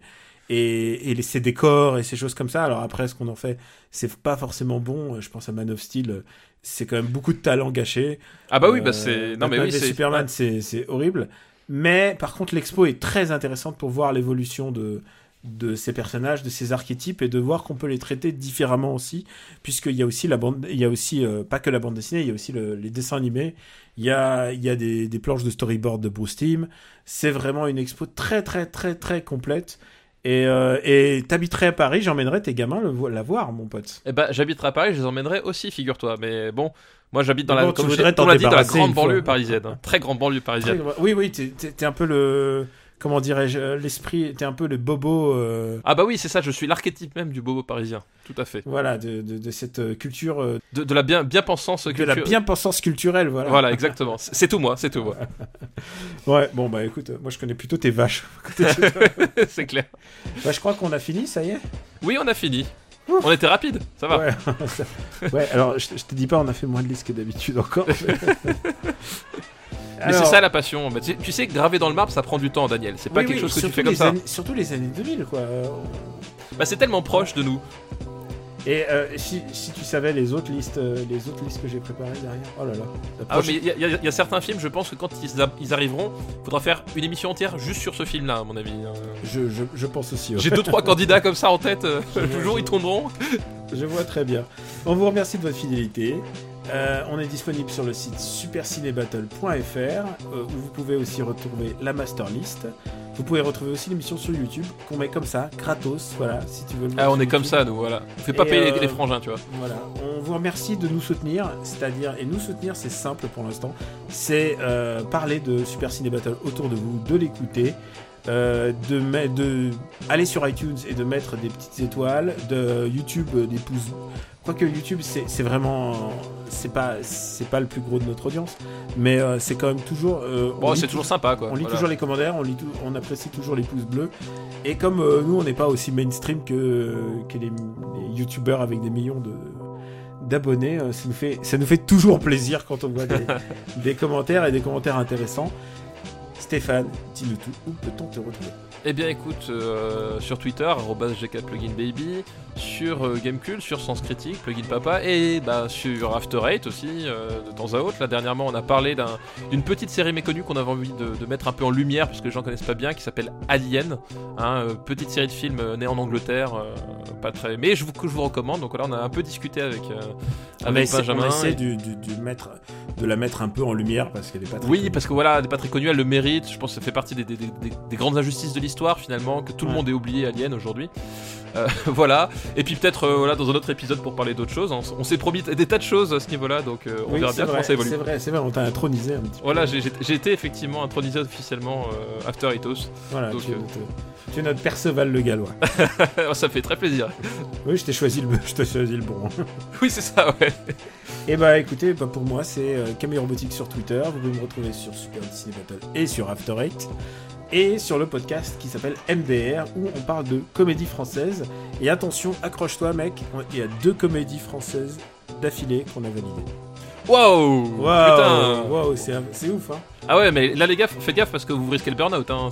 et, 0.48 1.10
et 1.10 1.14
les- 1.14 1.22
ses 1.22 1.40
décors 1.40 1.98
et 1.98 2.02
ces 2.02 2.16
choses 2.16 2.34
comme 2.34 2.48
ça. 2.48 2.64
Alors 2.64 2.80
après, 2.80 3.06
ce 3.08 3.14
qu'on 3.14 3.28
en 3.28 3.36
fait, 3.36 3.58
c'est 3.90 4.14
pas 4.16 4.36
forcément 4.36 4.80
bon. 4.80 5.20
Je 5.20 5.28
pense 5.30 5.48
à 5.48 5.52
Man 5.52 5.70
of 5.70 5.80
Steel, 5.80 6.24
c'est 6.62 6.86
quand 6.86 6.96
même 6.96 7.06
beaucoup 7.06 7.32
de 7.32 7.38
talent 7.38 7.70
gâché. 7.70 8.18
Ah 8.50 8.58
bah 8.58 8.70
oui, 8.70 8.80
bah 8.80 8.88
Euh, 8.90 8.92
c'est. 8.92 9.36
Non 9.36 9.48
mais 9.48 9.60
oui, 9.60 9.70
c'est. 9.72 9.86
Superman, 9.86 10.28
c'est 10.28 10.60
c'est 10.60 10.88
horrible. 10.88 11.28
Mais 11.68 12.16
par 12.18 12.34
contre, 12.34 12.54
l'expo 12.54 12.86
est 12.86 13.00
très 13.00 13.30
intéressante 13.30 13.76
pour 13.78 13.90
voir 13.90 14.12
l'évolution 14.12 14.72
de 14.72 15.02
de 15.44 15.74
ces 15.74 15.92
personnages, 15.94 16.42
de 16.42 16.50
ces 16.50 16.72
archétypes 16.72 17.22
et 17.22 17.28
de 17.28 17.38
voir 17.38 17.62
qu'on 17.64 17.74
peut 17.74 17.86
les 17.86 17.98
traiter 17.98 18.30
différemment 18.30 18.94
aussi, 18.94 19.24
puisqu'il 19.62 19.94
y 19.96 20.02
a 20.02 20.06
aussi 20.06 20.28
la 20.28 20.36
bande, 20.36 20.66
il 20.70 20.78
y 20.78 20.84
a 20.84 20.88
aussi 20.90 21.24
euh, 21.24 21.44
pas 21.44 21.58
que 21.60 21.70
la 21.70 21.78
bande 21.78 21.94
dessinée, 21.94 22.20
il 22.20 22.26
y 22.28 22.30
a 22.30 22.34
aussi 22.34 22.52
le- 22.52 22.74
les 22.74 22.90
dessins 22.90 23.16
animés, 23.16 23.54
il 23.96 24.04
y 24.04 24.10
a 24.10 24.52
il 24.52 24.62
y 24.62 24.68
a 24.68 24.76
des, 24.76 25.08
des 25.08 25.18
planches 25.18 25.42
de 25.44 25.50
storyboard 25.50 26.02
de 26.02 26.08
Bruce 26.10 26.36
Timm. 26.36 26.68
C'est 27.06 27.30
vraiment 27.30 27.66
une 27.66 27.78
expo 27.78 28.04
très 28.06 28.42
très 28.42 28.66
très 28.66 28.94
très 28.94 29.22
complète. 29.22 29.78
Et 30.22 30.44
euh, 30.46 31.20
t'habiterais 31.22 31.68
à 31.68 31.72
Paris, 31.72 32.02
j'emmènerais 32.02 32.42
tes 32.42 32.52
gamins 32.52 32.80
le 32.82 33.08
la 33.08 33.22
voir, 33.22 33.52
mon 33.52 33.66
pote. 33.66 34.02
Eh 34.04 34.12
ben, 34.12 34.26
j'habiterai 34.30 34.68
à 34.68 34.72
Paris, 34.72 34.92
je 34.92 34.98
les 34.98 35.06
emmènerai 35.06 35.40
aussi, 35.40 35.70
figure-toi. 35.70 36.16
Mais 36.20 36.52
bon, 36.52 36.72
moi 37.12 37.22
j'habite 37.22 37.46
dans 37.46 37.54
la, 37.54 37.72
comme 37.72 37.86
je- 37.88 38.02
on 38.02 38.26
dit, 38.36 38.42
dans 38.44 38.50
la 38.50 38.64
grande 38.64 38.92
banlieue 38.94 39.22
parisienne. 39.24 39.62
hein. 39.64 39.78
Très 39.80 39.98
grande 39.98 40.18
banlieue 40.18 40.42
parisienne. 40.42 40.82
Oui, 40.98 41.14
oui, 41.14 41.30
t'es 41.32 41.86
un 41.86 41.92
peu 41.92 42.04
le 42.04 42.66
comment 43.00 43.20
dirais-je 43.20 43.58
euh, 43.58 43.76
l'esprit, 43.76 44.32
t'es 44.36 44.44
un 44.44 44.52
peu 44.52 44.68
le 44.68 44.76
bobo. 44.76 45.34
euh, 45.34 45.80
Ah 45.84 45.96
bah 45.96 46.04
oui, 46.04 46.16
c'est 46.18 46.28
ça, 46.28 46.40
je 46.40 46.50
suis 46.52 46.68
l'archétype 46.68 47.16
même 47.16 47.30
du 47.30 47.42
bobo 47.42 47.64
parisien. 47.64 48.02
Tout 48.24 48.34
à 48.40 48.44
fait. 48.44 48.62
Voilà, 48.64 48.96
de, 48.98 49.22
de, 49.22 49.38
de 49.38 49.50
cette 49.50 49.80
euh, 49.80 49.94
culture, 49.96 50.40
euh, 50.40 50.60
De, 50.72 50.84
de 50.84 50.94
la 50.94 51.02
bien, 51.02 51.24
bien 51.24 51.42
pensance 51.42 51.88
de 51.88 52.04
la 52.04 52.14
bien-pensance 52.14 52.80
culturelle, 52.80 53.26
voilà. 53.28 53.50
Voilà, 53.50 53.72
exactement. 53.72 54.16
C'est 54.18 54.46
tout 54.46 54.60
moi, 54.60 54.76
c'est 54.76 54.90
tout 54.90 55.02
moi. 55.02 55.16
Ouais, 56.26 56.48
bon, 56.52 56.68
bah 56.68 56.84
écoute, 56.84 57.10
moi 57.22 57.30
je 57.30 57.38
connais 57.38 57.54
plutôt 57.54 57.76
tes 57.78 57.90
vaches. 57.90 58.22
c'est 59.48 59.66
clair. 59.66 59.84
bah, 60.44 60.52
je 60.52 60.60
crois 60.60 60.74
qu'on 60.74 60.92
a 60.92 60.98
fini, 60.98 61.26
ça 61.26 61.42
y 61.42 61.50
est 61.50 61.58
Oui, 62.02 62.18
on 62.22 62.28
a 62.28 62.34
fini. 62.34 62.66
On 63.08 63.32
était 63.32 63.46
rapide, 63.48 63.80
ça 63.98 64.06
va. 64.06 64.18
Ouais, 64.18 64.30
ça- 64.68 64.84
ouais, 65.32 65.48
alors 65.52 65.76
je, 65.78 65.86
je 65.96 66.04
te 66.04 66.14
dis 66.14 66.26
pas, 66.28 66.38
on 66.38 66.46
a 66.46 66.52
fait 66.52 66.66
moins 66.66 66.82
de 66.82 66.86
listes 66.88 67.06
que 67.06 67.12
d'habitude 67.12 67.58
encore. 67.58 67.86
Mais 68.44 68.54
c'est 70.12 70.24
ça 70.26 70.40
la 70.40 70.50
passion. 70.50 70.88
Bah, 70.90 71.00
tu, 71.00 71.16
tu 71.16 71.32
sais 71.32 71.46
que 71.46 71.52
graver 71.54 71.78
dans 71.78 71.88
le 71.88 71.94
marbre, 71.94 72.12
ça 72.12 72.22
prend 72.22 72.38
du 72.38 72.50
temps, 72.50 72.66
Daniel. 72.68 72.94
C'est 72.96 73.10
pas 73.10 73.20
Oui, 73.20 73.26
quelque 73.26 73.36
oui, 73.36 73.40
chose 73.48 73.54
que 73.54 73.66
tu 73.66 73.72
fais 73.72 73.82
comme 73.82 73.94
ça. 73.94 74.08
années- 74.08 74.22
surtout 74.24 74.54
les 74.54 74.72
années 74.72 74.90
2000, 74.94 75.24
quoi. 75.24 75.40
Bah, 76.58 76.64
c'est 76.64 76.76
tellement 76.76 77.02
proche 77.02 77.34
de 77.34 77.42
nous. 77.42 77.60
Et 78.66 78.84
euh, 78.90 79.06
si, 79.16 79.40
si 79.54 79.70
tu 79.72 79.82
savais 79.84 80.12
les 80.12 80.34
autres 80.34 80.52
listes, 80.52 80.76
euh, 80.76 81.02
les 81.08 81.28
autres 81.30 81.42
listes 81.44 81.62
que 81.62 81.66
j'ai 81.68 81.78
préparées 81.78 82.10
derrière. 82.22 82.42
Oh 82.60 82.66
là 82.66 82.74
là. 82.74 82.84
Ah, 83.30 83.40
mais 83.46 83.54
il 83.54 83.64
y, 83.64 83.70
a- 83.70 83.88
y 84.02 84.06
y 84.06 84.12
certains 84.12 84.42
films, 84.42 84.58
je 84.60 84.68
pense 84.68 84.90
que 84.90 84.96
quand 84.96 85.08
ils, 85.22 85.30
ils 85.62 85.72
arriveront, 85.72 86.12
faudra 86.44 86.60
faire 86.60 86.84
une 86.94 87.04
émission 87.04 87.30
entière 87.30 87.56
juste 87.58 87.80
sur 87.80 87.94
ce 87.94 88.04
film-là, 88.04 88.36
à 88.40 88.44
mon 88.44 88.54
avis. 88.58 88.70
Euh, 88.72 88.92
je, 89.24 89.48
je, 89.48 89.62
je 89.74 89.86
pense 89.86 90.12
aussi. 90.12 90.34
ouais. 90.34 90.40
J'ai 90.42 90.50
deux 90.50 90.62
trois 90.62 90.82
candidats 90.82 91.22
comme 91.22 91.34
ça 91.36 91.50
en 91.50 91.56
tête. 91.56 91.86
euh, 91.86 92.02
je 92.14 92.58
ils 92.58 92.64
tomberont. 92.64 93.04
Je 93.72 93.86
vois 93.86 94.04
très 94.04 94.24
bien. 94.26 94.44
On 94.84 94.94
vous 94.94 95.06
remercie 95.06 95.38
de 95.38 95.42
votre 95.42 95.56
fidélité. 95.56 96.16
Euh, 96.72 97.02
on 97.10 97.18
est 97.18 97.26
disponible 97.26 97.70
sur 97.70 97.82
le 97.84 97.92
site 97.92 98.18
supercinébattle.fr 98.20 99.44
euh, 99.46 100.44
où 100.44 100.48
vous 100.48 100.68
pouvez 100.68 100.94
aussi 100.96 101.22
retrouver 101.22 101.74
la 101.80 101.92
master 101.92 102.28
list. 102.28 102.66
Vous 103.16 103.24
pouvez 103.24 103.40
retrouver 103.40 103.72
aussi 103.72 103.90
l'émission 103.90 104.16
sur 104.16 104.34
YouTube 104.34 104.64
qu'on 104.88 104.96
met 104.96 105.08
comme 105.08 105.24
ça, 105.24 105.50
gratos. 105.58 106.14
Voilà, 106.16 106.40
si 106.46 106.64
tu 106.66 106.76
veux. 106.76 106.86
le 106.88 106.94
Ah, 106.96 107.10
on 107.10 107.18
est 107.18 107.26
comme 107.26 107.44
ça, 107.44 107.64
nous, 107.64 107.74
voilà. 107.74 108.02
On 108.18 108.20
fait 108.20 108.32
pas 108.32 108.44
Et, 108.44 108.50
payer 108.50 108.64
les- 108.66 108.72
euh, 108.72 108.80
les 108.80 108.88
frangins, 108.88 109.20
tu 109.20 109.30
vois. 109.30 109.38
Voilà, 109.58 109.76
on 110.02 110.20
vous 110.20 110.34
remercie 110.34 110.76
de 110.76 110.86
nous 110.86 111.00
soutenir, 111.00 111.50
c'est-à-dire, 111.64 112.14
et 112.18 112.24
nous 112.24 112.38
soutenir, 112.38 112.76
c'est 112.76 112.88
simple 112.90 113.26
pour 113.28 113.42
l'instant, 113.42 113.74
c'est 114.08 114.56
parler 115.10 115.40
de 115.40 115.64
Super 115.64 115.90
Ciné 115.90 116.08
Battle 116.10 116.36
autour 116.44 116.68
de 116.68 116.76
vous, 116.76 117.00
de 117.08 117.16
l'écouter, 117.16 117.74
euh, 118.28 118.72
de, 118.88 119.00
de 119.28 119.70
aller 120.08 120.24
sur 120.26 120.46
iTunes 120.48 120.76
et 120.88 120.94
de 120.94 121.04
mettre 121.04 121.36
des 121.36 121.48
petites 121.48 121.80
étoiles, 121.80 122.34
de 122.48 122.86
YouTube 122.88 123.28
euh, 123.34 123.46
des 123.46 123.58
pouces. 123.58 123.90
Quoique 124.44 124.64
YouTube, 124.64 125.00
c'est 125.02 125.24
c'est 125.26 125.42
vraiment, 125.42 125.92
c'est 126.48 126.72
pas, 126.72 126.94
c'est 127.02 127.46
pas 127.48 127.60
le 127.60 127.66
plus 127.66 127.82
gros 127.82 127.98
de 127.98 128.04
notre 128.04 128.26
audience, 128.26 128.56
mais 128.96 129.18
euh, 129.20 129.38
c'est 129.38 129.54
quand 129.54 129.66
même 129.68 129.80
toujours. 129.80 130.20
euh, 130.22 130.52
on 130.56 130.60
Bon, 130.60 130.74
c'est 130.74 130.86
toujours 130.86 131.04
sympa, 131.04 131.36
quoi. 131.36 131.48
on 131.50 131.54
lit 131.54 131.60
Voilà. 131.62 131.74
toujours 131.76 131.88
les 131.90 131.96
commentaires, 131.98 132.34
on, 132.36 132.42
lit 132.42 132.54
tout- 132.54 132.64
on 132.84 132.94
apprécie 132.94 133.28
toujours 133.28 133.54
les 133.54 133.62
pouces 133.62 133.84
bleus. 133.84 134.08
Et 134.64 134.76
comme 134.76 135.00
euh, 135.00 135.22
nous, 135.26 135.38
on 135.38 135.42
n'est 135.44 135.52
pas 135.52 135.66
aussi 135.68 135.92
mainstream 135.92 136.42
que, 136.44 136.96
que 137.28 137.36
les, 137.38 137.50
les 137.50 138.18
youtubeurs 138.18 138.60
avec 138.62 138.80
des 138.80 138.90
millions 138.90 139.20
de 139.20 139.32
d'abonnés, 140.22 140.78
euh, 140.78 140.92
ça, 140.92 141.02
nous 141.06 141.14
fait, 141.14 141.38
ça 141.42 141.58
nous 141.58 141.66
fait 141.66 141.78
toujours 141.78 142.18
plaisir 142.20 142.64
quand 142.64 142.84
on 142.84 142.88
voit 142.88 143.06
des, 143.06 143.16
des 143.84 143.94
commentaires 143.94 144.44
et 144.44 144.52
des 144.52 144.60
commentaires 144.60 144.96
intéressants. 144.96 145.50
Stéphane, 146.40 146.88
dis-nous 147.14 147.36
tout, 147.36 147.50
où 147.68 147.70
peut-on 147.72 148.06
te 148.06 148.18
retrouver? 148.18 148.50
Eh 148.84 148.92
bien, 148.94 149.08
écoute, 149.08 149.48
euh, 149.50 150.18
sur 150.20 150.38
Twitter, 150.38 150.72
@gkpluginbaby, 151.22 152.24
sur 152.56 153.06
euh, 153.06 153.18
Gamecult, 153.22 153.60
sur 153.60 153.80
Sens 153.80 154.00
Critique, 154.00 154.40
Plugin 154.42 154.62
Papa, 154.68 155.02
et 155.04 155.40
bah, 155.40 155.66
sur 155.68 156.16
After 156.16 156.40
Eight 156.48 156.66
aussi, 156.66 156.88
euh, 157.06 157.40
de 157.46 157.52
temps 157.52 157.72
à 157.74 157.78
autre. 157.78 157.96
Là, 158.00 158.06
dernièrement, 158.06 158.46
on 158.46 158.54
a 158.54 158.62
parlé 158.62 158.94
d'un- 158.94 159.18
d'une 159.50 159.62
petite 159.62 159.90
série 159.90 160.12
méconnue 160.12 160.42
qu'on 160.42 160.56
avait 160.56 160.70
envie 160.70 160.92
de, 160.92 161.16
de 161.16 161.26
mettre 161.26 161.48
un 161.48 161.52
peu 161.52 161.64
en 161.64 161.70
lumière, 161.70 162.08
puisque 162.08 162.24
les 162.24 162.30
gens 162.30 162.42
connaissent 162.42 162.62
pas 162.62 162.74
bien, 162.74 162.92
qui 162.94 163.02
s'appelle 163.02 163.32
Alien, 163.48 163.98
hein, 164.38 164.62
euh, 164.68 164.74
petite 164.74 165.10
série 165.10 165.26
de 165.26 165.32
films 165.32 165.60
née 165.78 165.86
en 165.86 165.96
Angleterre, 165.98 166.54
euh, 166.54 166.74
pas 167.22 167.32
très... 167.32 167.56
mais 167.56 167.74
je 167.76 167.84
vous, 167.84 167.92
que 167.92 168.08
je 168.08 168.12
vous 168.12 168.22
recommande. 168.22 168.60
Donc 168.60 168.70
voilà, 168.76 168.86
on 168.88 168.92
a 168.92 169.00
un 169.02 169.08
peu 169.08 169.22
discuté 169.22 169.60
avec, 169.60 169.82
On 170.62 170.66
avec 170.66 170.90
Benjamin. 170.90 171.24
on 171.24 171.28
essaie 171.28 171.52
et- 171.52 171.54
du, 171.54 171.76
du- 171.76 171.96
du 171.96 172.16
mettre, 172.16 172.50
de 172.98 173.06
la 173.06 173.16
mettre 173.16 173.42
un 173.42 173.48
peu 173.48 173.62
en 173.64 173.72
lumière 173.72 174.10
parce 174.12 174.30
qu'elle 174.30 174.42
est 174.42 174.50
pas 174.50 174.58
très 174.58 174.68
Oui, 174.68 174.78
connue. 174.78 174.90
parce 174.90 175.06
que 175.06 175.12
voilà, 175.12 175.36
elle 175.36 175.42
n'est 175.42 175.48
pas 175.48 175.56
très 175.56 175.68
connue, 175.68 175.88
elle 175.88 175.96
le 175.96 176.04
mérite. 176.04 176.50
Je 176.50 176.58
pense 176.58 176.70
que 176.74 176.80
ça 176.80 176.84
fait 176.84 176.92
partie 176.92 177.14
des, 177.14 177.24
des- 177.24 177.36
des- 177.36 177.46
des- 177.46 177.72
des 177.88 177.96
grandes 177.96 178.18
injustices 178.18 178.52
de 178.52 178.60
l'histoire 178.60 178.98
finalement, 178.98 179.42
que 179.42 179.52
tout 179.52 179.66
le 179.66 179.72
monde 179.72 179.88
ait 179.88 179.92
oublié 179.92 180.26
Alien 180.26 180.52
aujourd'hui. 180.54 180.88
Voilà. 181.86 182.28
Et 182.56 182.64
puis 182.64 182.74
peut-être 182.74 183.04
euh, 183.04 183.16
voilà, 183.16 183.36
dans 183.36 183.48
un 183.48 183.54
autre 183.54 183.70
épisode 183.70 184.02
pour 184.02 184.14
parler 184.14 184.34
d'autres 184.34 184.52
choses. 184.52 184.72
On, 184.72 185.04
s'est 185.04 185.18
promis 185.18 185.42
des 185.42 185.66
tas 185.66 185.78
de 185.78 185.82
choses 185.82 186.12
à 186.12 186.20
ce 186.20 186.28
niveau-là, 186.30 186.62
donc 186.62 186.86
euh, 186.86 186.98
on 187.06 187.14
Oui, 187.14 187.20
verra 187.20 187.32
bien 187.32 187.44
vrai, 187.44 187.52
comment 187.52 187.62
ça 187.62 187.72
évolue. 187.72 187.90
C'est 187.90 187.96
vrai, 187.96 188.18
c'est 188.18 188.30
vrai, 188.30 188.40
on 188.40 188.50
t'a 188.50 188.62
intronisé 188.62 189.14
un 189.14 189.20
petit 189.20 189.40
peu. 189.40 189.44
Voilà, 189.44 189.66
j'ai 189.66 190.14
été 190.14 190.32
effectivement 190.32 190.82
intronisé 190.82 191.20
officiellement 191.20 191.86
euh, 191.92 192.28
After 192.28 192.48
Ethos. 192.54 192.90
Voilà, 193.10 193.30
Donc, 193.30 193.42
tu, 193.42 193.52
es 193.52 193.54
euh, 193.54 193.58
notre, 193.58 193.74
tu 194.32 194.40
es 194.40 194.42
notre 194.42 194.60
Perceval 194.60 195.10
le 195.10 195.20
Gallois. 195.20 195.54
ça 196.32 196.48
fait 196.48 196.62
très 196.62 196.76
plaisir. 196.76 197.08
Oui, 197.66 197.76
je 197.76 197.84
t'ai 197.84 197.92
choisi 197.92 198.20
le, 198.20 198.28
je 198.46 198.64
choisi 198.64 198.96
le 198.96 199.02
bon. 199.02 199.28
Oui, 199.82 199.90
c'est 199.90 200.02
ça, 200.02 200.34
ouais. 200.40 200.52
Et 201.28 201.36
bah 201.36 201.58
écoutez, 201.58 201.92
bah, 201.92 202.08
pour 202.10 202.22
moi 202.22 202.44
c'est 202.44 202.76
Camille 202.98 203.18
Robotique 203.18 203.52
sur 203.52 203.68
Twitter, 203.68 204.02
vous 204.04 204.18
pouvez 204.18 204.32
me 204.32 204.42
retrouver 204.42 204.72
sur 204.72 204.94
Super 204.94 205.22
Disney 205.22 205.54
Battle 205.56 205.86
et 205.94 206.06
sur 206.06 206.28
After 206.28 206.54
Eight, 206.58 206.88
et 207.52 207.78
sur 207.78 207.98
le 207.98 208.06
podcast 208.06 208.56
qui 208.58 208.68
s'appelle 208.68 208.94
MDR 209.08 209.64
où 209.76 209.88
on 209.96 210.00
parle 210.02 210.24
de 210.24 210.40
comédie 210.54 210.86
française. 210.86 211.44
Et 211.80 211.88
attention, 211.90 212.32
accroche-toi 212.42 212.92
mec, 212.92 213.14
il 213.52 213.58
y 213.58 213.62
a 213.62 213.66
deux 213.82 213.92
comédies 213.94 214.38
françaises 214.38 214.98
d'affilée 215.42 215.84
qu'on 215.94 216.00
a 216.04 216.08
validées. 216.08 216.28
Waouh 217.08 217.64
Putain 217.78 218.62
Waouh, 218.68 218.94
c'est 218.94 219.48
ouf 219.48 219.70
hein. 219.72 219.78
Ah 220.06 220.16
ouais, 220.18 220.30
mais 220.30 220.54
là 220.54 220.66
les 220.66 220.76
gars, 220.76 220.86
faites 220.86 221.14
gaffe 221.16 221.30
parce 221.30 221.44
que 221.44 221.52
vous 221.52 221.68
risquez 221.70 221.90
le 221.90 221.96
burn-out, 221.96 222.30
hein. 222.30 222.50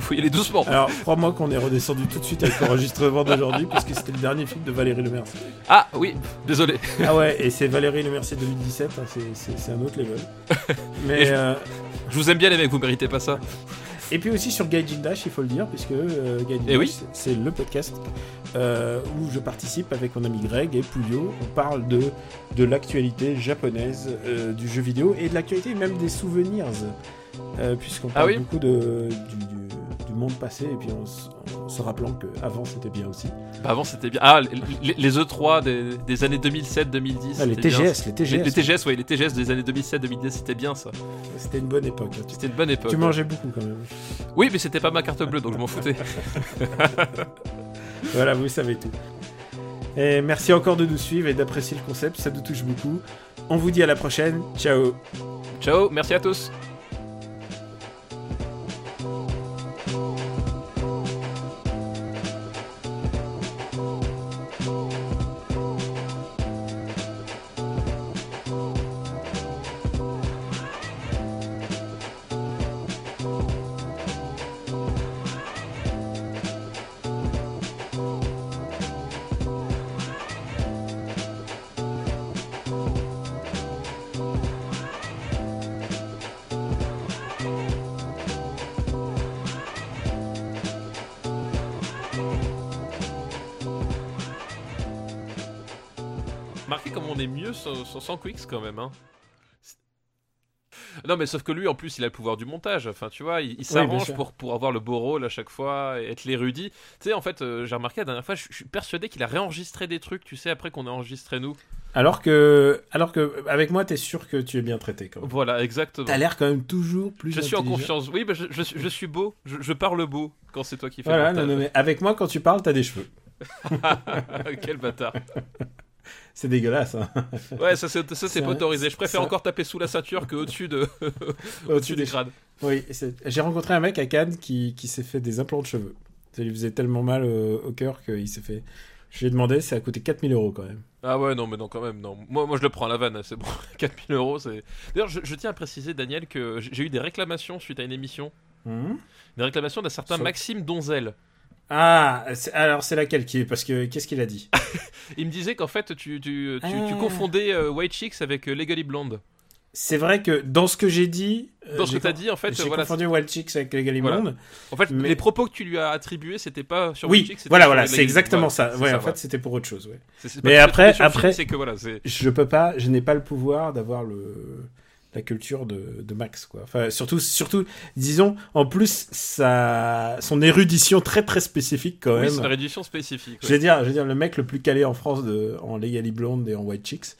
Faut 0.00 0.14
y 0.14 0.18
aller 0.18 0.30
doucement. 0.30 0.64
Alors 0.66 0.90
crois-moi 1.02 1.32
qu'on 1.32 1.50
est 1.50 1.56
redescendu 1.56 2.06
tout 2.06 2.18
de 2.18 2.24
suite 2.24 2.42
avec 2.42 2.60
l'enregistrement 2.60 3.24
d'aujourd'hui 3.24 3.66
puisque 3.70 3.94
c'était 3.94 4.12
le 4.12 4.18
dernier 4.18 4.46
film 4.46 4.62
de 4.64 4.72
Valérie 4.72 5.02
Lemercier. 5.02 5.40
Ah 5.68 5.86
oui, 5.94 6.14
désolé. 6.46 6.74
Ah 7.04 7.14
ouais, 7.14 7.36
et 7.40 7.50
c'est 7.50 7.66
Valérie 7.68 8.02
Lemercier 8.02 8.36
2017, 8.36 8.90
hein, 8.98 9.02
c'est- 9.34 9.72
un 9.72 9.80
autre 9.80 9.98
level. 9.98 10.18
Mais 11.06 11.22
Et 11.22 11.26
je- 11.26 11.32
euh, 11.34 11.54
Je 12.10 12.16
vous 12.16 12.28
aime 12.30 12.38
bien 12.38 12.50
les 12.50 12.56
mecs, 12.58 12.70
vous 12.70 12.78
méritez 12.78 13.08
pas 13.08 13.20
ça. 13.20 13.38
Et 14.12 14.18
puis 14.18 14.30
aussi 14.30 14.50
sur 14.52 14.68
Gaijin 14.68 14.98
Dash, 14.98 15.26
il 15.26 15.32
faut 15.32 15.42
le 15.42 15.48
dire, 15.48 15.66
puisque 15.66 15.90
euh, 15.90 16.38
Gaijin 16.44 16.62
Eh 16.68 16.72
Dash, 16.72 16.78
oui. 16.78 16.94
c'est- 17.12 17.34
le 17.34 17.50
podcast 17.50 17.94
euh, 18.54 19.00
où 19.20 19.28
je 19.32 19.38
participe 19.40 19.92
avec 19.92 20.14
mon 20.16 20.24
ami 20.24 20.38
Greg 20.40 20.74
et 20.76 20.80
Puyo. 20.80 21.34
On 21.42 21.44
parle 21.54 21.86
de, 21.88 22.00
de 22.56 22.64
l'actualité 22.64 23.36
japonaise 23.36 24.08
euh, 24.26 24.52
du 24.52 24.68
jeu 24.68 24.80
vidéo 24.80 25.14
et 25.18 25.28
de 25.28 25.34
l'actualité 25.34 25.74
même 25.74 25.96
des 25.98 26.08
souvenirs, 26.08 26.66
euh, 27.58 27.74
puisqu'on 27.74 28.08
parle 28.08 28.30
oui 28.30 28.38
beaucoup 28.38 28.58
de, 28.58 29.08
du 29.08 29.65
monde 30.16 30.32
passé 30.34 30.64
et 30.64 30.76
puis 30.76 30.88
en, 30.92 31.68
se 31.68 31.82
rappelant 31.82 32.12
qu'avant 32.12 32.64
c'était 32.64 32.90
bien 32.90 33.06
aussi. 33.08 33.28
Bah 33.62 33.70
avant 33.70 33.84
c'était 33.84 34.10
bien. 34.10 34.20
Ah, 34.22 34.40
les, 34.82 34.94
les 34.96 35.18
E3 35.18 35.62
des, 35.62 35.96
des 36.06 36.24
années 36.24 36.38
2007-2010. 36.38 37.36
Ah, 37.40 37.46
les. 37.46 37.56
TGS, 37.56 38.06
les 38.06 38.12
TGS, 38.14 38.36
Les, 38.36 38.42
les 38.44 38.52
TGS, 38.52 38.86
ouais, 38.86 38.96
les 38.96 39.04
TGS 39.04 39.32
des 39.34 39.50
années 39.50 39.62
2007-2010, 39.62 40.30
c'était 40.30 40.54
bien 40.54 40.74
ça. 40.74 40.90
c'était 41.38 41.58
une 41.58 41.66
bonne 41.66 41.84
époque. 41.86 42.14
hein. 42.18 42.24
Tu, 42.26 42.34
C'était 42.34 42.46
une 42.48 42.54
bonne 42.54 42.70
époque. 42.70 42.90
tu 42.90 42.96
mangeais 42.96 43.24
beaucoup 43.24 43.48
quand 43.54 43.62
même. 43.64 43.78
Oui, 44.36 44.48
mais 44.52 44.58
c'était 44.58 44.80
pas 44.80 44.90
ma 44.90 45.02
carte 45.02 45.22
bleue, 45.22 45.40
donc 45.40 45.52
je 45.54 45.58
m'en 45.58 45.66
foutais. 45.66 45.96
Voilà, 48.14 48.34
vous 48.34 48.48
savez 48.48 48.76
tout. 48.76 48.90
Et 49.96 50.20
merci 50.20 50.52
encore 50.52 50.76
de 50.76 50.84
nous 50.86 50.98
suivre 50.98 51.28
et 51.28 51.34
d'apprécier 51.34 51.76
le 51.76 51.82
concept, 51.82 52.20
ça 52.20 52.30
nous 52.30 52.40
touche 52.42 52.62
beaucoup. 52.62 53.00
On 53.48 53.56
vous 53.56 53.70
dit 53.70 53.82
à 53.82 53.86
la 53.86 53.96
prochaine. 53.96 54.42
Ciao 54.56 54.94
Ciao, 55.60 55.88
merci 55.90 56.14
à 56.14 56.20
tous. 56.20 56.50
Remarqué 96.76 96.90
comme 96.90 97.08
on 97.08 97.18
est 97.18 97.26
mieux 97.26 97.52
sans, 97.52 98.16
Quicks 98.16 98.46
quand 98.46 98.60
même. 98.60 98.78
Hein. 98.78 98.90
Non, 101.08 101.16
mais 101.16 101.26
sauf 101.26 101.42
que 101.42 101.52
lui, 101.52 101.68
en 101.68 101.74
plus, 101.74 101.98
il 101.98 102.04
a 102.04 102.08
le 102.08 102.12
pouvoir 102.12 102.36
du 102.36 102.44
montage. 102.44 102.86
Enfin, 102.86 103.08
tu 103.08 103.22
vois, 103.22 103.40
il, 103.40 103.64
s'arrange 103.64 104.14
pour, 104.14 104.32
pour 104.32 104.52
avoir 104.54 104.72
le 104.72 104.80
beau 104.80 104.98
rôle 104.98 105.24
à 105.24 105.28
chaque 105.28 105.48
fois 105.48 106.00
et 106.00 106.10
être 106.10 106.24
l'érudit. 106.24 106.70
Tu 106.70 106.76
sais, 107.00 107.12
en 107.12 107.20
fait, 107.20 107.40
euh, 107.40 107.64
j'ai 107.64 107.74
remarqué 107.74 108.02
la 108.02 108.04
dernière 108.04 108.24
fois, 108.24 108.34
je, 108.34 108.44
je 108.50 108.54
suis 108.54 108.64
persuadé 108.66 109.08
qu'il 109.08 109.22
a 109.22 109.26
réenregistré 109.26 109.86
des 109.86 110.00
trucs, 110.00 110.24
tu 110.24 110.36
sais, 110.36 110.50
après 110.50 110.70
qu'on 110.70 110.86
a 110.86 110.90
enregistré 110.90 111.40
nous. 111.40 111.56
Alors 111.94 112.20
que, 112.20 112.82
alors 112.92 113.12
que, 113.12 113.42
avec 113.48 113.70
moi, 113.70 113.84
t'es 113.86 113.96
sûr 113.96 114.28
que 114.28 114.36
tu 114.36 114.58
es 114.58 114.62
bien 114.62 114.76
traité, 114.76 115.08
quand 115.08 115.22
même. 115.22 115.30
Voilà, 115.30 115.62
exactement. 115.62 116.06
T'as 116.06 116.18
l'air 116.18 116.36
quand 116.36 116.46
même 116.46 116.64
toujours 116.64 117.12
plus 117.12 117.32
Je 117.32 117.40
suis 117.40 117.56
en 117.56 117.62
confiance. 117.62 118.08
Oui, 118.08 118.24
bah, 118.24 118.34
je, 118.34 118.44
je 118.50 118.62
suis- 118.62 118.78
je 118.78 118.88
suis 118.88 119.06
beau. 119.06 119.34
Je, 119.46 119.72
parle 119.72 120.04
beau 120.06 120.32
quand 120.52 120.62
c'est 120.62 120.76
toi 120.76 120.90
qui 120.90 121.02
fais 121.02 121.08
Voilà, 121.08 121.32
non, 121.32 121.46
non, 121.46 121.56
mais 121.56 121.70
avec 121.72 122.02
moi, 122.02 122.14
quand 122.14 122.26
tu 122.26 122.40
parles, 122.40 122.60
t'as 122.60 122.74
des 122.74 122.82
cheveux. 122.82 123.08
Quel 124.62 124.76
bâtard. 124.76 125.14
C'est 126.38 126.48
dégueulasse, 126.48 126.94
hein. 126.94 127.08
Ouais, 127.58 127.76
ça 127.76 127.88
c'est 127.88 128.14
ça, 128.14 128.28
C'est 128.28 128.42
pas 128.42 128.48
un- 128.48 128.50
autorisé. 128.50 128.90
Je 128.90 128.96
préfère 128.96 129.22
un- 129.22 129.24
encore 129.24 129.42
taper 129.42 129.64
sous 129.64 129.78
la 129.78 129.86
ceinture 129.86 130.26
que 130.26 130.36
au-dessus 130.36 130.68
de 130.68 130.86
Au-dessus 131.68 131.96
des 131.96 132.02
des 132.04 132.08
crânes. 132.10 132.30
Oui, 132.60 132.84
j'ai 133.24 133.40
rencontré 133.40 133.72
un 133.72 133.80
mec 133.80 133.98
à 133.98 134.04
Cannes 134.04 134.36
qui, 134.36 134.74
qui 134.76 134.86
s'est 134.86 135.02
fait 135.02 135.20
des 135.20 135.40
implants 135.40 135.62
de 135.62 135.66
cheveux. 135.66 135.94
Ça 136.32 136.42
lui 136.42 136.50
faisait 136.50 136.72
tellement 136.72 137.02
mal 137.02 137.24
au, 137.24 137.62
au 137.68 137.72
cœur 137.72 138.02
qu'il 138.02 138.28
s'est 138.28 138.42
fait. 138.42 138.62
Je 139.10 139.20
lui 139.20 139.26
ai 139.28 139.30
demandé, 139.30 139.62
ça 139.62 139.76
a 139.76 139.80
coûté 139.80 140.00
4000 140.00 140.32
euros 140.34 140.52
quand 140.52 140.64
même. 140.64 140.82
Ah 141.02 141.18
ouais, 141.18 141.34
non, 141.34 141.46
mais 141.46 141.56
non, 141.56 141.68
quand 141.68 141.80
même, 141.80 142.00
non. 142.00 142.18
Moi, 142.28 142.44
moi 142.46 142.58
je 142.58 142.62
le 142.62 142.68
prends 142.68 142.84
à 142.84 142.88
la 142.90 142.98
vanne, 142.98 143.18
c'est 143.22 143.36
bon. 143.36 143.46
4000 143.78 144.12
euros, 144.18 144.38
c'est. 144.38 144.62
D'ailleurs, 144.94 145.08
je, 145.08 145.20
je 145.22 145.34
tiens 145.36 145.50
à 145.50 145.54
préciser, 145.54 145.94
Daniel, 145.94 146.26
que 146.26 146.60
j'ai 146.60 146.82
eu 146.82 146.90
des 146.90 147.00
réclamations 147.00 147.58
suite 147.58 147.80
à 147.80 147.82
une 147.84 147.92
émission. 147.92 148.30
Des 148.66 149.44
réclamations 149.44 149.80
d'un 149.80 149.88
certain 149.88 150.18
Maxime 150.18 150.62
Donzel. 150.62 151.14
Ah, 151.68 152.24
alors 152.52 152.82
c'est 152.84 152.94
laquelle 152.96 153.24
qui 153.24 153.38
est 153.40 153.44
Parce 153.44 153.64
que 153.64 153.86
qu'est-ce 153.86 154.06
qu'il 154.06 154.20
a 154.20 154.26
dit 154.26 154.48
Il 155.16 155.26
me 155.26 155.30
disait 155.32 155.54
qu'en 155.56 155.66
fait, 155.66 155.94
tu, 155.96 156.20
tu, 156.20 156.20
tu, 156.20 156.60
tu 156.60 156.60
Ah. 156.62 156.96
confondais 156.98 157.52
euh, 157.52 157.70
White 157.70 157.92
Chicks 157.92 158.20
avec 158.22 158.48
euh, 158.48 158.54
Legally 158.54 158.84
Blonde. 158.84 159.20
C'est 159.72 159.98
vrai 159.98 160.22
que 160.22 160.40
dans 160.40 160.68
ce 160.68 160.76
que 160.78 160.88
j'ai 160.88 161.06
dit. 161.06 161.50
euh, 161.68 161.76
Dans 161.76 161.84
ce 161.84 161.92
que 161.96 161.98
t'as 162.00 162.12
dit, 162.12 162.30
en 162.30 162.36
fait, 162.36 162.56
j'ai 162.56 162.62
voilà. 162.66 162.84
confondu 162.84 163.04
Wild 163.04 163.28
Chicks 163.28 163.54
avec 163.56 163.74
les 163.74 163.84
Gally 163.84 164.00
Voilà. 164.00 164.20
Blonde. 164.22 164.36
En 164.70 164.76
fait, 164.76 164.90
Mais- 164.90 165.08
les 165.08 165.16
propos 165.16 165.44
que 165.46 165.52
tu 165.52 165.64
lui 165.64 165.76
as 165.76 165.90
attribués, 165.90 166.38
c'était 166.38 166.62
pas 166.62 166.94
sur 166.94 167.10
White 167.10 167.20
Oui, 167.22 167.26
Chicks. 167.26 167.38
c'était 167.40 167.48
voilà, 167.50 167.66
voilà, 167.66 167.82
Legally 167.82 167.96
c'est 167.96 168.02
exactement 168.02 168.48
Voilà, 168.48 168.72
ça. 168.72 168.78
Ouais, 168.78 168.94
en 168.94 169.00
fait, 169.00 169.18
c'était 169.18 169.38
pour 169.38 169.52
autre 169.52 169.68
chose. 169.68 169.86
Ouais. 169.88 170.00
Mais 170.44 170.56
après- 170.56 170.94
film, 170.94 171.04
après- 171.06 171.44
que 171.44 171.56
voilà. 171.56 171.74
Je 172.04 172.30
peux 172.30 172.48
pas, 172.48 172.72
je 172.78 172.88
n'ai 172.88 173.02
pas 173.02 173.12
le 173.12 173.22
pouvoir 173.22 173.74
d'avoir 173.74 174.02
le 174.02 174.66
la 175.16 175.22
culture 175.22 175.66
de, 175.66 175.96
de 176.02 176.14
Max 176.14 176.46
quoi. 176.46 176.60
Enfin 176.62 176.90
surtout 176.90 177.18
surtout 177.18 177.64
disons 177.96 178.36
en 178.54 178.66
plus 178.66 179.08
sa 179.10 180.16
son 180.20 180.40
érudition 180.42 181.00
très 181.00 181.24
très 181.24 181.40
spécifique 181.40 181.98
quand 182.00 182.20
même. 182.20 182.28
c'est 182.28 182.38
une 182.38 182.46
réduction 182.46 182.82
spécifique. 182.84 183.38
Je 183.42 183.48
veux 183.48 183.58
dire, 183.58 183.80
je 183.80 183.86
veux 183.86 183.92
dire 183.92 184.04
le 184.04 184.14
mec 184.14 184.36
le 184.36 184.44
plus 184.46 184.60
calé 184.60 184.84
en 184.84 184.94
France 184.94 185.24
de 185.24 185.56
en 185.62 185.78
Legally 185.78 186.12
Blonde 186.12 186.48
et 186.48 186.54
en 186.54 186.62
White 186.62 186.86
Chicks. 186.86 187.16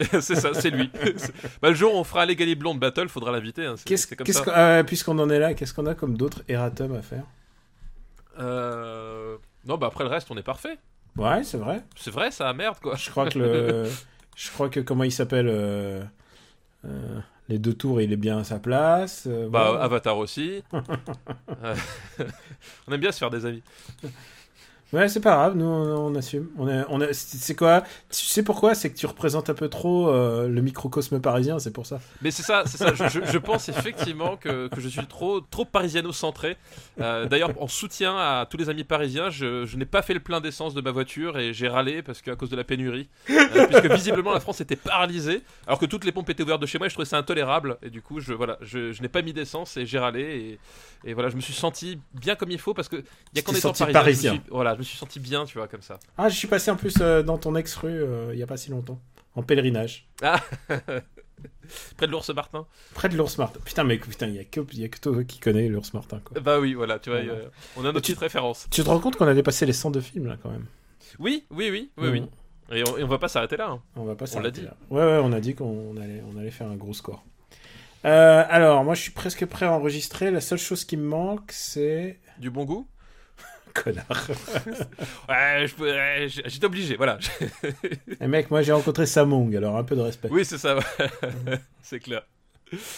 c'est 0.20 0.36
ça, 0.36 0.54
c'est 0.54 0.70
lui. 0.70 0.90
Bah, 1.60 1.70
le 1.70 1.74
jour 1.74 1.92
où 1.92 1.98
on 1.98 2.04
fera 2.04 2.24
Legally 2.24 2.54
Blonde 2.54 2.78
Battle, 2.78 3.08
faudra 3.08 3.32
l'inviter. 3.32 3.66
hein, 3.66 3.74
Qu'est-ce 3.84 4.06
qu'est-ce 4.06 4.42
euh, 4.48 4.84
puisqu'on 4.84 5.18
en 5.18 5.28
est 5.28 5.40
là, 5.40 5.54
qu'est-ce 5.54 5.74
qu'on 5.74 5.86
a 5.86 5.94
comme 5.96 6.16
d'autres 6.16 6.42
erratum 6.48 6.94
à 6.94 7.02
faire? 7.02 7.24
Euh... 8.38 9.36
Non, 9.66 9.76
bah 9.76 9.88
après 9.88 10.04
le 10.04 10.10
reste, 10.10 10.28
on 10.30 10.36
est 10.36 10.42
parfait. 10.42 10.78
Ouais, 11.16 11.42
c'est 11.42 11.58
vrai. 11.58 11.82
C'est 11.96 12.12
vrai, 12.12 12.30
ça 12.30 12.52
merde 12.52 12.76
quoi. 12.80 12.94
Je 12.94 13.10
crois 13.10 13.28
que 13.28 13.38
le 13.38 13.84
je 14.36 14.50
crois 14.50 14.68
que 14.68 14.78
comment 14.78 15.02
il 15.02 15.10
s'appelle 15.10 15.48
euh, 15.50 16.00
euh, 16.84 17.18
les 17.48 17.58
deux 17.58 17.74
tours, 17.74 18.00
il 18.00 18.12
est 18.12 18.16
bien 18.16 18.38
à 18.38 18.44
sa 18.44 18.58
place. 18.58 19.24
euh, 19.26 19.48
Bah. 19.48 19.78
Avatar 19.82 20.18
aussi. 20.18 20.62
Euh, 21.64 21.74
on 22.86 22.92
aime 22.92 23.00
bien 23.00 23.10
se 23.10 23.18
faire 23.18 23.30
des 23.30 23.44
amis. 23.46 23.62
Ouais, 24.92 25.06
c'est 25.08 25.20
pas 25.20 25.34
grave, 25.34 25.54
nous 25.56 25.66
on, 25.66 26.06
on 26.10 26.14
assume. 26.14 26.48
On 26.56 26.66
est, 26.66 26.82
on 26.88 27.00
est, 27.02 27.12
c'est 27.12 27.54
quoi 27.54 27.82
Tu 28.10 28.24
sais 28.24 28.42
pourquoi? 28.42 28.74
C'est 28.74 28.88
que 28.90 28.96
tu 28.96 29.04
représentes 29.04 29.50
un 29.50 29.54
peu 29.54 29.68
trop 29.68 30.08
euh, 30.08 30.48
le 30.48 30.62
microcosme 30.62 31.20
parisien, 31.20 31.58
c'est 31.58 31.72
pour 31.72 31.84
ça. 31.84 32.00
Mais 32.22 32.30
c'est 32.30 32.42
ça, 32.42 32.62
c'est 32.64 32.78
ça. 32.78 32.94
Je, 32.94 33.06
je- 33.08 33.30
je 33.30 33.38
pense 33.38 33.68
effectivement 33.68 34.38
que, 34.38 34.68
que 34.68 34.80
je 34.80 34.88
suis 34.88 35.06
trop, 35.06 35.40
trop 35.42 35.66
parisiano-centré. 35.66 36.56
Euh, 37.00 37.26
D'ailleurs, 37.26 37.50
en 37.60 37.68
soutien 37.68 38.16
à 38.16 38.46
tous 38.50 38.56
les 38.56 38.70
amis 38.70 38.84
parisiens, 38.84 39.28
je, 39.28 39.66
je 39.66 39.76
n'ai 39.76 39.84
pas 39.84 40.00
fait 40.00 40.14
le 40.14 40.20
plein 40.20 40.40
d'essence 40.40 40.72
de 40.72 40.80
ma 40.80 40.90
voiture 40.90 41.38
et 41.38 41.52
j'ai 41.52 41.68
râlé 41.68 42.00
parce 42.02 42.22
qu'à 42.22 42.34
cause 42.34 42.48
de 42.48 42.56
la 42.56 42.64
pénurie. 42.64 43.08
Euh, 43.28 43.66
puisque 43.66 43.90
visiblement 43.92 44.32
la 44.32 44.40
France 44.40 44.62
était 44.62 44.76
paralysée, 44.76 45.42
alors 45.66 45.78
que 45.78 45.86
toutes 45.86 46.04
les 46.06 46.12
pompes 46.12 46.30
étaient 46.30 46.42
ouvertes 46.42 46.62
de 46.62 46.66
chez 46.66 46.78
moi 46.78 46.86
et 46.86 46.88
je 46.90 46.94
trouvais 46.94 47.04
ça 47.08 47.18
intolérable. 47.18 47.76
Et 47.82 47.90
du 47.90 48.00
coup, 48.00 48.20
je, 48.20 48.32
voilà, 48.32 48.56
je, 48.62 48.92
je 48.92 49.02
n'ai 49.02 49.08
pas 49.08 49.20
mis 49.20 49.34
d'essence 49.34 49.76
et 49.76 49.84
j'ai 49.84 49.98
râlé. 49.98 50.58
Et, 51.04 51.10
et 51.10 51.12
voilà, 51.14 51.28
je 51.28 51.36
me 51.36 51.40
suis 51.42 51.52
senti 51.52 51.98
bien 52.14 52.34
comme 52.36 52.50
il 52.50 52.58
faut 52.58 52.72
parce 52.74 52.88
que 52.88 52.96
il 52.96 53.36
y 53.36 53.38
a 53.38 53.42
qu'en 53.42 53.52
étant 53.52 53.72
parisien, 53.72 53.92
parisien. 53.92 54.32
je 54.32 54.36
me 54.38 54.42
suis- 54.42 54.50
voilà, 54.50 54.77
je 54.78 54.82
me 54.82 54.84
suis 54.84 54.96
senti 54.96 55.18
bien, 55.18 55.44
tu 55.44 55.58
vois, 55.58 55.66
comme 55.66 55.82
ça. 55.82 55.98
Ah, 56.16 56.28
je 56.28 56.36
suis 56.36 56.46
passé 56.46 56.70
en 56.70 56.76
plus 56.76 56.94
euh, 57.00 57.24
dans 57.24 57.36
ton 57.36 57.56
ex-rue 57.56 57.90
euh, 57.90 58.30
il 58.32 58.38
y 58.38 58.44
a 58.44 58.46
pas 58.46 58.56
si 58.56 58.70
longtemps, 58.70 59.00
en 59.34 59.42
pèlerinage, 59.42 60.06
Près 61.96 62.06
de 62.06 62.12
l'ours 62.12 62.28
Martin. 62.34 62.66
près 62.94 63.08
de 63.08 63.16
l'ours 63.16 63.36
Martin. 63.38 63.60
Putain, 63.64 63.84
mais 63.84 63.98
putain, 63.98 64.26
il 64.28 64.34
y 64.34 64.38
a 64.38 64.44
que, 64.44 64.60
y 64.74 64.84
a 64.84 64.88
que 64.88 64.98
toi 64.98 65.22
qui 65.24 65.38
connais 65.40 65.68
l'ours 65.68 65.92
Martin, 65.94 66.20
quoi. 66.24 66.40
Bah 66.40 66.58
oui, 66.60 66.74
voilà, 66.74 66.98
tu 66.98 67.10
vois, 67.10 67.20
Voilà. 67.22 67.32
euh, 67.40 67.48
on 67.76 67.80
a 67.80 67.84
notre 67.84 68.00
petite 68.00 68.18
référence. 68.18 68.66
Tu 68.70 68.82
te 68.82 68.88
rends 68.88 68.98
compte 69.00 69.16
qu'on 69.16 69.26
a 69.26 69.34
dépassé 69.34 69.66
les 69.66 69.72
100 69.72 69.90
de 69.90 70.00
films 70.00 70.26
là, 70.26 70.36
quand 70.42 70.50
même? 70.50 70.64
Oui, 71.18 71.44
oui, 71.50 71.70
oui, 71.70 71.90
oui, 71.98 72.08
oui. 72.08 72.20
Mhm. 72.20 72.28
Et 72.76 72.84
on, 72.88 72.98
et 72.98 73.02
on 73.02 73.08
va 73.08 73.18
pas 73.18 73.28
s'arrêter 73.28 73.56
là. 73.56 73.68
hein. 73.70 73.82
On 73.96 74.04
va 74.04 74.14
pas 74.14 74.24
On 74.24 74.26
l'a 74.26 74.32
s'arrêter 74.32 74.60
dit. 74.60 74.66
là. 74.66 74.76
Ouais, 74.90 75.02
ouais, 75.02 75.20
on 75.22 75.32
a 75.32 75.40
dit 75.40 75.54
qu'on 75.54 75.96
allait, 75.96 76.22
on 76.32 76.38
allait 76.38 76.50
faire 76.50 76.68
un 76.68 76.76
gros 76.76 76.92
score. 76.94 77.24
Euh, 78.04 78.44
alors, 78.48 78.84
moi, 78.84 78.94
je 78.94 79.02
suis 79.02 79.10
presque 79.10 79.44
prêt 79.46 79.66
à 79.66 79.72
enregistrer. 79.72 80.30
La 80.30 80.40
seule 80.40 80.58
chose 80.58 80.84
qui 80.84 80.96
me 80.96 81.06
manque, 81.06 81.50
c'est 81.52 82.18
Du 82.38 82.50
bon 82.50 82.64
goût? 82.64 82.86
connard. 83.74 84.28
Ouais, 85.28 85.66
j'étais 86.26 86.66
obligé, 86.66 86.96
voilà. 86.96 87.18
Eh 88.20 88.26
mec, 88.26 88.50
moi 88.50 88.62
j'ai 88.62 88.72
rencontré 88.72 89.06
Samong, 89.06 89.54
alors 89.54 89.76
un 89.76 89.84
peu 89.84 89.96
de 89.96 90.00
respect. 90.00 90.28
Oui, 90.30 90.44
c'est 90.44 90.58
ça. 90.58 90.78
c'est 91.82 92.00
clair. 92.00 92.22